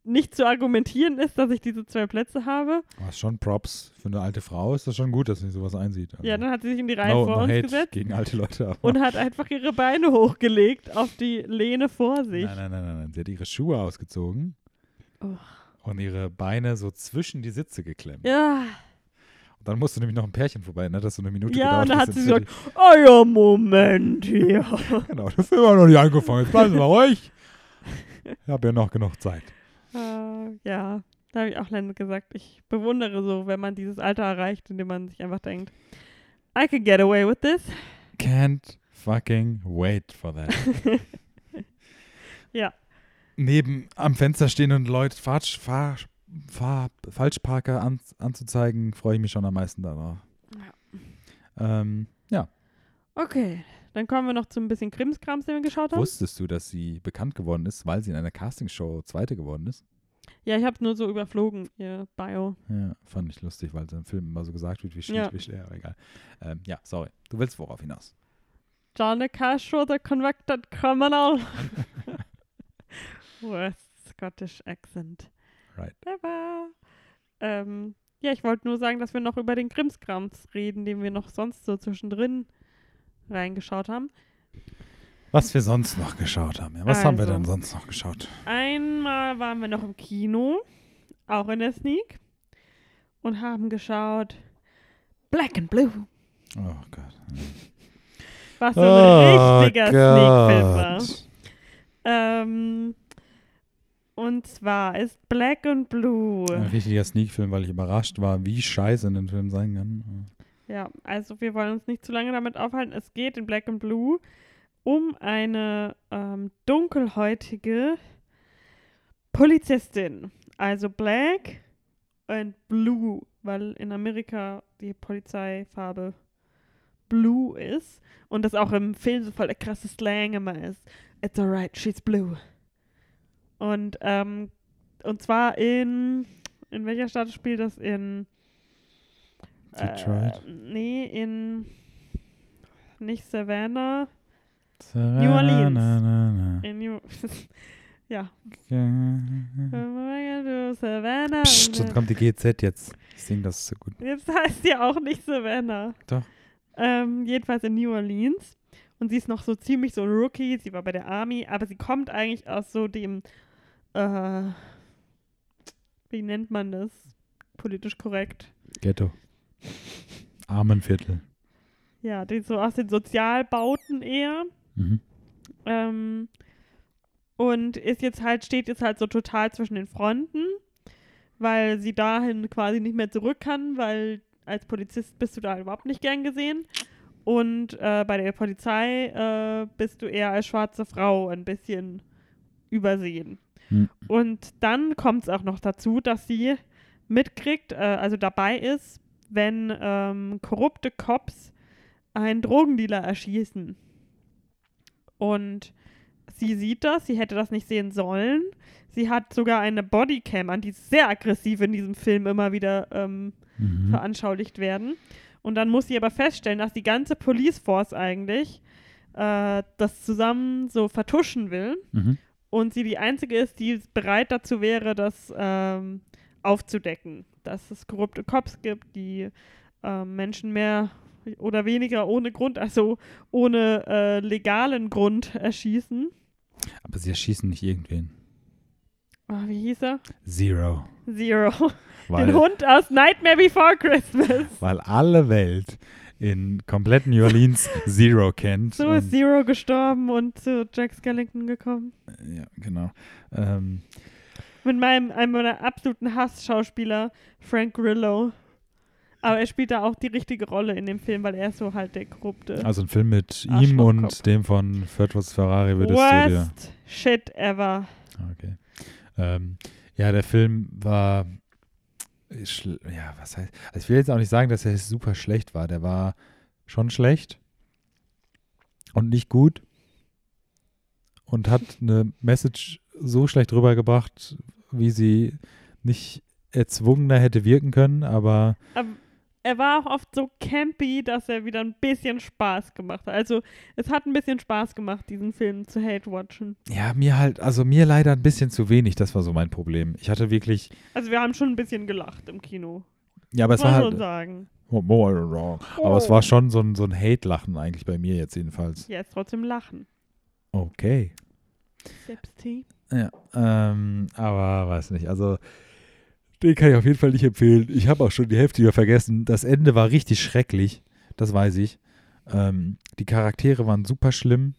nicht 0.06 0.36
zu 0.36 0.46
argumentieren 0.46 1.18
ist, 1.20 1.38
dass 1.38 1.50
ich 1.52 1.62
diese 1.62 1.86
zwei 1.86 2.08
Plätze 2.08 2.46
habe. 2.46 2.82
Aber 2.98 3.10
ist 3.10 3.20
schon 3.20 3.38
Props. 3.40 3.92
Für 4.02 4.10
eine 4.10 4.20
alte 4.22 4.42
Frau 4.42 4.76
ist 4.76 4.86
das 4.86 4.96
schon 4.98 5.12
gut, 5.12 5.30
dass 5.30 5.40
sie 5.40 5.50
sowas 5.50 5.76
einsieht. 5.76 6.14
Also 6.16 6.28
Ja, 6.28 6.38
dann 6.38 6.50
hat 6.52 6.62
sie 6.62 6.70
sich 6.72 6.80
in 6.80 6.88
die 6.88 6.94
Reihe 6.94 7.14
no, 7.14 7.26
vor 7.26 7.38
no 7.38 7.44
uns 7.44 7.52
hate 7.54 7.62
gesetzt 7.64 7.92
gegen 7.94 8.12
alte 8.14 8.36
Leute. 8.38 8.68
Aber 8.68 8.78
und 8.82 9.00
hat 9.00 9.16
einfach 9.16 9.50
ihre 9.50 9.72
Beine 9.74 10.12
hochgelegt 10.12 10.96
auf 10.98 11.16
die 11.18 11.38
Lehne 11.48 11.88
vor 11.90 12.26
sich. 12.26 12.44
nein, 12.46 12.56
nein, 12.58 12.72
nein, 12.72 12.86
nein, 12.86 12.98
nein. 12.98 13.12
Sie 13.14 13.20
hat 13.22 13.30
ihre 13.30 13.46
Schuhe 13.46 13.78
ausgezogen 13.78 14.56
Oh. 15.22 15.38
und 15.84 16.00
ihre 16.00 16.30
Beine 16.30 16.76
so 16.76 16.92
zwischen 16.92 17.42
die 17.42 17.52
Sitze 17.52 17.82
geklemmt. 17.84 18.28
Ja, 18.28 18.64
Und 19.60 19.68
dann 19.70 19.80
musste 19.80 20.02
nämlich 20.02 20.18
noch 20.18 20.26
ein 20.26 20.34
Pärchen 20.34 20.62
vorbei, 20.64 20.90
ne? 20.90 21.00
Das 21.00 21.16
so 21.16 21.22
eine 21.22 21.32
Minute 21.32 21.58
Ja, 21.58 21.80
und 21.80 21.88
gedauert. 21.88 21.90
dann 21.90 22.00
hat 22.00 22.14
sie 22.14 22.26
gesagt, 22.26 22.50
oh 22.76 22.98
ja, 23.06 23.24
Moment 23.24 24.26
hier. 24.26 24.66
Genau, 25.08 25.30
der 25.30 25.44
Film 25.46 25.66
hat 25.66 25.76
noch 25.78 25.88
nicht 25.88 25.98
angefangen. 25.98 26.42
Jetzt 26.42 26.52
bleiben 26.52 26.72
Sie 26.74 26.78
mal 26.78 26.84
ruhig. 26.86 27.32
Ich 28.26 28.48
habe 28.52 28.68
ja 28.68 28.72
noch 28.74 28.92
genug 28.92 29.22
Zeit. 29.22 29.44
Äh, 29.94 30.58
ja, 30.64 31.04
da 31.32 31.40
habe 31.40 31.50
ich 31.50 31.58
auch 31.58 31.70
Lennart 31.70 31.96
gesagt, 31.96 32.34
ich 32.36 32.62
bewundere 32.70 33.24
so, 33.24 33.48
wenn 33.48 33.60
man 33.60 33.76
dieses 33.76 34.00
Alter 34.00 34.24
erreicht, 34.24 34.70
in 34.70 34.78
dem 34.78 34.88
man 34.88 35.08
sich 35.08 35.22
einfach 35.22 35.40
denkt, 35.40 35.72
I 36.58 36.68
can 36.68 36.84
get 36.84 37.00
away 37.00 37.28
with 37.28 37.40
this. 37.42 37.64
Can't 38.18 38.78
fucking 38.92 39.62
wait 39.64 40.12
for 40.12 40.34
that. 40.34 40.54
Ja. 42.54 42.74
Neben 43.36 43.90
am 43.96 44.14
Fenster 44.14 44.48
stehen 44.48 44.72
und 44.72 44.88
Leute 44.88 45.18
Falsch, 45.18 45.60
Fahr, 45.60 45.98
Fahr, 46.48 46.90
Falschparker 47.10 47.82
an, 47.82 48.00
anzuzeigen, 48.20 48.94
freue 48.94 49.16
ich 49.16 49.22
mich 49.22 49.32
schon 49.32 49.44
am 49.44 49.56
meisten 49.56 49.82
darauf. 49.82 50.18
Ähm, 51.58 52.08
ja. 52.30 52.48
Okay, 53.16 53.66
dann 53.94 54.08
kommen 54.08 54.28
wir 54.28 54.34
noch 54.34 54.46
zu 54.48 54.60
ein 54.60 54.68
bisschen 54.68 54.92
Krimskrams, 54.92 55.46
den 55.46 55.56
wir 55.56 55.62
geschaut 55.62 55.92
haben. 55.92 56.00
Wusstest 56.02 56.40
du, 56.40 56.48
dass 56.48 56.70
sie 56.70 57.00
bekannt 57.00 57.36
geworden 57.36 57.66
ist, 57.66 57.86
weil 57.86 58.04
sie 58.04 58.12
in 58.12 58.18
einer 58.18 58.32
Castingshow 58.32 59.02
Zweite 59.04 59.36
geworden 59.36 59.68
ist? 59.68 59.86
Ja, 60.46 60.58
ich 60.58 60.64
habe 60.64 60.82
nur 60.84 60.96
so 60.96 61.10
überflogen, 61.10 61.70
ihr 61.78 62.08
Bio. 62.16 62.56
Ja, 62.70 62.96
fand 63.06 63.30
ich 63.30 63.42
lustig, 63.42 63.74
weil 63.74 63.86
es 63.86 63.94
im 63.94 64.06
Film 64.06 64.28
immer 64.28 64.44
so 64.46 64.52
gesagt 64.52 64.84
wird, 64.84 64.94
wie 64.96 65.00
Ja. 65.00 65.04
schwierig, 65.04 65.34
wie 65.34 65.40
schwer, 65.40 65.66
aber 65.66 65.76
egal. 65.76 65.96
Ähm, 66.42 66.62
ja, 66.66 66.80
sorry. 66.84 67.10
Du 67.30 67.40
willst 67.40 67.58
worauf 67.60 67.82
hinaus? 67.82 68.16
Johnny 68.98 69.28
Cashro, 69.28 69.86
the 69.88 69.98
convicted 70.00 70.70
criminal. 70.72 71.40
With 73.42 73.76
Scottish 74.10 74.62
accent. 74.66 75.30
Right. 75.78 75.94
Clever. 76.02 76.68
Ähm, 77.40 77.96
Ja, 78.22 78.32
ich 78.32 78.44
wollte 78.44 78.68
nur 78.68 78.78
sagen, 78.78 79.00
dass 79.00 79.14
wir 79.14 79.20
noch 79.22 79.36
über 79.38 79.56
den 79.56 79.68
Krimskrams 79.70 80.48
reden, 80.54 80.86
den 80.86 81.04
wir 81.04 81.12
noch 81.12 81.30
sonst 81.30 81.66
so 81.66 81.76
zwischendrin 81.76 82.46
reingeschaut 83.34 83.90
haben. 83.90 84.10
Was 85.32 85.54
wir 85.54 85.62
sonst 85.62 85.98
noch 85.98 86.16
geschaut 86.18 86.62
haben. 86.62 86.78
Ja, 86.78 86.86
was 86.86 87.04
haben 87.04 87.18
wir 87.18 87.24
Also. 87.24 87.34
denn 87.34 87.46
sonst 87.46 87.74
noch 87.74 87.88
geschaut? 87.88 88.28
Einmal 88.46 89.40
waren 89.40 89.60
wir 89.62 89.68
noch 89.68 89.84
im 89.84 89.96
Kino, 89.98 90.62
auch 91.28 91.50
in 91.50 91.60
der 91.60 91.74
Sneak, 91.74 92.20
und 93.24 93.42
haben 93.42 93.70
geschaut 93.70 94.36
Black 95.32 95.58
and 95.58 95.70
Blue, 95.72 95.92
Oh 96.56 96.76
Gott. 96.92 97.16
was 98.60 98.76
so 98.76 98.82
ein 98.82 98.88
Oh 98.88 99.60
richtiger 99.62 99.88
Sneak-Film 99.88 100.76
war. 100.76 101.02
Ähm, 102.06 102.96
und 104.16 104.46
zwar 104.46 105.00
ist 105.00 105.18
Black 105.30 105.66
and 105.66 105.90
Blue. 105.90 106.46
Ein 106.54 106.68
richtiger 106.68 107.04
Sneak-Film, 107.04 107.50
weil 107.50 107.64
ich 107.64 107.70
überrascht 107.70 108.20
war, 108.20 108.46
wie 108.46 108.62
scheiße 108.62 109.08
ein 109.08 109.28
Film 109.28 109.50
sein 109.50 109.74
kann. 109.74 110.28
Ja, 110.68 110.90
also 111.04 111.40
wir 111.42 111.54
wollen 111.54 111.74
uns 111.74 111.88
nicht 111.88 112.06
zu 112.06 112.12
lange 112.12 112.32
damit 112.32 112.58
aufhalten. 112.58 112.94
Es 112.94 113.14
geht 113.14 113.38
in 113.38 113.46
Black 113.46 113.68
and 113.68 113.80
Blue 113.80 114.20
um 114.84 115.16
eine 115.20 115.96
ähm, 116.12 116.52
dunkelhäutige 116.66 117.96
Polizistin. 119.32 120.32
Also 120.58 120.90
Black 120.90 121.62
und 122.28 122.56
Blue, 122.68 123.26
weil 123.42 123.74
in 123.74 123.92
Amerika 123.92 124.64
die 124.80 124.94
Polizeifarbe 124.94 126.14
Blue 127.10 127.60
ist 127.60 128.02
und 128.30 128.44
das 128.44 128.56
auch 128.56 128.72
im 128.72 128.94
Film 128.94 129.24
so 129.24 129.32
voll 129.32 129.48
der 129.48 129.56
krasse 129.56 129.88
Slang 129.88 130.34
immer 130.34 130.58
ist. 130.58 130.82
It's 131.22 131.40
alright, 131.40 131.78
she's 131.78 132.02
blue. 132.02 132.38
Und, 133.60 133.98
ähm, 134.02 134.52
und 135.04 135.22
zwar 135.22 135.58
in, 135.58 136.26
in 136.72 136.86
welcher 136.86 137.08
Stadt 137.08 137.32
spielt 137.32 137.60
das? 137.60 137.78
In 137.78 138.26
Detroit. 139.80 140.42
äh, 140.46 140.52
nee, 140.72 141.06
in 141.06 141.66
nicht 143.00 143.26
Savannah, 143.30 144.08
New 144.94 145.32
Orleans. 145.32 146.64
in 146.64 146.80
New 146.80 147.00
ja. 148.10 148.30
Psst, 148.50 148.70
Savannah. 150.80 151.46
sonst 151.46 151.94
kommt 151.94 152.10
die 152.10 152.16
GZ 152.16 152.62
jetzt. 152.62 152.94
Ich 153.16 153.24
singe 153.24 153.42
das 153.44 153.68
so 153.68 153.76
gut. 153.80 153.94
Jetzt 154.00 154.28
heißt 154.28 154.64
sie 154.64 154.76
auch 154.76 155.00
nicht 155.00 155.24
Savannah. 155.26 155.94
Doch. 156.08 156.24
Ähm, 156.78 157.26
jedenfalls 157.26 157.64
in 157.64 157.76
New 157.76 157.92
Orleans. 157.94 158.58
Und 159.00 159.10
sie 159.10 159.18
ist 159.18 159.28
noch 159.28 159.44
so 159.44 159.56
ziemlich 159.56 159.94
so 159.94 160.04
ein 160.04 160.10
Rookie. 160.10 160.58
Sie 160.58 160.72
war 160.74 160.82
bei 160.82 160.92
der 160.92 161.08
Army, 161.08 161.46
aber 161.46 161.66
sie 161.66 161.76
kommt 161.76 162.10
eigentlich 162.10 162.48
aus 162.48 162.72
so 162.72 162.88
dem, 162.88 163.22
äh, 163.94 164.44
wie 166.10 166.22
nennt 166.22 166.52
man 166.52 166.72
das? 166.72 166.92
Politisch 167.58 167.98
korrekt. 167.98 168.48
Ghetto. 168.82 169.12
Armenviertel. 170.48 171.22
Ja, 172.02 172.26
die 172.26 172.42
so 172.42 172.60
aus 172.60 172.76
den 172.76 172.90
Sozialbauten 172.90 174.02
eher. 174.02 174.44
Mhm. 174.76 175.00
Ähm, 175.66 176.28
und 177.38 177.78
ist 177.78 178.02
jetzt 178.02 178.22
halt, 178.24 178.46
steht 178.46 178.68
jetzt 178.68 178.82
halt 178.82 179.00
so 179.00 179.08
total 179.08 179.52
zwischen 179.52 179.76
den 179.76 179.88
Fronten, 179.88 180.46
weil 181.40 181.80
sie 181.80 181.94
dahin 181.94 182.50
quasi 182.50 182.80
nicht 182.80 182.96
mehr 182.96 183.10
zurück 183.10 183.40
kann, 183.40 183.78
weil 183.78 184.22
als 184.46 184.66
Polizist 184.66 185.18
bist 185.20 185.38
du 185.38 185.42
da 185.42 185.60
überhaupt 185.60 185.86
nicht 185.86 186.02
gern 186.02 186.24
gesehen. 186.24 186.66
Und 187.24 187.74
äh, 187.80 188.04
bei 188.06 188.18
der 188.18 188.34
Polizei 188.34 189.08
äh, 189.08 189.68
bist 189.78 190.02
du 190.02 190.08
eher 190.08 190.32
als 190.32 190.46
schwarze 190.46 190.86
Frau 190.86 191.30
ein 191.30 191.46
bisschen 191.46 192.02
übersehen. 192.70 193.40
Hm. 193.70 193.90
Und 194.08 194.54
dann 194.60 194.96
kommt 194.96 195.24
es 195.24 195.30
auch 195.30 195.44
noch 195.44 195.60
dazu, 195.60 196.02
dass 196.02 196.28
sie 196.28 196.56
mitkriegt, 197.08 197.72
äh, 197.72 197.76
also 197.76 198.18
dabei 198.18 198.58
ist, 198.58 199.00
wenn 199.34 199.74
ähm, 199.82 200.40
korrupte 200.42 200.92
Cops 200.92 201.52
einen 202.14 202.42
Drogendealer 202.42 203.00
erschießen. 203.00 203.76
Und 205.18 205.74
sie 206.36 206.56
sieht 206.56 206.84
das, 206.84 207.06
sie 207.08 207.18
hätte 207.18 207.36
das 207.36 207.52
nicht 207.52 207.68
sehen 207.68 207.92
sollen. 207.92 208.44
Sie 208.90 209.10
hat 209.10 209.34
sogar 209.34 209.60
eine 209.60 209.82
Bodycam 209.84 210.50
an, 210.50 210.62
die 210.62 210.72
sehr 210.72 211.10
aggressiv 211.10 211.62
in 211.62 211.72
diesem 211.72 211.96
Film 211.96 212.28
immer 212.28 212.52
wieder 212.52 212.88
ähm, 212.92 213.34
Mhm. 213.60 213.90
veranschaulicht 213.92 214.58
werden. 214.58 214.96
Und 215.44 215.54
dann 215.56 215.70
muss 215.70 215.88
sie 215.88 215.96
aber 215.96 216.10
feststellen, 216.10 216.58
dass 216.58 216.74
die 216.74 216.82
ganze 216.82 217.16
Police 217.16 217.60
Force 217.60 217.94
eigentlich 217.94 218.62
äh, 219.14 219.62
das 219.78 220.04
zusammen 220.04 220.70
so 220.70 220.88
vertuschen 220.90 221.52
will 221.52 221.78
Mhm. 221.92 222.18
und 222.50 222.74
sie 222.74 222.84
die 222.84 222.98
einzige 222.98 223.38
ist, 223.38 223.60
die 223.60 223.80
bereit 223.94 224.32
dazu 224.32 224.60
wäre, 224.60 224.96
das 224.96 225.32
ähm, 225.38 226.02
aufzudecken. 226.42 227.26
Dass 227.44 227.72
es 227.72 227.88
korrupte 227.88 228.24
Cops 228.24 228.62
gibt, 228.62 228.96
die 228.96 229.30
ähm, 229.84 230.16
Menschen 230.16 230.54
mehr 230.54 230.92
oder 231.38 231.66
weniger 231.66 232.08
ohne 232.08 232.32
Grund, 232.32 232.58
also 232.58 232.98
ohne 233.32 233.84
äh, 233.88 234.20
legalen 234.20 234.90
Grund 234.90 235.36
erschießen. 235.36 236.10
Aber 236.84 237.00
sie 237.00 237.10
erschießen 237.10 237.50
nicht 237.50 237.64
irgendwen. 237.64 238.12
Ah, 239.28 239.44
wie 239.48 239.60
hieß 239.62 239.82
er? 239.84 240.00
Zero. 240.26 240.86
Zero. 241.12 241.72
Weil, 242.08 242.28
Den 242.28 242.36
Hund 242.36 242.66
aus 242.66 242.90
Nightmare 242.90 243.38
Before 243.38 243.78
Christmas. 243.78 244.46
weil 244.60 244.80
alle 244.82 245.30
Welt 245.30 245.78
in 246.20 246.62
komplett 246.66 247.08
New 247.08 247.24
Orleans 247.24 247.70
Zero 247.88 248.32
kennt. 248.32 248.76
So 248.76 248.92
ist 248.94 249.12
Zero 249.12 249.44
gestorben 249.44 250.10
und 250.10 250.38
zu 250.38 250.68
Jack 250.74 250.94
Skellington 250.94 251.48
gekommen. 251.48 251.94
Ja, 252.26 252.46
genau. 252.58 252.92
Ähm, 253.34 253.82
Mit 254.64 254.80
meinem, 254.80 255.12
einem 255.12 255.32
meiner 255.32 255.64
absoluten 255.64 256.16
Hassschauspieler, 256.16 257.12
Frank 257.40 257.74
Grillo. 257.74 258.32
Aber 259.22 259.40
er 259.40 259.48
spielt 259.48 259.72
da 259.72 259.84
auch 259.84 259.96
die 259.96 260.08
richtige 260.08 260.46
Rolle 260.48 260.74
in 260.74 260.86
dem 260.86 261.00
Film, 261.00 261.24
weil 261.24 261.36
er 261.36 261.50
ist 261.50 261.58
so 261.58 261.74
halt 261.74 261.96
der 261.96 262.06
korrupte. 262.06 262.64
also 262.66 262.82
ein 262.82 262.90
Film 262.90 263.10
mit 263.10 263.46
ihm 263.46 263.80
und 263.80 264.26
dem 264.26 264.44
von 264.44 264.84
Ferdwurst 264.86 265.34
Ferrari 265.34 265.78
würdest 265.78 266.00
du 266.00 266.30
dir. 266.30 266.40
Worst 266.40 266.72
shit 266.86 267.34
ever. 267.36 267.88
Okay. 268.34 268.58
Ähm, 269.18 269.58
ja, 269.96 270.12
der 270.12 270.24
Film 270.24 270.68
war. 270.72 271.26
Ja, 272.30 273.16
was 273.20 273.38
heißt. 273.38 273.52
Also 273.74 273.86
ich 273.86 273.90
will 273.90 273.98
jetzt 273.98 274.10
auch 274.10 274.18
nicht 274.18 274.30
sagen, 274.30 274.50
dass 274.50 274.66
er 274.66 274.78
super 274.78 275.16
schlecht 275.16 275.54
war. 275.54 275.68
Der 275.68 275.82
war 275.82 276.16
schon 276.66 276.90
schlecht 276.90 277.40
und 278.94 279.10
nicht 279.10 279.30
gut 279.30 279.62
und 281.26 281.50
hat 281.50 281.62
eine 281.82 282.12
Message 282.22 282.80
so 283.00 283.28
schlecht 283.28 283.54
rübergebracht, 283.54 284.38
wie 284.78 284.92
sie 284.92 285.34
nicht 285.84 286.24
erzwungener 286.52 287.20
hätte 287.20 287.46
wirken 287.46 287.72
können, 287.72 288.04
aber 288.04 288.58
Aber 288.76 288.90
er 289.44 289.58
war 289.58 289.80
auch 289.80 289.86
oft 289.92 290.16
so 290.16 290.32
campy, 290.40 291.04
dass 291.04 291.28
er 291.28 291.44
wieder 291.44 291.60
ein 291.60 291.76
bisschen 291.80 292.20
Spaß 292.22 292.74
gemacht 292.74 293.06
hat. 293.06 293.14
Also 293.14 293.42
es 293.76 293.90
hat 293.90 294.06
ein 294.06 294.14
bisschen 294.14 294.40
Spaß 294.40 294.74
gemacht, 294.74 295.10
diesen 295.10 295.34
Film 295.34 295.68
zu 295.68 295.84
hate-watchen. 295.84 296.56
ja, 296.70 296.94
mir 296.94 297.18
halt, 297.18 297.42
also 297.42 297.66
mir 297.66 297.86
leider 297.86 298.14
ein 298.14 298.22
bisschen 298.22 298.50
zu 298.50 298.70
wenig, 298.70 298.96
das 298.96 299.14
war 299.16 299.22
so 299.22 299.34
mein 299.34 299.50
Problem. 299.50 299.96
Ich 300.00 300.10
hatte 300.10 300.32
wirklich, 300.32 300.70
Also 300.94 301.12
wir 301.12 301.20
haben 301.20 301.34
schon 301.34 301.50
ein 301.50 301.56
bisschen 301.58 301.88
gelacht 301.88 302.30
im 302.30 302.42
Kino. 302.42 302.84
ja, 303.32 303.46
aber 303.46 303.56
es 303.56 303.64
war 303.64 303.74
halt, 303.74 303.98
sagen. 303.98 304.48
Oh, 304.70 304.82
oh, 304.88 305.10
oh, 305.10 305.60
oh. 305.78 305.86
aber 305.86 305.98
es 305.98 306.10
war 306.10 306.22
schon 306.22 306.50
so 306.50 306.62
ein, 306.62 306.74
so 306.74 306.86
ein 306.86 306.98
Hate-Lachen 306.98 307.58
eigentlich 307.58 307.86
bei 307.86 307.98
mir 307.98 308.16
jetzt 308.16 308.36
jedenfalls. 308.36 308.88
Ja, 308.88 309.02
ist 309.02 309.12
trotzdem 309.12 309.44
lachen. 309.44 309.88
Okay. 310.54 311.12
Sepsti. 312.08 312.66
Ja, 312.94 313.10
ähm, 313.34 314.08
aber 314.16 314.70
weiß 314.70 314.92
nicht. 314.92 315.08
Also, 315.08 315.38
den 316.42 316.56
kann 316.56 316.70
ich 316.72 316.76
auf 316.76 316.86
jeden 316.86 316.98
Fall 316.98 317.12
nicht 317.12 317.24
empfehlen. 317.24 317.68
Ich 317.70 317.88
habe 317.88 318.04
auch 318.04 318.12
schon 318.12 318.28
die 318.30 318.38
Hälfte 318.38 318.62
wieder 318.62 318.74
vergessen. 318.74 319.26
Das 319.26 319.44
Ende 319.44 319.76
war 319.76 319.90
richtig 319.90 320.22
schrecklich. 320.22 320.84
Das 321.16 321.34
weiß 321.34 321.58
ich. 321.58 321.80
Ähm, 322.32 322.78
die 323.00 323.06
Charaktere 323.06 323.66
waren 323.66 323.86
super 323.86 324.12
schlimm. 324.12 324.54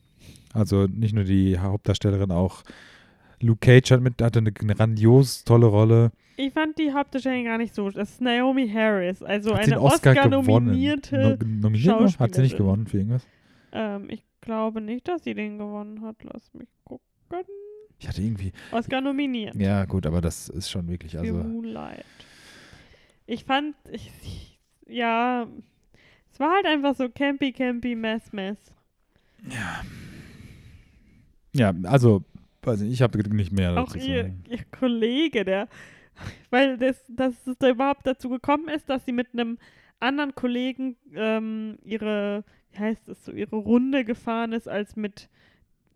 Also 0.53 0.87
nicht 0.87 1.15
nur 1.15 1.25
die 1.25 1.59
Hauptdarstellerin, 1.59 2.31
auch 2.31 2.63
Luke 3.41 3.59
Cage 3.61 3.91
hat 3.91 4.01
mit, 4.01 4.23
hatte 4.23 4.39
eine 4.39 4.53
grandios 4.53 5.45
tolle 5.45 5.67
Rolle. 5.67 6.13
Ich 6.37 6.53
fand 6.53 6.79
die 6.79 6.93
Hauptdarstellerin 6.93 7.45
gar 7.45 7.59
nicht 7.59 7.75
so. 7.75 7.91
Das 7.91 8.11
ist 8.11 8.21
Naomi 8.21 8.69
Harris, 8.69 9.23
also 9.23 9.55
Hat 9.55 9.65
eine 9.65 9.81
Oscar 9.81 10.13
Oscar-nominierte. 10.13 11.37
gewonnen? 11.39 11.61
No, 11.61 11.69
nominiert? 11.69 12.19
Hat 12.19 12.35
sie 12.35 12.43
nicht 12.43 12.57
gewonnen 12.57 12.87
für 12.87 12.99
irgendwas? 12.99 13.27
ähm, 13.73 14.09
ich 14.09 14.25
glaube 14.41 14.81
nicht, 14.81 15.09
dass 15.09 15.25
sie 15.25 15.35
den 15.35 15.59
gewonnen 15.59 16.03
hat. 16.03 16.17
Lass 16.23 16.53
mich 16.55 16.69
gucken. 16.85 17.05
Ich 18.05 18.09
hatte 18.09 18.21
irgendwie. 18.21 18.53
Oscar 18.71 19.01
nominiert. 19.01 19.55
Ja, 19.55 19.87
gut, 19.87 20.05
aber 20.05 20.21
das 20.21 20.51
ist 20.51 20.69
schon 20.69 20.89
wirklich. 20.89 21.13
für 21.13 21.21
Also, 21.21 21.33
Moonlight. 21.33 22.05
Ich 23.27 23.45
fand, 23.47 23.75
ich, 23.91 24.11
ich, 24.23 24.61
ja, 24.87 25.47
es 26.31 26.39
war 26.39 26.53
halt 26.53 26.67
einfach 26.67 26.95
so 26.95 27.09
campy, 27.09 27.51
campy, 27.51 27.95
mess, 27.95 28.31
mess. 28.31 28.59
ja, 31.55 31.73
also, 31.85 32.25
weiß 32.63 32.81
nicht, 32.81 32.93
ich 32.93 33.01
habe 33.01 33.19
nicht 33.35 33.53
mehr 33.53 33.73
Auch 33.73 33.87
dazu 33.87 33.99
zu 33.99 34.07
ihr, 34.07 34.23
sagen. 34.25 34.45
ihr 34.51 34.65
Kollege, 34.79 35.47
der, 35.47 35.69
weil 36.51 36.77
das, 36.77 37.03
dass 37.09 37.47
es 37.47 37.57
da 37.57 37.71
überhaupt 37.71 38.07
dazu 38.07 38.29
gekommen 38.29 38.69
ist, 38.69 38.91
dass 38.91 39.07
sie 39.07 39.13
mit 39.13 39.29
einem 39.33 39.57
anderen 39.99 40.35
Kollegen 40.35 40.97
ähm, 41.15 41.79
ihre, 41.83 42.45
wie 42.73 42.79
heißt 42.81 43.09
es 43.09 43.25
so, 43.25 43.33
ihre 43.33 43.57
Runde 43.57 44.05
gefahren 44.05 44.53
ist, 44.53 44.69
als 44.69 44.95
mit 44.95 45.31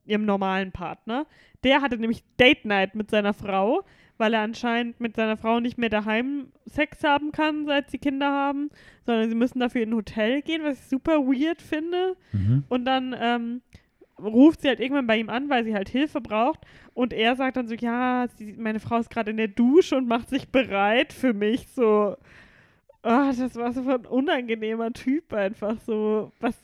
ihrem 0.09 0.25
normalen 0.25 0.73
Partner. 0.73 1.27
Der 1.65 1.83
hatte 1.83 1.99
nämlich 1.99 2.25
Date 2.39 2.65
Night 2.65 2.95
mit 2.95 3.11
seiner 3.11 3.35
Frau, 3.35 3.83
weil 4.17 4.35
er 4.35 4.41
anscheinend 4.41 5.01
mit 5.01 5.17
seiner 5.17 5.37
Frau 5.37 5.61
nicht 5.61 5.79
mehr 5.79 5.91
daheim 5.91 6.49
Sex 6.67 7.05
haben 7.05 7.33
kann, 7.33 7.67
seit 7.67 7.91
sie 7.91 7.99
Kinder 7.99 8.31
haben, 8.31 8.71
sondern 9.07 9.29
sie 9.29 9.35
müssen 9.35 9.61
dafür 9.61 9.83
in 9.83 9.91
ein 9.91 9.97
Hotel 9.97 10.43
gehen, 10.43 10.63
was 10.65 10.79
ich 10.79 10.87
super 10.87 11.19
weird 11.19 11.63
finde. 11.63 12.17
Mhm. 12.33 12.65
Und 12.69 12.85
dann 12.85 13.15
ähm, 13.19 13.61
ruft 14.21 14.63
sie 14.63 14.69
halt 14.69 14.81
irgendwann 14.81 15.07
bei 15.07 15.19
ihm 15.19 15.31
an, 15.31 15.49
weil 15.49 15.65
sie 15.65 15.75
halt 15.75 15.89
Hilfe 15.89 16.21
braucht. 16.21 16.61
Und 16.95 17.13
er 17.13 17.37
sagt 17.37 17.57
dann 17.57 17.69
so, 17.69 17.75
ja, 17.75 18.27
sie, 18.37 18.55
meine 18.59 18.81
Frau 18.81 18.99
ist 18.99 19.11
gerade 19.11 19.31
in 19.31 19.37
der 19.37 19.49
Dusche 19.49 19.97
und 19.97 20.09
macht 20.09 20.29
sich 20.29 20.49
bereit 20.49 21.13
für 21.13 21.33
mich. 21.33 21.69
So, 21.69 22.17
ah, 23.03 23.33
das 23.33 23.55
war 23.55 23.73
so 23.73 23.89
ein 23.89 24.07
unangenehmer 24.07 24.93
Typ 24.93 25.33
einfach. 25.33 25.77
So, 25.87 26.33
was, 26.41 26.57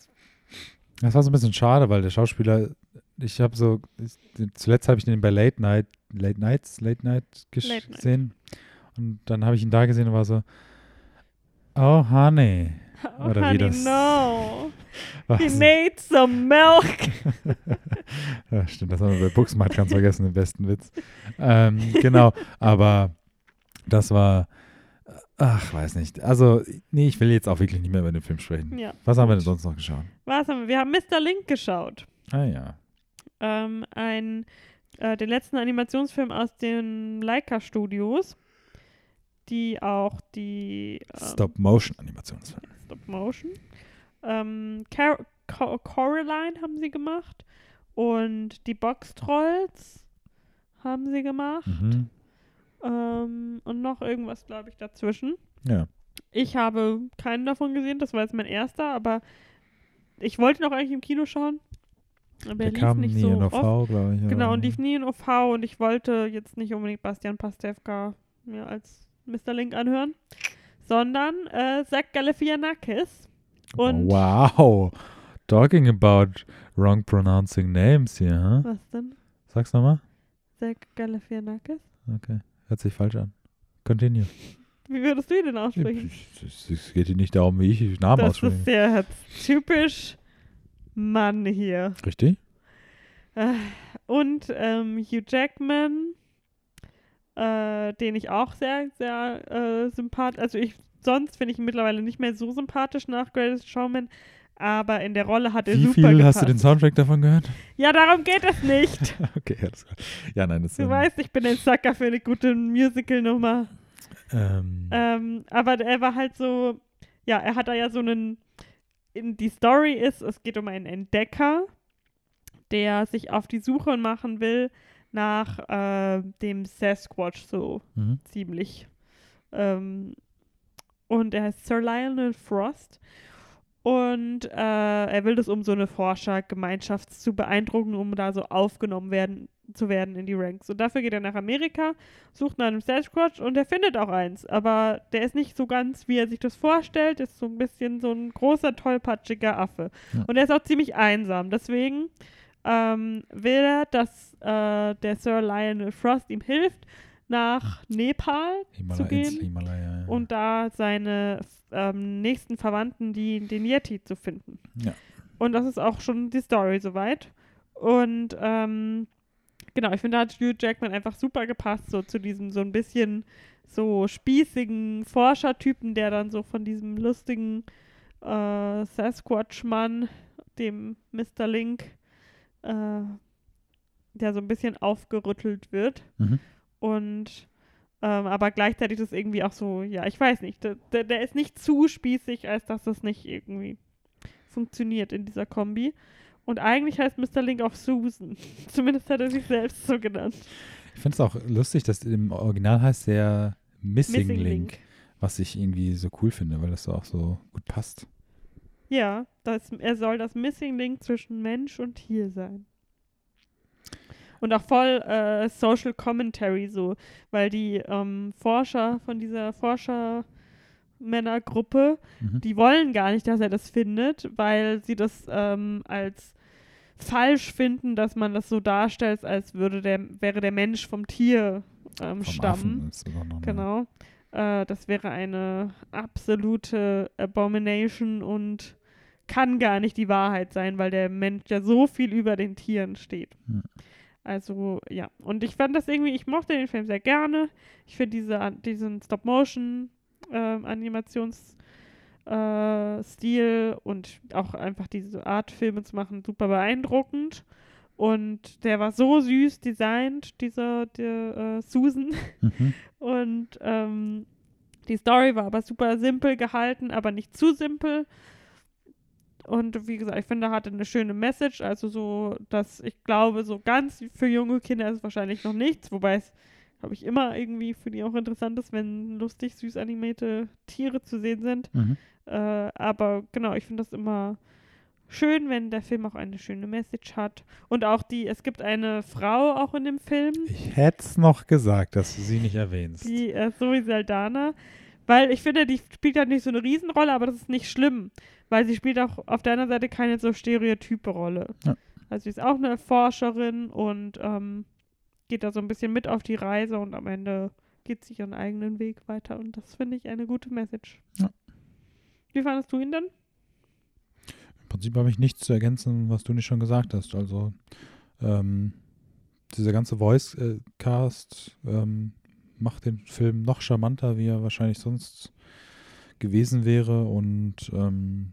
Das 1.00 1.14
war 1.14 1.22
so 1.22 1.30
ein 1.30 1.32
bisschen 1.32 1.52
schade, 1.52 1.88
weil 1.88 2.02
der 2.02 2.10
Schauspieler, 2.10 2.70
ich 3.18 3.40
habe 3.40 3.56
so, 3.56 3.80
ich, 3.98 4.12
zuletzt 4.54 4.88
habe 4.88 4.98
ich 4.98 5.06
ihn 5.06 5.20
bei 5.20 5.30
Late 5.30 5.60
Night, 5.60 5.86
Late 6.12 6.40
Nights, 6.40 6.80
Late 6.80 7.04
Night 7.04 7.24
gesehen. 7.50 8.34
Und 8.96 9.20
dann 9.26 9.44
habe 9.44 9.56
ich 9.56 9.62
ihn 9.62 9.70
da 9.70 9.86
gesehen 9.86 10.08
und 10.08 10.14
war 10.14 10.24
so, 10.24 10.42
oh, 11.74 12.04
honey. 12.10 12.70
oh, 13.18 13.24
Oder 13.24 13.40
wie 13.42 13.46
honey, 13.46 13.58
das- 13.58 13.84
no. 13.84 14.70
He 15.38 15.48
needs 15.48 16.08
some 16.08 16.32
milk. 16.32 17.10
ja, 18.50 18.68
stimmt, 18.68 18.92
das 18.92 19.00
haben 19.00 19.18
wir 19.18 19.28
bei 19.28 19.34
Booksmart 19.34 19.74
ganz 19.74 19.90
vergessen, 19.90 20.24
den 20.24 20.32
besten 20.34 20.68
Witz. 20.68 20.92
Ähm, 21.38 21.80
genau, 22.00 22.32
aber 22.60 23.10
das 23.86 24.10
war, 24.12 24.46
ach, 25.36 25.72
weiß 25.72 25.96
nicht. 25.96 26.20
Also, 26.20 26.62
nee, 26.92 27.08
ich 27.08 27.18
will 27.18 27.32
jetzt 27.32 27.48
auch 27.48 27.58
wirklich 27.58 27.80
nicht 27.80 27.90
mehr 27.90 28.02
über 28.02 28.12
den 28.12 28.22
Film 28.22 28.38
sprechen. 28.38 28.78
Ja. 28.78 28.94
Was 29.04 29.18
haben 29.18 29.28
wir 29.28 29.34
denn 29.34 29.44
sonst 29.44 29.64
noch 29.64 29.74
geschaut? 29.74 30.04
Was 30.26 30.46
haben 30.46 30.60
wir? 30.60 30.68
Wir 30.68 30.78
haben 30.78 30.92
Mr. 30.92 31.18
Link 31.20 31.48
geschaut. 31.48 32.06
Ah 32.30 32.44
ja. 32.44 32.74
Ähm, 33.44 33.84
ein, 33.94 34.46
äh, 34.98 35.16
den 35.18 35.28
letzten 35.28 35.56
Animationsfilm 35.56 36.30
aus 36.32 36.56
den 36.56 37.20
Leica-Studios, 37.20 38.36
die 39.50 39.80
auch 39.82 40.20
die 40.34 41.00
ähm, 41.20 41.28
Stop-Motion-Animationsfilm. 41.28 42.64
Stop 42.86 43.06
Motion. 43.06 43.50
Ähm, 44.22 44.84
Car 44.90 45.18
Co 45.46 45.76
Coraline 45.78 46.60
haben 46.62 46.78
sie 46.80 46.90
gemacht 46.90 47.44
und 47.94 48.66
die 48.66 48.72
Box 48.72 49.14
Trolls 49.14 50.02
haben 50.82 51.10
sie 51.12 51.22
gemacht 51.22 51.66
Mhm. 51.66 52.08
ähm, 52.82 53.60
und 53.64 53.82
noch 53.82 54.00
irgendwas, 54.00 54.46
glaube 54.46 54.70
ich, 54.70 54.76
dazwischen. 54.78 55.34
Ja. 55.68 55.86
Ich 56.32 56.56
habe 56.56 57.00
keinen 57.18 57.44
davon 57.44 57.74
gesehen, 57.74 57.98
das 57.98 58.14
war 58.14 58.22
jetzt 58.22 58.32
mein 58.32 58.46
erster, 58.46 58.86
aber 58.94 59.20
ich 60.18 60.38
wollte 60.38 60.62
noch 60.62 60.72
eigentlich 60.72 60.92
im 60.92 61.00
Kino 61.02 61.26
schauen. 61.26 61.60
Aber 62.48 62.64
er 62.64 62.70
lief 62.70 62.80
kam 62.80 63.00
nicht 63.00 63.14
nie 63.14 63.20
so 63.22 63.32
in 63.32 63.42
oft. 63.42 63.54
OV, 63.54 63.88
glaube 63.88 64.18
ich. 64.20 64.28
Genau, 64.28 64.52
und 64.52 64.62
lief 64.62 64.78
nie 64.78 64.94
in 64.94 65.04
OV 65.04 65.28
und 65.52 65.64
ich 65.64 65.80
wollte 65.80 66.28
jetzt 66.30 66.56
nicht 66.56 66.74
unbedingt 66.74 67.02
Bastian 67.02 67.36
Pastewka 67.36 68.14
mir 68.44 68.66
als 68.66 69.08
Mr. 69.26 69.54
Link 69.54 69.74
anhören, 69.74 70.14
sondern 70.82 71.34
äh, 71.48 71.84
Zach 71.86 72.04
Galifianakis. 72.12 73.28
Und 73.76 74.08
wow. 74.08 74.92
Talking 75.46 75.88
about 75.88 76.44
wrong 76.76 77.04
pronouncing 77.04 77.72
names 77.72 78.18
hier, 78.18 78.34
huh? 78.42 78.64
was 78.64 78.90
denn? 78.90 79.14
Sag's 79.48 79.72
nochmal. 79.72 80.00
Zach 80.60 80.76
Galifianakis? 80.94 81.80
Okay. 82.14 82.40
Hört 82.68 82.80
sich 82.80 82.92
falsch 82.92 83.16
an. 83.16 83.32
Continue. 83.84 84.26
Wie 84.88 85.02
würdest 85.02 85.30
du 85.30 85.38
ihn 85.38 85.46
denn 85.46 85.56
aussprechen? 85.56 86.10
Es 86.42 86.92
geht 86.92 87.06
hier 87.06 87.16
nicht 87.16 87.34
darum, 87.34 87.58
wie 87.60 87.70
ich 87.70 88.00
Namen 88.00 88.20
Das 88.20 88.30
ausspreche. 88.30 88.54
ist 88.56 88.66
ja 88.66 89.04
typisch 89.44 90.16
Mann 90.94 91.44
hier. 91.46 91.94
Richtig? 92.04 92.38
Äh, 93.34 93.54
Und 94.06 94.46
ähm, 94.54 94.98
Hugh 94.98 95.24
Jackman, 95.26 96.14
äh, 97.36 97.92
den 97.94 98.14
ich 98.14 98.28
auch 98.30 98.52
sehr, 98.54 98.88
sehr 98.98 99.50
äh, 99.50 99.90
sympathisch, 99.90 100.40
also 100.40 100.58
ich, 100.58 100.74
sonst 101.00 101.36
finde 101.36 101.52
ich 101.52 101.58
ihn 101.58 101.64
mittlerweile 101.64 102.02
nicht 102.02 102.20
mehr 102.20 102.34
so 102.34 102.52
sympathisch 102.52 103.08
nach 103.08 103.32
Greatest 103.32 103.68
Showman, 103.68 104.08
aber 104.56 105.00
in 105.00 105.14
der 105.14 105.24
Rolle 105.26 105.52
hat 105.52 105.66
er 105.66 105.74
Wie 105.74 105.82
super 105.86 105.94
viel 105.94 106.16
gepasst. 106.18 106.36
hast 106.36 106.42
du 106.42 106.46
den 106.46 106.58
Soundtrack 106.58 106.94
davon 106.94 107.22
gehört? 107.22 107.50
Ja, 107.76 107.92
darum 107.92 108.22
geht 108.22 108.44
es 108.44 108.62
nicht. 108.62 109.14
okay, 109.36 109.56
alles 109.62 109.84
klar. 109.84 109.96
Ja, 110.36 110.46
nein, 110.46 110.62
das 110.62 110.76
Du 110.76 110.84
ähm, 110.84 110.90
weißt, 110.90 111.18
ich 111.18 111.30
bin 111.32 111.44
ein 111.44 111.56
Sucker 111.56 111.94
für 111.94 112.06
eine 112.06 112.20
gute 112.20 112.54
Musical-Nummer. 112.54 113.66
Ähm, 114.32 114.88
Ähm, 114.92 115.44
aber 115.50 115.80
er 115.80 116.00
war 116.00 116.14
halt 116.14 116.36
so, 116.36 116.80
ja, 117.26 117.38
er 117.38 117.56
hat 117.56 117.66
da 117.66 117.74
ja 117.74 117.90
so 117.90 117.98
einen, 117.98 118.08
in, 118.08 118.38
die 119.14 119.48
Story 119.48 119.94
ist, 119.94 120.22
es 120.22 120.42
geht 120.42 120.56
um 120.58 120.68
einen 120.68 120.86
Entdecker, 120.86 121.66
der 122.70 123.06
sich 123.06 123.30
auf 123.30 123.46
die 123.46 123.60
Suche 123.60 123.96
machen 123.96 124.40
will 124.40 124.70
nach 125.12 125.58
äh, 125.68 126.22
dem 126.42 126.64
Sasquatch 126.64 127.46
so 127.46 127.82
mhm. 127.94 128.18
ziemlich. 128.24 128.88
Ähm, 129.52 130.14
und 131.06 131.34
er 131.34 131.44
heißt 131.44 131.66
Sir 131.66 131.80
Lionel 131.80 132.32
Frost. 132.32 133.00
Und 133.82 134.46
äh, 134.46 135.06
er 135.06 135.24
will 135.24 135.34
das, 135.34 135.48
um 135.48 135.62
so 135.62 135.72
eine 135.72 135.86
Forschergemeinschaft 135.86 137.12
zu 137.12 137.34
beeindrucken, 137.34 137.94
um 137.94 138.14
da 138.14 138.32
so 138.32 138.44
aufgenommen 138.44 139.10
werden, 139.10 139.48
zu 139.72 139.88
werden 139.88 140.16
in 140.16 140.26
die 140.26 140.34
Ranks. 140.34 140.68
Und 140.70 140.78
dafür 140.78 141.02
geht 141.02 141.12
er 141.12 141.20
nach 141.20 141.34
Amerika, 141.34 141.94
sucht 142.32 142.58
nach 142.58 142.66
einem 142.66 142.80
Sasquatch 142.80 143.40
und 143.40 143.56
er 143.56 143.64
findet 143.64 143.96
auch 143.96 144.08
eins. 144.08 144.44
Aber 144.46 145.00
der 145.12 145.22
ist 145.22 145.34
nicht 145.34 145.56
so 145.56 145.66
ganz, 145.66 146.06
wie 146.08 146.18
er 146.18 146.28
sich 146.28 146.38
das 146.38 146.56
vorstellt. 146.56 147.20
Ist 147.20 147.38
so 147.38 147.46
ein 147.46 147.58
bisschen 147.58 148.00
so 148.00 148.12
ein 148.12 148.30
großer, 148.30 148.76
tollpatschiger 148.76 149.58
Affe. 149.58 149.90
Ja. 150.12 150.24
Und 150.26 150.36
er 150.36 150.44
ist 150.44 150.52
auch 150.52 150.62
ziemlich 150.62 150.94
einsam. 150.94 151.50
Deswegen 151.50 152.10
ähm, 152.64 153.24
will 153.32 153.52
er, 153.52 153.86
dass 153.86 154.34
äh, 154.40 154.94
der 154.94 155.16
Sir 155.16 155.40
Lionel 155.40 155.92
Frost 155.92 156.30
ihm 156.30 156.40
hilft, 156.40 156.86
nach 157.28 157.82
Nepal 157.88 158.64
Himalaya, 158.72 159.08
gehen 159.08 159.24
Insel 159.24 159.42
Himalaya. 159.42 160.00
ja. 160.00 160.08
und 160.08 160.30
da 160.30 160.68
seine 160.70 161.40
ähm, 161.72 162.20
nächsten 162.20 162.56
Verwandten, 162.56 163.12
die, 163.12 163.40
den 163.40 163.64
Yeti, 163.64 164.02
zu 164.02 164.14
finden. 164.14 164.58
Ja. 164.76 164.92
Und 165.38 165.52
das 165.52 165.66
ist 165.66 165.78
auch 165.78 166.00
schon 166.00 166.30
die 166.30 166.40
Story 166.40 166.80
soweit. 166.80 167.30
Und 167.74 168.36
ähm, 168.40 169.08
genau, 169.74 169.92
ich 169.92 170.00
finde, 170.00 170.16
da 170.16 170.20
hat 170.22 170.40
Hugh 170.40 170.54
Jackman 170.58 170.92
einfach 170.92 171.14
super 171.14 171.46
gepasst, 171.46 171.90
so 171.90 172.02
zu 172.02 172.18
diesem 172.18 172.52
so 172.52 172.60
ein 172.60 172.72
bisschen 172.72 173.24
so 173.66 174.06
spießigen 174.06 175.04
Forschertypen, 175.04 175.94
der 175.94 176.10
dann 176.10 176.30
so 176.30 176.42
von 176.42 176.64
diesem 176.64 176.96
lustigen 176.96 177.64
äh, 178.20 178.84
Sasquatch-Mann, 178.84 180.08
dem 180.58 180.96
Mr. 181.12 181.46
Link, 181.46 181.84
äh, 182.62 183.02
der 184.14 184.32
so 184.32 184.40
ein 184.40 184.48
bisschen 184.48 184.76
aufgerüttelt 184.76 185.72
wird. 185.72 186.04
Mhm. 186.18 186.38
Und 186.78 187.48
ähm, 188.02 188.26
aber 188.26 188.50
gleichzeitig 188.50 189.00
ist 189.00 189.14
irgendwie 189.14 189.42
auch 189.42 189.52
so, 189.52 189.82
ja, 189.82 190.06
ich 190.06 190.20
weiß 190.20 190.42
nicht, 190.42 190.62
der, 190.62 190.76
der, 190.92 191.04
der 191.04 191.22
ist 191.22 191.34
nicht 191.34 191.58
zu 191.58 191.88
spießig, 191.88 192.48
als 192.48 192.66
dass 192.66 192.84
das 192.84 193.02
nicht 193.02 193.24
irgendwie 193.24 193.78
funktioniert 194.50 195.10
in 195.12 195.24
dieser 195.24 195.46
Kombi. 195.46 195.94
Und 196.46 196.58
eigentlich 196.58 196.98
heißt 196.98 197.16
Mr. 197.18 197.40
Link 197.42 197.60
auch 197.62 197.74
Susan. 197.74 198.36
Zumindest 198.68 199.08
hat 199.10 199.20
er 199.20 199.30
sich 199.30 199.46
selbst 199.46 199.86
so 199.86 199.98
genannt. 199.98 200.36
Ich 200.94 201.00
finde 201.00 201.14
es 201.14 201.20
auch 201.20 201.34
lustig, 201.48 201.82
dass 201.84 202.02
im 202.02 202.30
Original 202.32 202.80
heißt 202.82 203.06
der 203.06 203.56
Missing, 203.82 204.26
Missing 204.26 204.38
Link, 204.40 204.44
Link. 204.72 204.78
was 205.20 205.38
ich 205.38 205.58
irgendwie 205.58 205.92
so 205.94 206.08
cool 206.22 206.30
finde, 206.30 206.60
weil 206.62 206.70
das 206.70 206.84
so 206.84 206.92
auch 206.92 207.04
so 207.04 207.38
gut 207.52 207.64
passt. 207.64 208.06
Ja, 208.88 209.26
das, 209.42 209.72
er 209.72 209.96
soll 209.96 210.18
das 210.18 210.34
Missing 210.34 210.76
Link 210.78 211.02
zwischen 211.02 211.40
Mensch 211.42 211.80
und 211.80 211.94
Tier 211.94 212.30
sein. 212.30 212.66
Und 214.40 214.52
auch 214.52 214.62
voll 214.62 215.00
äh, 215.06 215.48
Social 215.48 215.94
Commentary 215.94 216.68
so, 216.68 216.94
weil 217.30 217.48
die 217.48 217.76
ähm, 217.76 218.34
Forscher 218.36 219.00
von 219.06 219.18
dieser 219.18 219.54
Forschermännergruppe, 221.00 221.98
Mhm. 222.20 222.40
die 222.42 222.56
wollen 222.56 222.92
gar 222.92 223.10
nicht, 223.12 223.26
dass 223.26 223.40
er 223.40 223.48
das 223.48 223.70
findet, 223.70 224.28
weil 224.36 224.82
sie 224.84 224.96
das 224.96 225.24
ähm, 225.30 225.82
als 225.86 226.33
falsch 226.98 227.52
finden, 227.52 227.96
dass 227.96 228.16
man 228.16 228.34
das 228.34 228.48
so 228.48 228.60
darstellt, 228.60 229.24
als 229.24 229.54
würde 229.54 229.82
der, 229.82 230.00
wäre 230.20 230.40
der 230.40 230.52
Mensch 230.52 230.88
vom 230.88 231.06
Tier 231.06 231.62
ähm, 232.00 232.22
Vom 232.22 232.32
stammen. 232.32 232.90
Genau. 233.42 233.86
Äh, 234.32 234.64
das 234.66 234.88
wäre 234.88 235.10
eine 235.10 235.74
absolute 235.90 237.10
Abomination 237.16 238.22
und 238.22 238.76
kann 239.26 239.58
gar 239.58 239.80
nicht 239.80 239.96
die 239.96 240.08
Wahrheit 240.08 240.52
sein, 240.52 240.76
weil 240.76 240.90
der 240.90 241.08
Mensch 241.08 241.44
ja 241.48 241.62
so 241.62 241.86
viel 241.86 242.12
über 242.12 242.36
den 242.36 242.56
Tieren 242.56 242.96
steht. 242.96 243.30
Ja. 243.48 243.62
Also, 244.22 244.80
ja. 244.90 245.08
Und 245.18 245.42
ich 245.44 245.56
fand 245.56 245.74
das 245.76 245.88
irgendwie, 245.88 246.14
ich 246.14 246.26
mochte 246.26 246.52
den 246.54 246.68
Film 246.68 246.86
sehr 246.86 247.00
gerne. 247.00 247.50
Ich 247.86 247.96
finde 247.96 248.16
diese, 248.16 248.52
diesen 248.64 249.02
Stop-Motion-Animationsstil 249.02 251.58
äh, 251.58 251.63
Stil 252.26 253.76
und 253.82 254.20
auch 254.32 254.54
einfach 254.54 254.86
diese 254.86 255.26
Art, 255.26 255.50
Filme 255.50 255.82
zu 255.84 255.94
machen, 255.94 256.22
super 256.24 256.48
beeindruckend. 256.48 257.44
Und 257.96 258.64
der 258.64 258.80
war 258.80 258.92
so 258.92 259.20
süß 259.20 259.60
designt, 259.60 260.40
dieser 260.40 260.86
der, 260.86 261.36
äh, 261.36 261.62
Susan. 261.62 262.10
Mhm. 262.40 262.74
Und 262.98 263.58
ähm, 263.60 264.26
die 264.88 264.96
Story 264.96 265.34
war 265.36 265.44
aber 265.44 265.62
super 265.62 265.96
simpel 265.98 266.36
gehalten, 266.36 266.90
aber 266.90 267.12
nicht 267.12 267.36
zu 267.36 267.54
simpel. 267.54 268.06
Und 269.46 269.86
wie 269.86 269.98
gesagt, 269.98 270.18
ich 270.18 270.24
finde, 270.24 270.48
er 270.48 270.52
hatte 270.52 270.70
eine 270.70 270.84
schöne 270.84 271.14
Message. 271.14 271.60
Also 271.60 271.88
so, 271.88 272.36
dass 272.48 272.80
ich 272.80 273.04
glaube, 273.04 273.44
so 273.44 273.60
ganz 273.60 274.02
für 274.14 274.26
junge 274.26 274.60
Kinder 274.60 274.88
ist 274.88 274.98
es 274.98 275.02
wahrscheinlich 275.02 275.44
noch 275.44 275.52
nichts. 275.52 275.92
Wobei 275.92 276.16
es 276.16 276.32
habe 276.82 276.94
ich 276.94 277.04
immer 277.04 277.36
irgendwie, 277.36 277.74
finde 277.74 277.98
ich 277.98 278.04
auch 278.04 278.14
interessant 278.14 278.58
ist, 278.58 278.72
wenn 278.72 279.18
lustig, 279.18 279.54
süß 279.56 279.76
animierte 279.76 280.48
Tiere 280.66 281.02
zu 281.02 281.20
sehen 281.20 281.42
sind. 281.42 281.72
Mhm. 281.74 281.96
Äh, 282.26 282.70
aber 282.74 283.24
genau, 283.32 283.54
ich 283.54 283.64
finde 283.66 283.82
das 283.82 283.92
immer 283.92 284.36
schön, 285.08 285.48
wenn 285.48 285.70
der 285.70 285.82
Film 285.82 286.06
auch 286.06 286.14
eine 286.14 286.38
schöne 286.38 286.66
Message 286.66 287.14
hat. 287.16 287.44
Und 287.68 287.84
auch 287.84 288.02
die, 288.02 288.26
es 288.26 288.42
gibt 288.42 288.62
eine 288.62 289.02
Frau 289.02 289.52
auch 289.54 289.74
in 289.74 289.84
dem 289.84 289.98
Film, 289.98 290.34
Ich 290.46 290.76
hätte 290.76 291.04
es 291.04 291.18
noch 291.18 291.46
gesagt, 291.46 291.96
dass 291.96 292.16
du 292.16 292.22
sie 292.22 292.40
nicht 292.40 292.54
erwähnst. 292.54 293.06
die 293.06 293.30
äh, 293.32 293.52
Zoe 293.58 293.82
Saldana. 293.82 294.54
Weil 295.06 295.30
ich 295.30 295.42
finde, 295.42 295.66
die 295.66 295.78
spielt 295.92 296.16
halt 296.16 296.30
nicht 296.30 296.42
so 296.44 296.50
eine 296.50 296.62
Riesenrolle, 296.62 297.12
aber 297.12 297.26
das 297.26 297.36
ist 297.36 297.48
nicht 297.50 297.70
schlimm. 297.70 298.10
Weil 298.48 298.66
sie 298.66 298.74
spielt 298.74 298.98
auch 298.98 299.18
auf 299.26 299.42
der 299.42 299.52
anderen 299.52 299.68
Seite 299.68 299.88
keine 299.88 300.18
so 300.18 300.32
stereotype 300.32 301.10
Rolle. 301.10 301.54
Ja. 301.64 301.76
Also 302.08 302.24
sie 302.24 302.30
ist 302.30 302.40
auch 302.40 302.54
eine 302.56 302.78
Forscherin 302.78 303.68
und 303.68 304.18
ähm, 304.22 304.64
geht 305.28 305.42
da 305.42 305.52
so 305.52 305.60
ein 305.60 305.68
bisschen 305.68 305.92
mit 305.92 306.08
auf 306.08 306.22
die 306.22 306.36
Reise 306.36 306.78
und 306.78 306.94
am 306.94 307.06
Ende 307.06 307.50
geht 307.84 308.04
sie 308.04 308.14
ihren 308.14 308.32
eigenen 308.32 308.78
Weg 308.78 309.06
weiter. 309.06 309.38
Und 309.38 309.56
das 309.56 309.74
finde 309.74 309.96
ich 309.96 310.08
eine 310.08 310.26
gute 310.26 310.52
Message. 310.52 311.00
Ja. 311.18 311.28
Wie 312.34 312.42
fandest 312.42 312.70
du 312.72 312.80
ihn 312.80 312.92
denn? 312.92 313.06
Im 314.62 314.68
Prinzip 314.68 314.96
habe 314.96 315.08
ich 315.08 315.18
nichts 315.18 315.40
zu 315.40 315.52
ergänzen, 315.52 316.10
was 316.10 316.24
du 316.24 316.34
nicht 316.34 316.46
schon 316.46 316.60
gesagt 316.60 316.92
hast. 316.92 317.14
Also 317.14 317.52
ähm, 318.20 318.72
dieser 319.56 319.72
ganze 319.72 319.96
Voice-Cast 319.96 321.56
ähm, 321.64 322.12
macht 322.58 322.86
den 322.86 322.98
Film 323.06 323.42
noch 323.42 323.60
charmanter, 323.60 324.18
wie 324.18 324.26
er 324.26 324.42
wahrscheinlich 324.42 324.78
sonst 324.78 325.32
gewesen 326.18 326.64
wäre. 326.64 327.04
Und 327.04 327.70
ähm, 327.72 328.32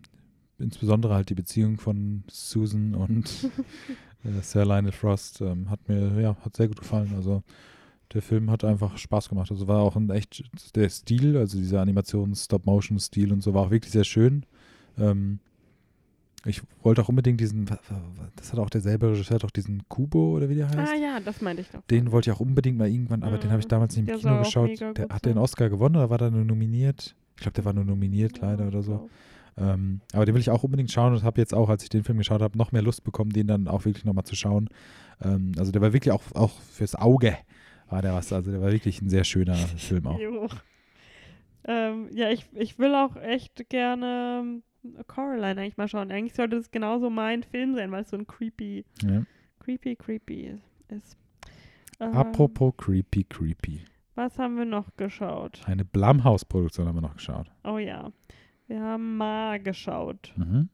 insbesondere 0.57 1.13
halt 1.13 1.29
die 1.29 1.35
Beziehung 1.35 1.77
von 1.77 2.23
Susan 2.27 2.95
und 2.95 3.51
äh, 4.23 4.41
Sir 4.41 4.65
Lionel 4.65 4.91
Frost 4.91 5.41
ähm, 5.41 5.69
hat 5.69 5.87
mir, 5.87 6.19
ja, 6.19 6.35
hat 6.43 6.55
sehr 6.57 6.67
gut 6.67 6.79
gefallen. 6.79 7.13
Also 7.15 7.43
der 8.13 8.21
Film 8.21 8.49
hat 8.51 8.63
einfach 8.63 8.97
Spaß 8.97 9.29
gemacht. 9.29 9.51
Also 9.51 9.67
war 9.67 9.79
auch 9.81 9.95
ein 9.95 10.09
echt, 10.09 10.43
der 10.75 10.89
Stil, 10.89 11.37
also 11.37 11.57
dieser 11.57 11.81
Animations-Stop-Motion-Stil 11.81 13.31
und 13.31 13.41
so 13.41 13.53
war 13.53 13.63
auch 13.63 13.71
wirklich 13.71 13.91
sehr 13.91 14.03
schön. 14.03 14.45
Ähm, 14.97 15.39
ich 16.45 16.61
wollte 16.81 17.01
auch 17.03 17.09
unbedingt 17.09 17.39
diesen, 17.39 17.65
das 18.35 18.51
hat 18.51 18.59
auch 18.59 18.69
derselbe 18.69 19.11
Regisseur, 19.11 19.35
hat 19.35 19.45
auch 19.45 19.51
diesen 19.51 19.83
Kubo 19.89 20.35
oder 20.35 20.49
wie 20.49 20.55
der 20.55 20.67
heißt. 20.69 20.91
Ah 20.91 20.95
ja, 20.95 21.19
das 21.19 21.39
meinte 21.41 21.61
ich 21.61 21.69
doch. 21.69 21.81
Den 21.91 22.11
wollte 22.11 22.31
ich 22.31 22.35
auch 22.35 22.39
unbedingt 22.39 22.77
mal 22.79 22.89
irgendwann, 22.89 23.21
aber 23.23 23.37
den 23.37 23.51
habe 23.51 23.59
ich 23.59 23.65
Mhm. 23.67 23.69
damals 23.69 23.95
nicht 23.95 23.99
im 24.01 24.05
Der 24.07 24.17
Kino 24.17 24.39
geschaut. 24.39 24.79
Der, 24.79 24.87
hat 24.89 24.97
der 24.97 25.11
einen 25.11 25.21
sein. 25.35 25.37
Oscar 25.37 25.69
gewonnen 25.69 25.95
oder 25.97 26.09
war 26.09 26.17
da 26.17 26.31
nur 26.31 26.43
nominiert? 26.43 27.15
Ich 27.35 27.43
glaube, 27.43 27.53
der 27.53 27.65
war 27.65 27.73
nur 27.73 27.85
nominiert, 27.85 28.39
leider 28.39 28.67
oder 28.67 28.81
so. 28.81 29.07
Ähm, 29.57 30.01
aber 30.13 30.25
den 30.25 30.33
will 30.33 30.41
ich 30.41 30.49
auch 30.49 30.63
unbedingt 30.63 30.91
schauen 30.91 31.13
und 31.13 31.23
habe 31.23 31.39
jetzt 31.39 31.53
auch, 31.53 31.69
als 31.69 31.83
ich 31.83 31.89
den 31.89 32.03
Film 32.03 32.17
geschaut 32.17 32.41
habe, 32.41 32.57
noch 32.57 32.71
mehr 32.71 32.81
Lust 32.81 33.03
bekommen, 33.03 33.31
den 33.31 33.47
dann 33.47 33.67
auch 33.67 33.85
wirklich 33.85 34.05
nochmal 34.05 34.23
zu 34.23 34.35
schauen. 34.35 34.69
Ähm, 35.21 35.51
also 35.57 35.71
der 35.71 35.81
war 35.81 35.93
wirklich 35.93 36.11
auch, 36.11 36.23
auch 36.33 36.59
fürs 36.71 36.95
Auge 36.95 37.37
war 37.91 38.01
der 38.01 38.13
was. 38.13 38.31
Also 38.33 38.51
der 38.51 38.61
war 38.61 38.71
wirklich 38.71 39.01
ein 39.01 39.09
sehr 39.09 39.23
schöner 39.23 39.55
Film 39.55 40.07
auch. 40.07 40.19
Ähm, 41.63 42.09
ja, 42.11 42.29
ich, 42.31 42.45
ich 42.53 42.79
will 42.79 42.95
auch 42.95 43.15
echt 43.17 43.69
gerne 43.69 44.41
ähm, 44.43 44.63
Coraline 45.07 45.61
eigentlich 45.61 45.77
mal 45.77 45.87
schauen. 45.87 46.11
Eigentlich 46.11 46.33
sollte 46.33 46.55
es 46.55 46.71
genauso 46.71 47.09
mein 47.09 47.43
Film 47.43 47.75
sein, 47.75 47.91
weil 47.91 48.01
es 48.03 48.09
so 48.09 48.17
ein 48.17 48.25
creepy, 48.25 48.83
Ja. 49.03 49.23
creepy, 49.59 49.95
creepy 49.95 50.57
ist. 50.89 51.17
Ähm, 51.99 52.13
Apropos 52.13 52.73
creepy, 52.77 53.23
creepy. 53.25 53.81
Was 54.15 54.37
haben 54.39 54.57
wir 54.57 54.65
noch 54.65 54.87
geschaut? 54.97 55.61
Eine 55.65 55.85
Blumhouse-Produktion 55.85 56.87
haben 56.87 56.95
wir 56.95 57.01
noch 57.01 57.15
geschaut. 57.15 57.51
Oh 57.63 57.77
ja. 57.77 58.11
Wir 58.67 58.81
haben 58.81 59.17
Ma 59.17 59.57
geschaut. 59.57 60.33
Mhm. 60.35 60.69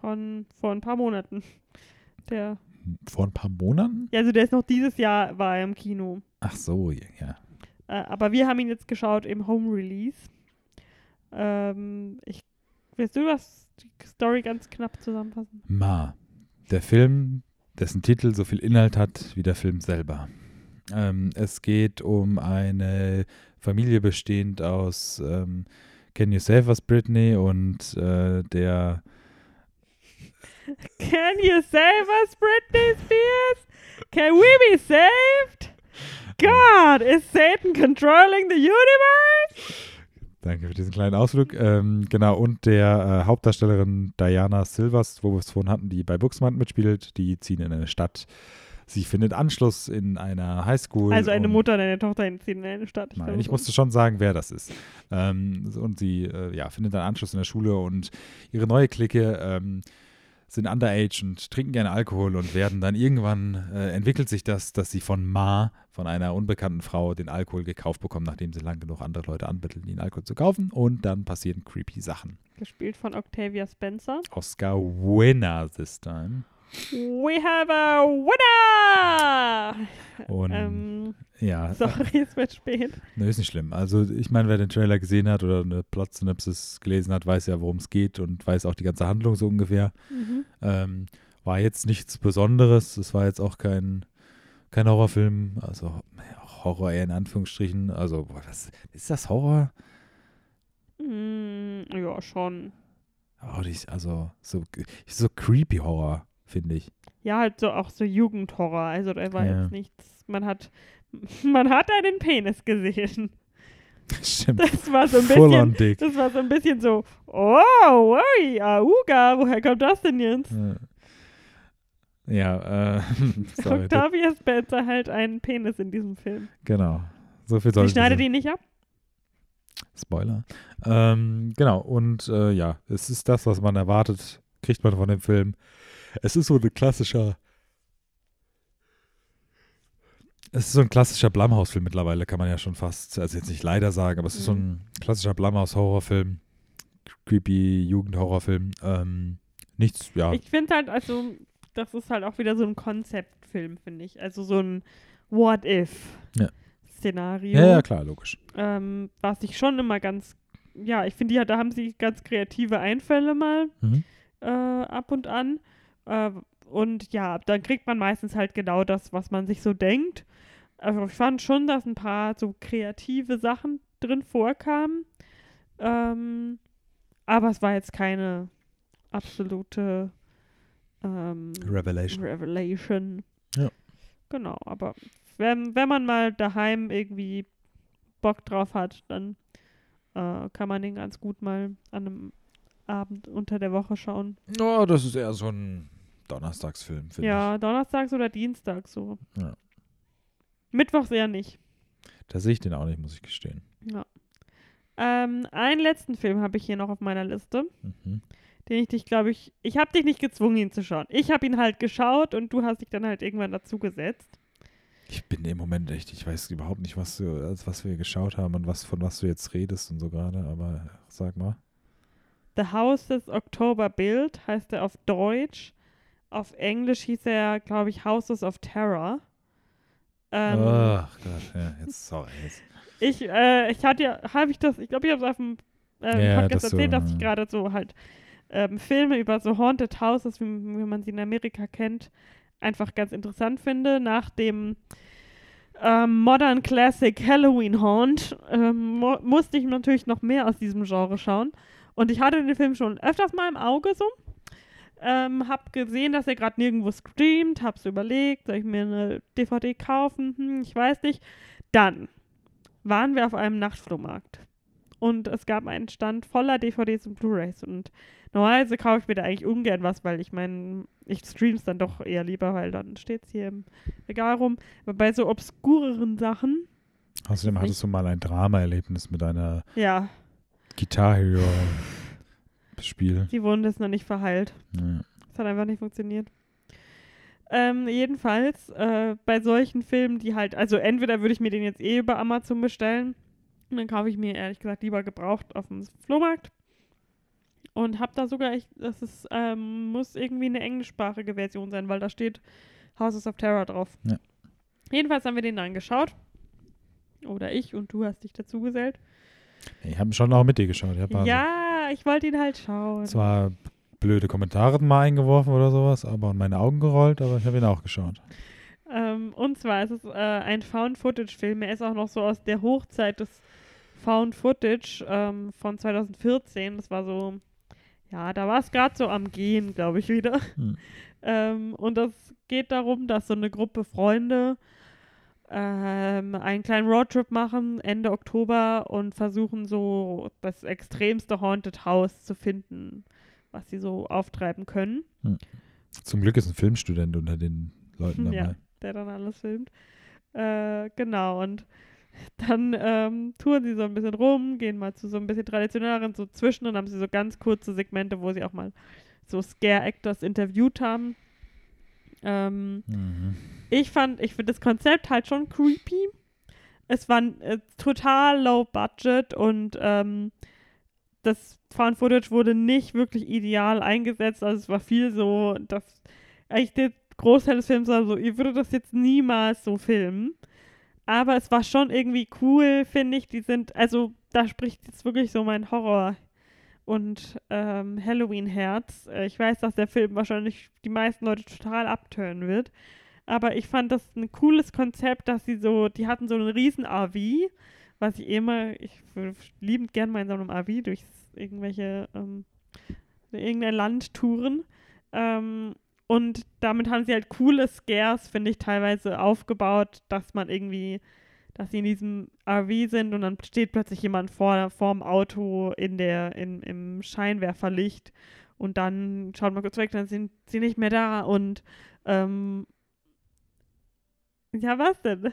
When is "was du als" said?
216.98-217.66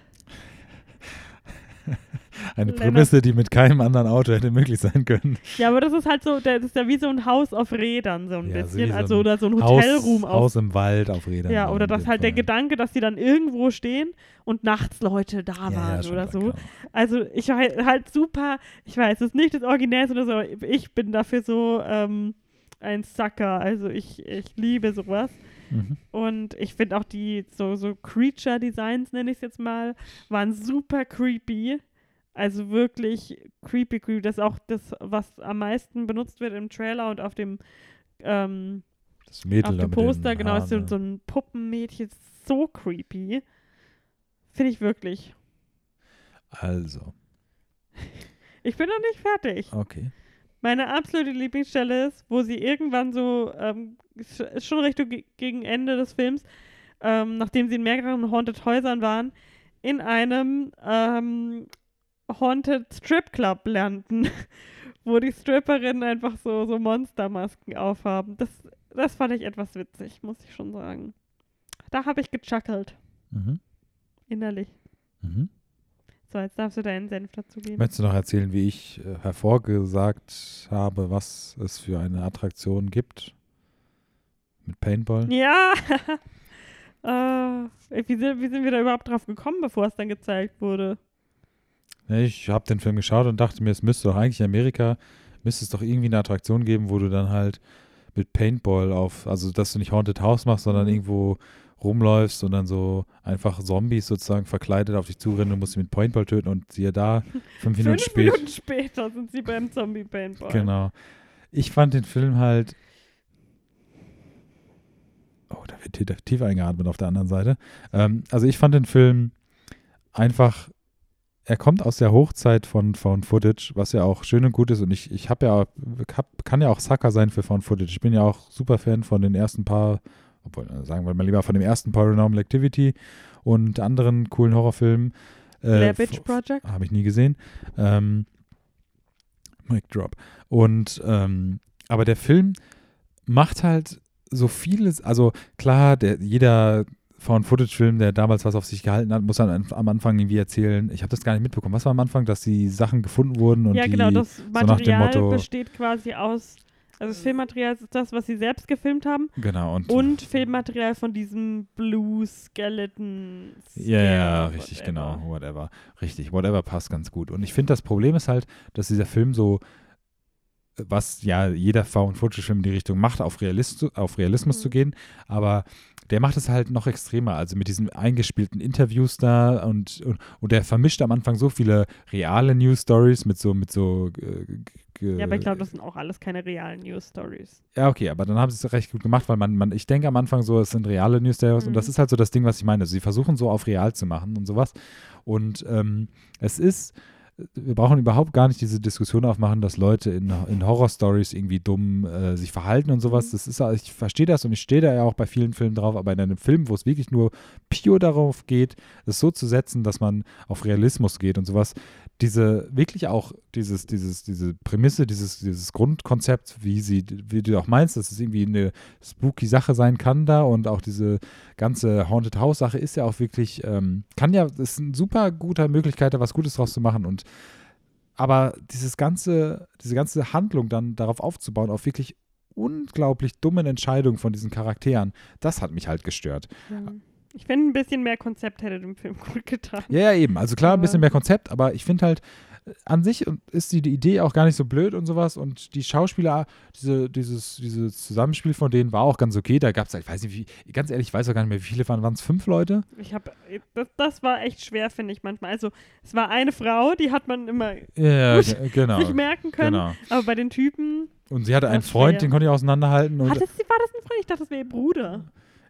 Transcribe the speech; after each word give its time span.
Eine 2.55 2.71
Lennart- 2.71 2.75
Prämisse, 2.75 3.21
die 3.21 3.33
mit 3.33 3.51
keinem 3.51 3.81
anderen 3.81 4.07
Auto 4.07 4.31
hätte 4.33 4.51
möglich 4.51 4.79
sein 4.79 5.05
können. 5.05 5.37
Ja, 5.57 5.69
aber 5.69 5.81
das 5.81 5.93
ist 5.93 6.05
halt 6.05 6.23
so, 6.23 6.39
das 6.39 6.63
ist 6.63 6.75
ja 6.75 6.87
wie 6.87 6.97
so 6.97 7.07
ein 7.07 7.25
Haus 7.25 7.53
auf 7.53 7.71
Rädern, 7.71 8.29
so 8.29 8.35
ein 8.37 8.49
Ja, 8.49 8.61
bisschen. 8.61 8.89
so 8.89 8.93
also 8.95 9.17
oder 9.19 9.37
so 9.37 9.47
ein 9.47 9.61
Haus, 9.61 9.83
Hotelroom 9.83 10.25
auf. 10.25 10.31
Haus 10.33 10.55
im 10.55 10.73
Wald 10.73 11.09
auf 11.09 11.27
Rädern. 11.27 11.51
Ja, 11.51 11.69
oder 11.71 11.87
dem 11.87 12.05
halt 12.05 12.23
der. 12.23 12.31
Gedanke, 12.31 12.75
dass 12.75 12.91
die 12.91 12.99
dann 12.99 13.17
irgendwo 13.17 13.71
stehen 13.71 14.09
und 14.43 14.63
nachts 14.63 15.01
Leute 15.01 15.43
da 15.43 15.53
Ja, 15.53 15.75
waren 15.75 16.01
ja, 16.03 16.11
oder 16.11 16.27
so. 16.27 16.39
klar. 16.39 16.53
Also 16.91 17.21
ich 17.33 17.47
war 17.49 17.57
halt, 17.57 18.11
super, 18.13 18.57
ich 18.85 18.97
weiß, 18.97 19.15
es 19.21 19.27
ist 19.27 19.35
nicht 19.35 19.53
das 19.53 19.63
Original 19.63 20.09
oder 20.11 20.25
so, 20.25 20.31
aber 20.33 20.45
ich 20.61 20.91
bin 20.93 21.11
dafür 21.11 21.41
so 21.43 21.81
ähm, 21.85 22.35
ein 22.79 23.03
Sucker. 23.03 23.59
Also 23.59 23.87
ich, 23.89 24.25
ich 24.25 24.45
liebe 24.55 24.93
sowas. 24.93 25.31
Mhm. 25.71 25.97
Und 26.11 26.53
ich 26.59 26.75
finde 26.75 26.97
auch 26.97 27.03
die 27.03 27.45
so, 27.57 27.75
so 27.75 27.95
Creature-Designs, 27.95 29.11
nenne 29.13 29.31
ich 29.31 29.37
es 29.37 29.41
jetzt 29.41 29.59
mal, 29.59 29.95
waren 30.29 30.53
super 30.53 31.05
creepy. 31.05 31.79
Also 32.35 32.69
wirklich 32.69 33.37
creepy, 33.63 33.99
creepy. 33.99 34.21
Das 34.21 34.37
ist 34.37 34.43
auch 34.43 34.59
das, 34.67 34.93
was 34.99 35.39
am 35.39 35.57
meisten 35.59 36.05
benutzt 36.05 36.39
wird 36.41 36.53
im 36.53 36.69
Trailer 36.69 37.09
und 37.09 37.19
auf 37.21 37.33
dem, 37.33 37.57
ähm, 38.19 38.83
Das 39.25 39.45
Mädel 39.45 39.71
auf 39.71 39.77
dem 39.77 39.91
Poster, 39.91 40.35
genau, 40.35 40.57
ist 40.57 40.69
so, 40.69 40.75
Haaren, 40.75 41.13
ein 41.15 41.21
Puppenmädchen. 41.25 42.09
So 42.45 42.67
creepy. 42.67 43.41
Finde 44.51 44.71
ich 44.71 44.81
wirklich. 44.81 45.33
Also, 46.49 47.13
Ich 48.63 48.75
bin 48.77 48.89
noch 48.89 48.99
nicht 48.99 49.19
fertig. 49.19 49.71
okay. 49.73 50.11
Meine 50.61 50.87
absolute 50.93 51.31
Lieblingsstelle 51.31 52.07
ist, 52.07 52.25
wo 52.27 52.41
sie 52.41 52.57
irgendwann 52.57 53.13
so, 53.13 53.53
ähm, 53.55 53.97
schon 54.57 54.79
Richtung 54.79 55.09
ge- 55.09 55.25
gegen 55.37 55.61
Ende 55.63 55.95
des 55.95 56.13
Films, 56.13 56.43
ähm, 57.01 57.37
nachdem 57.37 57.67
sie 57.69 57.75
in 57.75 57.83
mehreren 57.83 58.31
Haunted 58.31 58.65
Häusern 58.65 59.01
waren, 59.01 59.31
in 59.83 60.01
einem 60.01 60.71
ähm, 60.83 61.67
Haunted 62.29 62.93
Strip 62.93 63.31
Club 63.31 63.61
landen, 63.65 64.27
wo 65.03 65.19
die 65.19 65.31
Stripperinnen 65.31 66.03
einfach 66.03 66.37
so, 66.43 66.65
so 66.65 66.79
Monstermasken 66.79 67.77
aufhaben. 67.77 68.37
Das, 68.37 68.49
das 68.89 69.15
fand 69.15 69.33
ich 69.33 69.43
etwas 69.43 69.75
witzig, 69.75 70.23
muss 70.23 70.43
ich 70.43 70.53
schon 70.53 70.71
sagen. 70.71 71.13
Da 71.91 72.05
habe 72.05 72.21
ich 72.21 72.31
gechuckelt, 72.31 72.95
Mhm. 73.31 73.59
innerlich. 74.27 74.67
Mhm. 75.21 75.49
So, 76.31 76.39
jetzt 76.39 76.57
darfst 76.59 76.77
du 76.77 76.81
deinen 76.81 77.07
Senf 77.07 77.31
dazu 77.31 77.61
geben. 77.61 77.77
Möchtest 77.77 77.99
du 77.99 78.03
noch 78.03 78.13
erzählen, 78.13 78.51
wie 78.51 78.67
ich 78.67 78.99
äh, 79.05 79.17
hervorgesagt 79.21 80.67
habe, 80.71 81.09
was 81.09 81.55
es 81.63 81.79
für 81.79 81.99
eine 81.99 82.23
Attraktion 82.23 82.89
gibt? 82.91 83.33
Mit 84.65 84.79
Paintball? 84.79 85.31
Ja! 85.31 85.73
äh, 87.03 88.03
wie, 88.07 88.15
sind, 88.17 88.41
wie 88.41 88.47
sind 88.47 88.63
wir 88.63 88.71
da 88.71 88.81
überhaupt 88.81 89.07
drauf 89.07 89.25
gekommen, 89.25 89.57
bevor 89.61 89.85
es 89.85 89.95
dann 89.95 90.09
gezeigt 90.09 90.59
wurde? 90.59 90.97
Ja, 92.07 92.17
ich 92.17 92.49
habe 92.49 92.65
den 92.65 92.79
Film 92.79 92.95
geschaut 92.95 93.25
und 93.27 93.39
dachte 93.39 93.63
mir, 93.63 93.71
es 93.71 93.81
müsste 93.81 94.09
doch 94.09 94.15
eigentlich 94.15 94.39
in 94.39 94.45
Amerika, 94.45 94.97
müsste 95.43 95.65
es 95.65 95.69
doch 95.69 95.81
irgendwie 95.81 96.05
eine 96.07 96.19
Attraktion 96.19 96.65
geben, 96.65 96.89
wo 96.89 96.99
du 96.99 97.09
dann 97.09 97.29
halt 97.29 97.59
mit 98.15 98.31
Paintball 98.33 98.91
auf, 98.93 99.27
also 99.27 99.51
dass 99.51 99.73
du 99.73 99.79
nicht 99.79 99.91
Haunted 99.91 100.21
House 100.21 100.45
machst, 100.45 100.63
sondern 100.65 100.85
Mhm. 100.85 100.93
irgendwo 100.93 101.37
rumläufst 101.83 102.43
und 102.43 102.51
dann 102.51 102.65
so 102.65 103.05
einfach 103.23 103.61
Zombies 103.61 104.07
sozusagen 104.07 104.45
verkleidet 104.45 104.95
auf 104.95 105.07
dich 105.07 105.17
zurennen 105.19 105.53
und 105.53 105.59
musst 105.59 105.73
sie 105.73 105.79
mit 105.79 105.91
Paintball 105.91 106.25
töten 106.25 106.47
und 106.47 106.71
siehe 106.71 106.93
da, 106.93 107.23
fünf 107.59 107.77
Minuten 107.77 107.97
Fünf 107.99 108.03
später. 108.03 108.31
Minuten 108.31 108.47
später 108.47 109.09
sind 109.11 109.31
sie 109.31 109.41
beim 109.41 109.71
Zombie-Paintball. 109.71 110.51
Genau. 110.51 110.91
Ich 111.51 111.71
fand 111.71 111.93
den 111.93 112.03
Film 112.03 112.37
halt. 112.37 112.75
Oh, 115.49 115.63
da 115.67 115.75
wird 115.83 115.93
tief, 115.93 116.17
tief 116.25 116.41
eingeatmet 116.41 116.87
auf 116.87 116.97
der 116.97 117.07
anderen 117.09 117.27
Seite. 117.27 117.57
Ähm, 117.93 118.23
also 118.31 118.47
ich 118.47 118.57
fand 118.57 118.73
den 118.73 118.85
Film 118.85 119.31
einfach. 120.13 120.69
Er 121.47 121.57
kommt 121.57 121.85
aus 121.85 121.97
der 121.97 122.11
Hochzeit 122.11 122.65
von 122.65 122.95
Found 122.95 123.25
Footage, 123.25 123.71
was 123.75 123.91
ja 123.91 124.03
auch 124.03 124.23
schön 124.23 124.45
und 124.45 124.51
gut 124.51 124.71
ist. 124.71 124.81
Und 124.81 124.89
ich, 124.91 125.11
ich 125.11 125.29
habe 125.29 125.45
ja, 125.45 125.65
hab, 126.17 126.43
kann 126.43 126.61
ja 126.61 126.69
auch 126.69 126.79
Sucker 126.79 127.11
sein 127.11 127.29
für 127.29 127.43
Found 127.43 127.63
Footage. 127.63 127.91
Ich 127.91 127.99
bin 127.99 128.13
ja 128.13 128.21
auch 128.23 128.49
super 128.49 128.79
Fan 128.79 129.03
von 129.03 129.21
den 129.21 129.35
ersten 129.35 129.63
paar, 129.63 130.01
obwohl, 130.43 130.65
äh, 130.67 130.83
sagen 130.85 131.05
wir 131.05 131.13
mal 131.13 131.23
lieber 131.23 131.43
von 131.43 131.53
dem 131.53 131.61
ersten 131.61 131.91
Paranormal 131.91 132.39
Activity 132.39 132.95
und 133.43 133.79
anderen 133.79 134.29
coolen 134.31 134.55
Horrorfilmen. 134.55 135.13
Äh, 135.61 135.67
Blair 135.67 135.93
Bitch 135.93 136.17
f- 136.17 136.23
Project? 136.23 136.65
habe 136.65 136.83
ich 136.83 136.91
nie 136.91 137.03
gesehen. 137.03 137.35
Ähm, 137.77 138.25
Mic 139.67 139.83
Drop. 139.89 140.15
Und 140.49 141.01
ähm, 141.05 141.59
aber 141.87 142.05
der 142.05 142.15
Film 142.15 142.53
macht 143.27 143.63
halt 143.63 144.01
so 144.31 144.47
vieles, 144.47 145.01
also 145.01 145.31
klar, 145.57 145.95
der, 145.95 146.17
jeder 146.19 146.85
Found-Footage-Film, 147.25 147.99
der 147.99 148.11
damals 148.13 148.45
was 148.45 148.55
auf 148.55 148.65
sich 148.65 148.81
gehalten 148.83 149.13
hat, 149.13 149.21
muss 149.21 149.37
dann 149.37 149.65
am- 149.71 149.87
Anfang 149.89 150.17
irgendwie 150.17 150.37
erzählen, 150.37 150.89
ich 150.93 151.01
habe 151.01 151.09
das 151.09 151.21
gar 151.23 151.33
nicht 151.33 151.43
mitbekommen. 151.43 151.73
Was 151.75 151.85
war 151.85 151.91
am 151.91 151.99
Anfang, 151.99 152.25
dass 152.25 152.41
die 152.41 152.69
Sachen 152.69 153.01
gefunden 153.01 153.39
wurden 153.39 153.65
und 153.65 153.75
ja, 153.75 153.83
die, 153.85 153.91
genau, 153.91 154.11
das 154.11 154.39
nach 154.53 154.61
dem 154.61 154.67
Material 154.69 154.99
Motto- 155.07 155.29
besteht 155.31 155.73
quasi 155.73 156.13
aus, 156.13 156.55
also 156.97 157.11
das 157.11 157.19
Filmmaterial 157.21 157.73
ist 157.73 157.85
das, 157.93 158.13
was 158.13 158.25
sie 158.25 158.37
selbst 158.37 158.69
gefilmt 158.69 159.05
haben 159.05 159.29
genau 159.35 159.75
und, 159.75 159.91
und 159.91 160.21
Filmmaterial 160.21 160.95
von 160.95 161.11
diesem 161.11 161.67
Blue 161.75 162.25
Skeleton. 162.25 163.51
Ja, 163.75 163.99
Scare, 164.47 164.53
richtig, 164.53 164.77
whatever. 164.79 164.85
genau. 165.17 165.21
Whatever. 165.29 165.69
Richtig, 166.01 166.31
whatever 166.31 166.61
passt 166.63 166.89
ganz 166.89 167.11
gut. 167.11 167.31
Und 167.31 167.43
ich 167.43 167.53
finde, 167.53 167.73
das 167.73 167.81
Problem 167.81 168.15
ist 168.15 168.29
halt, 168.29 168.47
dass 168.73 168.87
dieser 168.87 169.05
Film 169.05 169.33
so, 169.33 169.59
was 170.77 171.21
ja 171.23 171.47
jeder 171.49 171.85
Found-Footage-Film 171.85 172.59
in 172.59 172.63
die 172.63 172.69
Richtung 172.71 172.97
macht, 172.99 173.21
auf, 173.21 173.39
Realist, 173.41 173.85
auf 173.97 174.17
Realismus 174.17 174.57
Mhm. 174.57 174.61
zu 174.61 174.69
gehen, 174.69 174.95
aber 175.27 175.63
der 176.09 176.19
macht 176.19 176.37
es 176.37 176.49
halt 176.49 176.69
noch 176.71 176.87
extremer, 176.87 177.33
also 177.35 177.55
mit 177.55 177.67
diesen 177.67 177.89
eingespielten 177.89 178.61
Interviews 178.61 179.17
da 179.17 179.63
und, 179.63 180.01
und, 180.01 180.17
und 180.39 180.51
der 180.51 180.63
vermischt 180.63 181.01
am 181.01 181.11
Anfang 181.11 181.35
so 181.35 181.49
viele 181.49 181.85
reale 182.11 182.53
News-Stories 182.55 183.25
mit 183.25 183.37
so, 183.37 183.53
mit 183.53 183.71
so 183.71 184.09
äh, 184.21 184.45
Ja, 185.17 185.25
aber 185.25 185.35
ich 185.35 185.41
glaube, 185.41 185.57
das 185.57 185.71
sind 185.71 185.79
auch 185.81 185.95
alles 185.95 186.19
keine 186.19 186.45
realen 186.45 186.79
News 186.81 187.09
Stories. 187.09 187.61
ja, 187.75 187.89
okay, 187.89 188.09
aber 188.09 188.25
dann 188.25 188.37
haben 188.37 188.49
sie 188.51 188.65
es 188.65 188.71
recht 188.73 188.91
gut 188.91 189.03
gemacht, 189.03 189.27
weil 189.27 189.37
man, 189.37 189.55
man 189.55 189.71
ich 189.71 189.85
denke 189.87 190.07
am 190.07 190.15
Anfang 190.15 190.41
so, 190.41 190.59
es 190.59 190.69
sind 190.69 190.87
reale 190.87 191.19
News 191.21 191.35
Stories 191.35 191.65
und 191.65 191.71
Mhm. 191.71 191.75
das 191.75 191.89
ist 191.89 191.99
halt 191.99 192.09
so 192.09 192.15
das 192.15 192.31
Ding, 192.31 192.43
was 192.45 192.57
ich 192.57 192.63
meine. 192.63 192.83
Also 192.83 192.91
sie 192.93 192.99
versuchen 193.01 193.35
so 193.35 193.49
auf 193.49 193.67
real 193.67 193.93
zu 193.93 194.05
machen 194.05 194.37
und 194.37 194.45
sowas. 194.45 194.73
Und 195.23 195.65
ähm, 195.67 196.07
es 196.39 196.59
ist, 196.59 196.93
wir 197.53 197.75
brauchen 197.75 197.99
überhaupt 197.99 198.31
gar 198.31 198.47
nicht 198.47 198.61
diese 198.61 198.79
Diskussion 198.79 199.25
aufmachen, 199.25 199.59
dass 199.59 199.75
Leute 199.75 200.11
in, 200.11 200.31
in 200.47 200.65
Horror-Stories 200.65 201.33
irgendwie 201.33 201.59
dumm 201.59 202.05
äh, 202.05 202.37
sich 202.37 202.53
verhalten 202.53 202.91
und 202.91 203.01
sowas. 203.01 203.27
Mhm. 203.27 203.31
Das 203.31 203.47
ist, 203.47 203.59
ich 203.59 203.91
verstehe 203.91 204.25
das 204.25 204.45
und 204.45 204.53
ich 204.53 204.61
stehe 204.61 204.81
da 204.81 204.93
ja 204.93 205.03
auch 205.03 205.15
bei 205.15 205.25
vielen 205.25 205.53
Filmen 205.53 205.75
drauf, 205.75 205.97
aber 205.97 206.13
in 206.13 206.19
einem 206.21 206.37
Film, 206.37 206.69
wo 206.69 206.75
es 206.75 206.85
wirklich 206.85 207.11
nur 207.11 207.31
pure 207.69 207.99
darauf 207.99 208.45
geht, 208.47 208.75
es 209.05 209.19
so 209.19 209.31
zu 209.31 209.47
setzen, 209.47 209.83
dass 209.83 209.99
man 209.99 210.23
auf 210.47 210.63
Realismus 210.63 211.19
geht 211.19 211.37
und 211.37 211.45
sowas, 211.45 211.73
diese 212.21 212.69
wirklich 212.71 213.07
auch 213.07 213.33
dieses, 213.55 213.87
dieses, 213.87 214.23
diese 214.23 214.53
Prämisse, 214.63 215.05
dieses, 215.05 215.39
dieses 215.39 215.73
Grundkonzept, 215.73 216.57
wie 216.61 216.79
sie, 216.79 217.05
wie 217.09 217.41
du 217.41 217.57
auch 217.59 217.67
meinst, 217.67 217.97
dass 217.97 218.11
es 218.11 218.19
irgendwie 218.19 218.45
eine 218.45 218.71
spooky 219.03 219.47
Sache 219.47 219.75
sein 219.75 219.97
kann 219.97 220.25
da 220.25 220.43
und 220.43 220.67
auch 220.67 220.79
diese 220.79 221.19
ganze 221.57 222.09
Haunted 222.09 222.37
House 222.37 222.59
Sache 222.59 222.77
ist 222.77 222.95
ja 222.95 223.03
auch 223.03 223.19
wirklich, 223.19 223.63
ähm, 223.65 224.05
kann 224.15 224.33
ja, 224.33 224.47
ist 224.57 224.79
eine 224.79 224.95
super 224.95 225.31
gute 225.31 225.67
Möglichkeit, 225.67 226.13
da 226.13 226.19
was 226.19 226.33
Gutes 226.33 226.55
draus 226.55 226.73
zu 226.73 226.79
machen 226.79 227.05
und 227.05 227.23
aber 228.17 228.53
dieses 228.71 228.95
ganze, 228.95 229.67
diese 229.83 229.93
ganze 229.93 230.31
Handlung 230.31 230.69
dann 230.69 230.95
darauf 230.95 231.19
aufzubauen, 231.19 231.69
auf 231.69 231.85
wirklich 231.85 232.15
unglaublich 232.53 233.33
dummen 233.41 233.65
Entscheidungen 233.65 234.17
von 234.17 234.31
diesen 234.31 234.51
Charakteren, 234.51 235.11
das 235.41 235.61
hat 235.61 235.71
mich 235.71 235.89
halt 235.89 236.05
gestört. 236.05 236.47
Ja. 236.69 236.93
Ich 237.37 237.45
finde, 237.45 237.67
ein 237.67 237.73
bisschen 237.73 238.01
mehr 238.01 238.17
Konzept 238.17 238.61
hätte 238.61 238.79
dem 238.79 238.95
Film 238.95 239.15
gut 239.33 239.45
getan. 239.45 239.83
Ja, 239.89 239.99
ja, 239.99 240.13
eben. 240.13 240.37
Also 240.37 240.55
klar, 240.55 240.73
ein 240.75 240.81
bisschen 240.81 241.01
mehr 241.01 241.09
Konzept, 241.11 241.51
aber 241.51 241.73
ich 241.73 241.83
finde 241.83 242.05
halt, 242.05 242.21
äh, 242.65 242.71
an 242.85 243.03
sich 243.03 243.25
ist 243.51 243.73
die, 243.73 243.81
die 243.81 243.93
Idee 243.93 244.21
auch 244.21 244.31
gar 244.31 244.45
nicht 244.45 244.55
so 244.55 244.63
blöd 244.63 244.93
und 244.93 245.05
sowas. 245.05 245.35
Und 245.35 245.75
die 245.75 245.83
Schauspieler, 245.83 246.45
diese, 246.75 247.09
dieses, 247.09 247.57
dieses 247.57 248.07
Zusammenspiel 248.07 248.53
von 248.53 248.71
denen 248.71 248.91
war 248.93 249.01
auch 249.01 249.17
ganz 249.17 249.35
okay. 249.35 249.59
Da 249.59 249.73
gab 249.73 249.87
es, 249.87 249.93
ich 249.93 250.07
weiß 250.07 250.23
nicht, 250.23 250.33
wie, 250.65 250.71
ganz 250.71 250.89
ehrlich, 250.91 251.09
ich 251.09 251.13
weiß 251.13 251.27
auch 251.29 251.33
gar 251.33 251.41
nicht 251.41 251.49
mehr, 251.49 251.59
wie 251.59 251.63
viele 251.63 251.87
waren. 251.89 252.01
Waren 252.01 252.13
es 252.13 252.21
fünf 252.21 252.47
Leute? 252.47 252.83
Ich 252.97 253.13
habe, 253.13 253.31
das, 253.73 253.87
das 253.97 254.23
war 254.23 254.41
echt 254.41 254.63
schwer, 254.63 254.89
finde 254.89 255.11
ich 255.11 255.21
manchmal. 255.21 255.51
Also, 255.51 255.71
es 256.03 256.13
war 256.13 256.29
eine 256.29 256.53
Frau, 256.53 256.93
die 256.95 257.11
hat 257.11 257.27
man 257.27 257.49
immer 257.49 257.73
Ja, 257.97 258.37
Gut, 258.37 258.45
ge- 258.45 258.69
genau. 258.69 258.99
sich 259.01 259.13
merken 259.13 259.51
können. 259.51 259.73
Genau. 259.73 259.93
Aber 260.09 260.23
bei 260.23 260.35
den 260.35 260.49
Typen, 260.49 261.09
Und 261.29 261.43
sie 261.45 261.53
hatte 261.53 261.69
einen 261.69 261.83
Freund, 261.83 262.13
schwer. 262.13 262.29
den 262.29 262.31
konnte 262.31 262.45
ich 262.45 262.49
auseinanderhalten. 262.49 263.19
Und, 263.19 263.29
hat 263.29 263.41
das, 263.41 263.49
war 263.59 263.77
das 263.79 263.89
ein 263.93 264.07
Freund? 264.07 264.19
Ich 264.21 264.25
dachte, 264.25 264.39
das 264.43 264.49
wäre 264.49 264.61
ihr 264.61 264.69
Bruder. 264.69 265.25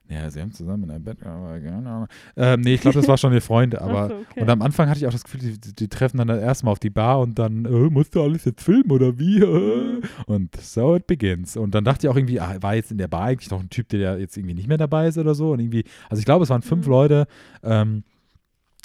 Ja, 0.10 0.30
sie 0.30 0.40
haben 0.42 0.52
zusammen 0.52 0.84
in 0.84 0.92
einem 0.92 1.04
Bett 1.04 1.20
gearbeitet. 1.20 1.66
keine 1.66 1.90
Ahnung. 1.90 2.08
Ähm, 2.36 2.62
nee, 2.62 2.76
ich 2.76 2.82
glaube, 2.82 2.98
das 2.98 3.08
war 3.08 3.18
schon 3.18 3.34
ihr 3.34 3.42
Freund. 3.42 3.76
Aber 3.82 4.04
Ach 4.04 4.10
so, 4.10 4.16
okay. 4.16 4.42
Und 4.42 4.50
am 4.50 4.62
Anfang 4.62 4.88
hatte 4.88 5.00
ich 5.00 5.08
auch 5.08 5.12
das 5.12 5.24
Gefühl, 5.24 5.40
die, 5.42 5.74
die 5.74 5.88
treffen 5.88 6.18
dann 6.18 6.30
erstmal 6.30 6.72
auf 6.74 6.80
die 6.80 6.90
Bar 6.92 7.20
und 7.22 7.40
dann, 7.40 7.66
äh, 7.66 7.70
musst 7.70 8.14
du 8.16 8.22
alles 8.22 8.46
jetzt 8.46 8.62
filmen 8.64 8.92
oder 8.92 9.18
wie? 9.18 9.44
Und 10.28 10.56
so 10.62 10.96
it 10.96 11.08
begins. 11.08 11.58
Und 11.58 11.74
dann 11.76 11.84
dachte 11.84 12.06
ich 12.06 12.12
auch 12.12 12.16
irgendwie, 12.16 12.40
ah, 12.40 12.56
war 12.62 12.76
jetzt 12.76 12.92
in 12.92 12.98
der 12.98 13.08
Bar 13.08 13.24
eigentlich 13.24 13.50
noch 13.52 13.60
ein 13.60 13.70
Typ, 13.70 13.90
der 13.90 14.20
jetzt 14.20 14.38
irgendwie 14.38 14.56
nicht 14.56 14.68
mehr 14.68 14.78
dabei 14.78 15.08
ist 15.08 15.18
oder 15.18 15.34
so. 15.36 15.52
Und 15.52 15.60
irgendwie, 15.60 15.84
also 16.10 16.20
ich 16.20 16.26
glaube, 16.26 16.44
es 16.44 16.50
waren 16.50 16.62
fünf 16.62 16.86
Mhm. 16.86 16.92
Leute. 16.92 17.28
Ähm, 17.64 18.04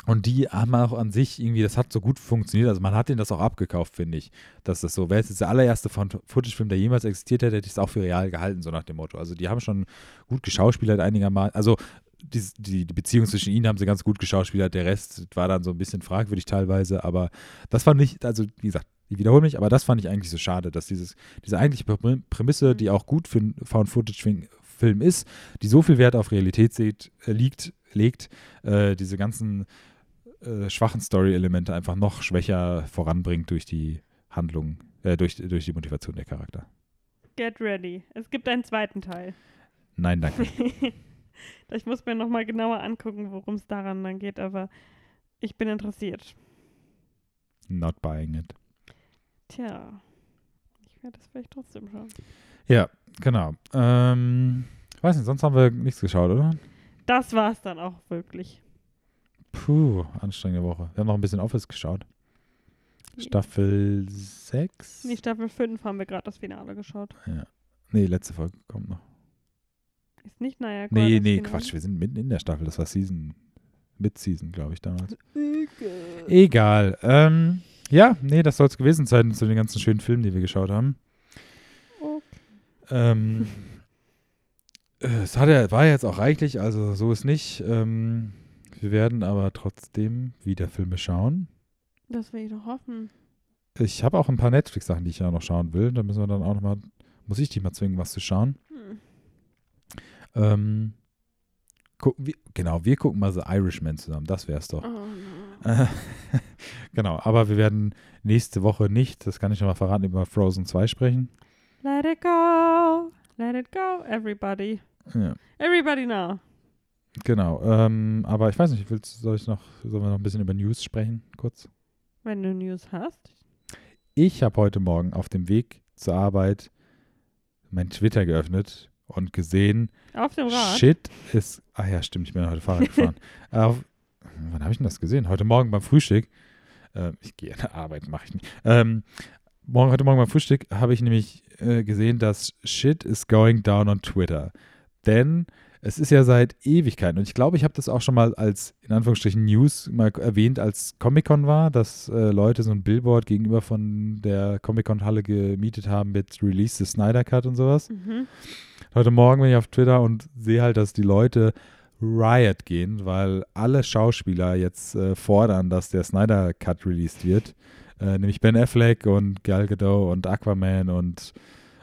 und 0.07 0.27
die 0.27 0.49
haben 0.49 0.75
auch 0.75 0.93
an 0.93 1.13
sich 1.13 1.41
irgendwie, 1.41 1.63
das 1.63 1.77
hat 1.77 1.93
so 1.93 2.01
gut 2.01 2.19
funktioniert. 2.19 2.69
Also 2.69 2.81
man 2.81 2.95
hat 2.95 3.09
denen 3.09 3.19
das 3.19 3.31
auch 3.31 3.41
abgekauft, 3.41 3.97
finde 3.97 4.19
ich. 4.19 4.33
Dass 4.65 4.81
das 4.81 4.95
so, 4.95 5.11
wäre 5.11 5.21
es 5.21 5.29
jetzt 5.29 5.41
der 5.41 5.49
allererste 5.49 5.89
Footage-Film, 5.89 6.69
der 6.69 6.79
jemals 6.79 7.05
existiert 7.05 7.43
hätte, 7.43 7.57
hätte 7.57 7.67
ich 7.67 7.73
es 7.73 7.79
auch 7.79 7.91
für 7.91 8.03
real 8.03 8.31
gehalten, 8.31 8.63
so 8.63 8.71
nach 8.71 8.83
dem 8.83 8.97
Motto. 8.97 9.19
Also 9.19 9.35
die 9.35 9.49
haben 9.49 9.61
schon 9.61 9.85
gut 10.27 10.43
geschauspielert 10.43 11.01
einigermaßen. 11.01 11.55
Also 11.55 11.77
die, 12.23 12.43
die, 12.59 12.87
die 12.87 12.95
Beziehung 12.95 13.27
zwischen 13.27 13.53
ihnen 13.53 13.67
haben 13.67 13.79
sie 13.79 13.87
ganz 13.87 14.03
gut 14.03 14.19
geschauspielert. 14.19 14.75
Der 14.75 14.85
Rest 14.85 15.27
war 15.35 15.49
dann 15.49 15.63
so 15.63 15.71
ein 15.71 15.79
bisschen 15.79 16.03
fragwürdig 16.03 16.47
teilweise. 16.47 17.05
Aber 17.05 17.31
das 17.69 17.83
fand 17.83 18.01
ich, 18.01 18.17
also 18.25 18.47
wie 18.61 18.67
gesagt, 18.67 18.87
ich 19.11 19.19
wiederhole 19.19 19.43
mich, 19.43 19.59
aber 19.59 19.69
das 19.69 19.85
fand 19.85 20.01
ich 20.01 20.09
eigentlich 20.09 20.31
so 20.31 20.39
schade, 20.39 20.71
dass 20.71 20.87
dieses, 20.87 21.15
diese 21.45 21.59
eigentliche 21.59 21.85
Prä- 21.85 22.23
Prämisse, 22.31 22.77
die 22.77 22.91
auch 22.91 23.07
gut 23.07 23.27
für 23.29 23.41
einen 23.41 23.55
Found-Footage-Film 23.63 25.03
ist, 25.03 25.27
die 25.63 25.69
so 25.69 25.83
viel 25.83 25.99
Wert 25.99 26.15
auf 26.15 26.31
Realität 26.31 26.73
seht, 26.75 27.11
äh, 27.27 27.33
liegt, 27.33 27.73
legt, 27.93 28.29
äh, 28.63 28.95
diese 28.95 29.17
ganzen 29.17 29.67
äh, 30.41 30.71
schwachen 30.71 31.01
Story-Elemente 31.01 31.75
einfach 31.75 31.97
noch 31.97 32.23
schwächer 32.23 32.85
voranbringt 32.87 33.51
durch 33.51 33.65
die 33.65 34.01
Handlung, 34.31 34.79
äh, 35.03 35.17
durch, 35.17 35.37
durch 35.37 35.65
die 35.65 35.73
Motivation 35.73 36.15
der 36.15 36.25
Charakter. 36.25 36.67
Get 37.37 37.61
ready. 37.61 38.03
Es 38.15 38.31
gibt 38.31 38.49
einen 38.49 38.65
zweiten 38.65 39.01
Teil. 39.01 39.35
Nein, 39.97 40.21
danke. 40.21 40.47
ich 41.71 41.87
muss 41.87 42.05
mir 42.07 42.15
nochmal 42.15 42.47
genauer 42.47 42.83
angucken, 42.83 43.31
worum 43.31 43.55
es 43.55 43.67
daran 43.67 44.03
dann 44.05 44.19
geht, 44.19 44.39
aber 44.39 44.69
ich 45.41 45.57
bin 45.57 45.69
interessiert. 45.69 46.35
Not 47.69 48.01
buying 48.03 48.35
it. 48.35 48.55
Tja, 49.49 50.01
ich 50.87 51.03
werde 51.03 51.19
das 51.19 51.27
vielleicht 51.29 51.51
trotzdem 51.51 51.89
schauen. 51.89 52.09
Ja, 52.67 52.89
genau. 53.21 53.55
Ähm, 53.73 54.65
weiß 55.01 55.17
nicht, 55.17 55.27
sonst 55.27 55.43
haben 55.43 55.55
wir 55.55 55.71
nichts 55.71 56.01
geschaut, 56.01 56.31
oder? 56.31 56.51
Das 57.07 57.33
war's 57.33 57.61
dann 57.63 57.79
auch 57.79 57.95
wirklich. 58.09 58.61
Puh, 59.53 60.05
anstrengende 60.21 60.63
Woche. 60.63 60.91
Wir 60.95 61.01
haben 61.01 61.07
noch 61.07 61.15
ein 61.15 61.21
bisschen 61.21 61.41
Office 61.41 61.67
geschaut. 61.67 62.05
Staffel 63.19 64.07
6? 64.09 65.05
Nee, 65.05 65.17
Staffel 65.17 65.49
5 65.49 65.85
haben 65.85 65.99
wir 65.99 66.07
gerade 66.07 66.25
das 66.25 66.39
Finale 66.39 66.75
geschaut. 66.75 67.15
Ja. 67.27 67.47
Nee, 67.93 68.07
letzte 68.07 68.33
Folge 68.33 68.57
kommt 68.69 68.89
noch. 68.89 69.01
Ist 70.25 70.41
nicht 70.41 70.61
naja. 70.61 70.87
Nee, 70.91 71.21
nee, 71.21 71.41
Quatsch, 71.41 71.73
wir 71.73 71.81
sind 71.81 71.99
mitten 71.99 72.17
in 72.17 72.29
der 72.29 72.39
Staffel. 72.39 72.65
Das 72.65 72.79
war 72.79 72.87
Season 72.87 73.35
Mid-Season, 73.99 74.53
glaube 74.53 74.75
ich, 74.75 74.81
damals. 74.81 75.17
Egal. 76.29 76.99
Ähm, 77.03 77.63
ja, 77.91 78.17
nee, 78.23 78.43
das 78.43 78.57
soll 78.57 78.67
es 78.67 78.79
gewesen 78.79 79.07
sein 79.07 79.33
zu 79.33 79.47
den 79.47 79.57
ganzen 79.57 79.81
schönen 79.81 80.01
Filmen, 80.01 80.23
die 80.23 80.33
wir 80.33 80.41
geschaut 80.41 80.71
haben. 80.71 80.97
Okay. 82.01 82.23
Ähm, 82.91 83.47
äh, 85.01 85.07
es 85.23 85.37
hat 85.37 85.49
ja, 85.49 85.71
war 85.71 85.87
jetzt 85.87 86.05
auch 86.05 86.19
reichlich, 86.19 86.61
also 86.61 86.95
so 86.95 87.13
ist 87.13 87.25
nicht. 87.25 87.63
Ähm, 87.67 88.33
wir 88.81 88.91
werden 88.91 89.23
aber 89.23 89.53
trotzdem 89.53 90.33
wieder 90.43 90.69
Filme 90.69 90.99
schauen. 90.99 91.49
Das 92.09 92.33
will 92.33 92.45
ich 92.45 92.51
doch 92.51 92.67
hoffen. 92.67 93.11
Ich 93.79 94.03
habe 94.03 94.19
auch 94.19 94.29
ein 94.29 94.37
paar 94.37 94.51
Netflix-Sachen, 94.51 95.05
die 95.05 95.11
ich 95.11 95.21
ja 95.21 95.31
noch 95.31 95.43
schauen 95.43 95.73
will. 95.73 95.93
Da 95.93 96.03
müssen 96.03 96.21
wir 96.21 96.27
dann 96.27 96.43
auch 96.43 96.55
nochmal, 96.55 96.77
muss 97.27 97.39
ich 97.39 97.49
dich 97.49 97.63
mal 97.63 97.73
zwingen, 97.73 97.99
was 97.99 98.13
zu 98.13 98.21
schauen. 98.21 98.57
Hm. 98.69 99.01
Ähm, 100.35 100.93
gucken 101.99 102.27
wir, 102.27 102.35
genau, 102.55 102.85
wir 102.85 102.97
gucken 102.97 103.21
mal 103.21 103.33
The 103.33 103.43
Irishman 103.47 103.97
zusammen. 103.99 104.27
Das 104.27 104.49
wär's 104.49 104.69
doch. 104.69 104.85
Oh. 104.85 105.07
Äh, 105.63 105.85
genau, 106.95 107.21
aber 107.23 107.51
wir 107.51 107.59
werden 107.59 107.95
nächste 108.23 108.63
Woche 108.63 108.85
nicht, 108.85 109.27
das 109.27 109.39
kann 109.39 109.53
ich 109.53 109.59
schon 109.59 109.69
mal 109.69 109.75
verraten, 109.75 110.05
über 110.05 110.25
Frozen 110.25 110.65
2 110.65 110.87
sprechen. 110.87 111.29
Let 111.83 112.07
it 112.07 112.23
go. 112.23 113.13
Let 113.37 113.55
it 113.55 113.71
go, 113.71 114.03
everybody. 114.09 114.81
Ja, 115.13 115.35
Everybody 115.59 116.07
now. 116.07 116.39
Genau. 117.25 117.63
Ähm, 117.63 118.25
aber 118.27 118.49
ich 118.49 118.59
weiß 118.59 118.71
nicht, 118.73 118.91
willst, 118.91 119.21
soll 119.21 119.37
ich 119.37 119.47
noch, 119.47 119.63
sollen 119.83 120.03
wir 120.03 120.11
noch 120.11 120.19
ein 120.19 120.23
bisschen 120.23 120.41
über 120.41 120.55
News 120.55 120.83
sprechen, 120.83 121.23
kurz? 121.37 121.69
Wenn 122.23 122.43
du 122.43 122.55
News 122.55 122.91
hast. 122.93 123.33
Ich 124.15 124.43
habe 124.43 124.57
heute 124.61 124.81
Morgen 124.81 125.13
auf 125.13 125.29
dem 125.29 125.49
Weg 125.49 125.83
zur 125.95 126.15
Arbeit 126.15 126.71
mein 127.71 127.89
Twitter 127.91 128.27
geöffnet 128.27 128.91
und 129.07 129.33
gesehen, 129.33 129.91
Auf 130.15 130.35
dem 130.35 130.49
Rad. 130.49 130.79
Shit 130.79 131.09
ist. 131.33 131.63
Ah 131.75 131.87
ja, 131.87 132.03
stimmt, 132.03 132.29
ich 132.29 132.35
bin 132.35 132.49
heute 132.49 132.61
Fahrrad 132.61 132.87
gefahren. 132.95 133.17
Auf, 133.51 133.85
wann 134.51 134.61
habe 134.63 134.73
ich 134.73 134.79
denn 134.79 134.85
das 134.85 135.01
gesehen? 135.01 135.29
Heute 135.29 135.45
Morgen 135.45 135.71
beim 135.71 135.81
Frühstück. 135.83 136.29
Ähm, 136.95 137.17
ich 137.21 137.37
gehe 137.37 137.53
an 137.53 137.59
der 137.61 137.75
Arbeit, 137.75 138.09
mache 138.09 138.27
ich 138.27 138.35
nicht. 138.35 138.47
Ähm, 138.65 139.05
morgen, 139.67 139.91
heute 139.93 140.05
Morgen 140.05 140.19
beim 140.19 140.29
Frühstück 140.29 140.67
habe 140.73 140.93
ich 140.95 141.03
nämlich 141.03 141.43
äh, 141.61 141.85
gesehen, 141.85 142.19
dass 142.19 142.53
Shit 142.65 143.05
is 143.05 143.27
going 143.27 143.63
down 143.63 143.89
on 143.89 144.03
Twitter. 144.03 144.53
Denn 145.07 145.47
es 145.83 145.99
ist 145.99 146.11
ja 146.11 146.25
seit 146.25 146.57
Ewigkeiten 146.65 147.19
und 147.19 147.27
ich 147.27 147.35
glaube, 147.35 147.57
ich 147.57 147.65
habe 147.65 147.75
das 147.75 147.89
auch 147.89 148.01
schon 148.03 148.15
mal 148.15 148.35
als, 148.35 148.75
in 148.83 148.93
Anführungsstrichen, 148.93 149.45
News 149.45 149.89
mal 149.93 150.11
erwähnt, 150.19 150.59
als 150.59 150.95
Comic-Con 150.99 151.47
war, 151.47 151.71
dass 151.71 152.09
äh, 152.09 152.31
Leute 152.33 152.63
so 152.63 152.71
ein 152.71 152.83
Billboard 152.83 153.27
gegenüber 153.27 153.63
von 153.63 154.21
der 154.21 154.59
Comic-Con-Halle 154.61 155.23
gemietet 155.23 155.89
haben 155.89 156.13
mit 156.13 156.43
Release 156.43 156.77
the 156.77 156.85
Snyder 156.85 157.25
Cut 157.25 157.47
und 157.47 157.57
sowas 157.57 157.89
Mhm. 157.91 158.27
heute 158.95 159.11
Morgen 159.11 159.41
bin 159.43 159.51
ich 159.51 159.57
auf 159.57 159.69
Twitter 159.69 160.01
und 160.03 160.29
sehe 160.39 160.63
halt, 160.63 160.77
dass 160.77 160.93
die 160.93 161.03
Leute 161.03 161.53
Riot 162.03 162.65
gehen, 162.65 163.05
weil 163.05 163.45
alle 163.55 163.83
Schauspieler 163.83 164.55
jetzt 164.55 164.95
äh, 164.95 165.15
fordern, 165.15 165.69
dass 165.71 165.91
der 165.91 166.03
Snyder 166.03 166.55
Cut 166.55 166.87
released 166.87 167.25
wird. 167.27 167.55
Äh, 168.01 168.13
nämlich 168.19 168.41
Ben 168.41 168.57
Affleck 168.57 169.05
und 169.07 169.45
Gal 169.45 169.67
Gadot 169.67 170.11
und 170.11 170.27
Aquaman 170.27 170.89
und 170.89 171.35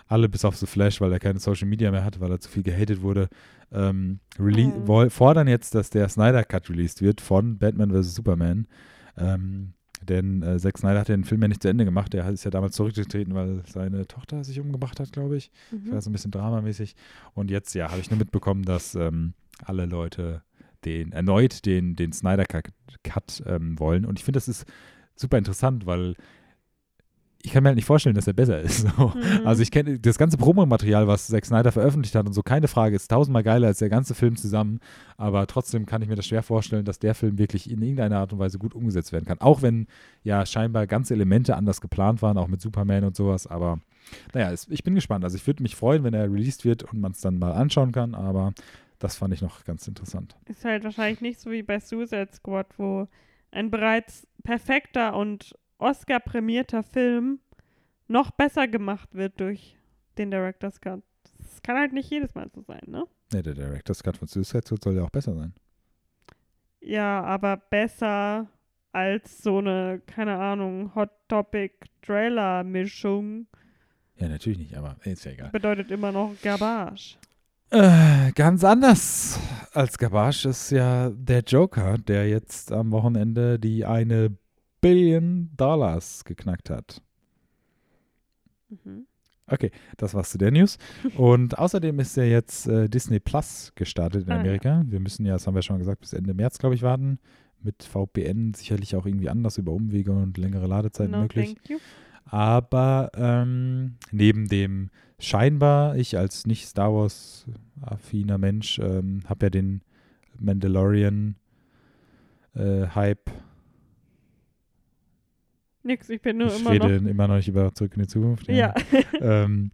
alle 0.08 0.28
bis 0.30 0.46
auf 0.46 0.56
The 0.56 0.66
Flash, 0.66 1.02
weil 1.02 1.12
er 1.12 1.20
keine 1.20 1.38
Social 1.40 1.68
Media 1.68 1.92
mehr 1.92 2.04
hat, 2.04 2.20
weil 2.20 2.32
er 2.32 2.40
zu 2.40 2.50
viel 2.50 2.64
gehatet 2.64 3.02
wurde. 3.02 3.28
Ähm, 3.72 4.20
Mhm. 4.40 5.10
fordern 5.10 5.48
jetzt, 5.48 5.76
dass 5.76 5.90
der 5.90 6.08
Snyder 6.10 6.44
Cut 6.44 6.70
released 6.70 7.02
wird 7.02 7.22
von 7.22 7.58
Batman 7.58 7.92
vs. 7.92 8.16
Superman. 8.16 8.68
Ähm, 9.18 9.74
denn 10.02 10.44
äh, 10.44 10.60
Zack 10.60 10.78
Snyder 10.78 11.00
hat 11.00 11.08
den 11.10 11.24
Film 11.24 11.42
ja 11.42 11.48
nicht 11.48 11.62
zu 11.64 11.68
Ende 11.70 11.84
gemacht. 11.84 12.14
Er 12.14 12.30
ist 12.30 12.44
ja 12.44 12.52
damals 12.52 12.76
zurückgetreten, 12.76 13.34
weil 13.34 13.64
seine 13.66 14.06
Tochter 14.08 14.44
sich 14.44 14.60
umgebracht 14.60 15.00
hat, 15.00 15.12
glaube 15.12 15.38
ich. 15.38 15.52
Das 15.72 15.88
war 15.90 15.96
Mhm. 15.96 16.02
so 16.02 16.10
ein 16.10 16.14
bisschen 16.14 16.32
dramamäßig. 16.32 16.96
Und 17.34 17.50
jetzt, 17.50 17.74
ja, 17.74 17.90
habe 17.90 18.00
ich 18.00 18.12
nur 18.12 18.20
mitbekommen, 18.20 18.64
dass 18.64 18.94
ähm, 18.96 19.34
alle 19.66 19.86
Leute 19.88 20.44
den 20.86 21.12
erneut 21.12 21.66
den, 21.66 21.96
den 21.96 22.14
Snyder 22.14 22.46
Cut, 22.46 22.68
Cut 23.04 23.42
ähm, 23.48 23.80
wollen. 23.80 24.06
Und 24.06 24.20
ich 24.20 24.24
finde, 24.26 24.38
das 24.38 24.48
ist 24.48 24.66
super 25.16 25.40
interessant, 25.40 25.88
weil 25.88 26.14
ich 27.48 27.54
kann 27.54 27.64
mir 27.64 27.70
halt 27.70 27.78
nicht 27.78 27.86
vorstellen, 27.86 28.16
dass 28.16 28.28
er 28.28 28.34
besser 28.34 28.60
ist. 28.60 28.86
So. 28.98 29.08
Mhm. 29.16 29.46
Also 29.46 29.64
ich 29.64 29.72
kenne 29.72 30.00
das 30.00 30.18
ganze 30.18 30.38
Promomaterial, 30.38 31.08
was 31.08 31.28
Zack 31.28 31.46
Snyder 31.46 31.72
veröffentlicht 31.72 32.14
hat 32.16 32.26
und 32.26 32.34
so, 32.34 32.44
keine 32.44 32.68
Frage, 32.68 32.96
ist 32.96 33.10
tausendmal 33.10 33.44
geiler 33.44 33.68
als 33.68 33.80
der 33.80 33.90
ganze 33.90 34.16
Film 34.16 34.36
zusammen. 34.36 34.80
Aber 35.18 35.48
trotzdem 35.48 35.86
kann 35.86 36.02
ich 36.02 36.10
mir 36.10 36.16
das 36.16 36.26
schwer 36.26 36.44
vorstellen, 36.44 36.84
dass 36.84 37.00
der 37.00 37.16
Film 37.16 37.38
wirklich 37.38 37.70
in 37.70 37.82
irgendeiner 37.82 38.20
Art 38.20 38.34
und 38.34 38.40
Weise 38.40 38.60
gut 38.60 38.76
umgesetzt 38.76 39.14
werden 39.14 39.26
kann. 39.26 39.40
Auch 39.40 39.62
wenn 39.62 39.88
ja 40.24 40.46
scheinbar 40.46 40.88
ganze 40.88 41.14
Elemente 41.14 41.56
anders 41.56 41.80
geplant 41.80 42.22
waren, 42.22 42.38
auch 42.38 42.48
mit 42.48 42.62
Superman 42.62 43.06
und 43.06 43.16
sowas. 43.16 43.48
Aber 43.48 43.80
naja, 44.34 44.52
es, 44.52 44.68
ich 44.70 44.84
bin 44.84 44.96
gespannt. 44.96 45.24
Also 45.24 45.38
ich 45.38 45.48
würde 45.48 45.64
mich 45.64 45.76
freuen, 45.76 46.04
wenn 46.04 46.14
er 46.14 46.32
released 46.32 46.66
wird 46.66 46.84
und 46.84 47.00
man 47.00 47.14
es 47.14 47.22
dann 47.22 47.40
mal 47.40 47.54
anschauen 47.54 47.92
kann. 47.92 48.14
Aber 48.14 48.54
das 49.00 49.16
fand 49.16 49.34
ich 49.34 49.42
noch 49.42 49.64
ganz 49.64 49.88
interessant. 49.88 50.36
Ist 50.46 50.66
halt 50.66 50.84
wahrscheinlich 50.84 51.22
nicht 51.22 51.40
so 51.40 51.52
wie 51.52 51.64
bei 51.64 51.80
Suicide 51.80 52.30
Squad, 52.34 52.68
wo 52.78 53.08
ein 53.52 53.72
bereits 53.72 54.28
perfekter 54.44 55.16
und 55.16 55.56
Oscar-prämierter 55.78 56.84
Film 56.84 57.40
noch 58.08 58.32
besser 58.32 58.68
gemacht 58.68 59.10
wird 59.14 59.40
durch 59.40 59.78
den 60.18 60.32
Director's 60.32 60.80
Cut. 60.82 61.02
Das 61.38 61.62
kann 61.62 61.78
halt 61.78 61.94
nicht 61.94 62.10
jedes 62.10 62.34
Mal 62.36 62.50
so 62.54 62.62
sein, 62.62 62.82
ne? 62.88 63.06
Ne, 63.34 63.44
der 63.44 63.54
Director's 63.54 64.02
Cut 64.02 64.18
von 64.18 64.28
Suicide 64.28 64.64
Squad 64.66 64.84
soll 64.84 64.96
ja 64.96 65.04
auch 65.04 65.10
besser 65.10 65.36
sein. 65.36 65.54
Ja, 66.80 67.22
aber 67.24 67.58
besser 67.58 68.48
als 68.94 69.44
so 69.44 69.58
eine, 69.60 70.02
keine 70.08 70.38
Ahnung, 70.38 70.96
Hot 70.96 71.10
Topic 71.28 71.74
Trailer-Mischung 72.02 73.48
Ja, 74.16 74.28
natürlich 74.30 74.58
nicht, 74.60 74.76
aber 74.78 74.96
ist 75.04 75.26
ja 75.26 75.32
egal. 75.32 75.50
bedeutet 75.52 75.92
immer 75.92 76.12
noch 76.12 76.34
Garbage. 76.42 77.18
Äh, 77.70 78.32
ganz 78.32 78.64
anders 78.64 79.40
als 79.74 79.98
Gavage 79.98 80.48
ist 80.48 80.72
ja 80.72 81.10
der 81.10 81.42
Joker, 81.42 81.98
der 81.98 82.30
jetzt 82.30 82.72
am 82.72 82.92
Wochenende 82.92 83.60
die 83.60 83.84
eine 83.86 84.38
Billion 84.82 85.50
Dollars 85.58 86.24
geknackt 86.26 86.70
hat. 86.70 87.02
Mhm. 88.70 89.06
Okay, 89.50 89.72
das 89.96 90.14
war's 90.14 90.30
zu 90.32 90.38
der 90.38 90.52
News. 90.52 90.78
Und 91.16 91.58
außerdem 91.58 92.00
ist 92.02 92.18
ja 92.18 92.24
jetzt 92.24 92.68
äh, 92.68 92.90
Disney 92.90 93.20
Plus 93.22 93.72
gestartet 93.76 94.24
in 94.26 94.32
Ah, 94.32 94.36
ja. 94.36 94.42
Amerika. 94.42 94.84
Wir 94.88 95.00
müssen 95.00 95.26
ja, 95.26 95.34
das 95.34 95.48
haben 95.48 95.56
wir 95.56 95.62
schon 95.62 95.80
gesagt, 95.80 96.02
bis 96.02 96.12
Ende 96.14 96.34
März, 96.34 96.58
glaube 96.60 96.76
ich, 96.76 96.82
warten. 96.82 97.18
Mit 97.64 97.82
VPN 97.84 98.54
sicherlich 98.54 98.96
auch 98.96 99.06
irgendwie 99.06 99.30
anders 99.30 99.58
über 99.58 99.72
Umwege 99.72 100.12
und 100.12 100.38
längere 100.38 100.68
Ladezeiten 100.68 101.12
No, 101.14 101.22
möglich. 101.22 101.56
thank 101.56 101.70
you. 101.70 101.78
Aber 102.26 103.10
ähm, 103.16 103.96
neben 104.12 104.50
dem 104.50 104.90
scheinbar, 105.18 105.96
ich 105.96 106.18
als 106.18 106.46
nicht 106.46 106.68
Star 106.68 106.94
Wars-affiner 106.94 108.38
Mensch, 108.38 108.80
ähm, 108.80 109.22
habe 109.28 109.46
ja 109.46 109.50
den 109.50 109.82
Mandalorian-Hype. 110.38 111.38
Nix, 115.88 116.10
ich 116.10 116.22
bin 116.22 116.38
nur 116.38 116.48
ich 116.48 116.60
immer 116.60 116.72
rede 116.72 117.02
noch. 117.02 117.10
immer 117.10 117.28
noch 117.28 117.36
nicht 117.38 117.48
über 117.48 117.74
Zurück 117.74 117.94
in 117.96 118.04
die 118.04 118.08
Zukunft. 118.08 118.48
Ja. 118.50 118.74
ähm, 119.22 119.72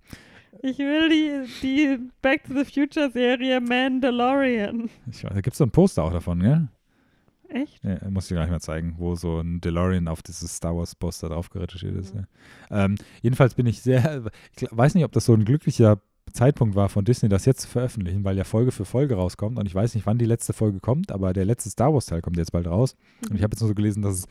Ich 0.61 0.77
will 0.79 1.09
die, 1.09 1.49
die 1.61 1.99
Back 2.21 2.45
to 2.45 2.53
the 2.53 2.63
Future 2.63 3.11
Serie 3.11 3.59
Mandalorian. 3.59 4.89
ich, 5.11 5.21
da 5.21 5.33
gibt 5.41 5.49
es 5.53 5.57
so 5.57 5.65
ein 5.65 5.71
Poster 5.71 6.03
auch 6.03 6.13
davon, 6.13 6.39
gell? 6.39 6.67
Echt? 7.49 7.83
Ja, 7.83 7.97
muss 8.09 8.25
ich 8.25 8.29
dir 8.29 8.35
gleich 8.35 8.49
mal 8.49 8.61
zeigen, 8.61 8.95
wo 8.97 9.15
so 9.15 9.39
ein 9.39 9.61
DeLorean 9.61 10.07
auf 10.07 10.23
dieses 10.23 10.55
Star 10.55 10.75
Wars 10.75 10.95
Poster 10.95 11.29
drauf 11.29 11.49
geretuschiert 11.49 11.95
ist. 11.95 12.15
Mhm. 12.15 12.25
Ja. 12.71 12.85
Ähm, 12.85 12.95
jedenfalls 13.21 13.53
bin 13.55 13.67
ich 13.67 13.81
sehr, 13.81 14.23
ich 14.59 14.67
weiß 14.71 14.95
nicht, 14.95 15.03
ob 15.03 15.11
das 15.11 15.25
so 15.25 15.33
ein 15.33 15.45
glücklicher 15.45 15.99
Zeitpunkt 16.31 16.75
war 16.75 16.89
von 16.89 17.05
Disney, 17.05 17.29
das 17.29 17.45
jetzt 17.45 17.61
zu 17.61 17.67
veröffentlichen, 17.67 18.23
weil 18.23 18.37
ja 18.37 18.43
Folge 18.43 18.71
für 18.71 18.85
Folge 18.85 19.15
rauskommt 19.15 19.59
und 19.59 19.67
ich 19.67 19.75
weiß 19.75 19.93
nicht, 19.93 20.07
wann 20.07 20.17
die 20.17 20.25
letzte 20.25 20.53
Folge 20.53 20.79
kommt, 20.79 21.11
aber 21.11 21.31
der 21.33 21.45
letzte 21.45 21.69
Star 21.69 21.93
Wars 21.93 22.07
Teil 22.07 22.21
kommt 22.21 22.37
jetzt 22.37 22.53
bald 22.53 22.65
raus 22.65 22.95
und 23.29 23.35
ich 23.35 23.43
habe 23.43 23.53
jetzt 23.53 23.61
nur 23.61 23.67
so 23.67 23.75
gelesen, 23.75 24.01
dass 24.01 24.19
es 24.19 24.27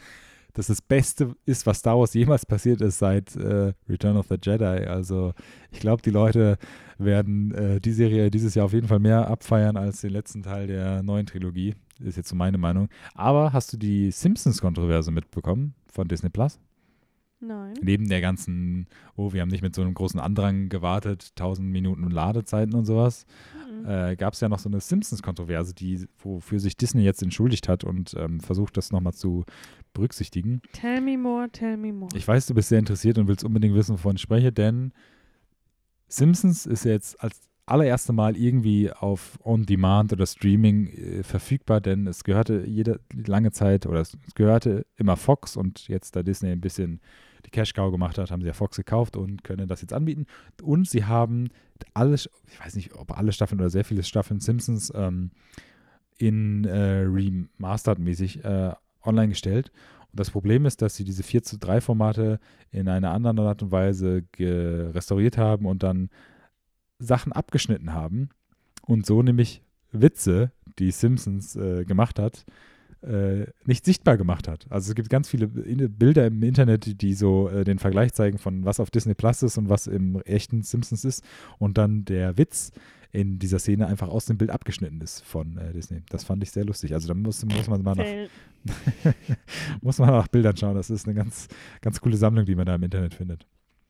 dass 0.55 0.67
das 0.67 0.83
Beste 0.83 1.35
ist, 1.47 1.67
was 1.67 1.79
Star 1.79 1.99
Wars 1.99 2.15
jemals 2.15 2.45
passiert 2.47 2.81
ist 2.81 2.99
seit 2.99 3.35
äh, 3.37 3.73
Return 3.89 4.17
of 4.17 4.27
the 4.29 4.37
Jedi. 4.43 4.65
Also 4.65 5.33
ich 5.71 5.81
glaube, 5.81 6.03
die 6.03 6.11
Leute 6.11 6.59
werden 6.99 7.53
äh, 7.55 7.81
die 7.81 7.93
Serie 7.93 8.31
dieses 8.31 8.55
Jahr 8.55 8.67
auf 8.67 8.73
jeden 8.73 8.89
Fall 8.89 8.99
mehr 9.01 9.29
abfeiern 9.29 9.77
als 9.77 10.03
den 10.03 10.11
letzten 10.11 10.43
Teil 10.43 10.67
der 10.67 11.03
neuen 11.03 11.27
Trilogie. 11.27 11.75
Ist 12.01 12.17
jetzt 12.17 12.29
so 12.29 12.37
meine 12.37 12.59
Meinung. 12.59 12.89
Aber 13.15 13.53
hast 13.53 13.73
du 13.73 13.77
die 13.77 14.11
Simpsons-Kontroverse 14.11 15.11
mitbekommen 15.11 15.75
von 15.87 16.09
Disney 16.09 16.31
Plus? 16.31 16.59
Nein. 17.45 17.75
Neben 17.83 18.09
der 18.09 18.21
ganzen, 18.21 18.87
oh, 19.17 19.33
wir 19.33 19.41
haben 19.41 19.49
nicht 19.49 19.63
mit 19.63 19.75
so 19.75 19.83
einem 19.83 19.95
großen 19.95 20.21
Andrang 20.21 20.69
gewartet, 20.69 21.33
1000 21.37 21.69
Minuten 21.69 22.09
Ladezeiten 22.09 22.75
und 22.75 22.85
sowas, 22.85 23.27
Mhm. 23.69 23.87
äh, 23.89 24.17
gab 24.17 24.35
es 24.35 24.41
ja 24.41 24.49
noch 24.49 24.61
so 24.61 24.69
eine 24.69 24.81
Simpsons-Kontroverse, 24.81 25.75
die, 25.75 26.07
wofür 26.19 26.61
sich 26.61 26.77
Disney 26.77 27.03
jetzt 27.03 27.23
entschuldigt 27.23 27.69
hat 27.69 27.83
und 27.83 28.15
ähm, 28.17 28.39
versucht, 28.39 28.77
das 28.77 28.93
nochmal 28.93 29.15
zu 29.15 29.45
berücksichtigen. 29.93 30.63
Tell 30.73 31.01
me 31.01 31.17
more, 31.17 31.49
tell 31.51 31.77
me 31.77 31.93
more. 31.93 32.11
Ich 32.15 32.27
weiß, 32.27 32.47
du 32.47 32.55
bist 32.55 32.69
sehr 32.69 32.79
interessiert 32.79 33.19
und 33.19 33.29
willst 33.29 33.45
unbedingt 33.45 33.75
wissen, 33.75 33.95
wovon 33.95 34.17
ich 34.17 34.23
spreche, 34.23 34.53
denn 34.53 34.93
Simpsons 36.09 36.67
ist 36.67 36.85
jetzt 36.85 37.21
als 37.23 37.41
allererste 37.67 38.13
Mal 38.13 38.37
irgendwie 38.37 38.93
auf 38.93 39.39
On-Demand 39.45 40.13
oder 40.13 40.27
Streaming 40.27 40.89
äh, 40.89 41.23
verfügbar, 41.23 41.81
denn 41.81 42.07
es 42.07 42.25
gehörte 42.25 42.65
jede 42.67 43.01
lange 43.15 43.53
Zeit 43.53 43.87
oder 43.87 44.01
es 44.01 44.19
gehörte 44.35 44.85
immer 44.97 45.17
Fox 45.17 45.57
und 45.57 45.89
jetzt, 45.89 46.17
da 46.17 46.23
Disney 46.23 46.51
ein 46.51 46.61
bisschen 46.61 47.01
die 47.47 47.51
Cash-Cow 47.51 47.91
gemacht 47.91 48.19
hat, 48.19 48.31
haben 48.31 48.43
sie 48.43 48.49
ja 48.49 48.53
Fox 48.53 48.77
gekauft 48.77 49.17
und 49.17 49.43
können 49.43 49.69
das 49.69 49.81
jetzt 49.81 49.93
anbieten. 49.93 50.27
Und 50.63 50.89
sie 50.89 51.05
haben 51.05 51.49
alle, 51.95 52.15
ich 52.15 52.61
weiß 52.61 52.77
nicht, 52.77 52.95
ob 52.95 53.17
alle 53.17 53.33
Staffeln 53.33 53.61
oder 53.61 53.71
sehr 53.71 53.85
viele 53.85 54.03
Staffeln 54.03 54.41
Simpsons 54.41 54.93
ähm, 54.95 55.31
in 56.19 56.65
äh, 56.65 57.05
Remastered-mäßig 57.05 58.45
äh, 58.45 58.75
online 59.05 59.29
gestellt. 59.29 59.71
Und 60.11 60.21
das 60.21 60.31
Problem 60.31 60.67
ist, 60.67 60.83
dass 60.83 60.97
sie 60.97 61.05
diese 61.05 61.23
4 61.23 61.43
zu 61.43 61.59
3 61.59 61.81
Formate 61.81 62.39
in 62.71 62.89
einer 62.89 63.13
anderen 63.13 63.39
Art 63.41 63.63
und 63.63 63.73
Weise 63.73 64.25
restauriert 64.39 65.39
haben 65.39 65.67
und 65.67 65.83
dann 65.83 66.11
Sachen 66.99 67.33
abgeschnitten 67.33 67.93
haben 67.95 68.29
und 68.87 69.07
so 69.07 69.23
nämlich 69.23 69.63
Witze, 69.91 70.53
die 70.79 70.91
Simpsons 70.91 71.57
äh, 71.57 71.85
gemacht 71.85 72.19
hat, 72.19 72.45
äh, 73.03 73.47
nicht 73.65 73.85
sichtbar 73.85 74.17
gemacht 74.17 74.49
hat. 74.49 74.67
Also 74.71 74.91
es 74.91 74.95
gibt 74.95 75.11
ganz 75.11 75.29
viele 75.29 75.49
Bilder 75.49 76.27
im 76.27 76.43
Internet, 76.43 77.03
die 77.03 77.15
so 77.15 77.49
äh, 77.49 77.65
den 77.65 77.79
Vergleich 77.79 78.13
zeigen 78.13 78.39
von 78.39 78.65
was 78.65 78.81
auf 78.81 78.91
Disney 78.91 79.15
Plus 79.15 79.43
ist 79.43 79.59
und 79.59 79.69
was 79.69 79.87
im 79.87 80.21
echten 80.23 80.63
Simpsons 80.63 81.05
ist 81.05 81.25
und 81.59 81.79
dann 81.79 82.05
der 82.05 82.39
Witz 82.39 82.73
in 83.13 83.39
dieser 83.39 83.59
Szene 83.59 83.87
einfach 83.87 84.09
aus 84.09 84.25
dem 84.25 84.39
Bild 84.39 84.51
abgeschnitten 84.51 85.01
ist 85.01 85.21
von 85.21 85.59
äh, 85.59 85.73
Disney. 85.73 86.03
Das 86.09 86.25
fand 86.25 86.43
ich 86.43 86.51
sehr 86.51 86.65
lustig. 86.65 86.95
Also 86.95 87.09
da 87.09 87.15
muss, 87.15 87.45
muss 87.45 87.69
man 87.69 87.83
mal 87.83 87.95
nach 87.95 88.29
muss 89.83 89.99
man 89.99 90.09
nach 90.09 90.29
Bildern 90.29 90.57
schauen. 90.57 90.75
Das 90.75 90.89
ist 90.89 91.07
eine 91.07 91.15
ganz, 91.15 91.49
ganz 91.81 92.01
coole 92.01 92.17
Sammlung, 92.17 92.47
die 92.47 92.55
man 92.55 92.67
da 92.67 92.75
im 92.75 92.83
Internet 92.83 93.15
findet. 93.15 93.47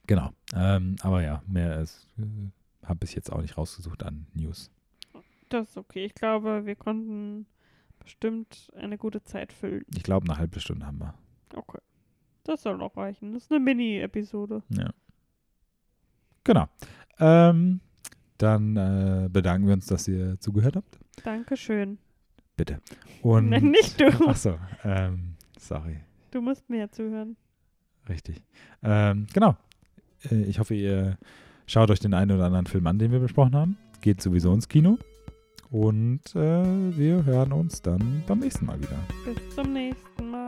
Genau. 0.06 0.30
Ähm, 0.55 0.97
aber 1.02 1.22
ja, 1.22 1.43
mehr 1.47 1.80
ist, 1.80 2.09
äh, 2.18 2.86
habe 2.86 3.05
ich 3.05 3.14
jetzt 3.14 3.32
auch 3.32 3.40
nicht 3.40 3.56
rausgesucht 3.56 4.02
an 4.02 4.26
News. 4.34 4.70
Das 5.48 5.68
ist 5.68 5.76
okay. 5.76 6.05
Ich 6.05 6.14
glaube, 6.14 6.62
wir 6.64 6.74
konnten 6.74 7.47
bestimmt 8.03 8.70
eine 8.77 8.99
gute 8.99 9.23
Zeit 9.23 9.53
füllen. 9.53 9.85
Ich 9.95 10.03
glaube, 10.03 10.29
eine 10.29 10.39
halbe 10.39 10.61
Stunde 10.61 10.87
haben 10.87 10.99
wir. 10.99 11.15
Okay. 11.55 11.79
Das 12.45 12.62
soll 12.62 12.81
auch 12.83 12.97
reichen. 12.97 13.33
Das 13.33 13.45
ist 13.45 13.53
eine 13.53 13.61
Mini-Episode. 13.61 14.62
Ja. 14.70 14.93
Genau. 16.45 16.69
Ähm, 17.19 17.81
dann 18.39 18.77
äh, 18.77 19.29
bedanken 19.31 19.66
wir 19.66 19.74
uns, 19.74 19.87
dass 19.87 20.09
ihr 20.09 20.39
zugehört 20.41 20.77
habt. 20.77 20.99
Dankeschön. 21.23 21.99
Bitte. 22.57 22.81
Und, 23.23 23.51
Nein, 23.51 23.70
nicht 23.70 24.01
du. 24.01 24.07
Achso, 24.29 24.59
ähm, 24.85 25.37
sorry. 25.59 26.01
Du 26.33 26.41
musst 26.41 26.69
mir 26.69 26.91
zuhören. 26.91 27.37
Richtig. 28.09 28.43
Ähm, 28.83 29.27
genau. 29.33 29.57
Äh, 30.31 30.43
ich 30.43 30.59
hoffe, 30.59 30.74
ihr 30.74 31.19
schaut 31.66 31.91
euch 31.91 32.01
den 32.01 32.15
einen 32.15 32.33
oder 32.33 32.47
anderen 32.47 32.66
Film 32.66 32.87
an, 32.87 32.99
den 32.99 33.12
wir 33.12 33.20
besprochen 33.20 33.55
haben. 33.55 33.79
Geht 34.01 34.20
sowieso 34.20 34.53
ins 34.53 34.69
Kino. 34.69 34.99
Und 35.73 36.20
äh, 36.36 36.97
wir 36.99 37.24
hören 37.24 37.53
uns 37.53 37.81
dann 37.81 38.23
beim 38.27 38.40
nächsten 38.40 38.66
Mal 38.66 38.78
wieder. 38.78 38.99
Bis 39.24 39.55
zum 39.55 39.73
nächsten 39.73 40.31
Mal. 40.31 40.41